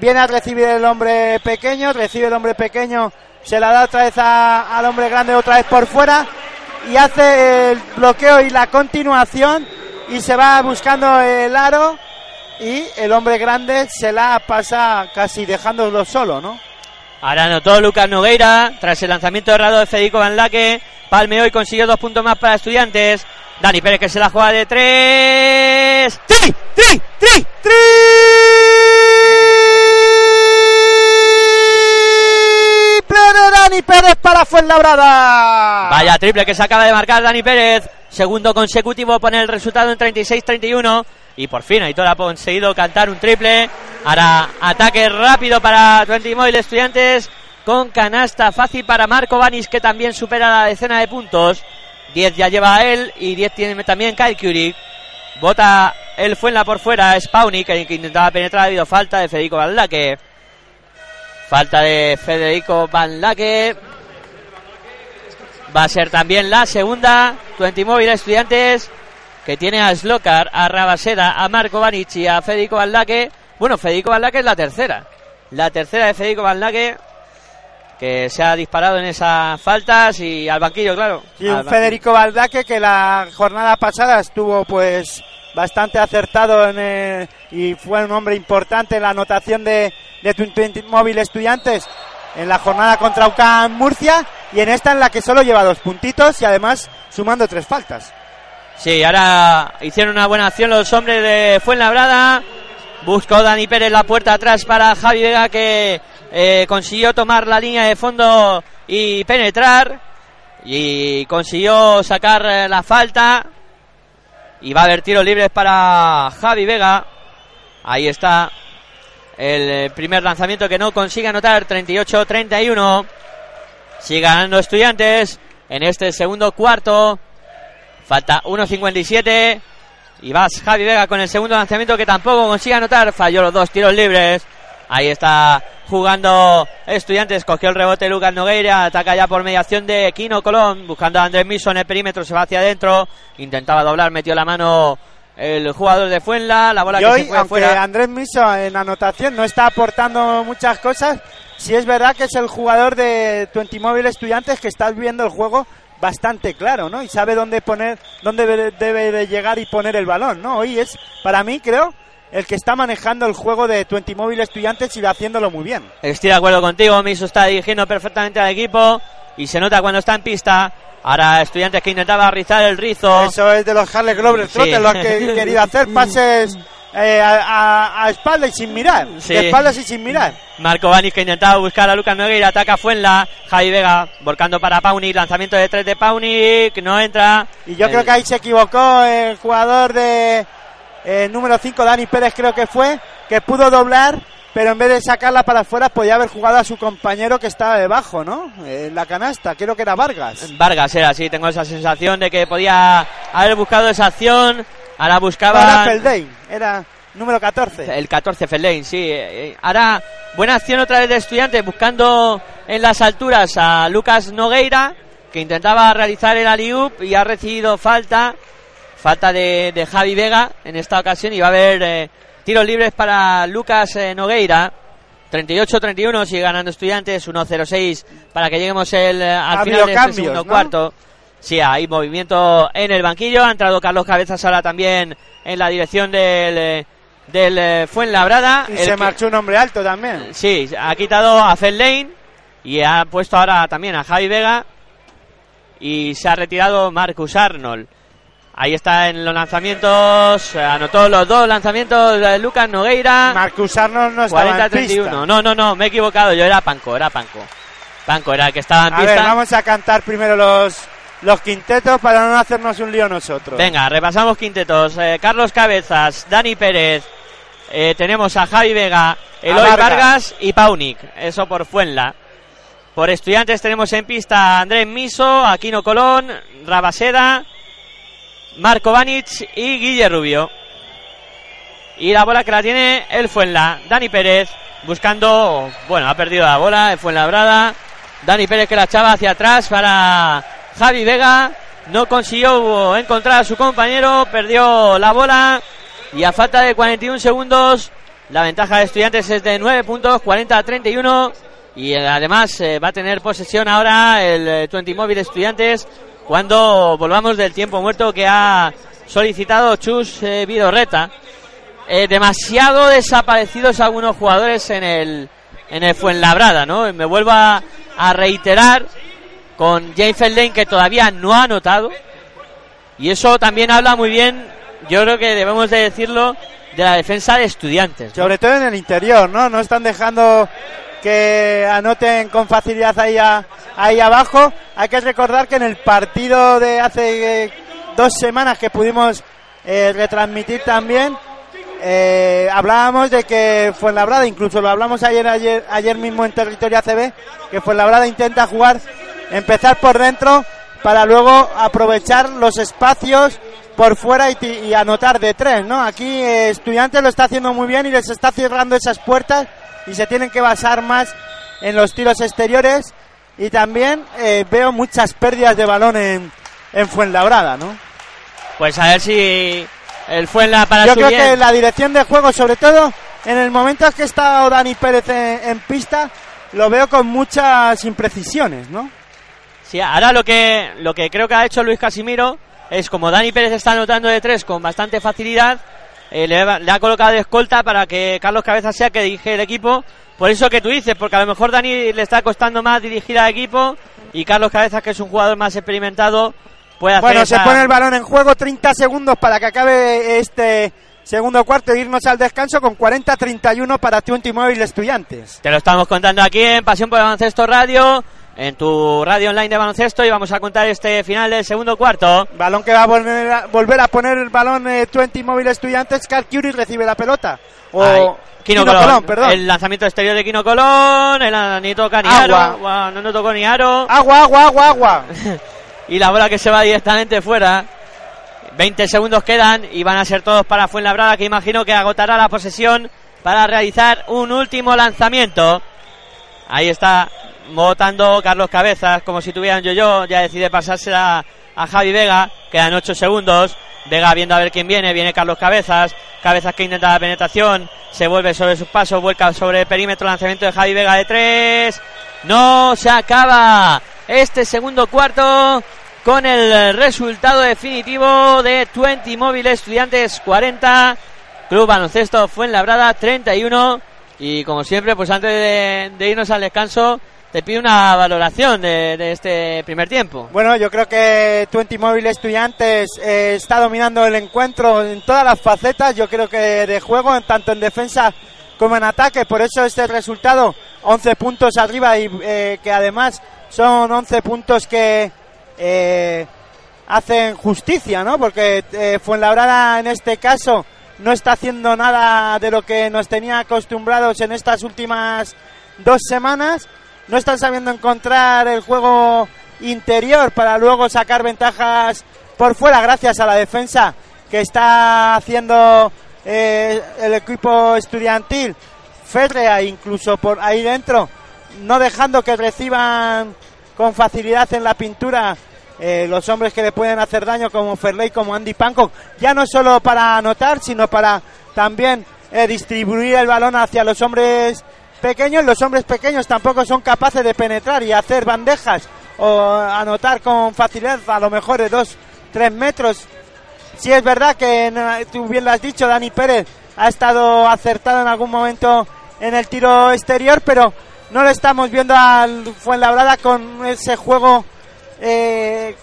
[0.01, 4.17] viene a recibir el hombre pequeño, recibe el hombre pequeño, se la da otra vez
[4.17, 6.25] al hombre grande otra vez por fuera
[6.89, 9.67] y hace el bloqueo y la continuación
[10.09, 11.99] y se va buscando el aro
[12.61, 16.68] y el hombre grande se la pasa casi dejándolo solo, ¿no?
[17.21, 20.81] Ahora anotó Lucas Nogueira tras el lanzamiento errado de Federico Van Laque.
[21.11, 23.27] Palmeó y consiguió dos puntos más para estudiantes.
[23.61, 26.21] Dani Pérez que se la juega de tres.
[26.27, 26.55] ¡Tri!
[26.75, 27.03] ¡Tri!
[27.19, 27.47] ¡Tri!
[32.93, 35.89] Triple de Dani Pérez para Fuenlabrada.
[35.91, 37.98] Vaya triple que se acaba de marcar Dani Pérez.
[38.09, 41.05] Segundo consecutivo pone el resultado en 36-31.
[41.37, 43.71] Y por fin Aitor ha conseguido cantar un triple.
[44.05, 47.31] Ahora ataque rápido para 20 Mobile Estudiantes.
[47.65, 51.63] Con canasta fácil para Marco Vanis que también supera la decena de puntos.
[52.15, 54.75] 10 ya lleva a él y 10 tiene también Kyle Curry.
[55.41, 57.21] Bota el Fuenla por fuera.
[57.21, 58.63] Spawny que, intentaba penetrar.
[58.63, 60.19] Ha habido falta de Federico Valdaque.
[61.49, 63.77] Falta de Federico Van Laque.
[65.77, 67.35] Va a ser también la segunda.
[67.59, 68.91] 20 móvil estudiantes.
[69.45, 73.31] Que tiene a Slokar, a Rabaseda, a Marco Vanic y a Federico Van Laque.
[73.59, 75.05] Bueno, Federico Van Laque es la tercera.
[75.53, 76.97] La tercera de Federico Van Laque.
[77.99, 81.23] Que se ha disparado en esas faltas y al banquillo, claro.
[81.41, 81.65] Y un.
[81.65, 88.13] Federico Baldaque que la jornada pasada estuvo pues bastante acertado en el- y fue un
[88.13, 89.93] hombre importante en la anotación de,
[90.23, 91.89] de Twin Twenty Móvil Estudiantes
[92.39, 95.81] en la jornada contra UCAM Murcia y en esta en la que solo lleva dos
[95.81, 98.15] puntitos y además sumando tres faltas.
[98.77, 102.43] Sí, ahora hicieron una buena acción los hombres de Fuenlabrada.
[103.05, 107.85] Buscó Dani Pérez la puerta atrás para Javi Vega que eh, consiguió tomar la línea
[107.85, 110.01] de fondo y penetrar.
[110.65, 113.47] Y consiguió sacar eh, la falta.
[114.61, 117.05] Y va a haber tiros libres para Javi Vega.
[117.83, 118.51] Ahí está
[119.39, 121.67] el eh, primer lanzamiento que no consigue anotar.
[121.67, 123.07] 38-31.
[124.01, 127.19] Sigue ganando estudiantes en este segundo cuarto.
[128.05, 129.61] Falta 1.57.
[130.23, 133.13] Y vas Javi Vega con el segundo lanzamiento que tampoco consigue anotar.
[133.13, 134.45] Falló los dos tiros libres.
[134.89, 137.45] Ahí está jugando Estudiantes.
[137.45, 138.87] Cogió el rebote Lucas Nogueira.
[138.87, 140.85] Ataca ya por mediación de Kino Colón.
[140.89, 142.25] Buscando a Andrés Miso en el perímetro.
[142.25, 143.07] Se va hacia adentro.
[143.37, 144.11] Intentaba doblar.
[144.11, 144.99] Metió la mano
[145.39, 146.75] el jugador de Fuenla.
[146.75, 147.79] La bola Y que hoy, se fue aunque.
[147.79, 151.21] Andrés Miso en anotación no está aportando muchas cosas,
[151.57, 155.31] sí es verdad que es el jugador de Twenty Mobile Estudiantes que está viendo el
[155.31, 155.67] juego
[156.01, 157.03] bastante claro, ¿no?
[157.03, 160.59] Y sabe dónde poner, dónde debe, debe de llegar y poner el balón, ¿no?
[160.59, 161.93] Hoy es, para mí, creo,
[162.33, 165.85] el que está manejando el juego de Twenty Mobile Estudiantes y va haciéndolo muy bien.
[166.03, 169.01] Estoy de acuerdo contigo, Miso está dirigiendo perfectamente al equipo
[169.37, 170.73] y se nota cuando está en pista.
[171.03, 173.25] Ahora estudiantes que intentaba rizar el rizo.
[173.25, 174.71] Eso es de los Harley Glover Sí.
[174.73, 176.59] Lo que querido hacer pases
[176.93, 179.07] eh, a, a- a espaldas y sin mirar.
[179.19, 179.33] Sí.
[179.35, 180.35] De espaldas y sin mirar.
[180.59, 183.29] Marco Banis que intentaba buscar a Lucas Nogueira, ataca Fuenla.
[183.49, 187.47] Javi Vega volcando para Paunic, lanzamiento de tres de Paunic, no entra.
[187.65, 190.45] Y yo creo que ahí se equivocó el jugador de
[191.11, 193.01] eh, número 5, Dani Pérez creo que fue,
[193.31, 194.19] que pudo doblar,
[194.53, 197.79] pero en vez de sacarla para afuera podía haber jugado a su compañero que estaba
[197.79, 198.53] debajo, ¿no?
[198.67, 200.57] En la canasta, creo que era Vargas.
[200.59, 204.67] Vargas era así, tengo esa sensación de que podía haber buscado esa acción.
[204.99, 206.85] Ahora buscaba era Feldain, era
[207.15, 207.99] número 14.
[207.99, 209.09] el 14 Fellain, sí.
[209.11, 210.03] Eh, Ahora
[210.37, 214.95] buena acción otra vez de estudiantes buscando en las alturas a Lucas Nogueira
[215.33, 218.35] que intentaba realizar el aliup y ha recibido falta.
[219.01, 222.11] Falta de, de Javi Vega en esta ocasión y va a haber eh,
[222.45, 224.73] tiros libres para Lucas eh, Nogueira.
[225.31, 230.13] 38-31 sigue ganando estudiantes, 1-0-6 para que lleguemos el, eh, al Ha final de este
[230.15, 230.45] segundo ¿no?
[230.47, 230.95] cuarto.
[231.41, 233.45] Sí, hay movimiento en el banquillo.
[233.45, 236.87] Ha entrado Carlos Cabezas ahora también en la dirección del, eh,
[237.29, 238.65] del Fuenlabrada.
[238.69, 240.29] Y El se que- marchó un hombre alto también.
[240.33, 242.09] Sí, ha quitado a Lane
[242.65, 244.65] y ha puesto ahora también a Javi Vega
[245.79, 247.87] y se ha retirado Marcus Arnold.
[248.61, 253.31] Ahí está en los lanzamientos, eh, anotó los dos lanzamientos de Lucas Nogueira.
[253.33, 254.87] Marcus Arnold no estaba en 40-31.
[255.05, 255.27] pista.
[255.27, 257.39] No, no, no, me he equivocado, yo era Panco, era Panco.
[258.05, 259.15] Panco era el que estaba en A pista.
[259.15, 260.77] ver, vamos a cantar primero los,
[261.23, 263.57] los quintetos para no hacernos un lío nosotros.
[263.57, 264.99] Venga, repasamos quintetos.
[264.99, 267.05] Eh, Carlos Cabezas, Dani Pérez,
[267.71, 269.79] eh, tenemos a Javi Vega, Eloy Vargas.
[269.79, 270.35] Vargas.
[270.41, 270.99] y Paunik.
[271.17, 272.13] Eso por Fuenla.
[272.93, 276.29] Por estudiantes tenemos en pista a Andrés Miso, Aquino Colón,
[276.67, 277.45] Rabaseda,
[278.59, 280.51] Marco Banic y Guille Rubio.
[281.99, 283.81] Y la bola que la tiene el Fuenla.
[283.89, 284.51] Dani Pérez
[284.85, 287.75] buscando, bueno, ha perdido la bola, el Fuenlabrada.
[288.27, 290.45] Dani Pérez que la echaba hacia atrás para
[290.77, 291.53] Javi Vega.
[291.93, 295.63] No consiguió encontrar a su compañero, perdió la bola.
[296.13, 297.93] Y a falta de 41 segundos,
[298.31, 301.33] la ventaja de estudiantes es de 9 puntos, 40 a 31.
[301.77, 305.87] Y eh, además eh, va a tener posesión ahora el eh, 20 móvil estudiantes
[306.29, 308.71] cuando volvamos del tiempo muerto que ha
[309.07, 311.11] solicitado Chus eh, Vidorreta.
[311.89, 315.29] Eh, demasiado desaparecidos algunos jugadores en el
[315.71, 316.93] en el Fuenlabrada, ¿no?
[316.93, 317.63] Me vuelvo a,
[317.97, 318.85] a reiterar
[319.57, 321.91] con James Lane que todavía no ha anotado
[322.99, 324.47] y eso también habla muy bien,
[324.91, 326.37] yo creo que debemos de decirlo
[326.77, 328.13] de la defensa de estudiantes.
[328.13, 329.49] Sobre todo en el interior, ¿no?
[329.49, 330.47] No están dejando
[331.03, 333.45] que anoten con facilidad ahí, a-
[333.77, 334.53] abajo.
[334.77, 337.53] Hay que recordar que en el partido de hace eh,
[337.97, 339.23] dos semanas que pudimos
[339.65, 341.17] eh, retransmitir también,
[341.81, 347.13] eh, hablábamos de que Fuenlabrada, incluso lo hablamos ayer, ayer, ayer mismo en territorio ACB,
[347.51, 348.81] que Fuenlabrada intenta jugar,
[349.31, 350.45] empezar por dentro
[350.83, 353.39] para luego aprovechar los espacios
[353.77, 354.37] por fuera y,
[354.69, 355.81] y anotar de tres, ¿no?
[355.81, 359.47] Aquí Estudiantes lo está haciendo muy bien y les está cerrando esas puertas
[359.91, 361.15] y se tienen que basar más
[361.61, 362.93] en los tiros exteriores
[363.37, 366.33] y también eh, veo muchas pérdidas de balón en,
[366.73, 367.77] en Fuenlabrada, ¿no?
[368.59, 369.67] Pues a ver si
[370.09, 371.21] el Fuenla para Yo creo bien.
[371.21, 372.93] que la dirección de juego, sobre todo
[373.25, 376.11] en el momento en que está Dani Pérez en, en pista,
[376.53, 378.91] lo veo con muchas imprecisiones, ¿no?
[379.63, 382.39] Sí, ahora lo que, lo que creo que ha hecho Luis Casimiro
[382.71, 385.59] es como Dani Pérez está anotando de tres con bastante facilidad,
[386.11, 389.41] eh, le, le ha colocado de escolta para que Carlos Cabeza sea que dirige el
[389.41, 389.85] equipo.
[390.17, 393.19] Por eso que tú dices, porque a lo mejor Dani le está costando más dirigir
[393.19, 393.77] al equipo
[394.13, 396.35] y Carlos Cabeza, que es un jugador más experimentado,
[396.81, 400.19] puede hacer Bueno, se esa- pone el balón en juego, 30 segundos para que acabe
[400.19, 400.73] este
[401.05, 405.39] segundo cuarto e irnos al descanso con 40-31 para Twenty Móvil Estudiantes.
[405.41, 408.03] Te lo estamos contando aquí en Pasión por el Baloncesto Radio,
[408.39, 412.29] en tu radio online de baloncesto y vamos a contar este final del segundo cuarto.
[412.35, 416.07] Balón que va a volver a, volver a poner el balón eh, Twenty Móvil Estudiantes,
[416.07, 417.37] Cal Curie recibe la pelota.
[417.73, 418.01] O Ay,
[418.45, 419.33] Kino Colón, Colón, perdón.
[419.33, 422.57] El lanzamiento exterior de Kino Colón, el, ni toca ni aro, Agua.
[422.61, 423.87] Guau, no, no tocó ni aro.
[423.91, 425.05] Agua, agua, agua, agua.
[425.89, 427.65] y la bola que se va directamente fuera.
[428.57, 432.29] 20 segundos quedan y van a ser todos para Fuenlabrada, que imagino que agotará la
[432.29, 432.89] posesión
[433.25, 435.61] para realizar un último lanzamiento.
[436.49, 437.09] Ahí está
[437.51, 440.05] votando Carlos Cabezas, como si tuvieran yo-yo.
[440.07, 441.25] Ya decide pasársela
[441.55, 442.31] a Javi Vega.
[442.51, 443.57] Quedan 8 segundos.
[443.87, 444.93] Vega viendo a ver quién viene.
[444.93, 445.95] Viene Carlos Cabezas.
[446.23, 447.69] Cabezas que intenta la penetración.
[447.91, 449.03] Se vuelve sobre sus pasos.
[449.03, 450.07] Vuelca sobre el perímetro.
[450.07, 451.81] Lanzamiento de Javi Vega de 3.
[452.25, 455.63] No se acaba este segundo cuarto
[456.05, 460.97] con el resultado definitivo de 20 Móviles Estudiantes 40,
[461.51, 463.81] Club Baloncesto Fuenlabrada 31.
[464.19, 466.99] Y como siempre, pues antes de irnos al descanso,
[467.33, 470.29] te pido una valoración de, este primer tiempo.
[470.33, 475.41] Bueno, yo creo que 20 Móviles Estudiantes eh, está dominando el encuentro en todas las
[475.41, 478.15] facetas, yo creo que de juego, tanto en defensa
[478.59, 483.21] como en ataque, por eso este resultado, 11 puntos arriba y eh, que además
[483.51, 485.13] son 11 puntos que
[485.59, 486.27] eh,
[486.89, 488.19] hacen justicia, ¿no?
[488.19, 490.65] Porque Fuenlabrada en este caso
[490.99, 495.37] no está haciendo nada de lo que nos tenía acostumbrados en estas últimas
[495.79, 496.67] dos semanas.
[497.09, 499.29] No están sabiendo encontrar el juego
[499.61, 502.05] interior para luego sacar ventajas
[502.37, 503.95] por fuera gracias a la defensa
[504.31, 505.91] que está haciendo
[506.25, 508.55] eh, el equipo estudiantil.
[509.05, 511.09] Férrea incluso por ahí dentro
[511.63, 513.35] no dejando que reciban
[513.77, 515.37] con facilidad en la pintura
[515.81, 518.91] eh, los hombres que le pueden hacer daño como Ferley, como Andy Pankow,
[519.21, 521.23] ya no solo para anotar, sino para
[521.55, 524.65] también eh, distribuir el balón hacia los hombres
[524.99, 525.45] pequeños.
[525.45, 528.89] Los hombres pequeños tampoco son capaces de penetrar y hacer bandejas
[529.19, 531.97] o anotar con facilidad, a lo mejor de dos,
[532.33, 533.07] tres metros.
[533.79, 536.47] Si es verdad que tú bien lo has dicho, Dani Pérez
[536.77, 538.87] ha estado acertado en algún momento
[539.21, 540.73] en el tiro exterior, pero
[541.11, 544.45] no lo estamos viendo al Fuenlabrada con ese juego
[545.01, 545.77] eh,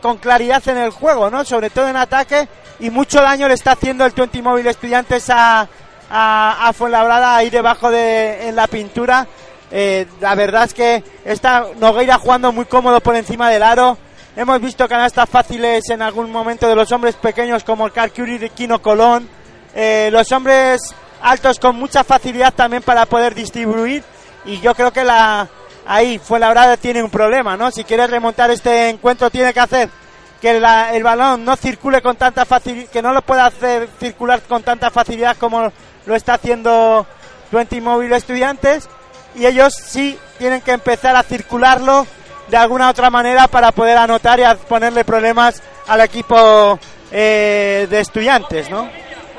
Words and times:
con 0.00 0.18
claridad 0.18 0.66
en 0.68 0.78
el 0.78 0.90
juego, 0.90 1.30
¿no? 1.30 1.44
Sobre 1.44 1.70
todo 1.70 1.88
en 1.88 1.96
ataque 1.96 2.48
y 2.80 2.90
mucho 2.90 3.22
daño 3.22 3.48
le 3.48 3.54
está 3.54 3.72
haciendo 3.72 4.04
el 4.04 4.12
20 4.12 4.42
móvil 4.42 4.66
estudiantes 4.66 5.30
a, 5.30 5.68
a, 6.12 6.68
a 6.68 6.72
Fuenlabrada 6.74 7.34
ahí 7.36 7.50
debajo 7.50 7.90
de 7.90 8.48
en 8.48 8.54
la 8.56 8.66
pintura. 8.66 9.26
Eh, 9.70 10.06
la 10.20 10.34
verdad 10.34 10.64
es 10.64 10.74
que 10.74 11.02
está 11.24 11.64
Nogueira 11.80 12.18
jugando 12.18 12.52
muy 12.52 12.66
cómodo 12.66 13.00
por 13.00 13.16
encima 13.16 13.48
del 13.48 13.62
aro. 13.62 13.96
Hemos 14.36 14.60
visto 14.60 14.86
canastas 14.86 15.28
fáciles 15.28 15.88
en 15.90 16.02
algún 16.02 16.30
momento 16.30 16.68
de 16.68 16.74
los 16.76 16.92
hombres 16.92 17.16
pequeños 17.16 17.64
como 17.64 17.86
el 17.86 17.92
Carcuri 17.92 18.38
de 18.38 18.50
Kino 18.50 18.80
Colón. 18.82 19.28
Eh, 19.74 20.10
los 20.12 20.30
hombres 20.32 20.94
altos 21.22 21.58
con 21.58 21.76
mucha 21.76 22.04
facilidad 22.04 22.52
también 22.52 22.82
para 22.82 23.06
poder 23.06 23.34
distribuir. 23.34 24.04
Y 24.44 24.60
yo 24.60 24.74
creo 24.74 24.92
que 24.92 25.04
la 25.04 25.48
ahí 25.86 26.18
Fuenlabrada 26.18 26.76
tiene 26.76 27.02
un 27.02 27.10
problema, 27.10 27.56
¿no? 27.56 27.70
Si 27.70 27.84
quiere 27.84 28.06
remontar 28.06 28.50
este 28.50 28.88
encuentro 28.90 29.30
tiene 29.30 29.52
que 29.54 29.60
hacer 29.60 29.88
que 30.40 30.58
la- 30.60 30.92
el 30.94 31.02
balón 31.02 31.44
no 31.44 31.56
circule 31.56 32.02
con 32.02 32.16
tanta 32.16 32.44
facilidad, 32.44 32.88
que 32.90 33.00
no 33.02 33.12
lo 33.12 33.22
pueda 33.22 33.46
hacer 33.46 33.88
circular 34.00 34.42
con 34.42 34.62
tanta 34.62 34.90
facilidad 34.90 35.36
como 35.36 35.72
lo 36.06 36.14
está 36.14 36.34
haciendo 36.34 37.06
20 37.50 37.80
Móvil 37.80 38.12
Estudiantes 38.12 38.88
y 39.34 39.46
ellos 39.46 39.74
sí 39.74 40.18
tienen 40.38 40.60
que 40.60 40.72
empezar 40.72 41.16
a 41.16 41.22
circularlo 41.22 42.06
de 42.48 42.56
alguna 42.56 42.90
otra 42.90 43.10
manera 43.10 43.48
para 43.48 43.72
poder 43.72 43.96
anotar 43.96 44.40
y 44.40 44.44
ponerle 44.66 45.04
problemas 45.04 45.62
al 45.86 46.00
equipo 46.00 46.78
eh, 47.10 47.86
de 47.88 48.00
estudiantes, 48.00 48.68
¿no? 48.68 48.88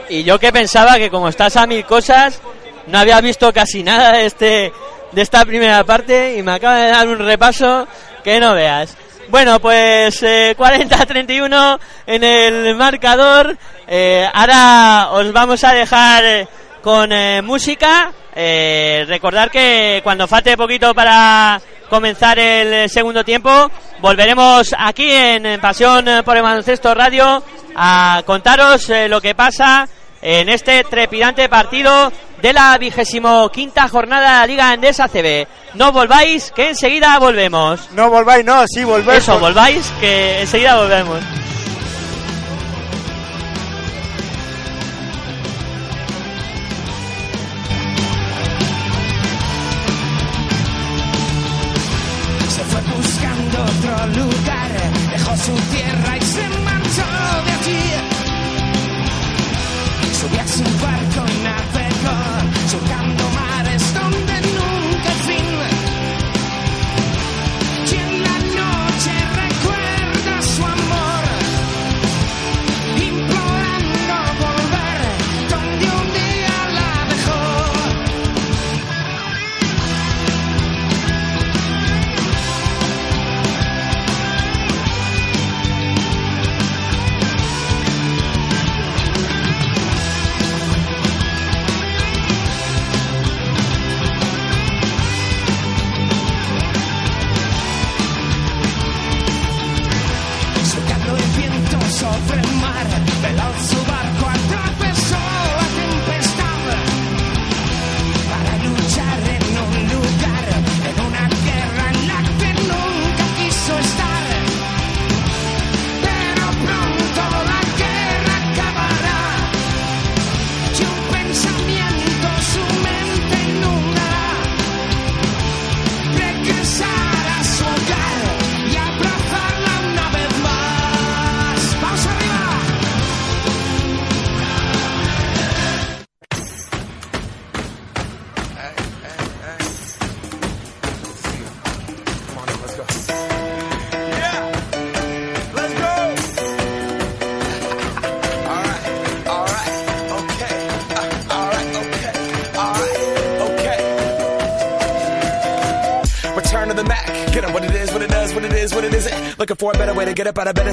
Y 0.09 0.23
yo 0.23 0.39
que 0.39 0.51
pensaba 0.51 0.97
que 0.97 1.09
como 1.09 1.29
estás 1.29 1.55
a 1.57 1.67
mil 1.67 1.85
cosas, 1.85 2.39
no 2.87 2.99
había 2.99 3.21
visto 3.21 3.51
casi 3.53 3.83
nada 3.83 4.13
de 4.13 4.25
este 4.25 4.73
de 5.11 5.21
esta 5.21 5.45
primera 5.45 5.83
parte 5.83 6.35
y 6.37 6.43
me 6.43 6.53
acaba 6.53 6.77
de 6.77 6.89
dar 6.89 7.07
un 7.07 7.19
repaso 7.19 7.87
que 8.23 8.39
no 8.39 8.55
veas. 8.55 8.97
Bueno, 9.29 9.59
pues 9.59 10.21
eh, 10.23 10.55
40-31 10.57 11.79
en 12.05 12.23
el 12.23 12.75
marcador. 12.75 13.57
Eh, 13.87 14.27
ahora 14.31 15.09
os 15.11 15.31
vamos 15.31 15.63
a 15.63 15.73
dejar 15.73 16.47
con 16.81 17.11
eh, 17.11 17.41
música. 17.41 18.11
Eh, 18.35 19.05
recordar 19.07 19.49
que 19.49 20.01
cuando 20.03 20.27
falte 20.27 20.57
poquito 20.57 20.93
para 20.93 21.61
comenzar 21.89 22.37
el 22.39 22.89
segundo 22.89 23.23
tiempo, 23.23 23.71
volveremos 24.01 24.75
aquí 24.77 25.09
en, 25.09 25.59
Pasión 25.61 26.05
por 26.25 26.35
el 26.35 26.43
Baloncesto 26.43 26.93
Radio 26.93 27.43
a 27.75 28.23
contaros 28.25 28.89
lo 29.07 29.21
que 29.21 29.35
pasa 29.35 29.87
en 30.23 30.47
este 30.47 30.85
trepidante 30.85 31.49
partido 31.49 32.11
de 32.41 32.53
la 32.53 32.77
vigésimo 32.77 33.49
quinta 33.49 33.89
jornada 33.89 34.31
de 34.31 34.37
la 34.39 34.47
Liga 34.47 34.73
Endesa 34.73 35.09
CB. 35.09 35.47
No 35.73 35.91
volváis, 35.91 36.51
que 36.51 36.69
enseguida 36.69 37.19
volvemos. 37.19 37.89
No 37.91 38.09
volváis, 38.09 38.45
no, 38.45 38.65
sí 38.67 38.85
volvéis. 38.85 39.19
Eso, 39.19 39.37
volváis, 39.37 39.91
que 39.99 40.41
enseguida 40.41 40.77
volvemos. 40.77 41.19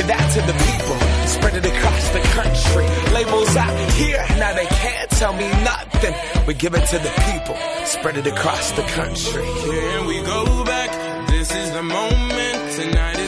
give 0.00 0.08
that 0.08 0.32
to 0.32 0.40
the 0.40 0.56
people, 0.64 0.96
spread 1.28 1.54
it 1.60 1.66
across 1.66 2.08
the 2.10 2.20
country. 2.32 2.86
Labels 3.12 3.54
out 3.56 3.90
here, 3.92 4.24
now 4.38 4.54
they 4.54 4.66
can't 4.66 5.10
tell 5.10 5.32
me 5.34 5.48
nothing. 5.62 6.14
We 6.46 6.54
give 6.54 6.74
it 6.74 6.86
to 6.88 6.98
the 6.98 7.12
people, 7.28 7.56
spread 7.84 8.16
it 8.16 8.26
across 8.26 8.72
the 8.72 8.82
country. 8.96 9.44
Here 9.44 10.04
we 10.06 10.22
go 10.22 10.64
back. 10.64 11.28
This 11.28 11.54
is 11.54 11.70
the 11.72 11.82
moment. 11.82 12.56
Tonight 12.80 13.19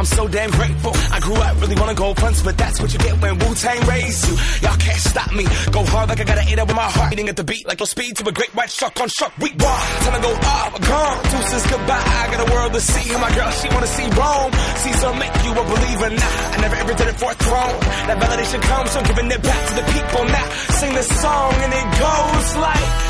I'm 0.00 0.06
so 0.06 0.26
damn 0.28 0.50
grateful. 0.50 0.92
I 1.12 1.20
grew 1.20 1.36
up 1.36 1.60
really 1.60 1.76
wanna 1.76 1.92
go 1.92 2.14
fronts, 2.14 2.40
but 2.40 2.56
that's 2.56 2.80
what 2.80 2.90
you 2.90 2.98
get 3.00 3.20
when 3.20 3.36
Wu 3.36 3.54
Tang 3.54 3.84
raised 3.86 4.24
you. 4.28 4.34
Y'all 4.64 4.80
can't 4.80 4.96
stop 4.96 5.30
me. 5.30 5.44
Go 5.76 5.84
hard 5.84 6.08
like 6.08 6.18
I 6.18 6.24
got 6.24 6.38
an 6.38 6.48
eight 6.48 6.58
up 6.58 6.68
with 6.68 6.76
my 6.76 6.88
heart 6.88 7.10
beating 7.10 7.28
at 7.28 7.36
the 7.36 7.44
beat 7.44 7.68
like 7.68 7.80
your 7.80 7.86
speed 7.86 8.16
to 8.16 8.26
a 8.26 8.32
great 8.32 8.48
white 8.56 8.70
shark 8.70 8.98
on 8.98 9.08
shark 9.10 9.36
week. 9.36 9.52
Wow, 9.60 9.76
time 10.00 10.16
to 10.16 10.22
go 10.24 10.32
up, 10.32 10.80
gone. 10.80 11.18
Deuces 11.28 11.66
goodbye. 11.68 12.00
I 12.00 12.32
got 12.32 12.48
a 12.48 12.50
world 12.50 12.72
to 12.72 12.80
see. 12.80 13.12
And 13.12 13.20
my 13.20 13.28
girl, 13.36 13.50
she 13.50 13.68
wanna 13.68 13.92
see 13.92 14.08
Rome. 14.16 14.52
Caesar 14.80 15.12
make 15.20 15.36
you 15.44 15.52
a 15.52 15.64
believer. 15.68 16.10
Nah, 16.16 16.32
I 16.48 16.56
never 16.64 16.76
ever 16.76 16.94
did 16.96 17.08
it 17.12 17.16
for 17.20 17.30
a 17.32 17.34
throne. 17.36 17.76
That 18.08 18.16
validation 18.24 18.60
comes 18.72 18.96
from 18.96 19.04
giving 19.04 19.28
it 19.30 19.42
back 19.42 19.68
to 19.68 19.74
the 19.84 19.84
people. 19.84 20.24
Now 20.24 20.48
sing 20.80 20.94
this 20.94 21.08
song 21.20 21.52
and 21.60 21.72
it 21.76 21.88
goes 22.00 22.56
like. 22.56 23.09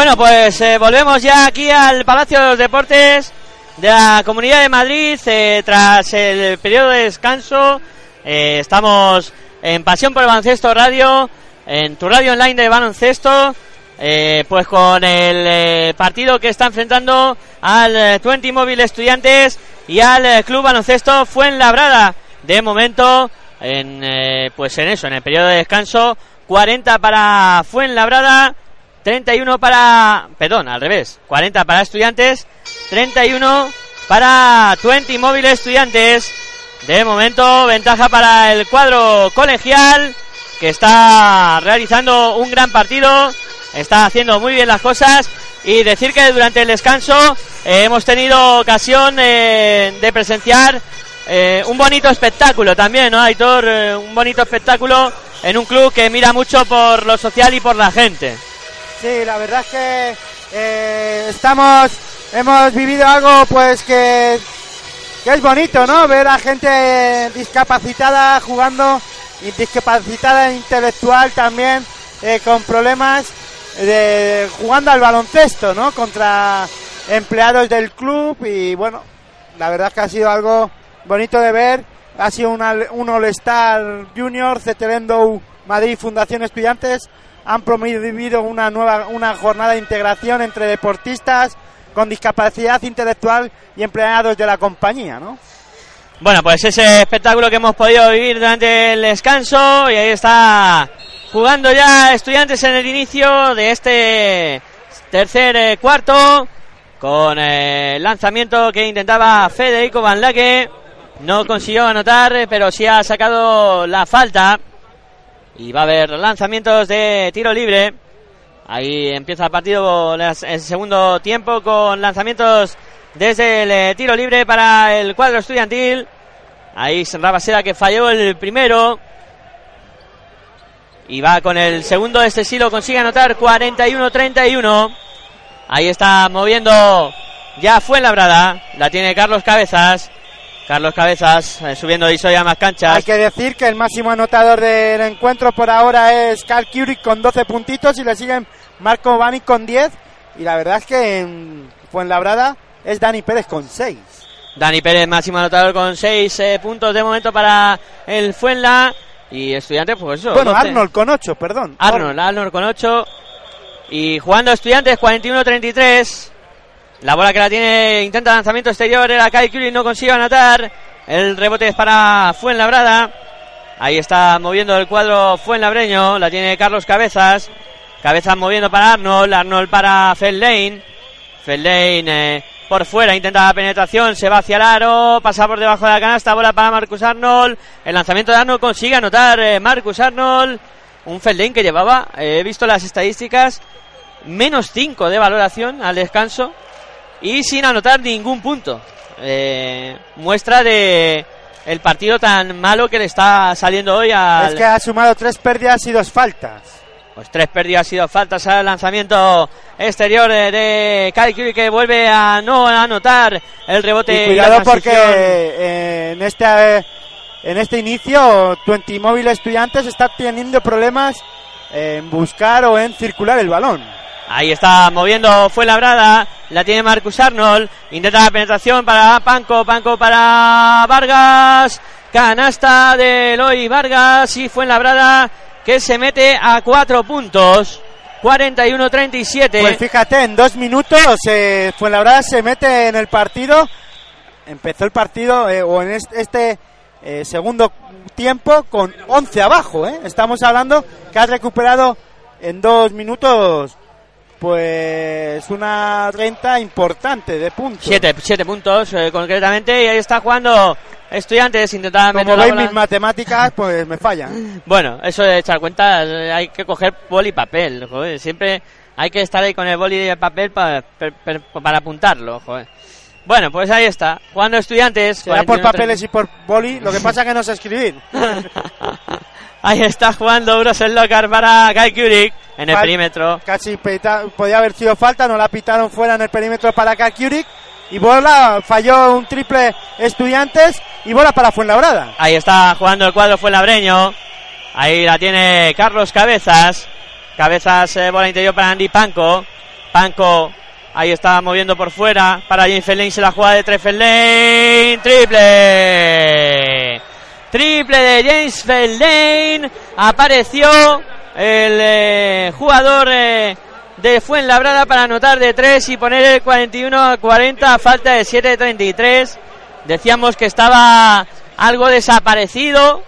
Bueno, 0.00 0.16
pues 0.16 0.58
eh, 0.62 0.78
volvemos 0.78 1.20
ya 1.20 1.44
aquí 1.44 1.70
al 1.70 2.06
Palacio 2.06 2.40
de 2.40 2.46
los 2.46 2.58
Deportes 2.58 3.34
de 3.76 3.88
la 3.88 4.22
Comunidad 4.24 4.62
de 4.62 4.70
Madrid 4.70 5.20
eh, 5.26 5.62
tras 5.62 6.14
el 6.14 6.56
periodo 6.56 6.88
de 6.88 7.02
descanso. 7.04 7.82
eh, 8.24 8.60
estamos 8.60 9.30
en 9.60 9.84
Pasión 9.84 10.14
por 10.14 10.24
Baloncesto 10.24 10.72
Radio, 10.72 11.28
en 11.66 11.96
tu 11.96 12.08
radio 12.08 12.32
online 12.32 12.54
de 12.54 12.70
baloncesto, 12.70 13.54
pues 14.48 14.66
con 14.66 15.04
el 15.04 15.94
partido 15.96 16.40
que 16.40 16.48
está 16.48 16.64
enfrentando 16.64 17.36
al 17.60 18.20
20 18.24 18.52
Móvil 18.52 18.80
Estudiantes 18.80 19.58
y 19.86 20.00
al 20.00 20.42
Club 20.46 20.62
Baloncesto 20.62 21.26
Fuenlabrada. 21.26 22.14
De 22.42 22.62
momento, 22.62 23.30
en, 23.60 24.50
pues 24.56 24.78
en 24.78 24.88
eso, 24.88 25.08
en 25.08 25.12
el 25.12 25.22
periodo 25.22 25.48
de 25.48 25.56
descanso, 25.56 26.16
40 26.46 26.98
para 27.00 27.62
Fuenlabrada, 27.70 28.54
31 29.02 29.58
para, 29.58 30.28
perdón, 30.38 30.68
al 30.68 30.80
revés, 30.80 31.18
40 31.26 31.64
para 31.64 31.82
Estudiantes, 31.82 32.46
31 32.90 33.72
para 34.08 34.76
20 34.82 35.18
móviles 35.18 35.54
estudiantes. 35.54 36.32
De 36.86 37.04
momento, 37.04 37.66
ventaja 37.66 38.08
para 38.08 38.52
el 38.52 38.66
cuadro 38.66 39.30
colegial 39.34 40.14
que 40.58 40.70
está 40.70 41.60
realizando 41.60 42.36
un 42.36 42.50
gran 42.50 42.70
partido, 42.70 43.32
está 43.74 44.06
haciendo 44.06 44.40
muy 44.40 44.54
bien 44.54 44.68
las 44.68 44.80
cosas 44.80 45.28
y 45.64 45.82
decir 45.82 46.12
que 46.12 46.32
durante 46.32 46.62
el 46.62 46.68
descanso 46.68 47.14
eh, 47.64 47.84
hemos 47.84 48.04
tenido 48.04 48.60
ocasión 48.60 49.16
eh, 49.18 49.96
de 50.00 50.12
presenciar 50.12 50.80
eh, 51.28 51.62
un 51.66 51.78
bonito 51.78 52.08
espectáculo 52.08 52.74
también, 52.74 53.12
¿no, 53.12 53.20
Aitor? 53.20 53.64
Un 53.98 54.14
bonito 54.14 54.42
espectáculo 54.42 55.12
en 55.42 55.56
un 55.56 55.64
club 55.64 55.92
que 55.92 56.10
mira 56.10 56.32
mucho 56.32 56.64
por 56.64 57.06
lo 57.06 57.16
social 57.16 57.54
y 57.54 57.60
por 57.60 57.76
la 57.76 57.90
gente. 57.90 58.49
Sí, 59.00 59.24
la 59.24 59.38
verdad 59.38 59.60
es 59.60 59.66
que 59.68 60.16
eh, 60.52 61.26
estamos, 61.30 61.90
hemos 62.32 62.74
vivido 62.74 63.06
algo 63.06 63.46
pues 63.46 63.82
que, 63.82 64.34
es 65.24 65.42
bonito, 65.42 65.86
¿no? 65.86 66.06
Ver 66.06 66.28
a 66.28 66.38
gente 66.38 67.30
discapacitada 67.34 68.40
jugando, 68.40 69.00
y 69.42 69.50
discapacitada 69.52 70.52
intelectual 70.52 71.30
también, 71.30 71.84
eh, 72.22 72.40
con 72.44 72.62
problemas, 72.64 73.26
de, 73.78 74.48
jugando 74.60 74.90
al 74.90 75.00
baloncesto, 75.00 75.72
¿no? 75.72 75.92
Contra 75.92 76.66
empleados 77.08 77.68
del 77.70 77.92
club 77.92 78.36
y 78.44 78.74
bueno, 78.74 79.02
la 79.58 79.70
verdad 79.70 79.88
es 79.88 79.94
que 79.94 80.00
ha 80.00 80.08
sido 80.08 80.30
algo 80.30 80.70
bonito 81.06 81.40
de 81.40 81.52
ver. 81.52 81.84
Ha 82.18 82.30
sido 82.30 82.50
una- 82.50 82.74
un 82.90 83.08
All-Star 83.08 84.08
Junior, 84.14 84.60
Cetelendo 84.60 85.40
Madrid 85.66 85.96
Fundación 85.98 86.42
Estudiantes. 86.42 87.08
Han 87.44 87.62
promovido 87.62 88.42
una 88.42 88.70
nueva 88.70 89.08
una 89.08 89.34
jornada 89.34 89.72
de 89.72 89.78
integración 89.78 90.42
entre 90.42 90.66
deportistas 90.66 91.56
con 91.94 92.08
discapacidad 92.08 92.80
intelectual 92.82 93.50
y 93.76 93.82
empleados 93.82 94.36
de 94.36 94.46
la 94.46 94.58
compañía, 94.58 95.18
¿no? 95.18 95.38
Bueno, 96.20 96.42
pues 96.42 96.62
ese 96.64 97.00
espectáculo 97.00 97.48
que 97.48 97.56
hemos 97.56 97.74
podido 97.74 98.10
vivir 98.10 98.38
durante 98.38 98.92
el 98.92 99.02
descanso 99.02 99.90
y 99.90 99.94
ahí 99.94 100.10
está 100.10 100.88
jugando 101.32 101.72
ya 101.72 102.12
estudiantes 102.12 102.62
en 102.62 102.74
el 102.74 102.86
inicio 102.86 103.54
de 103.54 103.70
este 103.70 104.62
tercer 105.10 105.56
eh, 105.56 105.78
cuarto 105.80 106.46
con 106.98 107.38
eh, 107.38 107.96
el 107.96 108.02
lanzamiento 108.02 108.70
que 108.70 108.86
intentaba 108.86 109.48
Federico 109.48 110.02
Van 110.02 110.20
Laque. 110.20 110.68
No 111.20 111.46
consiguió 111.46 111.86
anotar, 111.86 112.46
pero 112.48 112.70
sí 112.70 112.86
ha 112.86 113.02
sacado 113.02 113.86
la 113.86 114.04
falta. 114.04 114.60
Y 115.56 115.72
va 115.72 115.80
a 115.80 115.82
haber 115.84 116.10
lanzamientos 116.10 116.88
de 116.88 117.30
tiro 117.32 117.52
libre. 117.52 117.94
Ahí 118.66 119.08
empieza 119.08 119.46
el 119.46 119.50
partido, 119.50 120.14
el 120.14 120.60
segundo 120.60 121.20
tiempo, 121.20 121.60
con 121.60 122.00
lanzamientos 122.00 122.76
desde 123.14 123.64
el 123.64 123.70
eh, 123.70 123.94
tiro 123.96 124.14
libre 124.14 124.46
para 124.46 124.98
el 124.98 125.14
cuadro 125.14 125.38
estudiantil. 125.38 126.06
Ahí 126.74 127.04
Rabaseda 127.04 127.62
que 127.62 127.74
falló 127.74 128.10
el 128.10 128.36
primero. 128.36 128.98
Y 131.08 131.20
va 131.20 131.40
con 131.40 131.58
el 131.58 131.82
segundo. 131.82 132.22
Este 132.22 132.44
sí 132.44 132.58
lo 132.58 132.70
consigue 132.70 132.98
anotar 132.98 133.36
41-31. 133.36 134.96
Ahí 135.68 135.88
está 135.88 136.28
moviendo 136.28 137.12
ya 137.60 137.80
fue 137.80 138.00
labrada. 138.00 138.62
La 138.76 138.90
tiene 138.90 139.14
Carlos 139.14 139.42
Cabezas. 139.42 140.10
Carlos 140.70 140.94
Cabezas 140.94 141.62
eh, 141.62 141.74
subiendo 141.74 142.08
Isoya 142.08 142.42
a 142.42 142.44
más 142.44 142.56
canchas. 142.56 142.98
Hay 142.98 143.02
que 143.02 143.16
decir 143.16 143.56
que 143.56 143.66
el 143.66 143.74
máximo 143.74 144.08
anotador 144.12 144.60
del 144.60 145.00
encuentro 145.00 145.50
por 145.50 145.68
ahora 145.68 146.30
es 146.30 146.44
Carl 146.44 146.64
Curie 146.72 147.02
con 147.02 147.20
12 147.20 147.44
puntitos 147.44 147.98
y 147.98 148.04
le 148.04 148.14
siguen 148.14 148.46
Marco 148.78 149.18
Bani 149.18 149.40
con 149.40 149.66
10. 149.66 149.90
Y 150.38 150.44
la 150.44 150.54
verdad 150.54 150.76
es 150.76 150.86
que 150.86 151.18
en 151.18 151.68
Fuenlabrada 151.90 152.56
es 152.84 153.00
Dani 153.00 153.20
Pérez 153.20 153.48
con 153.48 153.68
6. 153.68 153.98
Dani 154.54 154.80
Pérez, 154.80 155.08
máximo 155.08 155.38
anotador 155.38 155.72
con 155.74 155.96
6 155.96 156.40
puntos 156.62 156.94
de 156.94 157.02
momento 157.02 157.32
para 157.32 157.76
el 158.06 158.32
Fuenla. 158.32 158.94
Y 159.32 159.52
estudiantes, 159.52 159.96
pues 159.98 160.20
eso. 160.20 160.34
Bueno, 160.34 160.52
12. 160.52 160.68
Arnold 160.68 160.92
con 160.92 161.08
8, 161.10 161.34
perdón. 161.34 161.74
Arnold, 161.80 162.20
Arnold 162.20 162.52
con 162.52 162.62
8. 162.62 163.06
Y 163.90 164.20
jugando 164.20 164.52
estudiantes 164.52 165.00
41-33. 165.00 166.30
La 167.02 167.14
bola 167.14 167.32
que 167.32 167.38
la 167.38 167.48
tiene, 167.48 168.02
intenta 168.04 168.34
lanzamiento 168.34 168.68
exterior, 168.68 169.10
era 169.10 169.30
Kai 169.30 169.48
Curry, 169.48 169.72
no 169.72 169.82
consigue 169.82 170.12
anotar. 170.12 170.70
El 171.06 171.34
rebote 171.34 171.68
es 171.68 171.74
para 171.74 172.34
Fuenlabrada. 172.38 173.10
Ahí 173.78 173.96
está 173.96 174.38
moviendo 174.38 174.76
el 174.76 174.86
cuadro 174.86 175.38
Fuenlabreño, 175.38 176.18
la 176.18 176.30
tiene 176.30 176.58
Carlos 176.58 176.84
Cabezas. 176.84 177.50
Cabezas 178.02 178.36
moviendo 178.36 178.70
para 178.70 178.92
Arnold, 178.92 179.32
Arnold 179.32 179.70
para 179.70 180.14
Feldlane. 180.14 180.82
Feldlane 181.42 182.04
eh, 182.36 182.44
por 182.68 182.84
fuera, 182.84 183.16
intenta 183.16 183.46
la 183.46 183.54
penetración, 183.54 184.14
se 184.14 184.28
va 184.28 184.38
hacia 184.38 184.56
el 184.56 184.62
aro, 184.62 185.20
pasa 185.22 185.46
por 185.46 185.58
debajo 185.58 185.86
de 185.86 185.92
la 185.92 186.00
canasta, 186.00 186.34
bola 186.34 186.52
para 186.52 186.70
Marcus 186.70 187.02
Arnold. 187.02 187.56
El 187.82 187.94
lanzamiento 187.94 188.30
de 188.30 188.38
Arnold 188.38 188.60
consigue 188.60 188.96
anotar 188.96 189.40
eh, 189.40 189.58
Marcus 189.58 190.00
Arnold. 190.00 190.60
Un 191.06 191.18
Feldlane 191.18 191.54
que 191.54 191.62
llevaba, 191.62 192.08
eh, 192.18 192.40
he 192.40 192.42
visto 192.42 192.66
las 192.66 192.84
estadísticas, 192.84 193.62
menos 194.26 194.70
5 194.70 195.08
de 195.08 195.18
valoración 195.18 195.82
al 195.82 195.94
descanso 195.94 196.52
y 197.22 197.42
sin 197.42 197.64
anotar 197.64 198.00
ningún 198.00 198.40
punto. 198.40 198.80
Eh, 199.18 199.96
muestra 200.16 200.62
de 200.62 201.24
el 201.66 201.80
partido 201.80 202.18
tan 202.18 202.58
malo 202.58 202.88
que 202.88 202.98
le 202.98 203.04
está 203.04 203.54
saliendo 203.54 203.96
hoy 203.96 204.10
al... 204.10 204.48
Es 204.48 204.54
que 204.54 204.64
ha 204.64 204.80
sumado 204.80 205.14
3 205.14 205.36
pérdidas 205.38 205.86
y 205.86 205.92
2 205.92 206.10
faltas. 206.10 206.80
Pues 207.14 207.30
tres 207.30 207.48
pérdidas 207.48 207.92
y 207.92 207.96
dos 207.96 208.10
faltas 208.10 208.46
al 208.46 208.64
lanzamiento 208.64 209.50
exterior 209.78 210.30
de, 210.30 210.50
de 210.50 211.12
Kyle 211.14 211.52
que 211.52 211.68
vuelve 211.68 212.08
a 212.08 212.40
no 212.40 212.66
anotar 212.66 213.38
el 213.66 213.82
rebote. 213.82 214.14
Y 214.14 214.22
y 214.22 214.26
cuidado 214.28 214.58
la 214.58 214.64
porque 214.64 214.90
eh, 214.90 216.12
en 216.12 216.22
este 216.22 216.78
eh, 216.78 216.84
en 217.42 217.58
este 217.58 217.78
inicio 217.78 218.56
Twenty 218.64 218.98
Móvil 218.98 219.26
Estudiantes 219.26 219.86
está 219.86 220.08
teniendo 220.08 220.62
problemas 220.62 221.16
en 221.72 222.08
buscar 222.08 222.64
o 222.64 222.78
en 222.78 222.94
circular 222.94 223.38
el 223.38 223.50
balón. 223.50 223.99
Ahí 224.32 224.52
está 224.52 224.88
moviendo, 224.90 225.50
fue 225.50 225.66
labrada, 225.66 226.26
la 226.50 226.62
tiene 226.64 226.84
Marcus 226.84 227.18
Arnold, 227.18 227.68
intenta 227.90 228.22
la 228.24 228.30
penetración 228.30 228.84
para 228.84 229.18
Panco, 229.20 229.64
Panco 229.64 229.96
para 229.98 230.84
Vargas, 230.88 231.80
canasta 232.12 232.96
de 232.96 233.34
Eloy 233.34 233.66
Vargas 233.66 234.36
y 234.36 234.48
fue 234.48 234.66
labrada 234.66 235.28
que 235.64 235.80
se 235.80 235.98
mete 235.98 236.38
a 236.40 236.62
cuatro 236.62 237.02
puntos, 237.02 237.80
41-37. 238.22 239.60
Pues 239.62 239.76
fíjate, 239.78 240.22
en 240.22 240.36
dos 240.36 240.54
minutos 240.56 241.16
eh, 241.26 241.72
Fuenlabrada 241.76 242.22
se 242.22 242.42
mete 242.42 242.88
en 242.88 242.96
el 242.96 243.08
partido. 243.08 243.68
Empezó 244.46 244.84
el 244.84 244.90
partido, 244.90 245.48
eh, 245.48 245.62
o 245.62 245.82
en 245.82 245.90
est- 245.92 246.12
este 246.12 246.58
eh, 247.02 247.24
segundo 247.24 247.72
tiempo, 248.14 248.62
con 248.64 248.94
11 249.08 249.42
abajo. 249.42 249.86
¿eh? 249.86 250.00
Estamos 250.04 250.42
hablando 250.42 250.84
que 251.12 251.18
ha 251.18 251.26
recuperado 251.26 251.96
en 252.40 252.60
dos 252.60 252.92
minutos, 252.92 253.76
pues 254.40 255.48
una 255.50 256.10
renta 256.10 256.58
importante 256.58 257.38
de 257.38 257.50
puntos. 257.50 257.84
Siete, 257.84 258.14
siete 258.20 258.44
puntos 258.46 258.92
eh, 258.94 259.10
concretamente 259.12 259.84
y 259.84 259.86
ahí 259.86 259.98
está 259.98 260.20
jugando 260.20 260.76
estudiantes 261.10 261.74
intentando 261.74 262.18
Como 262.18 262.36
veis, 262.36 262.54
mis 262.54 262.72
matemáticas, 262.72 263.52
pues 263.54 263.86
me 263.86 263.98
fallan. 263.98 264.62
Bueno, 264.64 264.98
eso 265.02 265.22
de 265.22 265.38
echar 265.38 265.60
cuentas, 265.60 266.08
eh, 266.08 266.32
hay 266.32 266.48
que 266.48 266.64
coger 266.64 266.94
boli 267.10 267.28
y 267.28 267.32
papel, 267.32 267.86
joder. 267.86 268.18
Siempre 268.18 268.62
hay 268.96 269.10
que 269.10 269.20
estar 269.20 269.44
ahí 269.44 269.52
con 269.52 269.66
el 269.66 269.76
boli 269.76 269.96
y 269.96 270.08
el 270.08 270.18
papel 270.18 270.50
para 270.50 270.82
apuntarlo, 271.76 272.40
joder. 272.40 272.66
Bueno, 273.26 273.50
pues 273.50 273.70
ahí 273.70 273.84
está, 273.84 274.20
jugando 274.32 274.56
estudiantes. 274.56 275.18
Será 275.18 275.44
por 275.44 275.60
41-30. 275.60 275.62
papeles 275.62 276.02
y 276.02 276.08
por 276.08 276.28
boli, 276.46 276.80
lo 276.80 276.90
que 276.90 277.00
pasa 277.00 277.24
que 277.24 277.34
no 277.34 277.42
sé 277.42 277.52
escribir. 277.52 277.94
ahí 279.62 279.82
está 279.82 280.12
jugando 280.12 280.58
Brussels 280.60 280.94
Locker 280.94 281.28
para 281.28 281.72
Kai 281.74 281.92
Kurik 281.92 282.32
en 282.58 282.68
el 282.68 282.76
Fal- 282.76 282.80
perímetro. 282.82 283.40
Casi 283.44 283.76
pita- 283.76 284.24
podía 284.36 284.58
haber 284.58 284.72
sido 284.72 284.94
falta, 284.96 285.26
no 285.28 285.36
la 285.36 285.48
pitaron 285.48 285.90
fuera 285.90 286.14
en 286.16 286.22
el 286.22 286.28
perímetro 286.28 286.72
para 286.72 286.96
Kakiurik. 286.96 287.46
Y 287.92 287.98
bola, 287.98 288.62
falló 288.64 289.16
un 289.16 289.26
triple 289.26 289.74
estudiantes 289.98 290.80
y 291.04 291.12
bola 291.12 291.32
para 291.32 291.50
Fuenlabrada. 291.50 292.14
Ahí 292.18 292.36
está 292.36 292.72
jugando 292.76 293.04
el 293.06 293.12
cuadro 293.12 293.36
Fuenlabreño. 293.36 294.14
Ahí 294.74 295.04
la 295.04 295.18
tiene 295.18 295.74
Carlos 295.76 296.12
Cabezas. 296.12 296.86
Cabezas, 297.36 297.96
eh, 297.96 298.10
bola 298.12 298.28
interior 298.28 298.54
para 298.54 298.70
Andy 298.70 298.88
Panco. 298.88 299.44
Panco, 299.90 300.52
ahí 300.94 301.10
está 301.10 301.40
moviendo 301.42 301.74
por 301.76 301.90
fuera. 301.90 302.40
Para 302.46 302.62
James 302.64 302.84
Fellain 302.84 303.10
se 303.10 303.20
la 303.20 303.32
juega 303.32 303.54
de 303.54 303.64
tres 303.64 303.82
Fellain. 303.82 305.00
Triple. 305.00 306.79
Triple 307.50 307.98
de 307.98 308.24
James 308.24 308.62
Fellain. 308.62 309.70
Apareció 309.96 310.68
el 311.34 311.78
eh, 311.80 312.52
jugador 312.56 313.08
eh, 313.10 313.56
de 313.96 314.20
Fuenlabrada 314.20 314.86
para 314.86 315.04
anotar 315.04 315.38
de 315.38 315.54
tres 315.54 315.88
y 315.88 315.96
poner 315.96 316.24
el 316.24 316.42
41 316.42 316.98
a 316.98 317.16
40 317.16 317.74
a 317.74 317.78
falta 317.78 318.12
de 318.12 318.22
7.33. 318.22 319.36
Decíamos 319.84 320.36
que 320.36 320.46
estaba 320.46 321.26
algo 321.56 321.86
desaparecido 321.88 323.02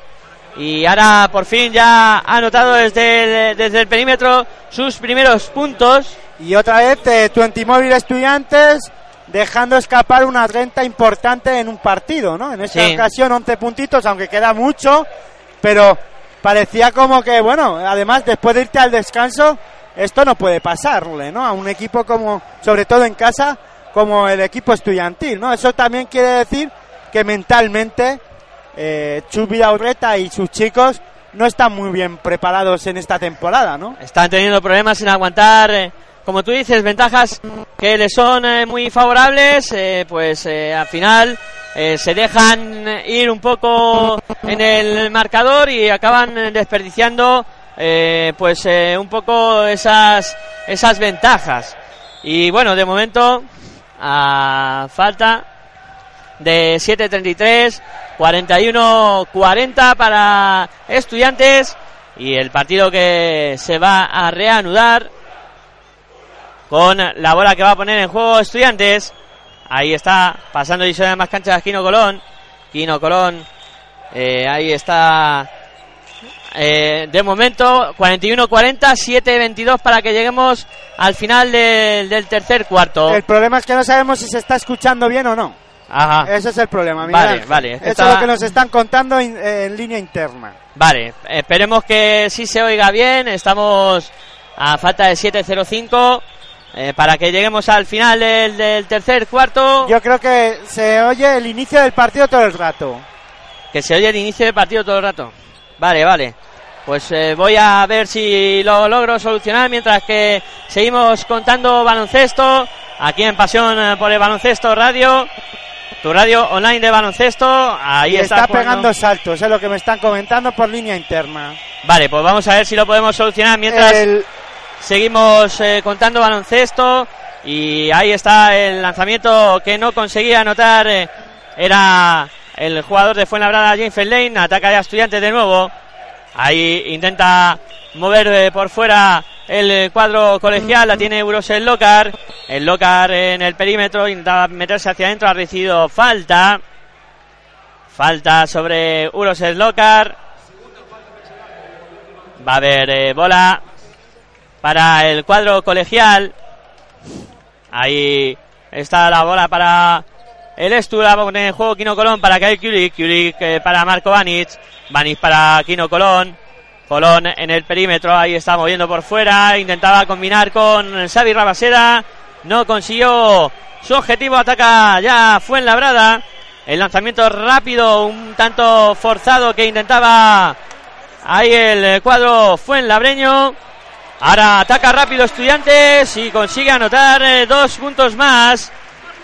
y 0.56 0.84
ahora 0.84 1.28
por 1.32 1.44
fin 1.44 1.72
ya 1.72 2.18
ha 2.18 2.36
anotado 2.36 2.74
desde 2.74 3.50
el, 3.50 3.56
desde 3.56 3.80
el 3.80 3.86
perímetro 3.86 4.46
sus 4.70 4.96
primeros 4.96 5.44
puntos. 5.44 6.16
Y 6.40 6.54
otra 6.54 6.78
vez, 6.78 6.98
eh, 7.06 7.30
Twenty 7.32 7.64
Estudiantes 7.92 8.90
dejando 9.28 9.76
escapar 9.76 10.24
una 10.24 10.46
renta 10.46 10.84
importante 10.84 11.58
en 11.58 11.68
un 11.68 11.78
partido, 11.78 12.36
¿no? 12.36 12.52
En 12.52 12.60
esta 12.62 12.86
Sí. 12.86 12.94
ocasión 12.94 13.32
11 13.32 13.56
puntitos, 13.56 14.04
aunque 14.06 14.28
queda 14.28 14.52
mucho, 14.52 15.06
pero 15.60 15.96
parecía 16.42 16.90
como 16.92 17.22
que, 17.22 17.40
bueno, 17.40 17.76
además 17.76 18.24
después 18.24 18.54
de 18.54 18.62
irte 18.62 18.78
al 18.78 18.90
descanso, 18.90 19.56
esto 19.94 20.24
no 20.24 20.34
puede 20.34 20.60
pasarle, 20.60 21.30
¿no? 21.30 21.44
A 21.46 21.52
un 21.52 21.68
equipo 21.68 22.04
como, 22.04 22.42
sobre 22.62 22.84
todo 22.84 23.04
en 23.04 23.14
casa, 23.14 23.56
como 23.94 24.28
el 24.28 24.40
equipo 24.40 24.72
estudiantil, 24.72 25.38
¿no? 25.38 25.52
Eso 25.52 25.72
también 25.72 26.06
quiere 26.06 26.28
decir 26.28 26.70
que 27.12 27.24
mentalmente 27.24 28.20
eh, 28.76 29.22
Vidaurreta 29.48 30.16
y 30.16 30.30
sus 30.30 30.50
chicos 30.50 31.00
no 31.34 31.46
están 31.46 31.72
muy 31.72 31.90
bien 31.90 32.16
preparados 32.16 32.86
en 32.86 32.96
esta 32.96 33.18
temporada, 33.18 33.76
¿no? 33.78 33.96
Están 34.00 34.30
teniendo 34.30 34.60
problemas 34.62 35.00
en 35.02 35.08
aguantar, 35.10 35.70
eh, 35.70 35.92
como 36.24 36.42
tú 36.42 36.52
dices, 36.52 36.82
ventajas 36.82 37.40
que 37.78 37.98
les 37.98 38.12
son 38.12 38.44
eh, 38.44 38.66
muy 38.66 38.90
favorables, 38.90 39.72
eh, 39.72 40.06
pues 40.08 40.46
eh, 40.46 40.74
al 40.74 40.86
final 40.86 41.38
se 41.74 42.14
dejan 42.14 42.86
ir 43.06 43.30
un 43.30 43.40
poco 43.40 44.22
en 44.42 44.60
el 44.60 45.10
marcador 45.10 45.70
y 45.70 45.88
acaban 45.88 46.52
desperdiciando 46.52 47.46
pues 48.36 48.66
un 48.98 49.08
poco 49.08 49.64
esas, 49.64 50.36
esas 50.66 50.98
ventajas. 50.98 51.74
Y 52.24 52.50
bueno, 52.50 52.76
de 52.76 52.84
momento, 52.84 53.42
a 53.98 54.86
falta 54.92 55.44
de 56.40 56.76
7.33, 56.76 57.80
41-40 58.18 59.96
para 59.96 60.68
estudiantes 60.88 61.74
y 62.18 62.34
el 62.34 62.50
partido 62.50 62.90
que 62.90 63.56
se 63.56 63.78
va 63.78 64.04
a 64.04 64.30
reanudar 64.30 65.21
con 66.72 66.96
la 66.96 67.34
bola 67.34 67.54
que 67.54 67.62
va 67.62 67.72
a 67.72 67.76
poner 67.76 67.98
en 67.98 68.08
juego 68.08 68.38
estudiantes. 68.38 69.12
Ahí 69.68 69.92
está 69.92 70.34
pasando 70.52 70.86
y 70.86 70.94
de 70.94 71.16
más 71.16 71.28
canchas 71.28 71.62
Quino 71.62 71.82
Colón. 71.82 72.18
Quino 72.72 72.98
Colón, 72.98 73.44
eh, 74.14 74.48
ahí 74.48 74.72
está. 74.72 75.50
eh, 76.54 77.08
de 77.12 77.22
momento, 77.22 77.94
41-40, 77.98 78.94
7-22 78.96 79.80
para 79.82 80.00
que 80.00 80.14
lleguemos 80.14 80.66
al 80.96 81.14
final 81.14 81.52
del- 81.52 82.08
del 82.08 82.26
tercer 82.26 82.64
cuarto. 82.64 83.14
El 83.14 83.22
problema 83.22 83.58
es 83.58 83.66
que 83.66 83.74
no 83.74 83.84
sabemos 83.84 84.18
si 84.18 84.26
se 84.28 84.38
está 84.38 84.56
escuchando 84.56 85.08
bien 85.08 85.26
o 85.26 85.36
no. 85.36 85.54
Ajá. 85.90 86.34
Ese 86.34 86.48
es 86.50 86.58
el 86.58 86.68
problema. 86.68 87.06
Miguel 87.06 87.12
Vale, 87.20 87.32
Ángel. 87.34 87.48
vale, 87.48 87.72
Eso 87.82 88.02
es 88.08 88.14
lo 88.14 88.18
que 88.20 88.26
nos 88.26 88.42
están 88.42 88.68
contando 88.70 89.20
in- 89.20 89.36
eh, 89.36 89.66
en 89.66 89.76
línea 89.76 89.98
interna. 89.98 90.54
Vale, 90.74 91.12
esperemos 91.28 91.84
que 91.84 92.28
sí 92.30 92.46
se 92.46 92.62
oiga 92.62 92.90
bien. 92.90 93.28
Estamos 93.28 94.10
a 94.56 94.78
falta 94.78 95.06
de 95.08 95.16
7.05 95.16 96.22
eh, 96.74 96.92
para 96.94 97.18
que 97.18 97.30
lleguemos 97.32 97.68
al 97.68 97.86
final 97.86 98.18
del, 98.20 98.56
del 98.56 98.86
tercer 98.86 99.26
cuarto. 99.26 99.86
Yo 99.88 100.00
creo 100.00 100.18
que 100.18 100.58
se 100.66 101.02
oye 101.02 101.36
el 101.36 101.46
inicio 101.46 101.80
del 101.80 101.92
partido 101.92 102.28
todo 102.28 102.42
el 102.44 102.52
rato. 102.52 102.98
Que 103.72 103.82
se 103.82 103.94
oye 103.94 104.08
el 104.08 104.16
inicio 104.16 104.46
del 104.46 104.54
partido 104.54 104.84
todo 104.84 104.96
el 104.98 105.02
rato. 105.02 105.32
Vale, 105.78 106.04
vale. 106.04 106.34
Pues 106.84 107.10
eh, 107.12 107.34
voy 107.36 107.56
a 107.56 107.86
ver 107.86 108.06
si 108.06 108.62
lo 108.64 108.88
logro 108.88 109.18
solucionar 109.18 109.70
mientras 109.70 110.02
que 110.02 110.42
seguimos 110.68 111.24
contando 111.26 111.84
baloncesto 111.84 112.66
aquí 112.98 113.22
en 113.22 113.36
Pasión 113.36 113.78
eh, 113.78 113.96
por 113.96 114.10
el 114.10 114.18
Baloncesto 114.18 114.74
Radio. 114.74 115.28
Tu 116.02 116.12
radio 116.12 116.48
online 116.50 116.80
de 116.80 116.90
baloncesto. 116.90 117.46
Ahí 117.80 118.14
y 118.14 118.16
está, 118.16 118.34
está, 118.34 118.46
jugando. 118.48 118.58
pegando 118.70 118.94
saltos, 118.94 119.40
es 119.40 119.48
lo 119.48 119.60
que 119.60 119.68
me 119.68 119.76
están 119.76 120.00
comentando 120.00 120.50
por 120.50 120.68
línea 120.68 120.96
interna. 120.96 121.54
Vale, 121.84 122.08
pues 122.08 122.22
vamos 122.24 122.46
a 122.48 122.56
ver 122.56 122.66
si 122.66 122.74
lo 122.74 122.84
podemos 122.84 123.14
solucionar 123.14 123.56
mientras 123.58 123.92
El- 123.92 124.24
seguimos 124.82 125.60
eh, 125.60 125.80
contando 125.82 126.20
baloncesto. 126.20 127.06
Y 127.44 127.90
ahí 127.90 128.12
está 128.12 128.56
el 128.56 128.82
lanzamiento 128.82 129.60
que 129.64 129.78
no 129.78 129.92
conseguía 129.92 130.40
anotar. 130.40 130.86
eh, 130.86 131.08
era 131.56 132.28
el 132.56 132.82
jugador 132.82 133.16
de 133.16 133.26
Fuenlabrada, 133.26 133.70
James 133.70 133.96
Lane. 133.96 134.38
Ataca 134.38 134.68
a 134.68 134.80
Estudiantes 134.80 135.20
de 135.20 135.30
nuevo. 135.30 135.70
Ahí 136.34 136.84
intenta 136.88 137.58
mover 137.94 138.26
eh, 138.28 138.52
por 138.52 138.68
fuera 138.68 139.22
el 139.48 139.90
cuadro 139.92 140.38
colegial. 140.40 140.88
La 140.88 140.96
tiene 140.96 141.18
Euros 141.18 141.48
el 141.50 141.64
Locar. 141.64 142.12
El 142.48 142.64
Locar 142.64 143.10
en 143.10 143.42
el 143.42 143.54
perímetro 143.54 144.08
intentaba 144.08 144.48
meterse 144.48 144.90
hacia 144.90 145.06
adentro. 145.06 145.28
Ha 145.28 145.34
recibido 145.34 145.88
falta. 145.88 146.60
Falta 147.88 148.46
sobre 148.46 149.10
Uros 149.12 149.40
el 149.42 149.58
Locar. 149.58 150.16
Va 152.46 152.54
a 152.54 152.56
haber 152.56 153.14
bola 153.14 153.62
para 154.62 155.06
el 155.10 155.26
cuadro 155.26 155.62
colegial. 155.62 156.32
Ahí 157.70 158.38
está 158.70 159.10
la 159.10 159.24
bola 159.24 159.48
para 159.48 160.04
el 160.56 160.72
Estu, 160.72 161.02
la 161.02 161.16
va 161.16 161.22
a 161.22 161.26
poner 161.26 161.48
en 161.48 161.52
juego 161.52 161.76
Kino 161.76 161.96
Colón 161.96 162.20
para 162.20 162.38
Kyle 162.38 162.58
Kulik, 162.58 162.94
Kulik 162.94 163.36
eh, 163.40 163.60
para 163.62 163.84
Marco 163.84 164.10
Vanic, 164.10 164.48
Vanic 164.90 165.18
para 165.18 165.62
Kino 165.64 165.88
Colón, 165.88 166.36
Colón 166.88 167.26
en 167.26 167.50
el 167.50 167.64
perímetro, 167.64 168.16
ahí 168.16 168.34
está 168.34 168.56
moviendo 168.56 168.86
por 168.86 169.02
fuera, 169.02 169.58
intentaba 169.58 170.06
combinar 170.06 170.52
con 170.52 171.08
Xavi 171.08 171.32
Rabaseda, 171.32 172.04
no 172.44 172.66
consiguió 172.66 173.50
su 173.82 173.94
objetivo, 173.94 174.36
ataca 174.36 175.00
ya 175.00 175.40
Fuenlabrada, 175.40 176.22
el 176.66 176.78
lanzamiento 176.78 177.28
rápido, 177.30 178.06
un 178.06 178.34
tanto 178.34 178.94
forzado 178.94 179.54
que 179.54 179.64
intentaba 179.64 180.54
ahí 181.24 181.52
el 181.52 182.02
cuadro 182.02 182.58
Fuenlabreño, 182.58 183.54
Ahora 184.24 184.60
ataca 184.60 184.92
rápido 184.92 185.24
Estudiantes 185.24 186.16
y 186.16 186.30
consigue 186.30 186.70
anotar 186.70 187.20
eh, 187.22 187.44
dos 187.44 187.76
puntos 187.76 188.14
más. 188.14 188.70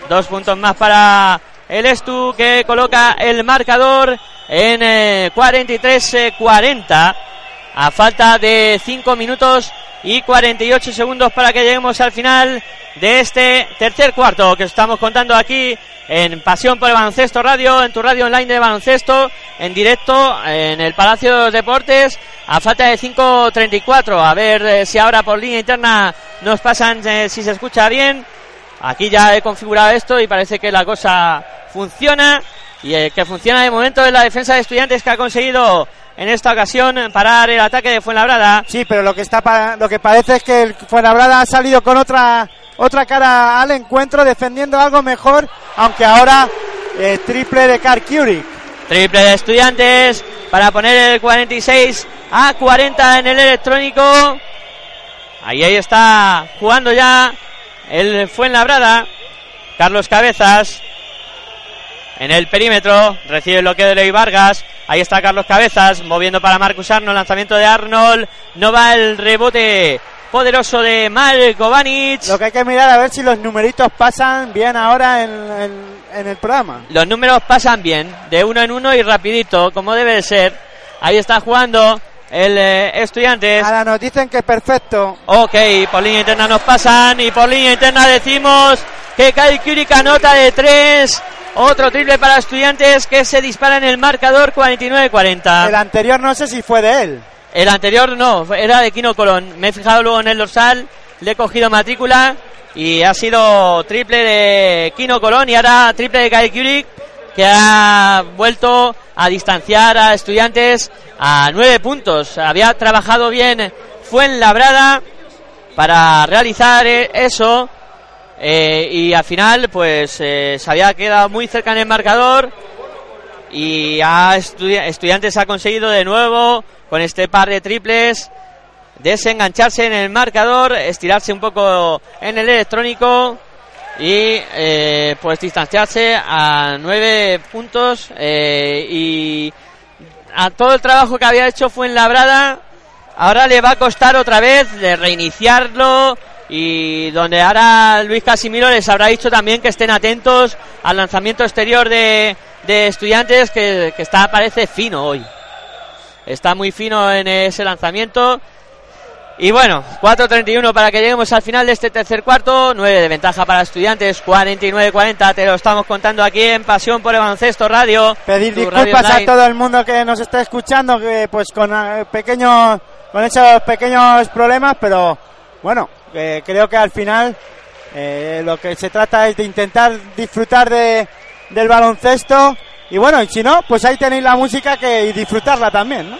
Dos 0.09 0.27
puntos 0.27 0.57
más 0.57 0.75
para 0.75 1.39
el 1.69 1.85
Estu 1.85 2.33
que 2.35 2.65
coloca 2.67 3.15
el 3.17 3.45
marcador 3.45 4.19
en 4.49 4.83
eh, 4.83 5.31
43-40. 5.33 7.15
A 7.81 7.91
falta 7.91 8.37
de 8.37 8.77
5 8.83 9.15
minutos 9.15 9.71
y 10.03 10.21
48 10.23 10.91
segundos 10.91 11.31
para 11.31 11.53
que 11.53 11.63
lleguemos 11.63 12.01
al 12.01 12.11
final 12.11 12.61
de 12.95 13.21
este 13.21 13.69
tercer 13.79 14.11
cuarto 14.13 14.53
que 14.57 14.65
estamos 14.65 14.99
contando 14.99 15.33
aquí 15.33 15.77
en 16.09 16.41
Pasión 16.41 16.77
por 16.77 16.89
el 16.89 16.95
Baloncesto 16.95 17.41
Radio, 17.41 17.81
en 17.81 17.93
tu 17.93 18.01
radio 18.01 18.25
online 18.25 18.47
de 18.47 18.59
baloncesto, 18.59 19.31
en 19.59 19.73
directo 19.73 20.45
en 20.45 20.81
el 20.81 20.93
Palacio 20.93 21.33
de 21.33 21.43
los 21.45 21.53
Deportes, 21.53 22.19
a 22.47 22.59
falta 22.59 22.87
de 22.87 22.97
5.34. 22.99 24.29
A 24.29 24.33
ver 24.33 24.61
eh, 24.61 24.85
si 24.85 24.97
ahora 24.97 25.23
por 25.23 25.39
línea 25.39 25.59
interna 25.59 26.13
nos 26.41 26.59
pasan 26.59 26.99
eh, 27.07 27.29
si 27.29 27.41
se 27.43 27.51
escucha 27.51 27.87
bien. 27.87 28.25
Aquí 28.81 29.09
ya 29.09 29.37
he 29.37 29.41
configurado 29.41 29.91
esto 29.91 30.19
y 30.19 30.27
parece 30.27 30.59
que 30.59 30.69
la 30.69 30.83
cosa 30.83 31.41
funciona. 31.71 32.43
Y 32.83 32.93
el 32.93 33.13
que 33.13 33.23
funciona 33.23 33.63
de 33.63 33.71
momento 33.71 34.03
es 34.03 34.11
la 34.11 34.23
defensa 34.23 34.55
de 34.55 34.61
estudiantes 34.61 35.01
que 35.01 35.09
ha 35.11 35.17
conseguido 35.17 35.87
en 36.19 36.27
esta 36.27 36.51
ocasión 36.51 36.97
parar 37.13 37.49
el 37.49 37.61
ataque 37.61 37.91
de 37.91 38.01
Fuenlabrada. 38.01 38.65
Sí, 38.67 38.83
pero 38.83 39.01
lo 39.01 39.15
que 39.15 39.21
está 39.21 39.77
lo 39.79 39.87
que 39.87 39.99
parece 39.99 40.35
es 40.35 40.43
que 40.43 40.63
el 40.63 40.73
Fuenlabrada 40.73 41.39
ha 41.39 41.45
salido 41.45 41.81
con 41.81 41.95
otra 41.95 42.49
otra 42.75 43.05
cara 43.05 43.61
al 43.61 43.71
encuentro 43.71 44.25
defendiendo 44.25 44.77
algo 44.77 45.01
mejor, 45.01 45.49
aunque 45.77 46.03
ahora 46.03 46.49
eh, 46.97 47.19
triple 47.25 47.67
de 47.67 47.79
Karl 47.79 48.01
Kurik. 48.01 48.43
Triple 48.89 49.19
de 49.21 49.33
estudiantes 49.33 50.25
para 50.51 50.71
poner 50.71 51.13
el 51.13 51.21
46 51.21 52.05
a 52.31 52.53
40 52.53 53.19
en 53.19 53.27
el 53.27 53.39
electrónico. 53.39 54.01
Ahí, 55.45 55.63
ahí 55.63 55.75
está 55.77 56.47
jugando 56.59 56.91
ya 56.91 57.33
el 57.89 58.27
Fuenlabrada. 58.27 59.07
Carlos 59.77 60.09
Cabezas 60.09 60.81
en 62.19 62.31
el 62.31 62.47
perímetro. 62.47 63.17
Recibe 63.27 63.57
el 63.57 63.63
bloqueo 63.63 63.87
de 63.87 63.95
Ley 63.95 64.11
Vargas. 64.11 64.63
Ahí 64.87 65.01
está 65.01 65.21
Carlos 65.21 65.45
Cabezas 65.47 66.03
moviendo 66.03 66.39
para 66.41 66.59
Marcus 66.59 66.91
Arnold. 66.91 67.15
Lanzamiento 67.15 67.55
de 67.55 67.65
Arnold. 67.65 68.27
No 68.55 68.71
va 68.71 68.93
el 68.93 69.17
rebote 69.17 69.99
poderoso 70.31 70.81
de 70.81 71.09
Marco 71.09 71.69
Vanic. 71.69 72.27
Lo 72.27 72.37
que 72.37 72.45
hay 72.45 72.51
que 72.51 72.63
mirar 72.65 72.89
a 72.89 72.97
ver 72.97 73.09
si 73.09 73.23
los 73.23 73.39
numeritos 73.39 73.87
pasan 73.97 74.53
bien 74.53 74.75
ahora 74.77 75.23
en, 75.23 75.31
en- 75.61 75.99
en 76.13 76.27
el 76.27 76.37
programa. 76.37 76.81
Los 76.89 77.07
números 77.07 77.39
pasan 77.47 77.81
bien, 77.83 78.13
de 78.31 78.43
uno 78.43 78.61
en 78.61 78.71
uno 78.71 78.93
y 78.95 79.01
rapidito, 79.03 79.71
como 79.71 79.93
debe 79.93 80.15
de 80.15 80.21
ser. 80.23 80.53
Ahí 81.01 81.17
está 81.17 81.39
jugando 81.39 82.01
el 82.31 82.57
eh, 82.57 82.91
Estudiantes. 83.01 83.63
Ahora 83.63 83.83
nos 83.85 83.99
dicen 83.99 84.27
que 84.27 84.41
perfecto. 84.41 85.19
Ok, 85.27 85.53
por 85.91 86.01
línea 86.01 86.21
interna 86.21 86.47
nos 86.47 86.61
pasan 86.61 87.19
y 87.19 87.29
por 87.31 87.47
línea 87.47 87.73
interna 87.73 88.07
decimos 88.07 88.79
que 89.15 89.31
Kyle 89.33 89.59
Kurik 89.61 89.91
anota 89.91 90.33
de 90.33 90.51
tres. 90.51 91.21
Otro 91.55 91.91
triple 91.91 92.17
para 92.17 92.37
Estudiantes 92.37 93.07
que 93.07 93.25
se 93.25 93.41
dispara 93.41 93.77
en 93.77 93.83
el 93.83 93.97
marcador 93.97 94.53
49-40. 94.53 95.67
El 95.67 95.75
anterior 95.75 96.19
no 96.19 96.33
sé 96.35 96.47
si 96.47 96.61
fue 96.61 96.81
de 96.81 97.03
él. 97.03 97.23
El 97.53 97.67
anterior 97.67 98.15
no, 98.15 98.53
era 98.53 98.81
de 98.81 98.91
Kino 98.91 99.15
Colón. 99.15 99.59
Me 99.59 99.69
he 99.69 99.73
fijado 99.73 100.03
luego 100.03 100.19
en 100.21 100.27
el 100.27 100.37
dorsal, 100.37 100.87
le 101.21 101.31
he 101.31 101.35
cogido 101.35 101.69
matrícula 101.69 102.35
y 102.75 103.01
ha 103.01 103.13
sido 103.13 103.83
triple 103.85 104.17
de 104.17 104.93
Kino 104.95 105.19
Colón 105.19 105.49
y 105.49 105.55
ahora 105.55 105.91
triple 105.95 106.19
de 106.19 106.29
Kyle 106.29 106.51
Kurik 106.51 106.87
que 107.35 107.45
ha 107.45 108.23
vuelto 108.35 108.95
a 109.15 109.29
distanciar 109.29 109.97
a 109.97 110.13
estudiantes 110.13 110.91
a 111.19 111.49
nueve 111.53 111.79
puntos. 111.79 112.37
Había 112.37 112.73
trabajado 112.75 113.29
bien 113.29 113.73
Fuenlabrada 114.03 115.01
para 115.75 116.25
realizar 116.25 116.85
eh, 116.87 117.11
eso. 117.13 117.69
Eh, 118.39 118.87
y 118.91 119.13
al 119.13 119.23
final, 119.23 119.69
pues 119.69 120.17
eh, 120.21 120.57
se 120.59 120.71
había 120.71 120.93
quedado 120.93 121.29
muy 121.29 121.47
cerca 121.47 121.71
en 121.73 121.79
el 121.79 121.85
marcador. 121.85 122.49
Y 123.51 123.99
a 124.01 124.35
Estudia- 124.37 124.85
Estudiantes 124.87 125.35
ha 125.37 125.45
conseguido 125.45 125.89
de 125.89 126.05
nuevo, 126.05 126.63
con 126.89 127.01
este 127.01 127.27
par 127.27 127.49
de 127.49 127.61
triples, 127.61 128.29
desengancharse 128.99 129.85
en 129.85 129.93
el 129.93 130.09
marcador, 130.09 130.73
estirarse 130.73 131.33
un 131.33 131.39
poco 131.39 132.01
en 132.21 132.37
el 132.37 132.47
electrónico 132.49 133.37
y 133.99 134.37
eh, 134.53 135.15
pues 135.21 135.39
distanciarse 135.39 136.15
a 136.15 136.77
nueve 136.79 137.39
puntos 137.51 138.09
y 138.19 139.51
a 140.35 140.49
todo 140.51 140.73
el 140.73 140.81
trabajo 140.81 141.17
que 141.17 141.25
había 141.25 141.47
hecho 141.47 141.69
fue 141.69 141.87
en 141.87 141.95
Labrada 141.95 142.59
ahora 143.17 143.47
le 143.47 143.59
va 143.61 143.71
a 143.71 143.75
costar 143.77 144.15
otra 144.15 144.39
vez 144.39 144.71
de 144.79 144.95
reiniciarlo 144.95 146.17
y 146.49 147.11
donde 147.11 147.41
ahora 147.41 148.03
Luis 148.03 148.23
Casimiro 148.23 148.69
les 148.69 148.89
habrá 148.89 149.07
dicho 149.07 149.29
también 149.29 149.61
que 149.61 149.67
estén 149.67 149.91
atentos 149.91 150.57
al 150.81 150.97
lanzamiento 150.97 151.43
exterior 151.43 151.87
de, 151.87 152.35
de 152.65 152.87
estudiantes 152.87 153.51
que, 153.51 153.93
que 153.95 154.01
está 154.01 154.29
parece 154.29 154.65
fino 154.65 155.05
hoy. 155.05 155.23
Está 156.25 156.55
muy 156.55 156.71
fino 156.71 157.11
en 157.11 157.27
ese 157.27 157.63
lanzamiento. 157.63 158.41
Y 159.41 159.51
bueno, 159.51 159.83
4.31 160.01 160.73
para 160.73 160.91
que 160.91 160.99
lleguemos 160.99 161.31
al 161.31 161.41
final 161.41 161.65
de 161.65 161.71
este 161.71 161.89
tercer 161.89 162.23
cuarto, 162.23 162.73
9 162.73 163.01
de 163.01 163.07
ventaja 163.07 163.45
para 163.45 163.61
estudiantes, 163.61 164.21
49-40, 164.25 165.33
te 165.33 165.45
lo 165.45 165.53
estamos 165.53 165.85
contando 165.85 166.21
aquí 166.21 166.41
en 166.41 166.65
Pasión 166.65 167.01
por 167.01 167.15
el 167.15 167.21
Baloncesto 167.21 167.67
Radio. 167.69 168.17
Pedir 168.25 168.53
tu 168.53 168.69
radio 168.69 168.85
disculpas 168.85 169.21
a 169.21 169.25
todo 169.25 169.45
el 169.45 169.53
mundo 169.53 169.85
que 169.85 170.03
nos 170.03 170.19
está 170.19 170.41
escuchando, 170.41 170.99
que 170.99 171.29
pues 171.31 171.47
con 171.53 171.71
eh, 171.73 172.05
pequeños, 172.11 172.81
con 173.13 173.23
esos 173.23 173.61
pequeños 173.61 174.27
problemas, 174.27 174.75
pero 174.77 175.17
bueno, 175.63 175.89
que 176.11 176.43
creo 176.45 176.67
que 176.67 176.77
al 176.77 176.91
final 176.91 177.35
eh, 177.95 178.41
lo 178.43 178.57
que 178.57 178.75
se 178.75 178.89
trata 178.89 179.27
es 179.27 179.35
de 179.35 179.43
intentar 179.43 179.93
disfrutar 180.15 180.69
de, 180.69 181.07
del 181.49 181.67
baloncesto 181.67 182.55
y 182.91 182.97
bueno, 182.97 183.21
y 183.21 183.27
si 183.27 183.43
no, 183.43 183.61
pues 183.67 183.85
ahí 183.85 183.97
tenéis 183.97 184.23
la 184.23 184.35
música 184.35 184.77
que 184.77 185.05
y 185.05 185.13
disfrutarla 185.13 185.69
también, 185.69 186.09
¿no? 186.09 186.17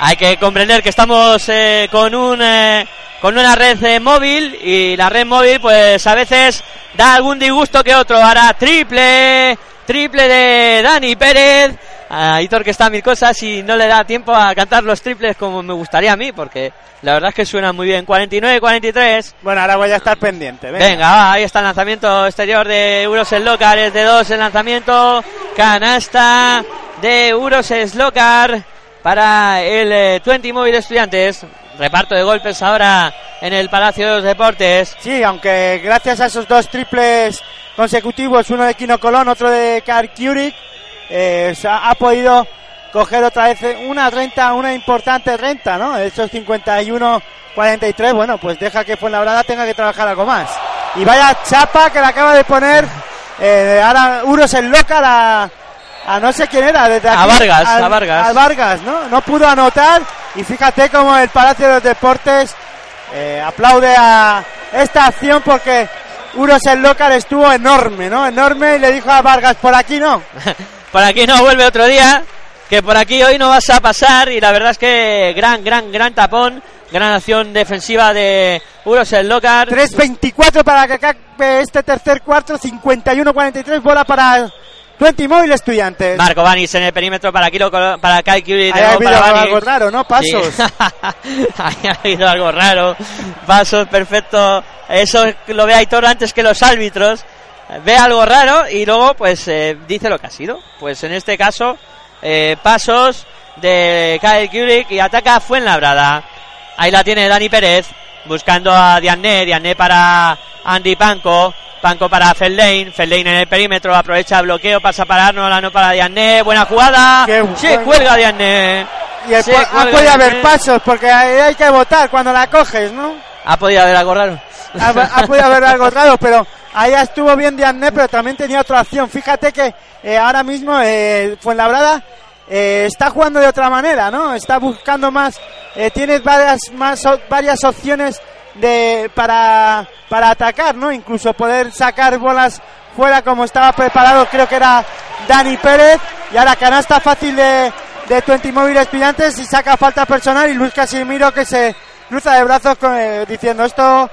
Hay 0.00 0.16
que 0.16 0.36
comprender 0.36 0.82
que 0.82 0.88
estamos 0.88 1.48
eh, 1.48 1.88
con 1.90 2.14
un 2.14 2.40
eh, 2.42 2.86
con 3.20 3.36
una 3.36 3.54
red 3.56 3.82
eh, 3.84 4.00
móvil 4.00 4.56
y 4.62 4.96
la 4.96 5.08
red 5.08 5.26
móvil 5.26 5.60
pues 5.60 6.06
a 6.06 6.14
veces 6.14 6.62
da 6.94 7.14
algún 7.14 7.38
disgusto 7.38 7.82
que 7.82 7.94
otro. 7.94 8.16
Ahora 8.16 8.54
triple, 8.54 9.58
triple 9.86 10.28
de 10.28 10.82
Dani 10.82 11.16
Pérez. 11.16 11.74
A 12.10 12.40
Hitor 12.40 12.64
que 12.64 12.70
está 12.70 12.86
a 12.86 12.90
mil 12.90 13.02
cosas 13.02 13.42
y 13.42 13.62
no 13.62 13.76
le 13.76 13.86
da 13.86 14.04
tiempo 14.04 14.34
a 14.34 14.54
cantar 14.54 14.82
los 14.82 15.02
triples 15.02 15.36
como 15.36 15.62
me 15.62 15.74
gustaría 15.74 16.12
a 16.12 16.16
mí 16.16 16.32
porque 16.32 16.72
la 17.02 17.12
verdad 17.14 17.28
es 17.28 17.34
que 17.34 17.46
suena 17.46 17.72
muy 17.72 17.86
bien. 17.86 18.06
49-43. 18.06 19.34
Bueno, 19.42 19.60
ahora 19.60 19.76
voy 19.76 19.90
a 19.90 19.96
estar 19.96 20.16
pendiente. 20.18 20.70
Venga. 20.70 20.86
Venga, 20.86 21.10
va, 21.10 21.32
ahí 21.32 21.42
está 21.42 21.60
el 21.60 21.66
lanzamiento 21.66 22.26
exterior 22.26 22.66
de 22.66 23.02
Euros 23.02 23.28
Slocar, 23.28 23.78
es 23.78 23.92
de 23.92 24.02
dos 24.02 24.30
el 24.30 24.38
lanzamiento, 24.38 25.22
canasta 25.56 26.64
de 27.00 27.28
Euros 27.28 27.66
Slocar 27.66 28.62
para 29.02 29.62
el 29.62 29.92
eh, 29.92 30.22
20 30.24 30.52
móvil 30.52 30.74
estudiantes, 30.74 31.44
reparto 31.78 32.14
de 32.14 32.22
golpes 32.22 32.60
ahora 32.62 33.12
en 33.40 33.52
el 33.52 33.68
Palacio 33.68 34.08
de 34.08 34.14
los 34.16 34.24
Deportes, 34.24 34.96
Sí, 35.00 35.22
aunque 35.22 35.80
gracias 35.82 36.20
a 36.20 36.26
esos 36.26 36.48
dos 36.48 36.68
triples 36.68 37.40
consecutivos, 37.76 38.50
uno 38.50 38.64
de 38.64 38.74
Kino 38.74 38.98
Colón, 38.98 39.28
otro 39.28 39.50
de 39.50 39.82
Karl 39.86 40.10
Kurik, 40.10 40.54
eh, 41.10 41.54
ha, 41.68 41.94
podido 41.94 42.46
coger 42.92 43.24
otra 43.24 43.44
vez 43.48 43.58
una 43.86 44.10
renta, 44.10 44.52
una 44.54 44.72
importante 44.74 45.36
renta, 45.36 45.76
¿no? 45.78 45.96
Esos 45.96 46.30
51-43, 46.32 48.14
bueno, 48.14 48.38
pues 48.38 48.58
deja 48.58 48.84
que 48.84 48.96
Fuenlabrada 48.96 49.44
tenga 49.44 49.64
que 49.66 49.74
trabajar 49.74 50.08
algo 50.08 50.24
más. 50.24 50.50
Y 50.96 51.04
vaya 51.04 51.36
chapa 51.48 51.90
que 51.90 52.00
le 52.00 52.06
acaba 52.06 52.34
de 52.34 52.44
poner 52.44 52.86
eh, 53.40 53.80
ahora 53.84 54.22
Uros 54.24 54.52
en 54.54 54.70
loca 54.70 55.00
a, 55.04 55.48
a 56.06 56.20
no 56.20 56.32
sé 56.32 56.46
quién 56.48 56.64
era, 56.64 56.88
desde 56.88 57.08
A 57.08 57.22
aquí, 57.24 57.32
Vargas, 57.38 57.68
al- 57.68 57.84
a 57.84 57.88
Vargas. 57.88 58.26
al 58.26 58.34
Vargas, 58.34 58.80
¿no? 58.82 59.08
No 59.08 59.20
pudo 59.22 59.46
anotar 59.46 60.02
y 60.34 60.42
fíjate 60.44 60.88
como 60.90 61.16
el 61.16 61.28
Palacio 61.28 61.68
de 61.68 61.74
los 61.74 61.82
Deportes 61.82 62.54
eh, 63.12 63.42
aplaude 63.44 63.94
a 63.96 64.42
esta 64.72 65.06
acción 65.06 65.42
porque 65.44 65.88
Uros 66.34 66.64
el 66.66 66.82
local 66.82 67.12
estuvo 67.12 67.50
enorme, 67.52 68.08
¿no? 68.10 68.26
Enorme 68.26 68.76
y 68.76 68.78
le 68.78 68.92
dijo 68.92 69.10
a 69.10 69.22
Vargas, 69.22 69.56
por 69.56 69.74
aquí 69.74 69.98
no. 69.98 70.22
por 70.92 71.02
aquí 71.02 71.26
no 71.26 71.42
vuelve 71.42 71.64
otro 71.64 71.86
día, 71.86 72.22
que 72.68 72.82
por 72.82 72.96
aquí 72.96 73.22
hoy 73.22 73.38
no 73.38 73.48
vas 73.48 73.68
a 73.70 73.80
pasar 73.80 74.30
y 74.30 74.40
la 74.40 74.52
verdad 74.52 74.70
es 74.70 74.78
que 74.78 75.32
gran, 75.36 75.62
gran, 75.62 75.90
gran 75.90 76.14
tapón, 76.14 76.62
gran 76.90 77.12
acción 77.12 77.52
defensiva 77.52 78.12
de 78.12 78.62
Euros 78.84 79.08
Slocar. 79.08 79.68
3.24 79.68 80.64
para 80.64 80.86
que 80.86 80.94
acabe 80.94 81.60
este 81.60 81.82
tercer 81.82 82.22
cuarto, 82.22 82.58
51-43, 82.58 83.82
bola 83.82 84.04
para 84.04 84.50
20 84.98 85.28
Móvil 85.28 85.52
Estudiantes. 85.52 86.18
Marco 86.18 86.42
Vanis 86.42 86.74
en 86.74 86.82
el 86.84 86.92
perímetro 86.92 87.32
para 87.32 87.50
Kilo, 87.50 87.70
para 87.70 88.22
Kai 88.22 88.42
Curie, 88.42 88.72
Ahí 88.72 88.82
ha 88.82 88.92
habido 88.92 89.24
algo 89.24 89.60
raro, 89.60 89.90
¿no? 89.90 90.04
Pasos. 90.04 90.54
Sí. 90.54 90.62
Ahí 91.58 91.76
ha 91.88 91.98
habido 92.02 92.28
algo 92.28 92.50
raro. 92.50 92.96
Pasos, 93.46 93.86
perfecto. 93.88 94.62
Eso 94.88 95.24
lo 95.48 95.66
ve 95.66 95.74
Aitor 95.74 96.04
antes 96.04 96.32
que 96.32 96.42
los 96.42 96.62
árbitros. 96.62 97.24
Ve 97.84 97.96
algo 97.96 98.24
raro 98.24 98.68
y 98.70 98.86
luego 98.86 99.14
pues 99.14 99.46
eh, 99.48 99.76
dice 99.86 100.08
lo 100.08 100.18
que 100.18 100.26
ha 100.26 100.30
sido. 100.30 100.60
Pues 100.80 101.02
en 101.04 101.12
este 101.12 101.36
caso, 101.36 101.76
eh, 102.22 102.56
pasos 102.62 103.26
de 103.56 104.18
Kyle 104.22 104.48
Kurik 104.50 104.90
y 104.90 105.00
ataca 105.00 105.36
a 105.36 105.40
Fuenlabrada. 105.40 106.22
Ahí 106.76 106.90
la 106.90 107.04
tiene 107.04 107.28
Dani 107.28 107.48
Pérez 107.48 107.86
buscando 108.24 108.72
a 108.72 109.00
Diané. 109.00 109.44
Diané 109.44 109.74
para 109.76 110.38
Andy 110.64 110.96
Panco. 110.96 111.52
Panco 111.82 112.08
para 112.08 112.34
Fellain. 112.34 112.92
Fellain 112.92 113.26
en 113.26 113.34
el 113.34 113.46
perímetro. 113.46 113.94
Aprovecha 113.94 114.40
bloqueo. 114.40 114.80
Pasa 114.80 115.04
para 115.04 115.26
Arnold. 115.28 115.60
No 115.62 115.70
para 115.70 115.90
Diané. 115.92 116.42
Buena 116.42 116.64
jugada. 116.64 117.24
Qué 117.26 117.44
Se 117.56 117.76
buen- 117.76 117.84
cuelga 117.84 118.16
Diané. 118.16 118.86
Y 119.28 119.34
el 119.34 119.44
ha 119.56 119.84
podido 119.90 120.10
haber 120.12 120.40
pasos 120.40 120.80
porque 120.82 121.10
hay 121.10 121.54
que 121.54 121.68
votar 121.68 122.08
cuando 122.08 122.32
la 122.32 122.46
coges, 122.48 122.92
¿no? 122.92 123.14
Ha 123.44 123.56
podido 123.58 123.82
haber 123.82 123.96
algo 123.96 124.14
raro. 124.14 124.40
ha, 124.80 124.88
ha 124.88 125.26
podido 125.26 125.44
haber 125.44 125.64
algo 125.64 125.90
raro, 125.90 126.16
pero 126.16 126.46
ahí 126.78 126.94
estuvo 126.94 127.34
bien 127.36 127.56
Diané, 127.56 127.90
pero 127.90 128.08
también 128.08 128.36
tenía 128.36 128.60
otra 128.60 128.80
opción. 128.80 129.08
Fíjate 129.08 129.52
que 129.52 129.74
eh, 130.02 130.16
ahora 130.16 130.42
mismo 130.44 130.78
eh, 130.80 131.36
Fuenlabrada 131.40 132.02
eh, 132.48 132.84
está 132.86 133.10
jugando 133.10 133.40
de 133.40 133.48
otra 133.48 133.68
manera, 133.68 134.10
¿no? 134.10 134.32
Está 134.34 134.58
buscando 134.58 135.10
más, 135.10 135.40
eh, 135.74 135.90
tiene 135.90 136.20
varias, 136.20 136.70
más, 136.72 137.02
varias 137.28 137.62
opciones 137.64 138.20
de, 138.54 139.10
para, 139.14 139.86
para 140.08 140.30
atacar, 140.30 140.76
¿no? 140.76 140.92
Incluso 140.92 141.32
poder 141.34 141.72
sacar 141.72 142.16
bolas 142.18 142.62
fuera 142.96 143.22
como 143.22 143.44
estaba 143.44 143.72
preparado, 143.72 144.26
creo 144.26 144.48
que 144.48 144.56
era 144.56 144.84
Dani 145.26 145.56
Pérez, 145.56 146.00
y 146.32 146.36
ahora 146.36 146.56
canasta 146.56 147.00
fácil 147.00 147.34
de, 147.36 147.72
de 148.08 148.22
20 148.26 148.52
móvil 148.52 148.76
estudiantes 148.76 149.38
y 149.38 149.44
saca 149.44 149.76
falta 149.76 150.06
personal 150.06 150.48
y 150.48 150.54
Luis 150.54 150.72
Casimiro 150.72 151.32
que 151.32 151.44
se 151.44 151.74
cruza 152.08 152.34
de 152.34 152.44
brazos 152.44 152.78
eh, 152.82 153.26
diciendo 153.28 153.64
esto 153.64 154.10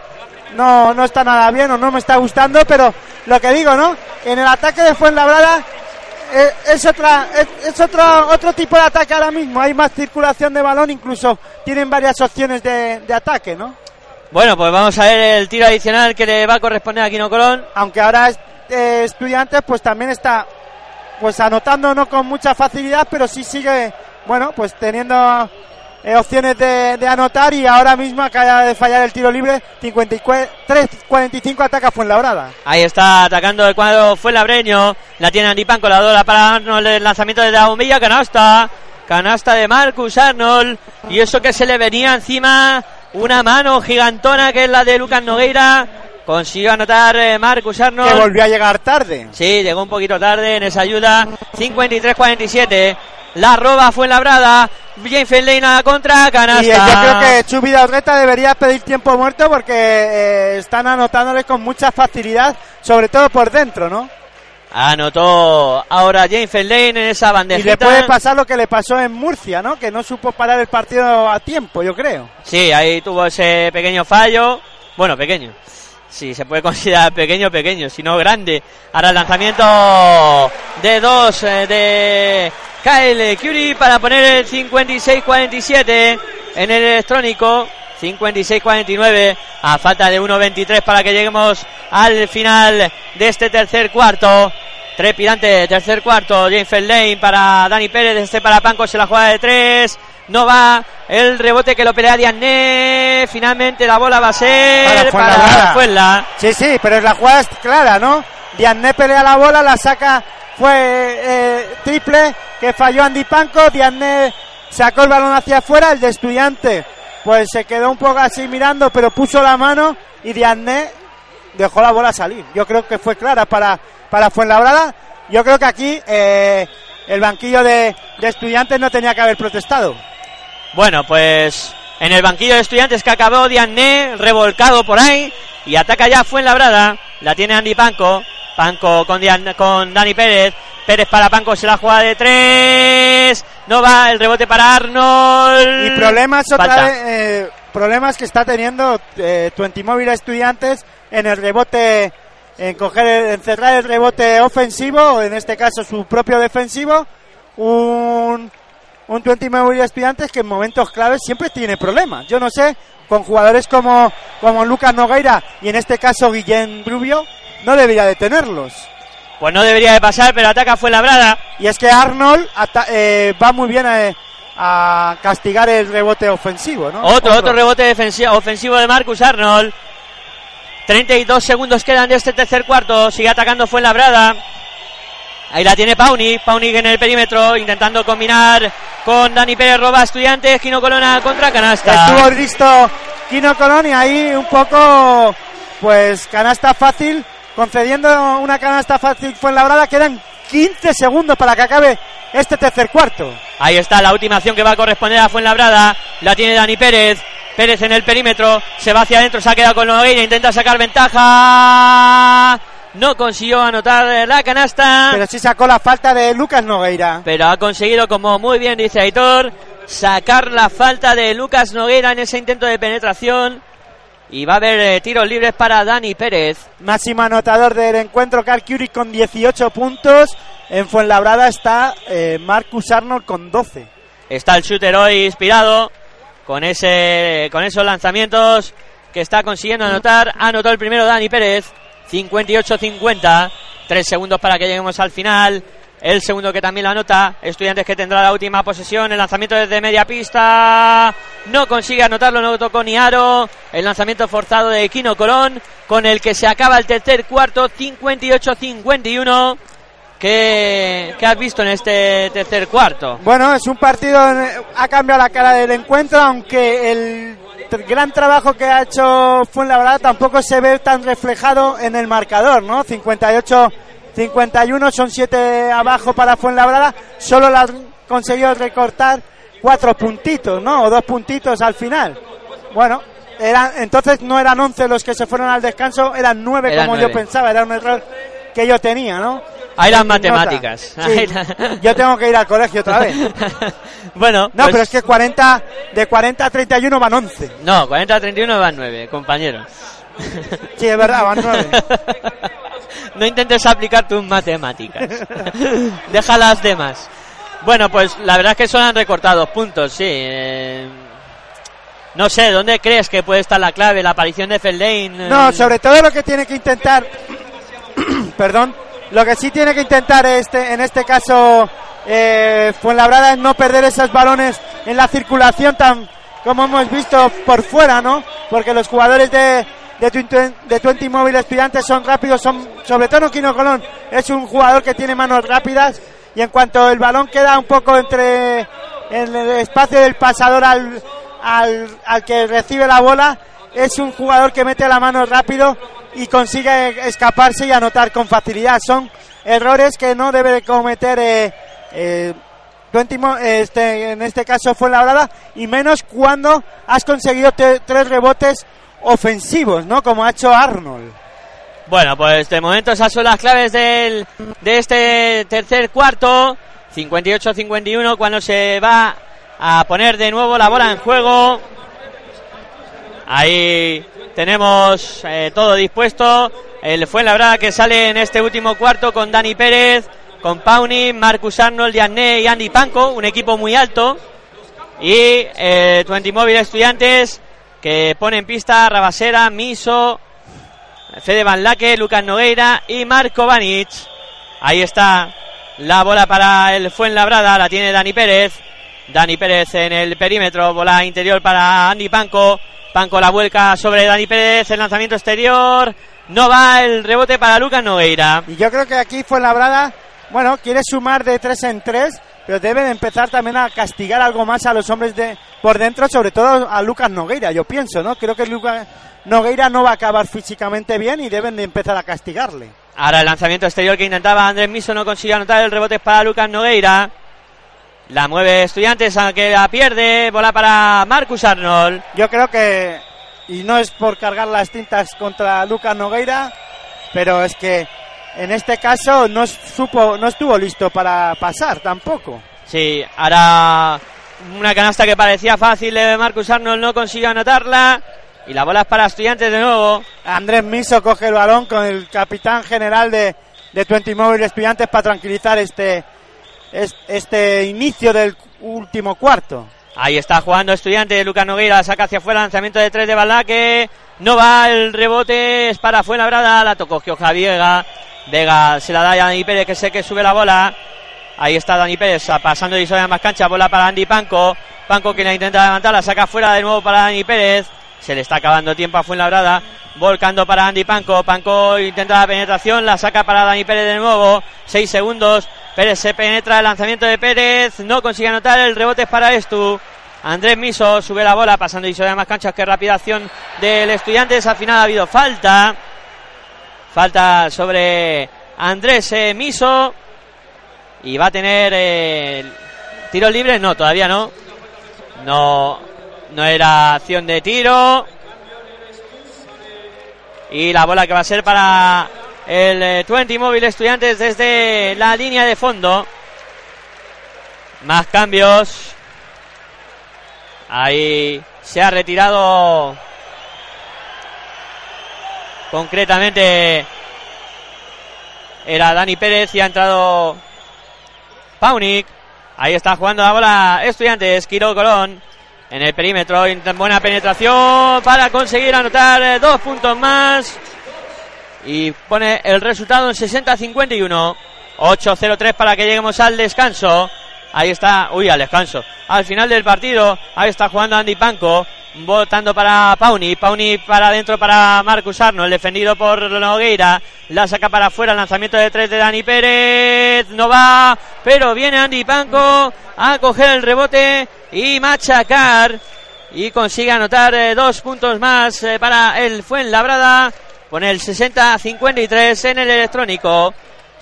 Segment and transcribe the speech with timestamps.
[0.55, 2.93] no, no está nada bien o no me está gustando, pero
[3.25, 3.95] lo que digo, ¿no?
[4.25, 5.61] En el ataque de Fuenlabrada
[6.33, 10.53] eh, es otra es, es otro otro tipo de ataque ahora mismo, hay más circulación
[10.53, 13.75] de balón, incluso tienen varias opciones de, de ataque, ¿no?
[14.31, 17.29] Bueno, pues vamos a ver el tiro adicional que le va a corresponder a Quino
[17.29, 17.63] Colón.
[17.75, 20.45] Aunque ahora es- eh, Estudiantes pues también está
[21.21, 23.93] pues anotando no con mucha facilidad, pero sí sigue,
[24.25, 25.49] bueno, pues teniendo
[26.05, 31.61] eh, opciones de, de anotar y ahora mismo acaba de fallar el tiro libre, 53-45
[31.65, 32.51] ataca Fuenlabrada.
[32.63, 34.95] Ahí está atacando el cuadro fue Labreño.
[35.17, 36.85] La tiene la dola para Arnold.
[36.85, 38.69] El lanzamiento de la bombilla, canasta.
[39.07, 40.77] Canasta de Marcus Arnold.
[41.09, 42.83] Y eso que se le venía encima
[43.13, 45.87] una mano gigantona que es la de Lucas Nogueira.
[46.25, 48.19] Consiguió anotar eh, Marcus que Arnold.
[48.19, 49.27] volvió a llegar tarde.
[49.31, 51.27] Sí, llegó un poquito tarde en esa ayuda.
[51.57, 52.97] 53-47.
[53.35, 54.69] La roba fue labrada.
[55.03, 56.29] James Fellain a la contra.
[56.31, 56.63] Canasta.
[56.63, 61.61] Y yo creo que Chubi Daurreta debería pedir tiempo muerto porque eh, están anotándole con
[61.61, 64.09] mucha facilidad, sobre todo por dentro, ¿no?
[64.77, 67.69] Anotó ahora James Fellain en esa Y bandejita.
[67.71, 69.77] le puede pasar lo que le pasó en Murcia, ¿no?
[69.79, 72.27] Que no supo parar el partido a tiempo, yo creo.
[72.43, 74.59] Sí, ahí tuvo ese pequeño fallo.
[74.97, 75.53] Bueno, pequeño.
[76.09, 78.61] si se puede considerar pequeño, pequeño, si no grande.
[78.93, 80.51] Ahora el lanzamiento
[80.81, 82.51] de dos eh, de
[82.85, 86.19] Kyle Curie para poner el 56-47
[86.55, 87.67] en el electrónico.
[87.99, 94.53] 56-49 a falta de 1.23 para que lleguemos al final de este tercer cuarto.
[94.95, 96.43] Trepidante tercer cuarto.
[96.43, 98.17] James Lane para Dani Pérez.
[98.17, 99.97] Este para Panco se la juega de tres.
[100.27, 103.27] No va el rebote que lo pelea Diané.
[103.31, 105.73] Finalmente la bola va a ser Para para.
[105.73, 106.25] Fuenla.
[106.37, 108.23] Sí, sí, pero la jugada es clara, ¿no?
[108.57, 110.23] Diané pelea la bola, la saca,
[110.57, 114.33] fue eh, triple, que falló Andy Panco, Diané
[114.69, 116.85] sacó el balón hacia afuera, el de estudiante,
[117.23, 120.89] pues se quedó un poco así mirando, pero puso la mano y Diané
[121.53, 122.45] dejó la bola salir.
[122.53, 123.79] Yo creo que fue clara para,
[124.09, 124.93] para Fuenlabrada.
[125.29, 126.67] Yo creo que aquí eh,
[127.07, 129.95] el banquillo de, de estudiantes no tenía que haber protestado.
[130.73, 135.33] Bueno, pues en el banquillo de estudiantes que acabó Diané revolcado por ahí
[135.65, 136.97] y ataca ya Fuenlabrada.
[137.21, 138.23] La tiene Andy Panco.
[138.55, 140.53] Panco con, Dian- con Dani Pérez.
[140.85, 143.45] Pérez para Panco se la juega de tres.
[143.67, 145.87] No va el rebote para Arnold.
[145.87, 152.13] Y problemas otra vez, eh, problemas que está teniendo eh, Tuentimóvil Estudiantes en el rebote,
[152.57, 157.05] en coger, el- en cerrar el rebote ofensivo, o en este caso su propio defensivo,
[157.57, 158.51] un,
[159.07, 162.27] un Tuentimóvil Estudiantes que en momentos claves siempre tiene problemas.
[162.27, 162.75] Yo no sé,
[163.09, 164.11] con jugadores como,
[164.41, 167.25] como Lucas Nogueira y en este caso Guillén Rubio,
[167.65, 168.73] no debería de tenerlos.
[169.39, 171.37] Pues no debería de pasar, pero ataca Fuenlabrada.
[171.59, 172.47] Y es que Arnold
[172.89, 174.11] eh, va muy bien a,
[174.57, 177.01] a castigar el rebote ofensivo, ¿no?
[177.03, 179.73] Otro, otro rebote defensivo, ofensivo de Marcus Arnold.
[180.87, 183.11] 32 segundos quedan de este tercer cuarto.
[183.11, 184.35] Sigue atacando Fuenlabrada.
[185.51, 186.39] Ahí la tiene Pauni.
[186.39, 187.57] Pauni en el perímetro.
[187.57, 188.71] Intentando combinar
[189.03, 190.61] con Dani Pérez Roba Estudiantes.
[190.61, 192.05] Gino Colona contra canasta.
[192.05, 192.89] Estuvo listo
[193.29, 195.35] Kino Colón y ahí un poco,
[195.81, 197.25] pues, canasta fácil,
[197.55, 199.87] concediendo una canasta fácil fue labrada.
[199.87, 201.99] Quedan 15 segundos para que acabe
[202.33, 203.33] este tercer cuarto.
[203.59, 205.95] Ahí está la última acción que va a corresponder a Fuenlabrada.
[206.21, 207.21] La tiene Dani Pérez.
[207.55, 208.61] Pérez en el perímetro.
[208.77, 209.39] Se va hacia adentro.
[209.39, 210.21] Se ha quedado con Nogueira.
[210.21, 212.59] Intenta sacar ventaja.
[212.95, 215.09] No consiguió anotar la canasta.
[215.11, 217.21] Pero sí sacó la falta de Lucas Nogueira.
[217.23, 219.51] pero ha conseguido, como muy bien dice Aitor,
[219.85, 223.61] sacar la falta de Lucas Noguera en ese intento de penetración.
[224.29, 226.57] Y va a haber eh, tiros libres para Dani Pérez.
[226.79, 230.35] Máximo anotador del encuentro, Carl Curie con 18 puntos.
[230.69, 233.87] En Fuenlabrada está eh, Marcus Arnold con 12.
[234.29, 235.91] Está el shooter hoy inspirado
[236.45, 238.73] con ese con esos lanzamientos
[239.13, 240.33] que está consiguiendo anotar.
[240.37, 241.71] Anotó el primero Dani Pérez,
[242.11, 243.51] 58-50.
[243.87, 245.63] Tres segundos para que lleguemos al final.
[246.05, 247.37] El segundo que también la anota.
[247.41, 249.11] Estudiantes que tendrá la última posesión.
[249.11, 251.11] El lanzamiento desde media pista.
[251.47, 253.49] No consigue anotarlo, no tocó ni aro.
[253.73, 255.59] El lanzamiento forzado de Kino Colón.
[255.87, 257.67] Con el que se acaba el tercer cuarto.
[257.69, 259.57] 58-51.
[260.19, 263.17] ¿Qué, ¿Qué has visto en este tercer cuarto?
[263.23, 267.37] Bueno, es un partido, ha cambiado la cara del encuentro, aunque el
[267.87, 272.83] gran trabajo que ha hecho Fuenlabrada tampoco se ve tan reflejado en el marcador, ¿no?
[272.83, 273.73] 58
[274.15, 279.21] 51 son 7 abajo para Fuenlabrada, solo la han conseguido recortar
[279.61, 280.83] cuatro puntitos, ¿no?
[280.83, 282.17] O dos puntitos al final.
[282.73, 283.01] Bueno,
[283.39, 286.97] eran, entonces no eran 11 los que se fueron al descanso, eran 9 Eran como
[286.97, 287.11] nueve.
[287.11, 288.03] yo pensaba, era un error
[288.53, 289.41] que yo tenía, ¿no?
[289.77, 290.93] Ahí las matemáticas.
[290.95, 293.13] Sí, Ahí la- yo tengo que ir al colegio otra vez.
[294.15, 295.61] bueno, No, pues- pero es que 40,
[295.93, 297.51] de 40 a 31 van 11.
[297.63, 299.65] No, 40 a 31 van 9, compañero.
[300.77, 301.69] Sí, es verdad, van 9.
[303.15, 305.09] no intentes aplicar tus matemáticas.
[306.11, 307.09] Deja las demás.
[307.63, 310.03] Bueno, pues la verdad es que solo han recortado puntos, sí.
[310.05, 310.87] eh,
[312.15, 314.03] No sé, ¿dónde crees que puede estar la clave?
[314.03, 315.29] La aparición de Feldane.
[315.29, 317.05] No, sobre todo lo que tiene que intentar,
[318.37, 318.75] perdón,
[319.11, 321.69] lo que sí tiene que intentar este, en este caso
[322.05, 326.07] eh, Fuenlabrada es no perder esos balones en la circulación tan
[326.43, 328.23] como hemos visto por fuera, ¿no?
[328.51, 329.65] Porque los jugadores de
[329.99, 334.45] de, Twen- de Twenty Móvil Estudiantes son rápidos, son sobre todo Quino Colón es un
[334.47, 336.01] jugador que tiene manos rápidas
[336.35, 338.59] y en cuanto el balón queda un poco entre
[339.09, 341.01] en el espacio del pasador al,
[341.41, 343.37] al, al que recibe la bola
[343.73, 345.77] es un jugador que mete la mano rápido
[346.15, 348.79] y consigue escaparse y anotar con facilidad.
[348.85, 349.09] Son
[349.43, 351.53] errores que no debe de cometer eh,
[351.91, 352.33] eh,
[353.41, 358.65] este, en este caso fue la y menos cuando has conseguido tres rebotes
[359.05, 360.01] ofensivos, ¿no?
[360.03, 361.11] Como ha hecho Arnold.
[361.87, 364.25] Bueno, pues de momento esas son las claves del,
[364.61, 366.57] de este tercer cuarto.
[366.95, 369.15] 58-51 cuando se va
[369.59, 371.61] a poner de nuevo la bola en juego.
[373.27, 374.03] Ahí
[374.33, 376.51] tenemos eh, todo dispuesto.
[376.81, 380.07] El Fuenlabrada que sale en este último cuarto con Dani Pérez,
[380.41, 384.17] con Pauni, Marcus Arnold, Diané y Andy Panco, un equipo muy alto.
[385.01, 387.41] Y eh, Twenty Móvil Estudiantes
[387.85, 390.19] que pone en pista Rabasera, Miso,
[391.21, 393.89] Fede Van Laque, Lucas Nogueira y Marco Vanic.
[394.61, 395.31] Ahí está
[395.77, 398.53] la bola para el Fuenlabrada, la tiene Dani Pérez.
[399.09, 402.59] Dani Pérez en el perímetro, bola interior para Andy Panco.
[402.91, 405.93] Panco la vuelca sobre Dani Pérez, el lanzamiento exterior.
[406.29, 408.43] No va el rebote para Lucas Nogueira.
[408.47, 409.93] Y yo creo que aquí Fuenlabrada,
[410.31, 414.65] bueno, quiere sumar de tres en tres, pero deben empezar también a castigar algo más
[414.65, 418.15] a los hombres de por dentro, sobre todo a Lucas Nogueira, yo pienso, ¿no?
[418.15, 418.87] Creo que Lucas
[419.25, 422.69] Nogueira no va a acabar físicamente bien y deben de empezar a castigarle.
[422.97, 426.23] Ahora el lanzamiento exterior que intentaba Andrés Miso no consigue anotar el rebote es para
[426.23, 427.09] Lucas Nogueira.
[428.09, 430.29] La mueve Estudiantes, aunque la pierde.
[430.31, 432.03] Bola para Marcus Arnold.
[432.13, 432.99] Yo creo que,
[433.47, 436.53] y no es por cargar las tintas contra Lucas Nogueira,
[437.11, 437.87] pero es que
[438.37, 442.41] en este caso no supo, no estuvo listo para pasar tampoco.
[442.65, 443.99] Sí, ahora
[444.59, 448.01] una canasta que parecía fácil de Marcus Arnold no consigue anotarla.
[448.47, 450.03] Y la bola es para Estudiantes de nuevo.
[450.23, 453.35] Andrés Miso coge el balón con el capitán general de,
[453.73, 456.03] de Twenty Mobile Estudiantes para tranquilizar este,
[456.71, 459.65] es- este inicio del último cuarto.
[459.95, 463.89] Ahí está jugando estudiante Lucas Nogueira, saca hacia afuera, lanzamiento de tres de Balaque.
[464.19, 467.83] No va el rebote, es para Fuenlabrada, la tocó Gioja Vega.
[468.27, 470.73] Vega se la da a Dani Pérez, que sé que sube la bola.
[471.37, 474.55] Ahí está Dani Pérez, pasando y sobre más cancha, bola para Andy Panco.
[474.87, 477.67] Panco que la intenta levantar, la saca fuera de nuevo para Dani Pérez.
[477.99, 479.61] Se le está acabando tiempo a Fuenlabrada.
[479.95, 481.23] Volcando para Andy Panco.
[481.23, 484.43] Panco intenta la penetración, la saca para Dani Pérez de nuevo.
[484.65, 485.47] Seis segundos.
[485.75, 487.79] Pérez se penetra el lanzamiento de Pérez.
[487.79, 488.59] No consigue anotar.
[488.59, 489.79] El rebote es para Estu.
[490.23, 492.53] Andrés Miso sube la bola pasando y sobre más canchas.
[492.53, 493.29] Qué rápida acción
[493.61, 494.45] del Estudiantes.
[494.45, 495.75] Al final ha habido falta.
[496.95, 499.93] Falta sobre Andrés eh, Miso.
[501.03, 502.45] Y va a tener eh,
[503.11, 503.59] tiro libre.
[503.59, 504.31] No, todavía no.
[505.25, 505.77] No,
[506.31, 508.05] no era acción de tiro.
[510.51, 512.09] Y la bola que va a ser para
[512.47, 516.07] el eh, 20 móvil estudiantes desde la línea de fondo.
[517.83, 518.93] Más cambios.
[520.69, 522.95] Ahí se ha retirado
[525.75, 526.85] concretamente
[528.65, 530.37] era Dani Pérez y ha entrado
[531.59, 532.07] Paunik.
[532.55, 535.21] Ahí está jugando la bola Estudiantes, Quiro Colón.
[535.69, 536.45] En el perímetro,
[536.75, 540.57] buena penetración para conseguir anotar eh, dos puntos más.
[541.65, 544.35] Y pone el resultado en 60-51.
[544.77, 547.09] 8-0-3 para que lleguemos al descanso.
[547.55, 548.83] Ahí está, uy, al descanso.
[549.07, 551.65] Al final del partido, ahí está jugando Andy Panco.
[551.99, 553.37] Votando para Pauni.
[553.37, 555.49] Pauni para adentro para Marcus Arnold.
[555.49, 557.01] Defendido por Nogueira.
[557.29, 558.13] La saca para afuera.
[558.13, 560.27] Lanzamiento de tres de Dani Pérez.
[560.31, 560.99] No va.
[561.23, 565.79] Pero viene Andy Panco a coger el rebote y machacar.
[566.33, 570.29] Y consigue anotar eh, dos puntos más eh, para el Fuenlabrada.
[570.69, 573.53] Pone el 60-53 en el electrónico.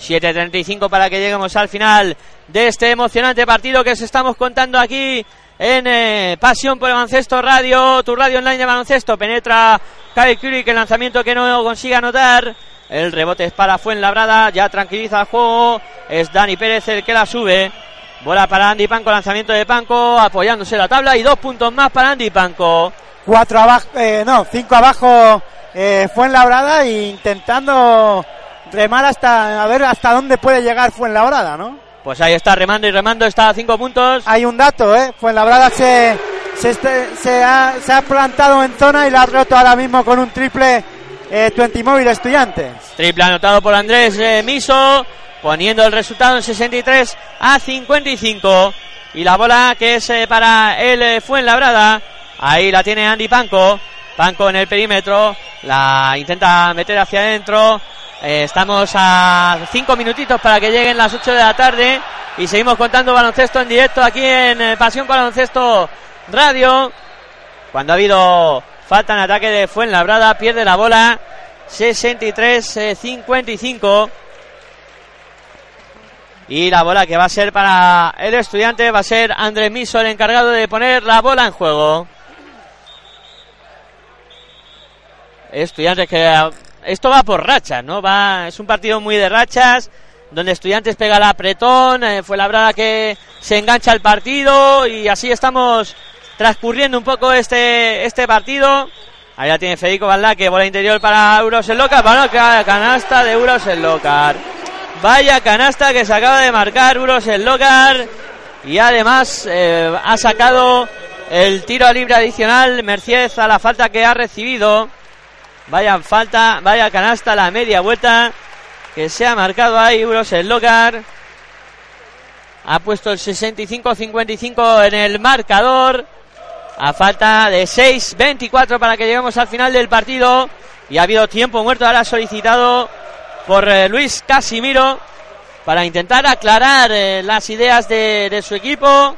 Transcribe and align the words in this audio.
7.35 0.03 0.89
para 0.89 1.09
que 1.09 1.19
lleguemos 1.19 1.55
al 1.55 1.69
final 1.69 2.17
de 2.47 2.67
este 2.67 2.91
emocionante 2.91 3.45
partido 3.45 3.83
que 3.83 3.91
os 3.91 4.01
estamos 4.01 4.35
contando 4.35 4.77
aquí 4.77 5.25
en 5.57 5.87
eh, 5.87 6.37
Pasión 6.39 6.77
por 6.77 6.89
el 6.89 6.95
Baloncesto 6.95 7.41
Radio, 7.41 8.03
tu 8.03 8.15
radio 8.15 8.39
online 8.39 8.57
de 8.57 8.65
baloncesto. 8.65 9.17
Penetra 9.17 9.79
Kyle 10.13 10.37
Curry, 10.37 10.63
que 10.63 10.71
el 10.71 10.77
lanzamiento 10.77 11.23
que 11.23 11.33
no 11.33 11.63
consigue 11.63 11.95
anotar. 11.95 12.55
El 12.89 13.11
rebote 13.11 13.45
es 13.45 13.53
para 13.53 13.77
Fuenlabrada, 13.77 14.49
ya 14.49 14.67
tranquiliza 14.69 15.21
el 15.21 15.27
juego. 15.27 15.81
Es 16.09 16.31
Dani 16.31 16.57
Pérez 16.57 16.87
el 16.89 17.03
que 17.03 17.13
la 17.13 17.25
sube. 17.25 17.71
Bola 18.23 18.47
para 18.47 18.69
Andy 18.69 18.87
Panco, 18.87 19.11
lanzamiento 19.11 19.51
de 19.53 19.65
Panco, 19.65 20.17
apoyándose 20.19 20.77
la 20.77 20.87
tabla 20.87 21.17
y 21.17 21.23
dos 21.23 21.37
puntos 21.39 21.73
más 21.73 21.91
para 21.91 22.11
Andy 22.11 22.29
Panco. 22.29 22.91
Cuatro 23.25 23.59
abajo, 23.59 23.87
eh, 23.95 24.23
no, 24.25 24.45
cinco 24.51 24.75
abajo 24.75 25.41
eh, 25.73 26.07
Fuenlabrada 26.13 26.83
e 26.83 27.09
intentando 27.09 28.25
remar 28.73 29.05
hasta, 29.05 29.63
a 29.63 29.67
ver 29.67 29.83
hasta 29.83 30.11
dónde 30.11 30.37
puede 30.37 30.61
llegar 30.61 30.91
Fuenlabrada, 30.91 31.55
¿no? 31.57 31.77
Pues 32.03 32.19
ahí 32.19 32.33
está 32.33 32.53
remando 32.55 32.85
y 32.87 32.91
remando, 32.91 33.25
está 33.25 33.49
a 33.49 33.53
cinco 33.53 33.77
puntos. 33.77 34.23
Hay 34.25 34.43
un 34.43 34.57
dato, 34.57 34.93
¿eh? 34.95 35.13
Fuenlabrada 35.17 35.69
se, 35.69 36.17
se, 36.59 36.71
este- 36.71 37.15
se, 37.15 37.41
ha, 37.43 37.75
se 37.81 37.93
ha 37.93 38.01
plantado 38.01 38.61
en 38.63 38.73
zona 38.77 39.07
y 39.07 39.11
la 39.11 39.21
ha 39.21 39.25
roto 39.25 39.55
ahora 39.55 39.75
mismo 39.77 40.03
con 40.03 40.19
un 40.19 40.29
triple 40.31 40.83
eh, 41.31 41.51
20 41.55 41.83
móvil 41.83 42.07
estudiantes. 42.07 42.73
Triple 42.97 43.23
anotado 43.23 43.61
por 43.61 43.73
Andrés 43.73 44.17
eh, 44.19 44.43
Miso, 44.43 45.05
poniendo 45.41 45.85
el 45.85 45.93
resultado 45.93 46.35
en 46.35 46.43
63 46.43 47.17
a 47.39 47.57
55. 47.57 48.73
Y 49.13 49.23
la 49.23 49.37
bola 49.37 49.75
que 49.79 49.95
es 49.95 50.09
eh, 50.09 50.25
para 50.27 50.77
el 50.81 51.01
eh, 51.01 51.21
Fuenlabrada. 51.21 52.01
Ahí 52.39 52.69
la 52.69 52.83
tiene 52.83 53.07
Andy 53.07 53.29
Panco. 53.29 53.79
Panco 54.17 54.49
en 54.49 54.57
el 54.57 54.67
perímetro. 54.67 55.35
La 55.63 56.15
intenta 56.17 56.73
meter 56.73 56.97
hacia 56.99 57.21
adentro. 57.21 57.79
Eh, 58.25 58.45
estamos 58.45 58.89
a 58.95 59.59
cinco 59.69 59.97
minutitos 59.97 60.39
para 60.39 60.57
que 60.57 60.71
lleguen 60.71 60.95
las 60.95 61.13
8 61.13 61.33
de 61.33 61.39
la 61.39 61.53
tarde. 61.53 61.99
Y 62.37 62.47
seguimos 62.47 62.77
contando 62.77 63.13
baloncesto 63.13 63.59
en 63.59 63.67
directo 63.67 64.01
aquí 64.01 64.23
en 64.23 64.61
eh, 64.61 64.77
Pasión 64.77 65.05
Baloncesto 65.05 65.89
Radio. 66.31 66.89
Cuando 67.73 67.91
ha 67.91 67.95
habido 67.95 68.63
falta 68.87 69.11
en 69.13 69.19
ataque 69.19 69.49
de 69.49 69.67
Fuenlabrada, 69.67 70.37
pierde 70.37 70.63
la 70.63 70.77
bola. 70.77 71.19
63-55. 71.69 74.09
Y 76.47 76.69
la 76.69 76.83
bola 76.83 77.05
que 77.05 77.17
va 77.17 77.25
a 77.25 77.29
ser 77.29 77.51
para 77.51 78.15
el 78.19 78.35
estudiante 78.35 78.89
va 78.89 78.99
a 78.99 79.03
ser 79.03 79.33
Andrés 79.35 79.69
Miso, 79.69 79.99
el 79.99 80.07
encargado 80.07 80.51
de 80.51 80.69
poner 80.69 81.03
la 81.03 81.21
bola 81.21 81.47
en 81.47 81.51
juego. 81.51 82.07
Estudiantes 85.51 86.07
que 86.07 86.53
esto 86.85 87.09
va 87.09 87.23
por 87.23 87.45
rachas, 87.45 87.83
¿no? 87.83 88.01
Va, 88.01 88.47
es 88.47 88.59
un 88.59 88.65
partido 88.65 88.99
muy 88.99 89.15
de 89.17 89.29
rachas, 89.29 89.89
donde 90.31 90.51
Estudiantes 90.51 90.95
pega 90.95 91.17
el 91.17 91.23
apretón, 91.23 92.03
eh, 92.03 92.23
fue 92.23 92.37
la 92.37 92.47
brada 92.47 92.73
que 92.73 93.17
se 93.39 93.57
engancha 93.57 93.91
el 93.93 94.01
partido 94.01 94.87
y 94.87 95.07
así 95.07 95.31
estamos 95.31 95.95
transcurriendo 96.37 96.97
un 96.97 97.03
poco 97.03 97.31
este, 97.31 98.05
este 98.05 98.27
partido. 98.27 98.89
Ahí 99.37 99.49
la 99.49 99.57
tiene 99.59 99.77
Federico 99.77 100.07
Baldaque, 100.07 100.49
bola 100.49 100.65
interior 100.65 100.99
para 101.01 101.37
Euros 101.39 101.67
el 101.69 101.77
Locar. 101.77 102.03
Ca- 102.31 102.63
canasta 102.63 103.23
de 103.23 103.31
Euros 103.31 103.65
el 103.67 103.81
Locar. 103.81 104.35
Vaya 105.01 105.41
canasta 105.41 105.91
que 105.91 106.05
se 106.05 106.13
acaba 106.13 106.39
de 106.39 106.51
marcar 106.51 106.97
Euros 106.97 107.25
el 107.27 107.43
Locar. 107.43 108.05
Y 108.65 108.77
además 108.77 109.47
eh, 109.49 109.91
ha 110.03 110.17
sacado 110.17 110.87
el 111.29 111.63
tiro 111.65 111.91
libre 111.91 112.13
adicional 112.15 112.81
merced 112.83 113.31
a 113.37 113.47
la 113.47 113.59
falta 113.59 113.89
que 113.89 114.05
ha 114.05 114.13
recibido. 114.13 114.87
Vaya 115.67 115.97
falta, 115.99 116.59
vaya 116.61 116.91
canasta, 116.91 117.35
la 117.35 117.49
media 117.49 117.79
vuelta 117.79 118.31
que 118.93 119.07
se 119.07 119.25
ha 119.25 119.33
marcado 119.33 119.79
ahí 119.79 120.01
Euros 120.01 120.31
el 120.33 120.49
Locar. 120.49 121.01
Ha 122.65 122.79
puesto 122.79 123.11
el 123.11 123.17
65-55 123.17 124.87
en 124.87 124.93
el 124.93 125.19
marcador. 125.19 126.05
A 126.77 126.91
falta 126.91 127.49
de 127.49 127.63
6-24 127.63 128.79
para 128.79 128.97
que 128.97 129.05
lleguemos 129.05 129.37
al 129.37 129.47
final 129.47 129.71
del 129.71 129.87
partido. 129.87 130.49
Y 130.89 130.97
ha 130.97 131.03
habido 131.03 131.27
tiempo 131.29 131.63
muerto 131.63 131.85
ahora 131.85 132.03
solicitado 132.03 132.89
por 133.47 133.67
eh, 133.67 133.87
Luis 133.87 134.23
Casimiro 134.27 134.99
para 135.65 135.85
intentar 135.85 136.25
aclarar 136.27 136.91
eh, 136.91 137.21
las 137.23 137.49
ideas 137.49 137.87
de, 137.87 138.27
de 138.29 138.41
su 138.41 138.55
equipo 138.55 139.15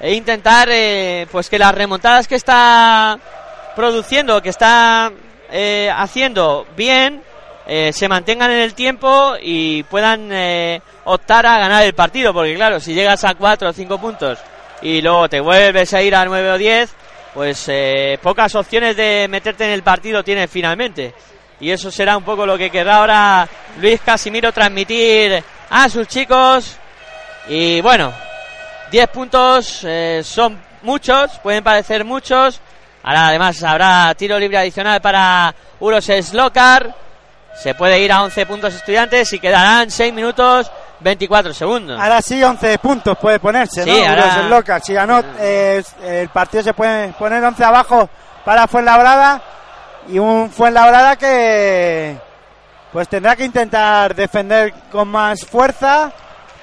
e 0.00 0.14
intentar 0.14 0.68
eh, 0.70 1.26
pues 1.30 1.50
que 1.50 1.58
las 1.58 1.74
remontadas 1.74 2.26
que 2.26 2.34
está 2.34 3.18
produciendo, 3.76 4.40
que 4.40 4.48
está 4.48 5.12
eh, 5.54 5.90
haciendo 5.94 6.66
bien, 6.74 7.22
eh, 7.66 7.92
se 7.92 8.08
mantengan 8.08 8.50
en 8.50 8.60
el 8.60 8.72
tiempo 8.72 9.34
y 9.38 9.82
puedan 9.82 10.30
eh, 10.32 10.80
optar 11.04 11.44
a 11.44 11.58
ganar 11.58 11.82
el 11.82 11.92
partido. 11.92 12.32
Porque 12.32 12.54
claro, 12.54 12.80
si 12.80 12.94
llegas 12.94 13.22
a 13.24 13.34
4 13.34 13.68
o 13.68 13.72
5 13.72 13.98
puntos 13.98 14.38
y 14.80 15.02
luego 15.02 15.28
te 15.28 15.40
vuelves 15.40 15.92
a 15.92 16.00
ir 16.00 16.14
a 16.16 16.24
9 16.24 16.52
o 16.52 16.58
10, 16.58 16.94
pues 17.34 17.70
pocas 18.22 18.54
opciones 18.54 18.96
de 18.96 19.26
meterte 19.28 19.64
en 19.64 19.72
el 19.72 19.82
partido 19.82 20.24
tienes 20.24 20.50
finalmente. 20.50 21.14
Y 21.60 21.70
eso 21.70 21.90
será 21.90 22.16
un 22.16 22.24
poco 22.24 22.46
lo 22.46 22.56
que 22.56 22.70
querrá 22.70 22.96
ahora 22.96 23.48
Luis 23.78 24.00
Casimiro 24.00 24.52
transmitir 24.52 25.44
a 25.68 25.88
sus 25.90 26.08
chicos. 26.08 26.78
Y 27.48 27.82
bueno, 27.82 28.10
10 28.90 29.08
puntos 29.08 29.86
son 30.22 30.58
muchos, 30.82 31.38
pueden 31.42 31.62
parecer 31.62 32.04
muchos. 32.04 32.60
Ahora 33.02 33.28
además 33.28 33.62
habrá 33.62 34.14
tiro 34.14 34.38
libre 34.38 34.58
adicional 34.58 35.00
para 35.00 35.54
Uros 35.80 36.04
Slokar. 36.06 36.94
Se 37.60 37.74
puede 37.74 37.98
ir 38.00 38.10
a 38.12 38.22
11 38.22 38.46
puntos 38.46 38.74
estudiantes 38.74 39.32
y 39.32 39.38
quedarán 39.38 39.90
6 39.90 40.12
minutos 40.14 40.70
24 41.00 41.52
segundos. 41.52 42.00
Ahora 42.00 42.22
sí, 42.22 42.42
11 42.42 42.78
puntos 42.78 43.18
puede 43.18 43.38
ponerse, 43.40 43.84
Sí, 43.84 43.90
¿no? 43.90 44.08
ahora-. 44.08 44.80
Si 44.80 44.94
ganó, 44.94 45.22
eh, 45.38 45.82
el 46.02 46.28
partido 46.30 46.62
se 46.62 46.72
puede 46.72 47.08
poner 47.08 47.44
11 47.44 47.64
abajo 47.64 48.08
para 48.44 48.66
Fuenlabrada. 48.66 49.42
Y 50.08 50.18
un 50.18 50.50
Fuenlabrada 50.50 51.16
que 51.16 52.16
pues 52.92 53.08
tendrá 53.08 53.34
que 53.36 53.44
intentar 53.44 54.14
defender 54.14 54.72
con 54.90 55.08
más 55.08 55.44
fuerza 55.46 56.12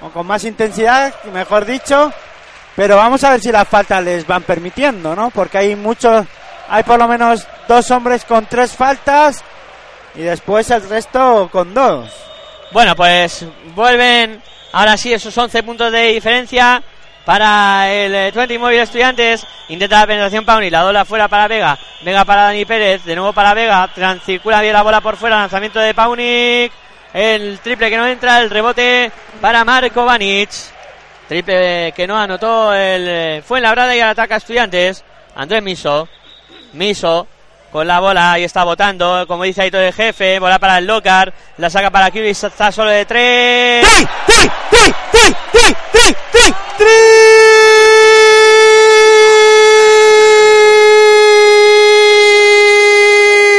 o 0.02 0.10
con 0.10 0.28
más 0.28 0.44
intensidad, 0.44 1.14
mejor 1.34 1.66
dicho. 1.66 2.12
Pero 2.80 2.96
vamos 2.96 3.22
a 3.26 3.32
ver 3.32 3.42
si 3.42 3.52
las 3.52 3.68
faltas 3.68 4.02
les 4.02 4.26
van 4.26 4.44
permitiendo, 4.44 5.14
¿no? 5.14 5.32
Porque 5.32 5.58
hay 5.58 5.76
muchos, 5.76 6.26
hay 6.70 6.82
por 6.84 6.98
lo 6.98 7.10
menos 7.10 7.46
dos 7.68 7.92
hombres 7.92 8.24
con 8.24 8.46
tres 8.46 8.72
faltas 8.72 9.44
y 10.16 10.22
después 10.22 10.72
el 10.72 10.88
resto 10.88 11.50
con 11.52 11.74
dos. 11.74 12.10
Bueno, 12.72 12.96
pues 12.96 13.46
vuelven 13.76 14.42
ahora 14.72 14.96
sí 14.96 15.12
esos 15.12 15.38
11 15.38 15.62
puntos 15.64 15.92
de 15.92 16.04
diferencia 16.04 16.82
para 17.26 17.92
el 17.92 18.16
eh, 18.16 18.32
20 18.34 18.58
móvil 18.58 18.80
estudiantes. 18.80 19.46
Intenta 19.68 20.00
la 20.00 20.08
penetración 20.08 20.46
Pauni, 20.46 20.70
la 20.70 20.84
dobla 20.84 21.04
fuera 21.04 21.28
para 21.28 21.50
Vega. 21.50 21.78
Vega 22.06 22.24
para 22.24 22.44
Dani 22.44 22.64
Pérez, 22.64 23.04
de 23.04 23.14
nuevo 23.14 23.34
para 23.34 23.54
Vega. 23.54 23.90
Transcircula 23.94 24.62
bien 24.62 24.72
la 24.72 24.84
bola 24.84 25.02
por 25.02 25.18
fuera, 25.18 25.36
lanzamiento 25.36 25.82
de 25.82 25.94
Paunic. 25.94 26.72
El 27.14 27.60
triple 27.60 27.90
que 27.90 27.98
no 27.98 28.08
entra, 28.08 28.40
el 28.40 28.50
rebote 28.50 29.12
para 29.42 29.66
Marco 29.66 30.06
Vanic. 30.06 30.79
Triple 31.30 31.94
que 31.96 32.08
no 32.08 32.18
anotó 32.18 32.74
el 32.74 33.08
eh, 33.08 33.44
fue 33.46 33.60
en 33.60 33.64
la 33.64 33.72
brada 33.72 33.96
y 33.96 34.00
al 34.00 34.10
ataca 34.10 34.38
estudiantes. 34.38 35.04
Andrés 35.36 35.62
Miso. 35.62 36.10
Miso 36.74 37.28
con 37.72 37.86
la 37.86 38.00
bola, 38.00 38.32
ahí 38.34 38.44
está 38.44 38.64
votando, 38.64 39.26
como 39.28 39.44
dice 39.44 39.62
Aitor 39.62 39.82
el 39.82 39.94
jefe, 39.94 40.40
bola 40.40 40.58
para 40.58 40.80
el 40.80 40.88
Locar, 40.88 41.32
la 41.58 41.70
saca 41.70 41.92
para 41.92 42.10
Kiris, 42.10 42.46
está 42.46 42.72
solo 42.72 42.90
de 42.90 43.06
tres. 43.06 43.86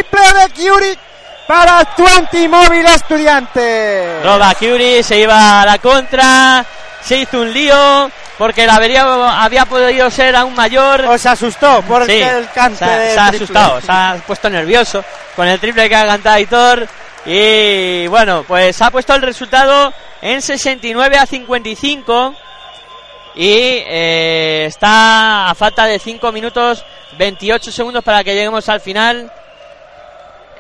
Triple 0.01 0.41
de 0.41 0.51
Curie 0.57 0.99
para 1.47 1.89
20 1.97 2.49
móvil 2.49 2.87
estudiante. 2.87 4.23
Roba 4.25 4.55
Curie, 4.57 5.05
se 5.05 5.21
iba 5.21 5.63
a 5.63 5.67
la 5.67 5.79
contra, 5.79 6.65
se 7.03 7.17
hizo 7.19 7.41
un 7.41 7.53
lío, 7.53 8.11
porque 8.39 8.67
la 8.67 8.75
avería 8.77 9.43
había 9.43 9.65
podido 9.67 10.11
ser 10.11 10.37
aún 10.37 10.55
mayor. 10.55 11.03
Os 11.07 11.25
asustó 11.27 11.83
por 11.83 12.07
Sí, 12.07 12.21
el 12.21 12.49
cante 12.51 12.79
se, 12.85 12.91
del 12.91 13.13
se 13.15 13.21
ha 13.21 13.27
asustado, 13.27 13.81
se 13.81 13.87
ha 13.93 14.17
puesto 14.27 14.51
nervioso 14.51 15.05
con 15.37 15.47
el 15.49 15.59
triple 15.61 15.89
que 15.89 15.97
ha 15.97 16.07
cantado 16.07 16.37
Aitor. 16.37 16.89
Y 17.27 18.07
bueno, 18.07 18.45
pues 18.49 18.81
ha 18.81 18.91
puesto 18.91 19.15
el 19.15 19.23
resultado 19.23 19.93
en 20.23 20.41
69 20.41 21.19
a 21.19 21.27
55. 21.27 22.35
Y 23.35 23.53
eh, 23.87 24.65
está 24.67 25.49
a 25.51 25.55
falta 25.55 25.85
de 25.87 25.99
5 25.99 26.33
minutos 26.33 26.85
28 27.17 27.71
segundos 27.71 28.03
para 28.03 28.25
que 28.25 28.35
lleguemos 28.35 28.69
al 28.69 28.81
final. 28.81 29.31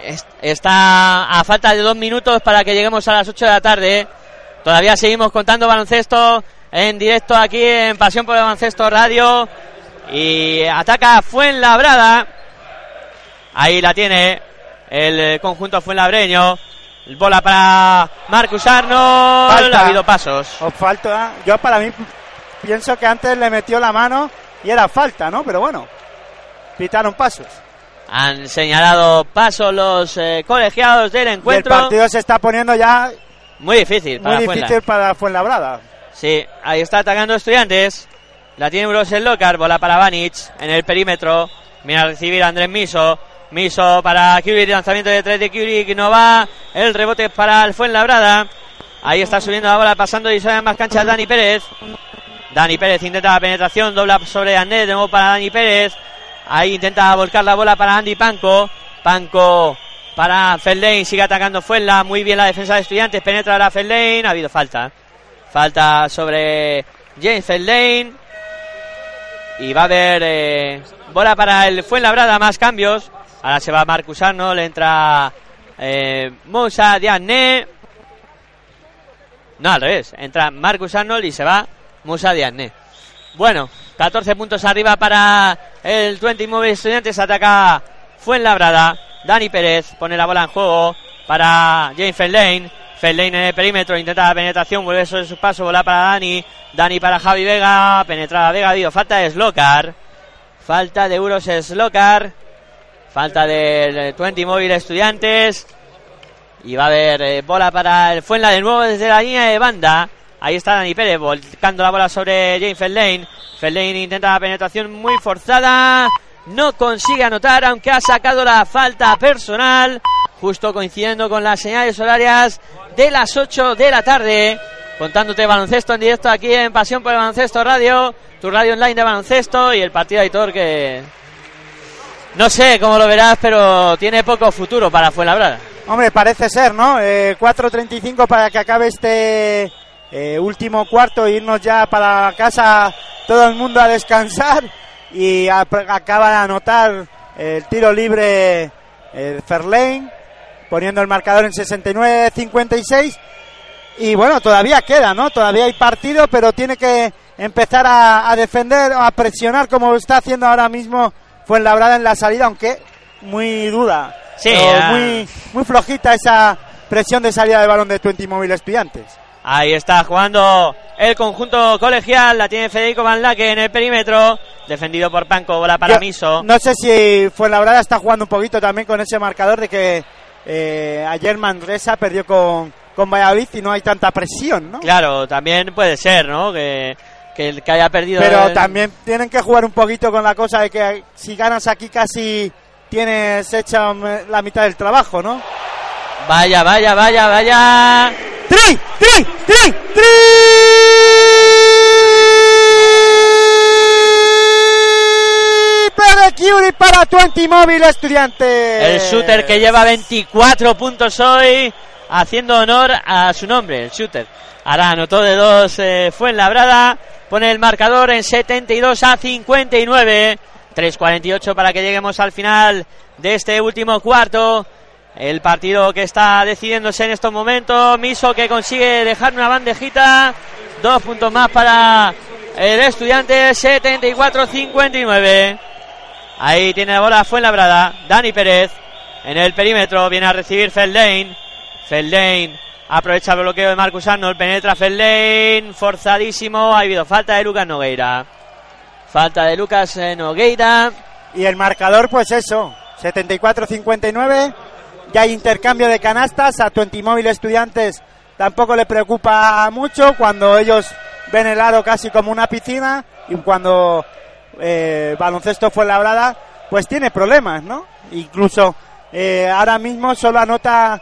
Es- 0.02 0.24
Está 0.40 1.24
a 1.30 1.44
falta 1.44 1.74
de 1.74 1.82
2 1.82 1.96
minutos 1.96 2.40
para 2.42 2.62
que 2.64 2.74
lleguemos 2.74 3.06
a 3.08 3.12
las 3.14 3.28
8 3.28 3.44
de 3.44 3.50
la 3.50 3.60
tarde. 3.60 4.06
Todavía 4.64 4.96
seguimos 4.96 5.32
contando 5.32 5.66
baloncesto 5.66 6.42
en 6.70 6.98
directo 6.98 7.34
aquí 7.34 7.62
en 7.62 7.96
Pasión 7.96 8.26
por 8.26 8.36
el 8.36 8.42
Baloncesto 8.42 8.88
Radio. 8.90 9.48
Y 10.12 10.64
ataca 10.64 11.22
Fuenlabrada. 11.22 12.26
Ahí 13.54 13.80
la 13.80 13.94
tiene 13.94 14.40
el 14.88 15.40
conjunto 15.40 15.80
fuenlabreño. 15.80 16.58
Bola 17.18 17.40
para 17.40 18.08
Marcus 18.28 18.66
Arnold. 18.66 19.52
Falta. 19.52 19.80
Ha 19.80 19.86
habido 19.86 20.04
pasos. 20.04 20.62
Os 20.62 20.74
falta. 20.74 21.32
Yo 21.46 21.58
para 21.58 21.78
mí 21.78 21.90
pienso 22.62 22.96
que 22.98 23.06
antes 23.06 23.36
le 23.36 23.50
metió 23.50 23.80
la 23.80 23.92
mano 23.92 24.30
y 24.62 24.70
era 24.70 24.86
falta, 24.88 25.30
¿no? 25.30 25.42
Pero 25.42 25.60
bueno, 25.60 25.86
pitaron 26.76 27.14
pasos. 27.14 27.46
Han 28.12 28.48
señalado 28.48 29.24
pasos 29.24 29.72
los 29.72 30.16
eh, 30.16 30.44
colegiados 30.46 31.12
del 31.12 31.28
Y 31.28 31.30
el 31.30 31.38
encuentro. 31.38 31.74
partido 31.74 32.08
se 32.08 32.18
está 32.18 32.38
poniendo 32.38 32.74
ya 32.74 33.10
Muy 33.60 33.78
difícil 33.78 34.20
para 34.20 34.36
muy 34.36 34.44
Fuenla. 34.46 34.66
difícil 34.66 34.82
para 34.82 35.14
Fuenlabrada. 35.14 35.80
Sí, 36.12 36.44
ahí 36.62 36.80
está 36.80 36.98
atacando 36.98 37.34
estudiantes. 37.34 38.08
La 38.56 38.70
tiene 38.70 38.88
Uros 38.88 39.10
el 39.12 39.24
Locar, 39.24 39.56
bola 39.56 39.78
para 39.78 39.96
Vanic 39.96 40.34
en 40.58 40.70
el 40.70 40.84
perímetro. 40.84 41.48
Mira 41.84 42.02
a 42.02 42.06
recibir 42.06 42.42
a 42.42 42.48
Andrés 42.48 42.68
Miso. 42.68 43.18
Miso 43.52 44.02
para 44.02 44.40
Curie, 44.42 44.66
lanzamiento 44.66 45.10
de 45.10 45.22
3 45.22 45.40
de 45.40 45.50
Curie 45.50 45.86
que 45.86 45.94
no 45.94 46.10
va. 46.10 46.46
El 46.74 46.94
rebote 46.94 47.26
es 47.26 47.32
para 47.32 47.64
el 47.64 47.74
Fuenlabrada. 47.74 48.46
Ahí 49.02 49.22
está 49.22 49.40
subiendo 49.40 49.68
la 49.68 49.76
bola, 49.76 49.94
pasando 49.94 50.30
y 50.30 50.40
sale 50.40 50.62
más 50.62 50.76
canchas 50.76 51.06
Dani 51.06 51.26
Pérez. 51.26 51.62
Dani 52.54 52.76
Pérez 52.78 53.02
intenta 53.02 53.32
la 53.32 53.40
penetración, 53.40 53.94
dobla 53.94 54.18
sobre 54.26 54.56
Andrés, 54.56 54.86
de 54.86 54.92
nuevo 54.92 55.08
para 55.08 55.28
Dani 55.28 55.50
Pérez. 55.50 55.94
Ahí 56.48 56.74
intenta 56.74 57.14
volcar 57.16 57.44
la 57.44 57.54
bola 57.54 57.76
para 57.76 57.96
Andy 57.96 58.14
Panco. 58.14 58.68
Panco 59.02 59.76
para 60.20 60.58
Feldane, 60.58 61.06
sigue 61.06 61.22
atacando 61.22 61.62
Fuenla. 61.62 62.04
Muy 62.04 62.22
bien 62.22 62.36
la 62.36 62.44
defensa 62.44 62.74
de 62.74 62.82
estudiantes, 62.82 63.22
penetra 63.22 63.54
ahora 63.54 63.70
Feldane. 63.70 64.22
Ha 64.26 64.28
habido 64.28 64.50
falta. 64.50 64.92
Falta 65.50 66.10
sobre 66.10 66.84
James 67.18 67.42
Feldane. 67.42 68.12
Y 69.60 69.72
va 69.72 69.80
a 69.80 69.84
haber 69.84 70.22
eh, 70.22 70.82
bola 71.14 71.34
para 71.34 71.66
el 71.68 71.82
Fuenlabrada, 71.82 72.38
más 72.38 72.58
cambios. 72.58 73.10
Ahora 73.40 73.60
se 73.60 73.72
va 73.72 73.86
Marcus 73.86 74.20
Arnold, 74.20 74.60
entra 74.60 75.32
eh, 75.78 76.30
Moussa 76.44 76.98
Diagne. 76.98 77.66
No, 79.60 79.72
al 79.72 79.80
revés. 79.80 80.14
Entra 80.18 80.50
Marcus 80.50 80.96
Arnold 80.96 81.24
y 81.24 81.32
se 81.32 81.44
va 81.44 81.66
Musa 82.04 82.34
Diagne. 82.34 82.70
Bueno, 83.36 83.70
14 83.96 84.36
puntos 84.36 84.66
arriba 84.66 84.96
para 84.96 85.58
el 85.82 86.18
20 86.18 86.46
Móvil 86.46 86.72
Estudiantes. 86.72 87.18
Ataca 87.18 87.82
Fuenlabrada. 88.20 88.98
Dani 89.24 89.48
Pérez 89.48 89.94
pone 89.98 90.16
la 90.16 90.26
bola 90.26 90.44
en 90.44 90.48
juego 90.48 90.96
para 91.26 91.92
James 91.96 92.16
Feldane. 92.16 92.70
Feldane 92.98 93.28
en 93.28 93.34
el 93.34 93.54
perímetro, 93.54 93.96
intenta 93.96 94.28
la 94.28 94.34
penetración, 94.34 94.84
vuelve 94.84 95.06
sobre 95.06 95.24
su 95.24 95.38
paso, 95.38 95.64
bola 95.64 95.82
para 95.82 96.12
Dani. 96.12 96.44
Dani 96.74 97.00
para 97.00 97.18
Javi 97.18 97.44
Vega, 97.44 98.04
penetrada 98.06 98.52
Vega, 98.52 98.72
digo, 98.72 98.90
falta 98.90 99.16
de 99.16 99.30
Slokar. 99.30 99.94
Falta 100.66 101.08
de 101.08 101.14
Euros 101.14 101.44
Slokar. 101.44 102.32
Falta 103.12 103.46
del 103.46 104.12
20 104.12 104.46
Móvil 104.46 104.70
Estudiantes. 104.70 105.66
Y 106.64 106.76
va 106.76 106.84
a 106.84 106.86
haber 106.88 107.22
eh, 107.22 107.42
bola 107.42 107.70
para 107.70 108.12
el 108.12 108.22
Fuenla 108.22 108.50
de 108.50 108.60
nuevo 108.60 108.82
desde 108.82 109.08
la 109.08 109.22
línea 109.22 109.46
de 109.46 109.58
banda. 109.58 110.08
Ahí 110.40 110.56
está 110.56 110.74
Dani 110.76 110.94
Pérez 110.94 111.18
volcando 111.18 111.82
la 111.82 111.90
bola 111.90 112.08
sobre 112.08 112.58
James 112.60 112.78
Feldane. 112.78 113.26
Feldane 113.58 114.02
intenta 114.02 114.32
la 114.32 114.40
penetración 114.40 114.92
muy 114.92 115.16
forzada. 115.18 116.08
No 116.46 116.72
consigue 116.72 117.24
anotar, 117.24 117.64
aunque 117.64 117.90
ha 117.90 118.00
sacado 118.00 118.44
la 118.44 118.64
falta 118.64 119.16
personal, 119.16 120.00
justo 120.40 120.72
coincidiendo 120.72 121.28
con 121.28 121.44
las 121.44 121.60
señales 121.60 121.98
horarias 122.00 122.60
de 122.96 123.10
las 123.10 123.36
8 123.36 123.74
de 123.74 123.90
la 123.90 124.02
tarde. 124.02 124.58
Contándote 124.98 125.46
baloncesto 125.46 125.94
en 125.94 126.00
directo 126.00 126.28
aquí 126.28 126.52
en 126.52 126.72
Pasión 126.72 127.02
por 127.02 127.12
el 127.12 127.18
Baloncesto 127.18 127.64
Radio, 127.64 128.14
tu 128.40 128.50
radio 128.50 128.74
online 128.74 128.94
de 128.94 129.02
baloncesto 129.02 129.72
y 129.72 129.80
el 129.80 129.90
partido 129.90 130.18
de 130.18 130.24
Aitor 130.24 130.52
que 130.52 131.02
no 132.36 132.48
sé 132.48 132.78
cómo 132.78 132.96
lo 132.98 133.06
verás, 133.08 133.38
pero 133.40 133.96
tiene 133.96 134.22
poco 134.22 134.52
futuro 134.52 134.90
para 134.90 135.10
Fuenlabrada. 135.10 135.58
Hombre, 135.88 136.10
parece 136.10 136.48
ser, 136.48 136.72
¿no? 136.72 137.00
Eh, 137.00 137.36
4.35 137.38 138.26
para 138.28 138.50
que 138.50 138.58
acabe 138.58 138.86
este 138.86 139.72
eh, 140.12 140.38
último 140.38 140.86
cuarto 140.86 141.26
e 141.26 141.32
irnos 141.32 141.60
ya 141.60 141.86
para 141.86 142.32
casa 142.36 142.94
todo 143.26 143.48
el 143.48 143.56
mundo 143.56 143.80
a 143.80 143.88
descansar. 143.88 144.62
Y 145.12 145.48
acaba 145.48 146.30
de 146.30 146.36
anotar 146.36 147.06
el 147.36 147.64
tiro 147.66 147.92
libre 147.92 148.70
el 149.12 149.42
Ferlane, 149.42 150.10
poniendo 150.68 151.00
el 151.00 151.08
marcador 151.08 151.44
en 151.44 151.52
69-56. 151.52 153.16
Y 153.98 154.14
bueno, 154.14 154.40
todavía 154.40 154.82
queda, 154.82 155.12
¿no? 155.14 155.30
Todavía 155.30 155.64
hay 155.64 155.72
partido, 155.74 156.28
pero 156.28 156.52
tiene 156.52 156.76
que 156.76 157.12
empezar 157.36 157.86
a, 157.86 158.30
a 158.30 158.36
defender 158.36 158.92
a 158.92 159.10
presionar 159.10 159.68
como 159.68 159.94
está 159.96 160.18
haciendo 160.18 160.46
ahora 160.46 160.68
mismo 160.68 161.12
Fuenlabrada 161.50 161.96
en 161.96 162.04
la 162.04 162.14
salida, 162.14 162.44
aunque 162.44 162.78
muy 163.22 163.66
duda. 163.70 164.16
Sí, 164.36 164.54
muy, 164.90 165.28
muy 165.52 165.64
flojita 165.64 166.14
esa 166.14 166.56
presión 166.88 167.22
de 167.24 167.32
salida 167.32 167.60
de 167.60 167.66
balón 167.66 167.88
de 167.88 167.98
Twenty 167.98 168.28
Móvil 168.28 168.52
Estudiantes. 168.52 169.04
Ahí 169.42 169.72
está 169.72 170.04
jugando 170.04 170.74
el 170.98 171.14
conjunto 171.16 171.78
colegial, 171.78 172.36
la 172.36 172.48
tiene 172.48 172.68
Federico 172.68 173.02
Van 173.02 173.22
Laque 173.22 173.52
en 173.52 173.58
el 173.58 173.70
perímetro, 173.70 174.38
defendido 174.68 175.10
por 175.10 175.26
Panco, 175.26 175.58
bola 175.58 175.78
para 175.78 175.94
Yo 175.94 176.00
Miso. 176.00 176.42
No 176.42 176.58
sé 176.58 176.72
si 176.74 177.30
Fuenlabrada 177.34 177.80
está 177.80 177.98
jugando 177.98 178.26
un 178.26 178.28
poquito 178.28 178.60
también 178.60 178.86
con 178.86 179.00
ese 179.00 179.18
marcador 179.18 179.60
de 179.60 179.68
que 179.68 180.04
eh, 180.44 181.06
ayer 181.08 181.38
Manresa 181.38 181.96
perdió 181.96 182.26
con, 182.26 182.70
con 182.94 183.08
Valladolid 183.08 183.48
y 183.54 183.62
no 183.62 183.72
hay 183.72 183.80
tanta 183.80 184.10
presión, 184.10 184.70
¿no? 184.70 184.80
Claro, 184.80 185.26
también 185.26 185.74
puede 185.74 185.96
ser, 185.96 186.28
¿no? 186.28 186.52
Que, 186.52 186.94
que 187.34 187.48
el 187.48 187.62
que 187.62 187.72
haya 187.72 187.88
perdido. 187.88 188.20
Pero 188.20 188.48
el- 188.48 188.52
también 188.52 188.92
tienen 189.06 189.30
que 189.30 189.40
jugar 189.40 189.64
un 189.64 189.72
poquito 189.72 190.12
con 190.12 190.22
la 190.22 190.34
cosa 190.34 190.60
de 190.60 190.68
que 190.70 191.02
si 191.14 191.34
ganas 191.34 191.66
aquí 191.66 191.88
casi 191.88 192.52
tienes 192.90 193.50
hecha 193.54 193.90
mm, 193.94 194.28
la 194.28 194.42
mitad 194.42 194.64
del 194.64 194.76
trabajo, 194.76 195.22
¿no? 195.22 195.40
Vaya, 196.28 196.62
vaya, 196.62 196.94
vaya, 196.94 197.26
vaya. 197.26 198.12
¡Tri! 198.50 198.78
¡Tri! 198.98 199.24
¡Tri! 199.46 199.74
¡Triple 205.84 206.10
de 206.24 206.32
Curie 206.36 206.72
para 206.72 207.06
Twenty 207.06 207.46
Móvil 207.46 207.84
Estudiantes! 207.84 208.82
El 208.82 209.00
shooter 209.08 209.46
que 209.46 209.60
lleva 209.60 209.84
24 209.84 210.76
puntos 210.76 211.20
hoy, 211.20 211.72
haciendo 212.08 212.58
honor 212.58 212.90
a 213.04 213.32
su 213.32 213.46
nombre, 213.46 213.84
el 213.84 213.90
shooter. 213.90 214.26
Ahora 214.64 214.90
anotó 214.90 215.22
de 215.22 215.36
dos, 215.36 215.78
eh, 215.78 216.12
fue 216.12 216.30
en 216.30 216.36
labrada, 216.36 216.98
pone 217.28 217.52
el 217.52 217.60
marcador 217.60 218.10
en 218.10 218.24
72 218.24 219.00
a 219.04 219.16
59. 219.16 220.38
3.48 220.74 221.54
para 221.54 221.72
que 221.72 221.82
lleguemos 221.82 222.18
al 222.18 222.32
final 222.32 222.84
de 223.18 223.34
este 223.34 223.60
último 223.60 224.00
cuarto. 224.00 224.66
El 225.20 225.40
partido 225.42 225.92
que 225.92 226.04
está 226.04 226.42
decidiéndose 226.46 227.04
en 227.04 227.10
estos 227.10 227.30
momentos. 227.30 227.98
Miso 227.98 228.32
que 228.32 228.48
consigue 228.48 229.04
dejar 229.04 229.34
una 229.34 229.48
bandejita. 229.48 230.32
Dos 230.82 231.02
puntos 231.02 231.30
más 231.30 231.50
para 231.50 232.14
el 232.56 232.80
estudiante. 232.80 233.50
74-59. 233.50 235.58
Ahí 236.38 236.72
tiene 236.72 236.94
la 236.94 237.02
bola 237.02 237.22
Fuenlabrada. 237.22 237.92
Dani 238.08 238.32
Pérez 238.32 238.70
en 239.22 239.36
el 239.36 239.52
perímetro. 239.52 240.08
Viene 240.08 240.24
a 240.24 240.32
recibir 240.32 240.70
Feldane. 240.70 241.36
Feldane 241.86 242.58
aprovecha 242.88 243.34
el 243.34 243.40
bloqueo 243.40 243.68
de 243.68 243.76
Marcus 243.76 244.08
Arnold. 244.08 244.38
Penetra 244.38 244.74
Feldane. 244.74 245.74
Forzadísimo. 245.74 246.74
Ha 246.74 246.80
habido 246.80 247.04
falta 247.04 247.36
de 247.36 247.44
Lucas 247.44 247.66
Nogueira. 247.66 248.24
Falta 249.12 249.44
de 249.44 249.58
Lucas 249.58 249.98
eh, 249.98 250.16
Nogueira. 250.16 250.90
Y 251.34 251.44
el 251.44 251.56
marcador, 251.56 252.08
pues 252.08 252.30
eso, 252.30 252.74
74-59. 253.02 254.69
Ya 255.12 255.22
hay 255.22 255.32
intercambio 255.32 255.88
de 255.88 255.98
canastas. 255.98 256.60
A 256.60 256.70
Twenty 256.70 257.02
Móvil 257.02 257.26
Estudiantes 257.26 258.02
tampoco 258.36 258.76
le 258.76 258.86
preocupa 258.86 259.68
mucho 259.70 260.14
cuando 260.16 260.56
ellos 260.56 260.86
ven 261.32 261.46
el 261.46 261.60
aro 261.60 261.82
casi 261.82 262.10
como 262.10 262.30
una 262.30 262.46
piscina 262.46 263.04
y 263.28 263.34
cuando 263.36 264.04
eh, 264.58 265.16
baloncesto 265.18 265.70
fue 265.70 265.84
labrada, 265.84 266.36
pues 266.68 266.86
tiene 266.86 267.10
problemas, 267.10 267.62
¿no? 267.62 267.86
Incluso 268.12 268.74
eh, 269.12 269.48
ahora 269.48 269.78
mismo 269.78 270.14
solo 270.14 270.38
anota 270.38 271.00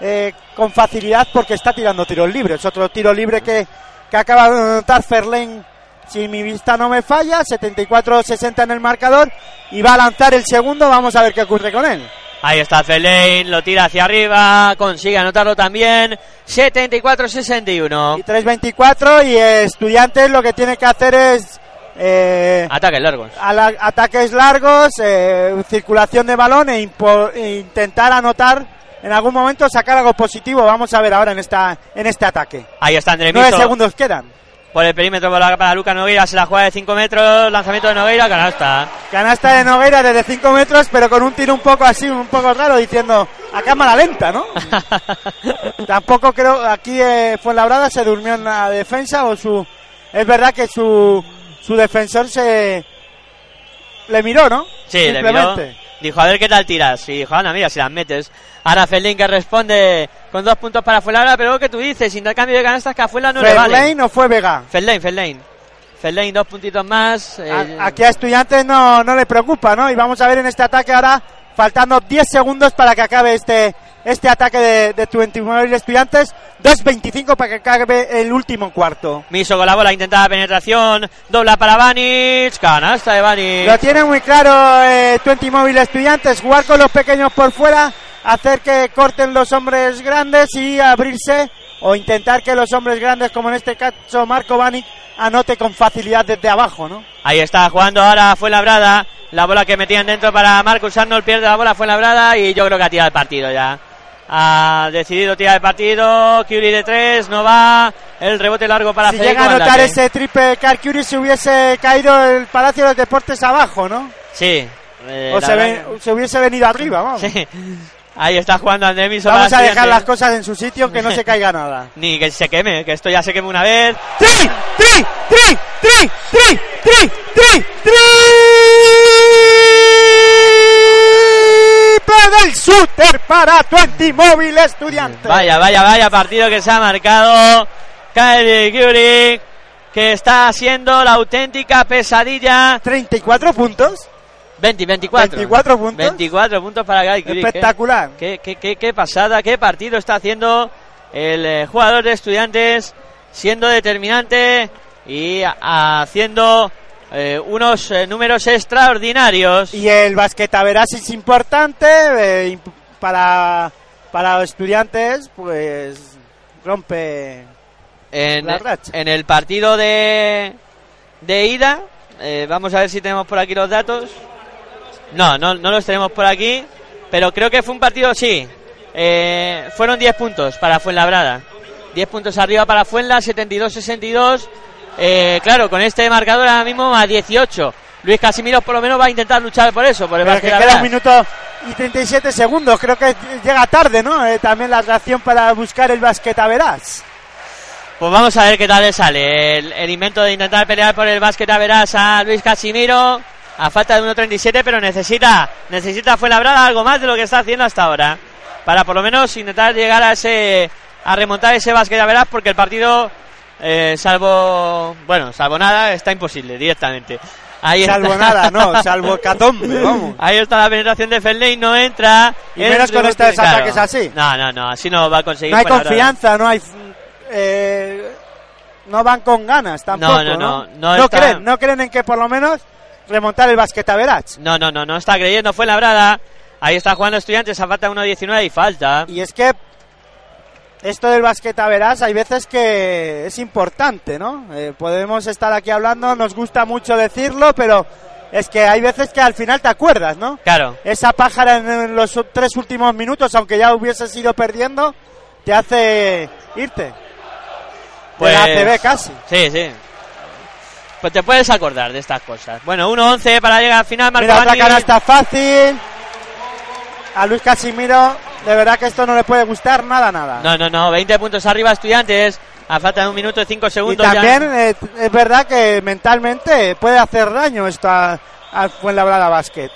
eh, 0.00 0.32
con 0.56 0.72
facilidad 0.72 1.28
porque 1.32 1.54
está 1.54 1.72
tirando 1.72 2.06
tiros 2.06 2.32
libres. 2.32 2.64
Otro 2.64 2.88
tiro 2.88 3.12
libre 3.12 3.42
que, 3.42 3.66
que 4.10 4.16
acaba 4.16 4.50
de 4.50 4.60
anotar 4.60 5.02
Ferlén, 5.02 5.64
si 6.08 6.28
mi 6.28 6.42
vista 6.42 6.76
no 6.76 6.88
me 6.88 7.02
falla, 7.02 7.42
74-60 7.42 8.62
en 8.62 8.70
el 8.70 8.80
marcador 8.80 9.30
y 9.70 9.82
va 9.82 9.94
a 9.94 9.98
lanzar 9.98 10.34
el 10.34 10.44
segundo. 10.44 10.88
Vamos 10.88 11.14
a 11.14 11.22
ver 11.22 11.34
qué 11.34 11.42
ocurre 11.42 11.70
con 11.70 11.84
él. 11.84 12.08
Ahí 12.42 12.60
está 12.60 12.82
Feldane. 12.82 13.44
Lo 13.44 13.62
tira 13.62 13.84
hacia 13.84 14.04
arriba. 14.04 14.74
Consigue 14.78 15.18
anotarlo 15.18 15.54
también. 15.54 16.18
74-61. 16.46 18.18
Y 18.18 18.22
3-24 18.22 19.26
y 19.26 19.36
Estudiantes 19.36 20.30
lo 20.30 20.42
que 20.42 20.52
tiene 20.52 20.76
que 20.76 20.86
hacer 20.86 21.14
es 21.14 21.60
eh, 21.98 22.66
Ataques 22.70 23.00
largos. 23.00 23.30
a 23.40 23.52
la- 23.52 23.74
ataques 23.78 24.32
largos, 24.32 24.90
eh, 25.02 25.54
circulación 25.68 26.26
de 26.26 26.36
balón 26.36 26.70
e, 26.70 26.82
impo- 26.88 27.30
e 27.34 27.58
intentar 27.60 28.10
anotar 28.12 28.64
en 29.02 29.12
algún 29.12 29.34
momento 29.34 29.68
sacar 29.68 29.98
algo 29.98 30.14
positivo. 30.14 30.62
Vamos 30.64 30.92
a 30.94 31.00
ver 31.02 31.12
ahora 31.12 31.32
en 31.32 31.38
esta 31.40 31.76
en 31.94 32.06
este 32.06 32.24
ataque. 32.24 32.64
Ahí 32.80 32.96
está 32.96 33.12
André 33.12 33.32
Nueve 33.32 33.50
segundos 33.56 33.94
quedan. 33.94 34.24
Por 34.72 34.84
el 34.84 34.94
perímetro 34.94 35.30
para, 35.30 35.56
para 35.56 35.74
Lucas 35.74 35.94
Nogueira. 35.94 36.26
Se 36.26 36.36
la 36.36 36.46
juega 36.46 36.66
de 36.66 36.70
5 36.70 36.94
metros. 36.94 37.50
Lanzamiento 37.50 37.88
de 37.88 37.94
Nogueira. 37.94 38.28
Canasta. 38.28 38.88
Canasta 39.10 39.54
de 39.54 39.64
Nogueira 39.64 40.02
desde 40.02 40.22
5 40.22 40.52
metros, 40.52 40.88
pero 40.92 41.08
con 41.08 41.22
un 41.22 41.32
tiro 41.32 41.54
un 41.54 41.60
poco 41.60 41.84
así, 41.84 42.08
un 42.08 42.28
poco 42.28 42.54
raro, 42.54 42.76
diciendo 42.76 43.26
a 43.52 43.62
cámara 43.62 43.96
lenta, 43.96 44.30
¿no? 44.30 44.46
Tampoco 45.86 46.32
creo, 46.32 46.64
aquí 46.64 47.00
eh, 47.00 47.36
Fuenlabrada 47.42 47.90
se 47.90 48.04
durmió 48.04 48.34
en 48.34 48.44
la 48.44 48.70
defensa 48.70 49.24
o 49.24 49.36
su... 49.36 49.66
Es 50.12 50.26
verdad 50.26 50.54
que 50.54 50.68
su, 50.68 51.24
su 51.60 51.74
defensor 51.74 52.28
se... 52.28 52.84
Le 54.08 54.22
miró, 54.22 54.48
¿no? 54.48 54.66
Sí, 54.86 55.10
le 55.10 55.22
miró. 55.22 55.56
Dijo, 56.00 56.20
a 56.20 56.26
ver 56.26 56.38
qué 56.38 56.48
tal 56.48 56.64
tiras. 56.66 57.08
Y 57.08 57.18
dijo, 57.18 57.34
anda, 57.34 57.52
mira, 57.52 57.68
si 57.68 57.78
las 57.78 57.90
metes. 57.90 58.30
Ahora 58.64 58.86
Feldin 58.86 59.16
que 59.16 59.26
responde 59.26 60.08
con 60.32 60.44
dos 60.44 60.56
puntos 60.56 60.82
para 60.82 61.00
Fuenlabrada. 61.00 61.36
Pero 61.36 61.52
lo 61.52 61.58
que 61.58 61.68
tú 61.68 61.78
dices, 61.78 62.14
intercambio 62.14 62.56
de 62.56 62.62
canastas 62.62 62.94
que 62.94 63.02
a 63.02 63.08
Fuenla 63.08 63.32
no 63.32 63.40
le 63.42 63.48
vale. 63.54 64.02
O 64.04 64.08
fue 64.08 64.28
Vega. 64.28 64.62
Feldane, 64.68 65.00
Feldane. 65.00 65.36
Feldane, 66.00 66.32
dos 66.32 66.46
puntitos 66.46 66.84
más. 66.84 67.38
eh, 67.40 67.50
A- 67.50 67.86
aquí 67.86 68.02
a 68.02 68.08
Estudiantes 68.08 68.64
no, 68.64 69.04
no 69.04 69.14
le 69.14 69.26
preocupa, 69.26 69.76
¿no? 69.76 69.90
Y 69.90 69.94
vamos 69.94 70.20
a 70.20 70.26
ver 70.28 70.38
en 70.38 70.46
este 70.46 70.62
ataque 70.62 70.92
ahora, 70.92 71.22
faltando 71.54 72.00
10 72.00 72.26
segundos 72.28 72.72
para 72.72 72.94
que 72.94 73.02
acabe 73.02 73.34
este, 73.34 73.74
este 74.04 74.28
ataque 74.28 74.58
de, 74.58 74.92
de 74.94 75.08
29 75.12 75.74
Estudiantes. 75.74 76.34
2.25 76.62 77.36
para 77.36 77.48
que 77.48 77.54
acabe 77.56 78.20
el 78.20 78.32
último 78.32 78.70
cuarto. 78.70 79.24
Miso 79.30 79.56
con 79.56 79.66
la 79.66 79.74
bola, 79.74 79.92
intentada 79.92 80.28
penetración. 80.28 81.08
Dobla 81.28 81.56
para 81.56 81.76
Vanic. 81.76 82.58
Canasta 82.58 83.14
de 83.14 83.20
Vanic. 83.20 83.66
Lo 83.66 83.78
tiene 83.78 84.04
muy 84.04 84.20
claro 84.20 84.84
eh, 84.84 85.18
20 85.24 85.50
Móvil 85.50 85.78
Estudiantes, 85.78 86.40
jugar 86.40 86.64
con 86.64 86.78
los 86.78 86.90
pequeños 86.90 87.32
por 87.32 87.50
fuera, 87.52 87.92
hacer 88.24 88.60
que 88.60 88.90
corten 88.94 89.32
los 89.32 89.52
hombres 89.52 90.02
grandes 90.02 90.54
y 90.54 90.78
abrirse 90.80 91.50
o 91.80 91.94
intentar 91.94 92.42
que 92.42 92.54
los 92.54 92.72
hombres 92.72 93.00
grandes, 93.00 93.30
como 93.32 93.48
en 93.48 93.54
este 93.54 93.76
caso 93.76 94.26
Marco 94.26 94.58
Banic, 94.58 94.84
anote 95.16 95.56
con 95.56 95.72
facilidad 95.72 96.24
desde 96.24 96.48
abajo, 96.48 96.88
¿no? 96.88 97.04
Ahí 97.24 97.40
está 97.40 97.68
jugando 97.70 98.02
ahora 98.02 98.36
Fuenlabrada. 98.36 99.06
La 99.32 99.46
bola 99.46 99.64
que 99.64 99.76
metían 99.76 100.06
dentro 100.06 100.32
para 100.32 100.62
Marcus 100.62 100.96
Arnold 100.96 101.24
pierde 101.24 101.46
la 101.46 101.56
bola 101.56 101.74
Fuenlabrada 101.74 102.36
y 102.36 102.52
yo 102.52 102.66
creo 102.66 102.76
que 102.76 102.84
ha 102.84 102.90
tirado 102.90 103.06
el 103.06 103.12
partido 103.12 103.50
ya. 103.50 103.78
Ha 104.32 104.88
decidido 104.92 105.36
tirar 105.36 105.56
el 105.56 105.60
partido. 105.60 106.44
Curie 106.46 106.70
de 106.70 106.84
tres, 106.84 107.28
no 107.28 107.42
va. 107.42 107.92
El 108.20 108.38
rebote 108.38 108.68
largo 108.68 108.94
para 108.94 109.10
si 109.10 109.16
Federico 109.18 109.40
llega 109.42 109.52
a 109.52 109.56
anotar 109.56 109.80
ese 109.80 110.08
triple 110.10 110.56
Carcuri 110.56 111.02
se 111.02 111.18
hubiese 111.18 111.78
caído 111.82 112.24
el 112.24 112.46
Palacio 112.46 112.84
de 112.84 112.90
los 112.90 112.96
Deportes 112.96 113.42
abajo, 113.42 113.88
¿no? 113.88 114.10
Sí. 114.32 114.68
eh, 115.08 115.32
o 115.34 115.40
se, 115.40 115.56
verdad 115.56 115.84
ve- 115.90 116.00
se 116.00 116.12
hubiese 116.12 116.38
venido 116.38 116.66
arriba, 116.68 117.02
vamos. 117.02 117.20
que- 117.22 117.30
Sí. 117.30 117.48
Ahí 118.16 118.36
está 118.36 118.58
jugando 118.58 118.86
André 118.86 119.08
Miso 119.08 119.30
Vamos 119.30 119.52
a 119.52 119.62
dejar 119.62 119.88
las 119.88 120.02
cosas 120.04 120.34
en 120.34 120.44
su 120.44 120.54
sitio, 120.54 120.84
aunque 120.84 121.00
no 121.00 121.10
se 121.10 121.24
caiga 121.24 121.50
nada. 121.54 121.86
Ni 121.96 122.18
que 122.18 122.30
se 122.30 122.48
queme, 122.48 122.84
que 122.84 122.92
esto 122.92 123.08
ya 123.08 123.22
se 123.22 123.32
queme 123.32 123.48
una 123.48 123.62
vez. 123.62 123.96
¡Tri! 124.18 124.28
¡Tri! 124.76 125.06
¡Tri! 125.30 125.58
¡Tri! 125.80 126.10
¡Tri! 126.30 126.60
¡Tri! 126.82 127.10
¡Tri! 127.34 127.64
¡Triple 127.82 128.00
del 132.30 132.52
shooter 132.52 133.20
para 133.26 133.60
20 133.70 134.12
Móvil 134.12 134.56
Estudiantes! 134.56 135.24
Vaya, 135.24 135.58
vaya, 135.58 135.82
vaya 135.82 136.10
partido 136.10 136.48
que 136.48 136.62
se 136.62 136.70
ha 136.70 136.80
marcado. 136.80 137.66
Kyrie 138.14 138.70
Curie, 138.72 139.40
que 139.92 140.12
está 140.12 140.52
siendo 140.52 141.04
la 141.04 141.12
auténtica 141.14 141.84
pesadilla. 141.84 142.80
34 142.82 143.52
puntos. 143.52 144.08
20, 144.60 144.86
24. 144.86 145.36
24 145.36 145.78
puntos. 145.78 145.96
24 145.96 146.62
puntos 146.62 146.86
para 146.86 147.22
Creek. 147.22 147.44
Espectacular. 147.44 148.10
Qué, 148.18 148.40
qué, 148.42 148.56
qué, 148.56 148.76
qué 148.76 148.94
pasada, 148.94 149.42
qué 149.42 149.58
partido 149.58 149.98
está 149.98 150.16
haciendo 150.16 150.70
el 151.12 151.46
eh, 151.46 151.66
jugador 151.66 152.04
de 152.04 152.12
estudiantes, 152.12 152.94
siendo 153.32 153.68
determinante 153.68 154.70
y 155.06 155.42
haciendo 155.60 156.70
eh, 157.12 157.40
unos 157.44 157.90
eh, 157.90 158.06
números 158.06 158.46
extraordinarios. 158.46 159.74
Y 159.74 159.88
el 159.88 160.14
basquetaveras 160.14 160.92
es 160.92 161.10
importante 161.10 161.86
eh, 161.86 162.58
para, 163.00 163.72
para 164.12 164.38
los 164.38 164.44
estudiantes, 164.44 165.28
pues 165.34 166.16
rompe. 166.64 167.44
en, 168.12 168.46
la 168.46 168.58
racha. 168.58 168.92
en 168.94 169.08
el 169.08 169.24
partido 169.24 169.76
de, 169.76 170.54
de 171.22 171.46
ida, 171.46 171.80
vamos 172.48 172.74
a 172.74 172.80
ver 172.80 172.90
si 172.90 173.00
tenemos 173.00 173.26
por 173.26 173.38
aquí 173.38 173.54
los 173.54 173.68
datos. 173.68 174.10
No, 175.12 175.36
no, 175.36 175.54
no 175.54 175.70
los 175.72 175.84
tenemos 175.84 176.12
por 176.12 176.26
aquí, 176.26 176.64
pero 177.10 177.32
creo 177.32 177.50
que 177.50 177.62
fue 177.62 177.74
un 177.74 177.80
partido, 177.80 178.14
sí. 178.14 178.46
Fueron 179.76 179.98
10 179.98 180.14
puntos 180.14 180.58
para 180.58 180.78
Fuenlabrada. 180.78 181.42
10 181.94 182.08
puntos 182.08 182.38
arriba 182.38 182.66
para 182.66 182.84
Fuenla, 182.84 183.18
72-62. 183.18 184.48
Eh, 184.98 185.40
claro, 185.42 185.70
con 185.70 185.80
este 185.80 186.08
marcador 186.10 186.48
ahora 186.48 186.64
mismo 186.64 186.94
a 186.94 187.06
18. 187.06 187.74
Luis 188.02 188.20
Casimiro 188.20 188.62
por 188.62 188.74
lo 188.74 188.80
menos 188.80 188.98
va 188.98 189.06
a 189.06 189.10
intentar 189.10 189.42
luchar 189.42 189.72
por 189.72 189.84
eso, 189.84 190.08
por 190.08 190.20
el 190.20 190.26
Pero 190.26 190.40
que 190.40 190.48
queda 190.48 190.76
un 190.76 190.82
minuto 190.82 191.26
y 191.68 191.72
37 191.74 192.32
segundos. 192.32 192.78
Creo 192.80 192.96
que 192.96 193.14
llega 193.44 193.66
tarde, 193.66 194.02
¿no? 194.02 194.26
Eh, 194.26 194.38
también 194.38 194.70
la 194.70 194.82
reacción 194.82 195.20
para 195.20 195.52
buscar 195.52 195.90
el 195.90 196.00
basquetaveras. 196.00 197.04
Pues 197.98 198.12
vamos 198.12 198.34
a 198.38 198.44
ver 198.44 198.56
qué 198.56 198.66
tal 198.66 198.82
le 198.82 198.94
sale 198.94 199.58
el, 199.58 199.72
el 199.72 199.90
invento 199.90 200.22
de 200.22 200.32
intentar 200.32 200.66
pelear 200.66 200.94
por 200.94 201.06
el 201.06 201.20
básquet 201.20 201.50
a 201.50 201.58
verás 201.58 201.94
a 201.94 202.24
Luis 202.24 202.40
Casimiro 202.40 203.20
a 203.58 203.68
falta 203.68 204.00
de 204.00 204.10
1.37 204.10 204.62
pero 204.64 204.80
necesita 204.80 205.50
necesita 205.68 206.16
Fuenlabrada 206.16 206.64
algo 206.64 206.82
más 206.82 206.98
de 206.98 207.06
lo 207.06 207.14
que 207.14 207.24
está 207.24 207.40
haciendo 207.40 207.62
hasta 207.62 207.82
ahora 207.82 208.16
para 208.64 208.84
por 208.84 208.96
lo 208.96 209.02
menos 209.02 209.36
intentar 209.36 209.74
llegar 209.74 210.02
a 210.02 210.12
ese 210.12 210.70
a 211.04 211.14
remontar 211.14 211.54
ese 211.54 211.74
básquet 211.74 212.00
a 212.00 212.06
verás 212.06 212.26
porque 212.30 212.48
el 212.48 212.54
partido 212.54 213.10
eh, 213.62 213.94
salvo 213.98 214.96
bueno 215.06 215.32
salvo 215.32 215.58
nada 215.58 215.92
está 215.92 216.12
imposible 216.12 216.56
directamente 216.58 217.18
ahí 217.62 217.84
Salvo 217.84 218.12
está. 218.14 218.18
nada, 218.18 218.50
no, 218.50 218.82
salvo 218.82 219.18
catombe, 219.22 219.82
vamos. 219.82 220.14
Ahí 220.18 220.38
está 220.38 220.56
la 220.58 220.70
penetración 220.70 221.10
de 221.10 221.20
Fenley, 221.20 221.58
no 221.58 221.76
entra. 221.76 222.34
Y 222.56 222.60
menos 222.60 222.90
con 222.90 223.04
estos 223.04 223.38
ataques 223.38 223.76
así. 223.76 224.10
No, 224.14 224.34
no, 224.38 224.50
no, 224.50 224.68
así 224.70 224.88
no 224.88 225.10
va 225.10 225.18
a 225.18 225.22
conseguir. 225.22 225.52
No 225.52 225.58
hay 225.58 225.64
confianza, 225.66 226.38
no 226.38 226.48
hay. 226.48 226.62
eh, 227.30 228.14
no 228.86 229.04
van 229.04 229.20
con 229.20 229.46
ganas 229.46 229.84
tampoco. 229.84 230.10
No, 230.10 230.24
no, 230.24 230.36
No, 230.38 230.66
no, 230.78 230.96
no 230.96 231.04
está- 231.04 231.18
creen, 231.18 231.44
no 231.44 231.58
creen 231.58 231.80
en 231.82 231.90
que 231.90 232.02
por 232.02 232.16
lo 232.18 232.28
menos 232.30 232.60
remontar 233.08 233.48
el 233.50 233.56
basquetaveras. 233.56 234.38
No, 234.38 234.58
no, 234.58 234.72
no, 234.72 234.86
no 234.86 234.96
está 234.96 235.16
creyendo, 235.16 235.52
fue 235.52 235.66
labrada. 235.66 236.18
Ahí 236.62 236.76
está 236.76 236.94
jugando 236.94 237.18
estudiantes, 237.18 237.60
a 237.60 237.66
falta 237.68 237.88
de 237.88 237.94
1.19 237.94 238.44
y 238.46 238.50
falta. 238.50 239.04
Y 239.06 239.20
es 239.20 239.32
que 239.34 239.52
esto 240.82 241.08
del 241.10 241.22
basquetaveras 241.22 242.02
hay 242.02 242.12
veces 242.14 242.46
que 242.46 243.26
es 243.26 243.38
importante, 243.38 244.18
¿no? 244.18 244.46
Eh, 244.52 244.72
podemos 244.76 245.26
estar 245.26 245.52
aquí 245.52 245.70
hablando, 245.70 246.14
nos 246.16 246.34
gusta 246.34 246.64
mucho 246.64 246.96
decirlo, 246.96 247.54
pero 247.54 247.86
es 248.32 248.48
que 248.48 248.64
hay 248.64 248.80
veces 248.80 249.10
que 249.12 249.20
al 249.20 249.34
final 249.34 249.60
te 249.60 249.68
acuerdas, 249.68 250.16
¿no? 250.16 250.38
Claro, 250.44 250.76
Esa 250.84 251.12
pájara 251.12 251.56
en 251.58 251.94
los 251.94 252.18
tres 252.32 252.56
últimos 252.56 252.94
minutos, 252.94 253.34
aunque 253.34 253.58
ya 253.58 253.74
hubieses 253.74 254.14
ido 254.16 254.32
perdiendo, 254.34 254.94
te 255.44 255.52
hace 255.52 256.28
irte. 256.56 256.92
Pues- 258.18 258.32
la 258.34 258.44
ACB 258.44 258.78
casi. 258.80 259.12
sí, 259.28 259.50
sí. 259.50 259.70
Pues 261.00 261.14
te 261.14 261.22
puedes 261.22 261.48
acordar 261.48 261.94
de 261.94 261.98
estas 261.98 262.20
cosas. 262.20 262.62
Bueno, 262.62 262.90
1-11 262.90 263.40
para 263.40 263.58
llegar 263.62 263.78
al 263.78 263.84
final. 263.86 264.12
Mira, 264.12 264.34
otra 264.34 264.36
Marcavani. 264.36 264.60
canasta 264.60 265.00
fácil. 265.00 265.80
A 267.14 267.26
Luis 267.26 267.42
Casimiro, 267.42 268.16
de 268.46 268.54
verdad 268.54 268.78
que 268.78 268.86
esto 268.86 269.04
no 269.06 269.14
le 269.14 269.24
puede 269.24 269.44
gustar 269.44 269.82
nada, 269.84 270.12
nada. 270.12 270.40
No, 270.42 270.56
no, 270.56 270.70
no, 270.70 270.90
20 270.90 271.18
puntos 271.18 271.44
arriba 271.46 271.72
estudiantes. 271.72 272.38
A 272.68 272.78
falta 272.78 273.02
de 273.02 273.08
un 273.08 273.16
minuto 273.16 273.40
y 273.42 273.44
5 273.46 273.66
y 273.66 273.70
segundos. 273.70 274.06
ya. 274.06 274.12
también 274.12 274.42
eh, 274.54 274.74
es 275.00 275.10
verdad 275.10 275.44
que 275.44 275.82
mentalmente 275.82 276.76
puede 276.76 276.98
hacer 276.98 277.32
daño 277.32 277.66
esto 277.66 277.88
a- 277.88 278.16
al 278.52 278.70
Fuenlabrada 278.70 279.28
Basket. 279.28 279.70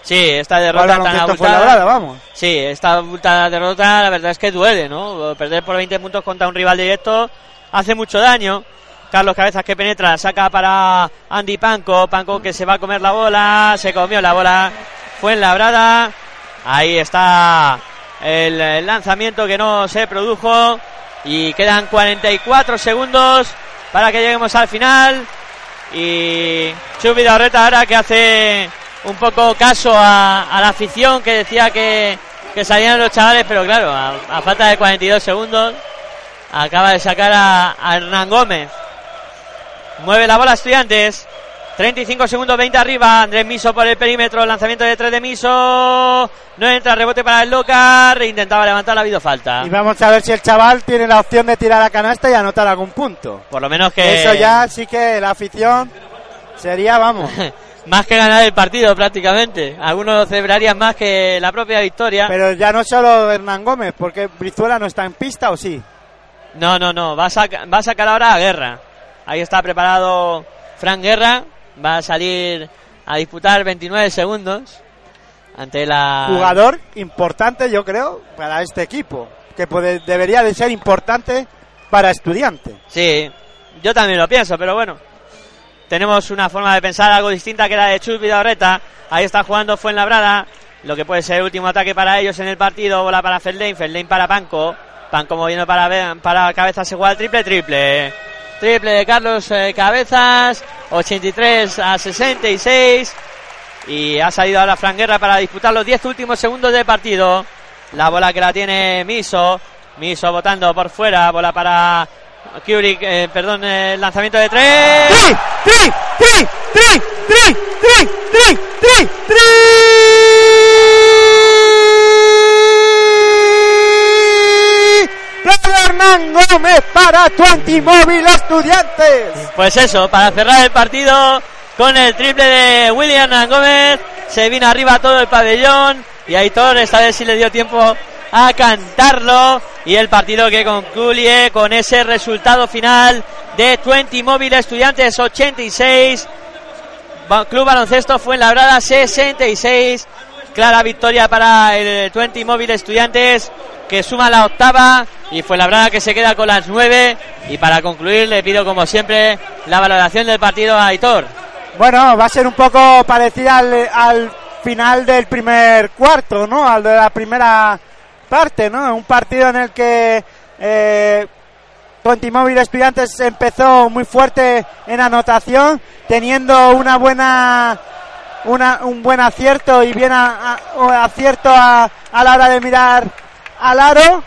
Sí, 0.00 0.30
esta 0.30 0.58
derrota 0.58 1.02
tan 1.02 1.16
abultada. 1.18 1.84
Vamos. 1.84 2.16
Sí, 2.32 2.56
esta 2.58 2.94
abultada 2.94 3.50
derrota 3.50 4.02
la 4.04 4.08
verdad 4.08 4.30
es 4.30 4.38
que 4.38 4.50
duele, 4.50 4.88
¿no? 4.88 5.34
Perder 5.36 5.62
por 5.62 5.76
20 5.76 6.00
puntos 6.00 6.24
contra 6.24 6.48
un 6.48 6.54
rival 6.54 6.78
directo 6.78 7.28
hace 7.70 7.94
mucho 7.94 8.18
daño. 8.18 8.64
Carlos 9.12 9.36
Cabezas 9.36 9.62
que 9.64 9.76
penetra, 9.76 10.16
saca 10.16 10.48
para 10.48 11.10
Andy 11.28 11.58
Panco, 11.58 12.06
Panco 12.08 12.40
que 12.40 12.54
se 12.54 12.64
va 12.64 12.74
a 12.74 12.78
comer 12.78 13.02
la 13.02 13.10
bola, 13.12 13.74
se 13.76 13.92
comió 13.92 14.22
la 14.22 14.32
bola, 14.32 14.70
fue 15.20 15.34
en 15.34 15.40
labrada, 15.42 16.10
ahí 16.68 16.98
está 16.98 17.78
el, 18.22 18.86
lanzamiento 18.86 19.46
que 19.46 19.56
no 19.56 19.88
se 19.88 20.06
produjo 20.06 20.78
y 21.24 21.52
quedan 21.54 21.86
44 21.86 22.76
segundos 22.76 23.48
para 23.90 24.12
que 24.12 24.20
lleguemos 24.20 24.54
al 24.54 24.68
final 24.68 25.26
y 25.94 26.70
Chubi 27.00 27.22
Vidorreta 27.22 27.64
ahora 27.64 27.86
que 27.86 27.96
hace 27.96 28.70
un 29.04 29.16
poco 29.16 29.54
caso 29.54 29.92
a, 29.94 30.46
la 30.60 30.68
afición 30.68 31.22
que 31.22 31.38
decía 31.38 31.70
que, 31.70 32.18
que 32.54 32.64
salían 32.64 32.98
los 32.98 33.10
chavales, 33.10 33.46
pero 33.48 33.64
claro, 33.64 33.90
a, 33.90 34.42
falta 34.42 34.68
de 34.68 34.76
42 34.76 35.22
segundos 35.22 35.74
acaba 36.52 36.92
de 36.92 36.98
sacar 36.98 37.32
a 37.34 37.96
Hernán 37.96 38.28
Gómez. 38.28 38.68
Mueve 40.04 40.26
la 40.26 40.36
bola 40.36 40.52
Estudiantes. 40.52 41.26
35 41.78 42.26
segundos, 42.26 42.56
20 42.56 42.76
arriba. 42.76 43.22
Andrés 43.22 43.46
Miso 43.46 43.72
por 43.72 43.86
el 43.86 43.96
perímetro. 43.96 44.44
Lanzamiento 44.44 44.82
de 44.82 44.96
3 44.96 45.12
de 45.12 45.20
Miso. 45.20 45.48
No 46.56 46.68
entra, 46.68 46.96
rebote 46.96 47.22
para 47.22 47.44
el 47.44 47.50
Locar. 47.50 48.20
Intentaba 48.24 48.66
levantar, 48.66 48.98
ha 48.98 49.00
habido 49.02 49.20
falta. 49.20 49.62
Y 49.64 49.68
vamos 49.68 50.02
a 50.02 50.10
ver 50.10 50.20
si 50.22 50.32
el 50.32 50.42
chaval 50.42 50.82
tiene 50.82 51.06
la 51.06 51.20
opción 51.20 51.46
de 51.46 51.56
tirar 51.56 51.80
a 51.80 51.88
canasta 51.88 52.28
y 52.28 52.34
anotar 52.34 52.66
algún 52.66 52.90
punto. 52.90 53.42
Por 53.48 53.62
lo 53.62 53.68
menos 53.68 53.92
que. 53.92 54.22
Eso 54.22 54.34
ya 54.34 54.66
sí 54.66 54.88
que 54.88 55.20
la 55.20 55.30
afición 55.30 55.88
sería, 56.56 56.98
vamos. 56.98 57.30
más 57.86 58.04
que 58.08 58.16
ganar 58.16 58.42
el 58.42 58.52
partido 58.52 58.96
prácticamente. 58.96 59.76
Algunos 59.80 60.28
celebrarían 60.28 60.76
más 60.76 60.96
que 60.96 61.38
la 61.40 61.52
propia 61.52 61.78
victoria. 61.78 62.26
Pero 62.26 62.54
ya 62.54 62.72
no 62.72 62.82
solo 62.82 63.30
Hernán 63.30 63.64
Gómez, 63.64 63.94
porque 63.96 64.26
Brizuela 64.26 64.80
no 64.80 64.86
está 64.86 65.04
en 65.04 65.12
pista, 65.12 65.52
¿o 65.52 65.56
sí? 65.56 65.80
No, 66.54 66.76
no, 66.76 66.92
no. 66.92 67.14
Va 67.14 67.26
a, 67.26 67.66
va 67.72 67.78
a 67.78 67.82
sacar 67.84 68.08
ahora 68.08 68.34
a 68.34 68.38
Guerra. 68.40 68.80
Ahí 69.26 69.38
está 69.38 69.62
preparado 69.62 70.44
Frank 70.76 71.02
Guerra. 71.02 71.44
Va 71.84 71.98
a 71.98 72.02
salir 72.02 72.68
a 73.06 73.16
disputar 73.16 73.62
29 73.64 74.10
segundos 74.10 74.80
ante 75.56 75.86
la. 75.86 76.26
Jugador 76.28 76.80
importante, 76.96 77.70
yo 77.70 77.84
creo, 77.84 78.22
para 78.36 78.62
este 78.62 78.82
equipo. 78.82 79.28
Que 79.56 79.66
puede- 79.66 80.00
debería 80.00 80.42
de 80.42 80.54
ser 80.54 80.70
importante 80.70 81.46
para 81.90 82.10
estudiantes. 82.10 82.74
Sí, 82.86 83.30
yo 83.82 83.92
también 83.92 84.18
lo 84.18 84.28
pienso, 84.28 84.56
pero 84.56 84.74
bueno. 84.74 84.96
Tenemos 85.88 86.30
una 86.30 86.48
forma 86.50 86.74
de 86.74 86.82
pensar 86.82 87.10
algo 87.10 87.30
distinta 87.30 87.68
que 87.68 87.76
la 87.76 87.86
de 87.86 87.98
Chus 88.00 88.20
Vidorreta. 88.20 88.80
Ahí 89.10 89.24
está 89.24 89.42
jugando 89.42 89.76
Fuenlabrada. 89.76 90.46
Lo 90.84 90.94
que 90.94 91.04
puede 91.04 91.22
ser 91.22 91.38
el 91.38 91.42
último 91.44 91.66
ataque 91.66 91.94
para 91.94 92.20
ellos 92.20 92.38
en 92.38 92.48
el 92.48 92.56
partido. 92.58 93.02
Bola 93.02 93.22
para 93.22 93.40
Feldane, 93.40 93.74
Feldane 93.74 94.04
para 94.04 94.28
Panco. 94.28 94.76
Panco 95.10 95.36
moviendo 95.36 95.66
para, 95.66 96.14
para 96.16 96.52
Cabezas 96.52 96.92
igual. 96.92 97.16
Triple, 97.16 97.42
triple. 97.42 98.12
Triple 98.60 98.90
de 98.90 99.06
Carlos 99.06 99.50
eh, 99.50 99.72
Cabezas. 99.74 100.62
83 100.90 101.78
a 101.78 101.98
66. 101.98 103.14
Y 103.88 104.18
ha 104.20 104.30
salido 104.30 104.60
ahora 104.60 104.76
Fran 104.76 104.96
Guerra 104.96 105.18
para 105.18 105.36
disputar 105.38 105.72
los 105.72 105.84
10 105.84 106.04
últimos 106.06 106.38
segundos 106.38 106.72
del 106.72 106.84
partido. 106.84 107.44
La 107.92 108.08
bola 108.10 108.32
que 108.32 108.40
la 108.40 108.52
tiene 108.52 109.04
Miso. 109.04 109.60
Miso 109.98 110.30
botando 110.32 110.74
por 110.74 110.90
fuera. 110.90 111.30
Bola 111.30 111.52
para 111.52 112.06
Kubrick. 112.66 112.98
eh, 113.02 113.28
perdón, 113.32 113.64
el 113.64 114.00
lanzamiento 114.00 114.38
de 114.38 114.48
tres. 114.48 115.08
¡Tri! 115.08 115.36
¡Tri! 115.64 115.92
¡Tri! 116.18 116.46
¡Tri! 116.72 117.00
¡Tri! 117.28 117.54
¡Tri! 117.80 118.08
¡Tri! 118.30 118.58
¡Tri! 118.80 119.08
¡Tri! 119.28 119.38
¡Bravo 125.44 125.76
Hernán 125.84 126.32
Gómez 126.32 126.67
para 126.92 127.28
tu 127.30 127.44
antimóvil 127.44 128.26
estudiantes! 128.26 129.50
Pues 129.56 129.76
eso, 129.76 130.08
para 130.08 130.30
cerrar 130.30 130.64
el 130.64 130.70
partido 130.70 131.42
con 131.76 131.96
el 131.96 132.14
triple 132.14 132.44
de 132.44 132.90
William 132.92 133.30
Gómez. 133.48 134.00
Se 134.28 134.48
vino 134.48 134.66
arriba 134.66 134.98
todo 134.98 135.20
el 135.20 135.26
pabellón. 135.28 136.04
Y 136.26 136.34
Aitor 136.34 136.76
esta 136.76 137.00
vez 137.00 137.16
sí 137.16 137.24
le 137.24 137.36
dio 137.36 137.50
tiempo 137.50 137.96
a 138.32 138.52
cantarlo. 138.52 139.62
Y 139.84 139.94
el 139.96 140.08
partido 140.08 140.50
que 140.50 140.64
concluye 140.64 141.50
con 141.52 141.72
ese 141.72 142.04
resultado 142.04 142.66
final 142.68 143.22
de 143.56 143.78
20 143.84 144.22
Móvil 144.22 144.52
Estudiantes 144.52 145.18
86. 145.18 146.28
Ba- 147.28 147.44
Club 147.46 147.64
Baloncesto 147.64 148.18
fue 148.18 148.34
en 148.36 148.40
Labrada 148.40 148.80
66. 148.80 150.06
Clara 150.54 150.82
victoria 150.82 151.28
para 151.28 151.76
el 151.76 152.10
20 152.10 152.44
Móvil 152.44 152.70
Estudiantes 152.70 153.50
que 153.88 154.02
suma 154.02 154.28
la 154.28 154.44
octava 154.44 155.06
y 155.30 155.42
fue 155.42 155.56
Labrada 155.56 155.90
que 155.90 156.00
se 156.00 156.14
queda 156.14 156.34
con 156.34 156.46
las 156.46 156.68
nueve. 156.68 157.16
Y 157.48 157.58
para 157.58 157.80
concluir 157.82 158.28
le 158.28 158.42
pido 158.42 158.64
como 158.64 158.86
siempre 158.86 159.38
la 159.66 159.80
valoración 159.80 160.26
del 160.26 160.38
partido 160.38 160.76
a 160.76 160.86
Aitor. 160.86 161.26
Bueno, 161.78 162.16
va 162.16 162.26
a 162.26 162.28
ser 162.28 162.46
un 162.46 162.52
poco 162.52 163.04
parecida 163.04 163.58
al, 163.58 163.88
al 163.92 164.30
final 164.62 165.06
del 165.06 165.26
primer 165.26 165.90
cuarto, 165.90 166.46
¿no? 166.46 166.68
Al 166.68 166.82
de 166.82 166.94
la 166.94 167.10
primera 167.10 167.78
parte, 168.28 168.68
¿no? 168.68 168.94
Un 168.94 169.04
partido 169.04 169.48
en 169.48 169.56
el 169.56 169.70
que 169.70 170.24
eh, 170.58 171.26
Móvil 172.32 172.58
Estudiantes 172.58 173.18
empezó 173.20 173.90
muy 173.90 174.04
fuerte 174.04 174.64
en 174.86 175.00
anotación, 175.00 175.80
teniendo 176.06 176.70
una 176.70 176.96
buena 176.96 177.78
una, 178.44 178.80
un 178.82 179.02
buen 179.02 179.20
acierto 179.20 179.82
y 179.82 179.92
bien 179.92 180.12
acierto 180.12 181.50
a, 181.50 181.90
a 182.12 182.24
la 182.24 182.34
hora 182.34 182.48
de 182.48 182.60
mirar 182.60 183.04
al 183.60 183.80
aro. 183.80 184.22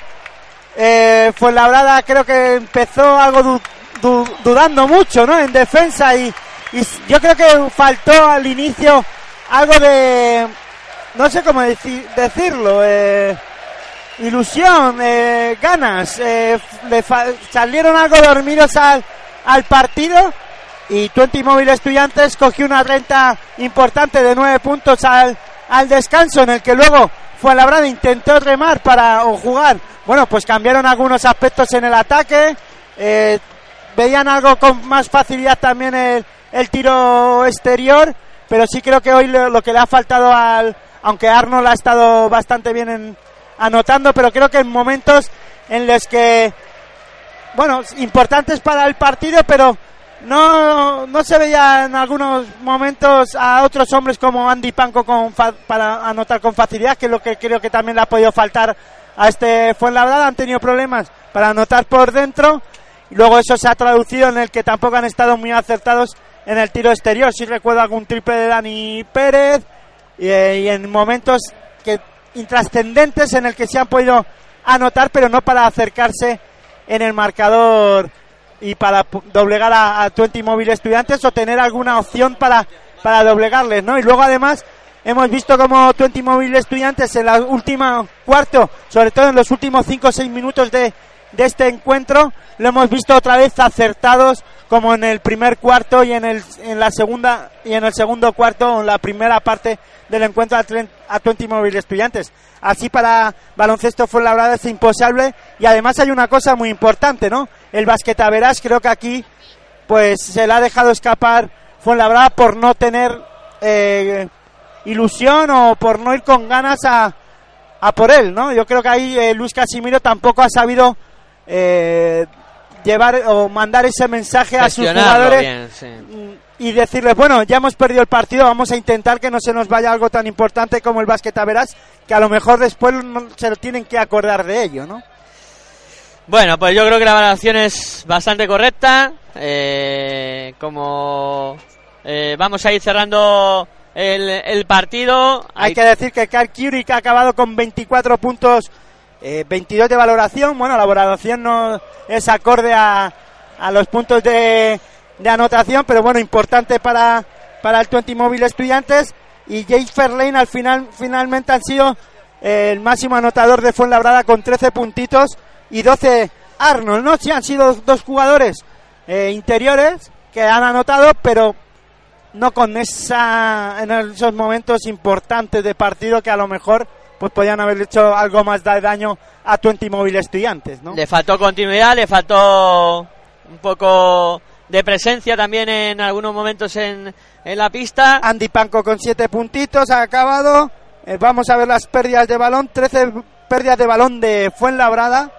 Eh, 0.76 1.34
Fuenlabrada 1.36 2.02
creo 2.04 2.24
que 2.26 2.56
empezó 2.56 3.20
algo 3.20 3.44
du- 3.44 3.62
du- 4.02 4.38
dudando 4.44 4.88
mucho, 4.88 5.26
¿no? 5.26 5.38
En 5.38 5.52
defensa 5.52 6.16
y, 6.16 6.34
y 6.72 6.88
yo 7.08 7.20
creo 7.20 7.36
que 7.36 7.70
faltó 7.76 8.30
al 8.30 8.46
inicio 8.48 9.04
algo 9.50 9.78
de, 9.80 10.48
no 11.16 11.30
sé 11.30 11.44
cómo 11.44 11.62
deci- 11.62 12.06
decirlo, 12.16 12.80
eh, 12.84 13.36
ilusión, 14.20 14.98
eh, 15.02 15.58
ganas. 15.62 16.20
eh, 16.20 16.58
le 16.90 17.04
salieron 17.52 17.96
algo 17.98 18.16
dormidos 18.18 18.76
al, 18.78 19.04
al 19.46 19.64
partido 19.66 20.34
y 20.92 21.08
Twenty 21.10 21.42
Móvil 21.42 21.70
Estudiantes 21.70 22.36
cogió 22.36 22.66
una 22.66 22.84
renta 22.84 23.38
importante 23.60 24.22
de 24.22 24.36
nueve 24.36 24.60
puntos 24.60 25.04
al, 25.06 25.38
al 25.70 25.88
descanso 25.88 26.44
en 26.44 26.50
el 26.50 26.62
que 26.62 26.76
luego 26.76 27.10
Fuenlabrada 27.42 27.88
intentó 27.88 28.40
remar 28.40 28.84
para 28.84 29.26
o 29.26 29.38
jugar. 29.38 29.78
Bueno, 30.06 30.28
pues 30.28 30.46
cambiaron 30.46 30.86
algunos 30.86 31.24
aspectos 31.24 31.72
en 31.74 31.86
el 31.86 31.94
ataque. 31.94 32.56
eh, 32.98 33.40
veían 33.96 34.28
algo 34.28 34.58
con 34.58 34.86
más 34.88 35.10
facilidad 35.10 35.58
también 35.58 35.96
el, 35.96 36.26
el 36.52 36.70
tiro 36.70 37.46
exterior, 37.46 38.14
pero 38.48 38.66
sí 38.68 38.82
creo 38.82 39.02
que 39.02 39.14
hoy 39.14 39.28
lo, 39.28 39.62
que 39.62 39.74
le 39.74 39.80
ha 39.80 39.88
faltado 39.88 40.32
al, 40.32 40.76
aunque 41.04 41.30
Arnold 41.30 41.68
ha 41.68 41.74
estado 41.74 42.30
bastante 42.30 42.74
bien 42.74 42.90
en, 42.90 43.18
anotando, 43.58 44.14
pero 44.14 44.32
creo 44.32 44.50
que 44.50 44.60
en 44.60 44.68
momentos 44.68 45.32
en 45.70 45.88
los 45.88 46.06
que, 46.06 46.54
bueno, 47.56 47.82
importantes 47.98 48.60
para 48.60 48.86
el 48.86 48.96
partido, 48.96 49.42
pero 49.46 49.78
no, 50.26 51.08
no 51.08 51.24
se 51.24 51.38
veía 51.38 51.86
en 51.86 51.96
algunos 51.96 52.46
momentos 52.62 53.36
a 53.36 53.64
otros 53.64 53.92
hombres 53.94 54.18
como 54.18 54.50
Andy 54.50 54.72
Panco 54.72 55.04
con 55.04 55.34
fa- 55.34 55.52
para 55.52 56.08
anotar 56.08 56.40
con 56.42 56.54
facilidad, 56.54 56.98
que 56.98 57.06
es 57.08 57.12
lo 57.12 57.22
que 57.22 57.38
creo 57.38 57.60
que 57.60 57.70
también 57.70 57.96
le 57.96 58.02
ha 58.02 58.06
podido 58.06 58.32
faltar 58.32 58.76
a 59.18 59.28
este 59.28 59.74
Fuenlabrada. 59.74 60.28
Han 60.28 60.36
tenido 60.36 60.60
problemas 60.60 61.12
para 61.34 61.50
anotar 61.50 61.86
por 61.86 62.12
dentro 62.12 62.62
luego 63.12 63.40
eso 63.40 63.58
se 63.58 63.68
ha 63.68 63.76
traducido 63.76 64.30
en 64.30 64.38
el 64.38 64.50
que 64.52 64.64
tampoco 64.64 64.96
han 64.96 65.04
estado 65.06 65.36
muy 65.36 65.52
acertados 65.52 66.12
en 66.46 66.58
el 66.58 66.72
tiro 66.72 66.92
exterior. 66.92 67.34
Si 67.34 67.46
recuerdo 67.46 67.82
algún 67.82 68.06
triple 68.06 68.36
de 68.36 68.48
Dani 68.48 69.04
Pérez 69.12 69.64
y, 70.18 70.28
y 70.28 70.70
en 70.70 70.90
momentos 70.90 71.42
que 71.84 72.00
intrascendentes 72.36 73.34
en 73.34 73.46
el 73.48 73.56
que 73.56 73.68
se 73.68 73.80
han 73.80 73.88
podido 73.88 74.26
anotar, 74.64 75.10
pero 75.10 75.28
no 75.28 75.42
para 75.42 75.66
acercarse 75.66 76.40
en 76.88 77.02
el 77.02 77.14
marcador 77.14 78.10
y 78.62 78.76
para 78.76 79.06
doblegar 79.34 79.74
a, 79.74 80.04
a 80.04 80.10
Twenty 80.12 80.44
Móvil 80.44 80.70
Estudiantes 80.70 81.24
o 81.26 81.32
tener 81.32 81.60
alguna 81.60 82.00
opción 82.00 82.36
para, 82.36 82.66
para 83.04 83.24
doblegarles, 83.24 83.84
¿no? 83.84 83.98
Y 83.98 84.04
luego 84.04 84.22
además 84.22 84.64
hemos 85.04 85.30
visto 85.30 85.58
como 85.58 85.94
Twenty 85.94 86.22
Móvil 86.22 86.56
Estudiantes 86.56 87.16
en 87.16 87.26
la 87.26 87.42
última 87.42 88.06
cuarto, 88.26 88.70
sobre 88.88 89.12
todo 89.12 89.30
en 89.30 89.36
los 89.36 89.50
últimos 89.52 89.86
5 89.86 90.08
o 90.08 90.12
6 90.12 90.30
minutos 90.30 90.72
de, 90.72 90.94
de 91.32 91.46
este 91.46 91.68
encuentro, 91.68 92.34
lo 92.58 92.70
hemos 92.70 92.90
visto 92.90 93.16
otra 93.16 93.38
vez 93.38 93.58
acertados 93.60 94.44
como 94.68 94.94
en 94.94 95.04
el 95.04 95.20
primer 95.20 95.58
cuarto 95.58 96.04
y 96.04 96.14
en 96.14 96.26
el 96.26 96.44
en 96.64 96.80
la 96.80 96.92
segunda 96.92 97.52
y 97.66 97.74
en 97.74 97.84
el 97.84 97.94
segundo 97.94 98.32
cuarto 98.34 98.80
en 98.80 98.86
la 98.86 98.98
primera 98.98 99.40
parte 99.40 99.80
del 100.10 100.24
encuentro 100.24 100.58
a, 100.58 101.20
Twenty 101.20 101.48
Móvil 101.48 101.76
Estudiantes. 101.76 102.32
Así 102.62 102.90
para 102.90 103.34
baloncesto 103.56 104.08
fue 104.08 104.22
la 104.22 104.34
verdad 104.34 104.54
es 104.54 104.66
imposible 104.66 105.34
y 105.60 105.66
además 105.66 106.00
hay 106.00 106.12
una 106.12 106.28
cosa 106.28 106.56
muy 106.56 106.70
importante, 106.70 107.30
¿no? 107.30 107.50
El 107.72 107.86
basquetaveras 107.86 108.62
creo 108.62 108.80
que 108.80 108.90
aquí 108.90 109.26
pues 109.88 110.22
se 110.22 110.48
le 110.48 110.54
ha 110.54 110.62
dejado 110.62 110.92
escapar 110.92 111.50
Fuenlabrada 111.82 112.30
por 112.30 112.56
no 112.58 112.76
tener 112.76 113.12
eh, 113.60 114.28
ilusión 114.86 115.50
o 115.50 115.76
por 115.76 116.00
no 116.00 116.14
ir 116.14 116.22
con 116.22 116.48
ganas 116.48 116.78
a, 116.86 117.12
a 117.82 117.92
por 117.92 118.12
él, 118.12 118.36
¿no? 118.36 118.54
Yo 118.54 118.68
creo 118.68 118.84
que 118.84 118.90
ahí 118.90 119.18
eh, 119.18 119.34
Luis 119.34 119.52
Casimiro 119.52 120.00
tampoco 120.00 120.44
ha 120.44 120.50
sabido 120.50 120.96
eh, 121.48 122.26
llevar 122.84 123.24
o 123.28 123.50
mandar 123.50 123.86
ese 123.86 124.08
mensaje 124.08 124.58
a 124.58 124.70
sus 124.70 124.88
jugadores 124.88 125.42
bien, 125.42 125.70
sí. 125.72 126.38
y 126.60 126.72
decirles, 126.72 127.16
bueno, 127.16 127.44
ya 127.44 127.58
hemos 127.58 127.76
perdido 127.76 128.02
el 128.02 128.08
partido, 128.08 128.44
vamos 128.44 128.72
a 128.72 128.76
intentar 128.76 129.20
que 129.20 129.32
no 129.32 129.40
se 129.40 129.54
nos 129.54 129.68
vaya 129.68 129.92
algo 129.92 130.10
tan 130.10 130.28
importante 130.28 130.82
como 130.82 131.02
el 131.02 131.06
basquetaveras, 131.06 131.76
que 132.08 132.14
a 132.14 132.20
lo 132.20 132.30
mejor 132.30 132.60
después 132.60 132.94
no 133.04 133.28
se 133.36 133.50
lo 133.50 133.56
tienen 133.56 133.86
que 133.86 133.98
acordar 133.98 134.46
de 134.46 134.64
ello, 134.64 134.86
¿no? 134.86 135.02
Bueno, 136.28 136.58
pues 136.58 136.76
yo 136.76 136.86
creo 136.86 137.00
que 137.00 137.06
la 137.06 137.14
valoración 137.14 137.58
es 137.58 138.06
bastante 138.08 138.48
correcta. 138.48 139.12
Eh, 139.36 140.54
como 140.60 141.58
eh, 142.04 142.36
vamos 142.38 142.66
a 142.66 142.72
ir 142.72 142.82
cerrando 142.82 143.68
el, 143.94 144.30
el 144.30 144.66
partido, 144.66 145.46
Hay 145.54 145.74
que 145.74 145.84
decir 145.84 146.12
que 146.12 146.28
Karl 146.28 146.50
Kurik 146.52 146.90
ha 146.92 146.98
acabado 146.98 147.34
con 147.34 147.56
24 147.56 148.18
puntos, 148.18 148.72
eh, 149.22 149.46
22 149.48 149.90
de 149.90 149.96
valoración. 149.96 150.58
Bueno, 150.58 150.78
la 150.78 150.86
valoración 150.86 151.44
no 151.44 151.80
es 152.08 152.28
acorde 152.28 152.74
a, 152.74 153.14
a 153.60 153.72
los 153.72 153.88
puntos 153.88 154.24
de, 154.24 154.80
de 155.20 155.30
anotación, 155.30 155.86
pero 155.86 156.02
bueno, 156.02 156.20
importante 156.20 156.80
para, 156.80 157.24
para 157.62 157.80
el 157.82 157.88
20 157.88 158.16
Móvil 158.16 158.44
Estudiantes. 158.44 159.14
Y 159.48 159.66
James 159.66 159.92
Fairlane 159.92 160.38
al 160.38 160.48
final, 160.48 160.88
finalmente 160.92 161.52
han 161.52 161.64
sido 161.64 161.98
eh, 162.42 162.72
el 162.72 162.80
máximo 162.80 163.16
anotador 163.16 163.62
de 163.62 163.74
Fuenlabrada 163.74 164.24
con 164.24 164.42
13 164.42 164.72
puntitos 164.72 165.38
y 165.70 165.82
12 165.82 166.32
Arnold, 166.60 167.04
¿no? 167.04 167.18
Sí, 167.18 167.32
han 167.32 167.44
sido 167.44 167.74
dos 167.74 168.04
jugadores 168.04 168.58
eh, 169.08 169.32
interiores 169.34 170.12
que 170.32 170.44
han 170.44 170.64
anotado, 170.64 171.12
pero 171.22 171.56
no 172.34 172.52
con 172.52 172.78
esa 172.78 173.78
en 173.82 173.92
esos 173.92 174.34
momentos 174.34 174.86
importantes 174.86 175.64
de 175.64 175.76
partido 175.76 176.22
que 176.22 176.30
a 176.30 176.38
lo 176.38 176.48
mejor 176.48 176.88
pues 177.22 177.34
podían 177.34 177.60
haber 177.60 177.80
hecho 177.80 178.16
algo 178.16 178.44
más 178.44 178.64
de 178.64 178.82
daño 178.82 179.16
a 179.46 179.60
Twenty 179.60 179.92
Móvil 179.92 180.16
Estudiantes, 180.16 180.82
¿no? 180.82 180.96
le 180.96 181.06
faltó 181.06 181.38
continuidad, 181.38 181.96
le 181.96 182.08
faltó 182.08 183.02
un 183.02 183.58
poco 183.62 184.42
de 184.68 184.84
presencia 184.84 185.38
también 185.38 185.70
en 185.70 186.02
algunos 186.02 186.34
momentos 186.34 186.76
en, 186.78 187.14
en 187.46 187.58
la 187.60 187.70
pista. 187.70 188.22
Andy 188.24 188.50
Panco 188.50 188.84
con 188.84 188.98
siete 188.98 189.30
puntitos 189.30 189.92
ha 189.92 190.02
acabado. 190.02 190.72
Eh, 191.06 191.18
vamos 191.20 191.48
a 191.52 191.58
ver 191.58 191.68
las 191.68 191.86
pérdidas 191.86 192.28
de 192.28 192.38
balón, 192.38 192.72
13 192.74 193.14
pérdidas 193.48 193.78
de 193.78 193.86
balón 193.86 194.20
de 194.20 194.52
Fuenlabrada. 194.58 195.32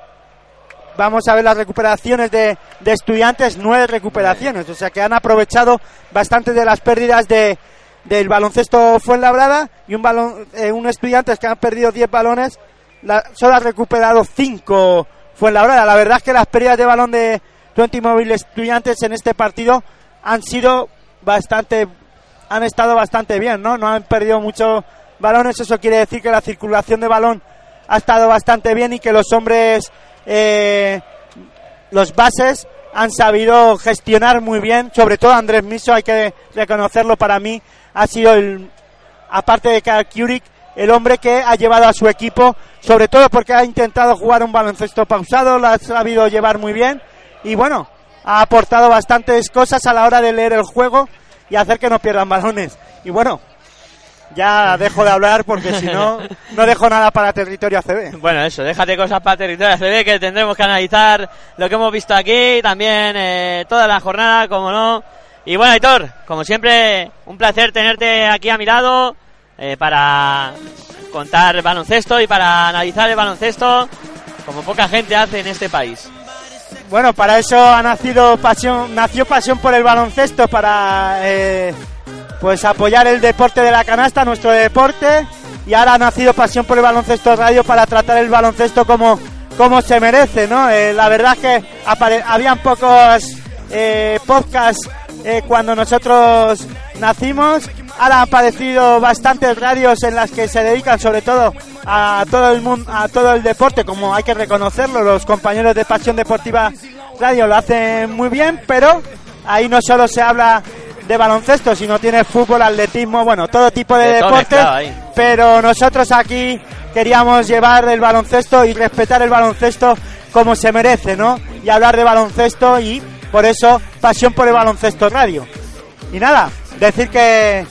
Vamos 0.96 1.26
a 1.26 1.34
ver 1.34 1.42
las 1.42 1.56
recuperaciones 1.56 2.30
de, 2.30 2.56
de 2.78 2.92
estudiantes, 2.92 3.56
nueve 3.56 3.88
recuperaciones, 3.88 4.68
o 4.68 4.74
sea 4.76 4.90
que 4.90 5.02
han 5.02 5.14
aprovechado 5.14 5.80
bastante 6.12 6.52
de 6.52 6.64
las 6.64 6.78
pérdidas 6.78 7.26
de, 7.26 7.58
del 8.04 8.28
baloncesto 8.28 8.98
Fuenlabrada 9.00 9.70
y 9.86 9.94
un 9.94 10.02
balón, 10.02 10.46
eh, 10.54 10.72
un 10.72 10.86
estudiantes 10.88 11.38
que 11.38 11.46
han 11.46 11.56
perdido 11.56 11.92
10 11.92 12.10
balones, 12.10 12.58
la- 13.02 13.24
solo 13.34 13.54
ha 13.54 13.60
recuperado 13.60 14.24
5 14.24 15.06
Fuenlabrada. 15.34 15.84
La 15.86 15.94
verdad 15.94 16.18
es 16.18 16.22
que 16.22 16.32
las 16.32 16.46
pérdidas 16.46 16.78
de 16.78 16.84
balón 16.84 17.10
de 17.10 17.40
Twenty 17.74 18.00
Móvil 18.00 18.30
Estudiantes 18.32 19.02
en 19.02 19.12
este 19.12 19.34
partido 19.34 19.82
han 20.22 20.42
sido 20.42 20.88
bastante, 21.22 21.88
han 22.48 22.62
estado 22.64 22.94
bastante 22.94 23.38
bien, 23.38 23.62
¿no? 23.62 23.78
No 23.78 23.88
han 23.88 24.02
perdido 24.02 24.40
muchos 24.40 24.84
balones, 25.18 25.58
eso 25.60 25.78
quiere 25.78 25.98
decir 25.98 26.20
que 26.20 26.30
la 26.30 26.40
circulación 26.40 27.00
de 27.00 27.08
balón 27.08 27.42
ha 27.88 27.96
estado 27.96 28.28
bastante 28.28 28.74
bien 28.74 28.92
y 28.92 28.98
que 28.98 29.12
los 29.12 29.32
hombres, 29.32 29.90
eh, 30.26 31.00
los 31.90 32.14
bases 32.14 32.66
han 32.94 33.10
sabido 33.10 33.78
gestionar 33.78 34.40
muy 34.40 34.60
bien, 34.60 34.90
sobre 34.94 35.16
todo 35.18 35.32
Andrés 35.32 35.62
Miso, 35.62 35.94
hay 35.94 36.02
que 36.02 36.34
reconocerlo 36.54 37.16
para 37.16 37.38
mí, 37.40 37.62
ha 37.94 38.06
sido 38.06 38.34
el, 38.34 38.70
aparte 39.30 39.68
de 39.68 39.82
Karl 39.82 40.06
Kurik, 40.06 40.44
el 40.76 40.90
hombre 40.90 41.18
que 41.18 41.42
ha 41.42 41.54
llevado 41.54 41.86
a 41.86 41.92
su 41.92 42.08
equipo, 42.08 42.56
sobre 42.80 43.08
todo 43.08 43.28
porque 43.28 43.52
ha 43.52 43.64
intentado 43.64 44.16
jugar 44.16 44.42
un 44.42 44.52
baloncesto 44.52 45.06
pausado, 45.06 45.58
lo 45.58 45.68
ha 45.68 45.78
sabido 45.78 46.28
llevar 46.28 46.58
muy 46.58 46.72
bien 46.72 47.02
y 47.44 47.54
bueno, 47.54 47.88
ha 48.24 48.40
aportado 48.40 48.88
bastantes 48.88 49.50
cosas 49.50 49.84
a 49.86 49.92
la 49.92 50.04
hora 50.04 50.20
de 50.20 50.32
leer 50.32 50.52
el 50.52 50.62
juego 50.62 51.08
y 51.50 51.56
hacer 51.56 51.78
que 51.78 51.90
no 51.90 51.98
pierdan 51.98 52.28
balones. 52.28 52.78
Y 53.04 53.10
bueno, 53.10 53.40
ya 54.34 54.76
dejo 54.78 55.04
de 55.04 55.10
hablar 55.10 55.44
porque 55.44 55.74
si 55.74 55.86
no, 55.86 56.20
no 56.52 56.66
dejo 56.66 56.88
nada 56.88 57.10
para 57.10 57.32
territorio 57.32 57.78
ACB. 57.78 58.18
Bueno, 58.18 58.42
eso, 58.44 58.62
déjate 58.62 58.96
cosas 58.96 59.20
para 59.20 59.36
territorio 59.36 59.74
ACB 59.74 60.04
que 60.04 60.18
tendremos 60.20 60.56
que 60.56 60.62
analizar 60.62 61.28
lo 61.56 61.68
que 61.68 61.74
hemos 61.74 61.92
visto 61.92 62.14
aquí, 62.14 62.60
también 62.62 63.14
eh, 63.16 63.64
toda 63.68 63.86
la 63.86 64.00
jornada, 64.00 64.48
como 64.48 64.70
no. 64.70 65.02
Y 65.44 65.56
bueno, 65.56 65.72
Aitor, 65.72 66.08
como 66.26 66.44
siempre, 66.44 67.10
un 67.26 67.36
placer 67.36 67.72
tenerte 67.72 68.26
aquí 68.26 68.48
a 68.48 68.58
mi 68.58 68.64
lado 68.64 69.16
eh, 69.58 69.76
para 69.76 70.52
contar 71.10 71.60
baloncesto 71.62 72.20
y 72.20 72.26
para 72.26 72.68
analizar 72.68 73.10
el 73.10 73.16
baloncesto 73.16 73.88
como 74.46 74.62
poca 74.62 74.88
gente 74.88 75.14
hace 75.16 75.40
en 75.40 75.48
este 75.48 75.68
país. 75.68 76.08
Bueno, 76.90 77.12
para 77.12 77.38
eso 77.38 77.58
ha 77.58 77.82
nacido 77.82 78.36
pasión, 78.36 78.94
nació 78.94 79.24
pasión 79.24 79.58
por 79.58 79.74
el 79.74 79.82
baloncesto, 79.82 80.48
para 80.48 81.18
eh, 81.22 81.74
pues 82.40 82.64
apoyar 82.64 83.06
el 83.06 83.20
deporte 83.20 83.60
de 83.62 83.70
la 83.70 83.84
canasta, 83.84 84.24
nuestro 84.24 84.50
deporte, 84.50 85.26
y 85.66 85.74
ahora 85.74 85.94
ha 85.94 85.98
nacido 85.98 86.32
Pasión 86.32 86.64
por 86.64 86.78
el 86.78 86.82
Baloncesto 86.82 87.36
Radio 87.36 87.62
para 87.64 87.86
tratar 87.86 88.18
el 88.18 88.28
baloncesto 88.28 88.84
como, 88.84 89.18
como 89.56 89.80
se 89.80 90.00
merece, 90.00 90.48
¿no? 90.48 90.68
Eh, 90.68 90.92
la 90.92 91.08
verdad 91.08 91.34
es 91.34 91.38
que 91.38 91.64
habían 92.26 92.58
pocos 92.58 93.24
eh, 93.70 94.18
podcasts 94.26 94.88
eh, 95.24 95.42
cuando 95.46 95.74
nosotros 95.74 96.66
nacimos, 96.98 97.68
ahora 97.98 98.16
han 98.16 98.22
aparecido 98.22 99.00
bastantes 99.00 99.58
radios 99.58 100.02
en 100.02 100.14
las 100.14 100.30
que 100.30 100.48
se 100.48 100.62
dedican 100.62 100.98
sobre 100.98 101.22
todo 101.22 101.52
a 101.84 102.24
todo 102.30 102.52
el 102.52 102.62
mundo, 102.62 102.90
a 102.92 103.08
todo 103.08 103.32
el 103.34 103.42
deporte, 103.42 103.84
como 103.84 104.14
hay 104.14 104.22
que 104.22 104.34
reconocerlo, 104.34 105.02
los 105.02 105.24
compañeros 105.26 105.74
de 105.74 105.84
Pasión 105.84 106.16
Deportiva 106.16 106.72
Radio 107.20 107.46
lo 107.46 107.56
hacen 107.56 108.12
muy 108.12 108.28
bien, 108.28 108.60
pero 108.66 109.02
ahí 109.46 109.68
no 109.68 109.80
solo 109.82 110.08
se 110.08 110.22
habla 110.22 110.62
de 111.06 111.16
baloncesto, 111.16 111.74
sino 111.74 111.98
tiene 111.98 112.24
fútbol, 112.24 112.62
atletismo, 112.62 113.24
bueno, 113.24 113.48
todo 113.48 113.70
tipo 113.70 113.96
de, 113.96 114.06
De 114.08 114.14
deportes, 114.14 114.58
ahí. 114.58 114.96
pero 115.14 115.60
nosotros 115.60 116.10
aquí 116.12 116.60
queríamos 116.94 117.46
llevar 117.48 117.88
el 117.88 118.00
baloncesto 118.00 118.64
y 118.64 118.72
respetar 118.72 119.22
el 119.22 119.30
baloncesto 119.30 119.96
como 120.32 120.54
se 120.54 120.72
merece, 120.72 121.16
¿no? 121.16 121.38
Y 121.62 121.68
hablar 121.68 121.96
de 121.96 122.04
baloncesto 122.04 122.80
y 122.80 123.02
por 123.32 123.44
eso 123.44 123.80
Pasión 124.00 124.32
por 124.32 124.46
el 124.46 124.54
Baloncesto 124.54 125.08
Radio. 125.08 125.46
Y 126.12 126.20
nada, 126.20 126.50
decir 126.78 127.08
que 127.08 127.66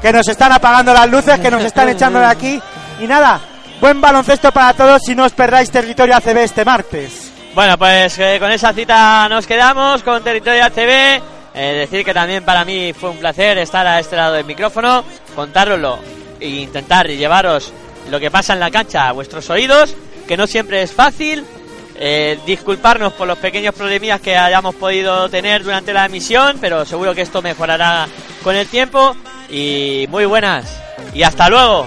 que 0.00 0.12
nos 0.12 0.28
están 0.28 0.52
apagando 0.52 0.92
las 0.92 1.10
luces, 1.10 1.40
que 1.40 1.50
nos 1.50 1.64
están 1.64 1.88
echando 1.88 2.18
de 2.18 2.26
aquí 2.26 2.60
y 3.00 3.06
nada, 3.06 3.40
buen 3.80 4.02
baloncesto 4.02 4.52
para 4.52 4.74
todos 4.74 5.08
y 5.08 5.14
no 5.14 5.24
os 5.24 5.32
perdáis 5.32 5.70
territorio 5.70 6.14
ACB 6.16 6.36
este 6.36 6.62
martes. 6.62 7.32
Bueno, 7.54 7.78
pues 7.78 8.18
eh, 8.18 8.36
con 8.38 8.50
esa 8.50 8.74
cita 8.74 9.26
nos 9.30 9.46
quedamos 9.46 10.02
con 10.02 10.22
Territorio 10.22 10.64
ACB. 10.64 11.22
Eh, 11.54 11.72
decir 11.74 12.04
que 12.04 12.12
también 12.12 12.44
para 12.44 12.64
mí 12.64 12.92
fue 12.92 13.10
un 13.10 13.16
placer 13.16 13.56
estar 13.58 13.86
a 13.86 14.00
este 14.00 14.16
lado 14.16 14.34
del 14.34 14.44
micrófono, 14.44 15.04
contároslo 15.36 16.00
e 16.40 16.48
intentar 16.48 17.06
llevaros 17.06 17.72
lo 18.10 18.18
que 18.18 18.30
pasa 18.30 18.52
en 18.52 18.60
la 18.60 18.70
cancha 18.70 19.08
a 19.08 19.12
vuestros 19.12 19.48
oídos, 19.50 19.96
que 20.26 20.36
no 20.36 20.46
siempre 20.46 20.82
es 20.82 20.92
fácil. 20.92 21.46
Eh, 21.96 22.38
disculparnos 22.44 23.12
por 23.12 23.28
los 23.28 23.38
pequeños 23.38 23.74
problemillas 23.74 24.20
que 24.20 24.36
hayamos 24.36 24.74
podido 24.74 25.28
tener 25.28 25.62
durante 25.62 25.92
la 25.92 26.06
emisión, 26.06 26.58
pero 26.60 26.84
seguro 26.84 27.14
que 27.14 27.22
esto 27.22 27.40
mejorará 27.42 28.08
con 28.42 28.56
el 28.56 28.66
tiempo. 28.66 29.16
Y 29.48 30.06
muy 30.10 30.24
buenas. 30.24 30.80
Y 31.12 31.22
hasta 31.22 31.48
luego. 31.48 31.86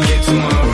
get 0.00 0.22
to 0.24 0.34
my 0.34 0.65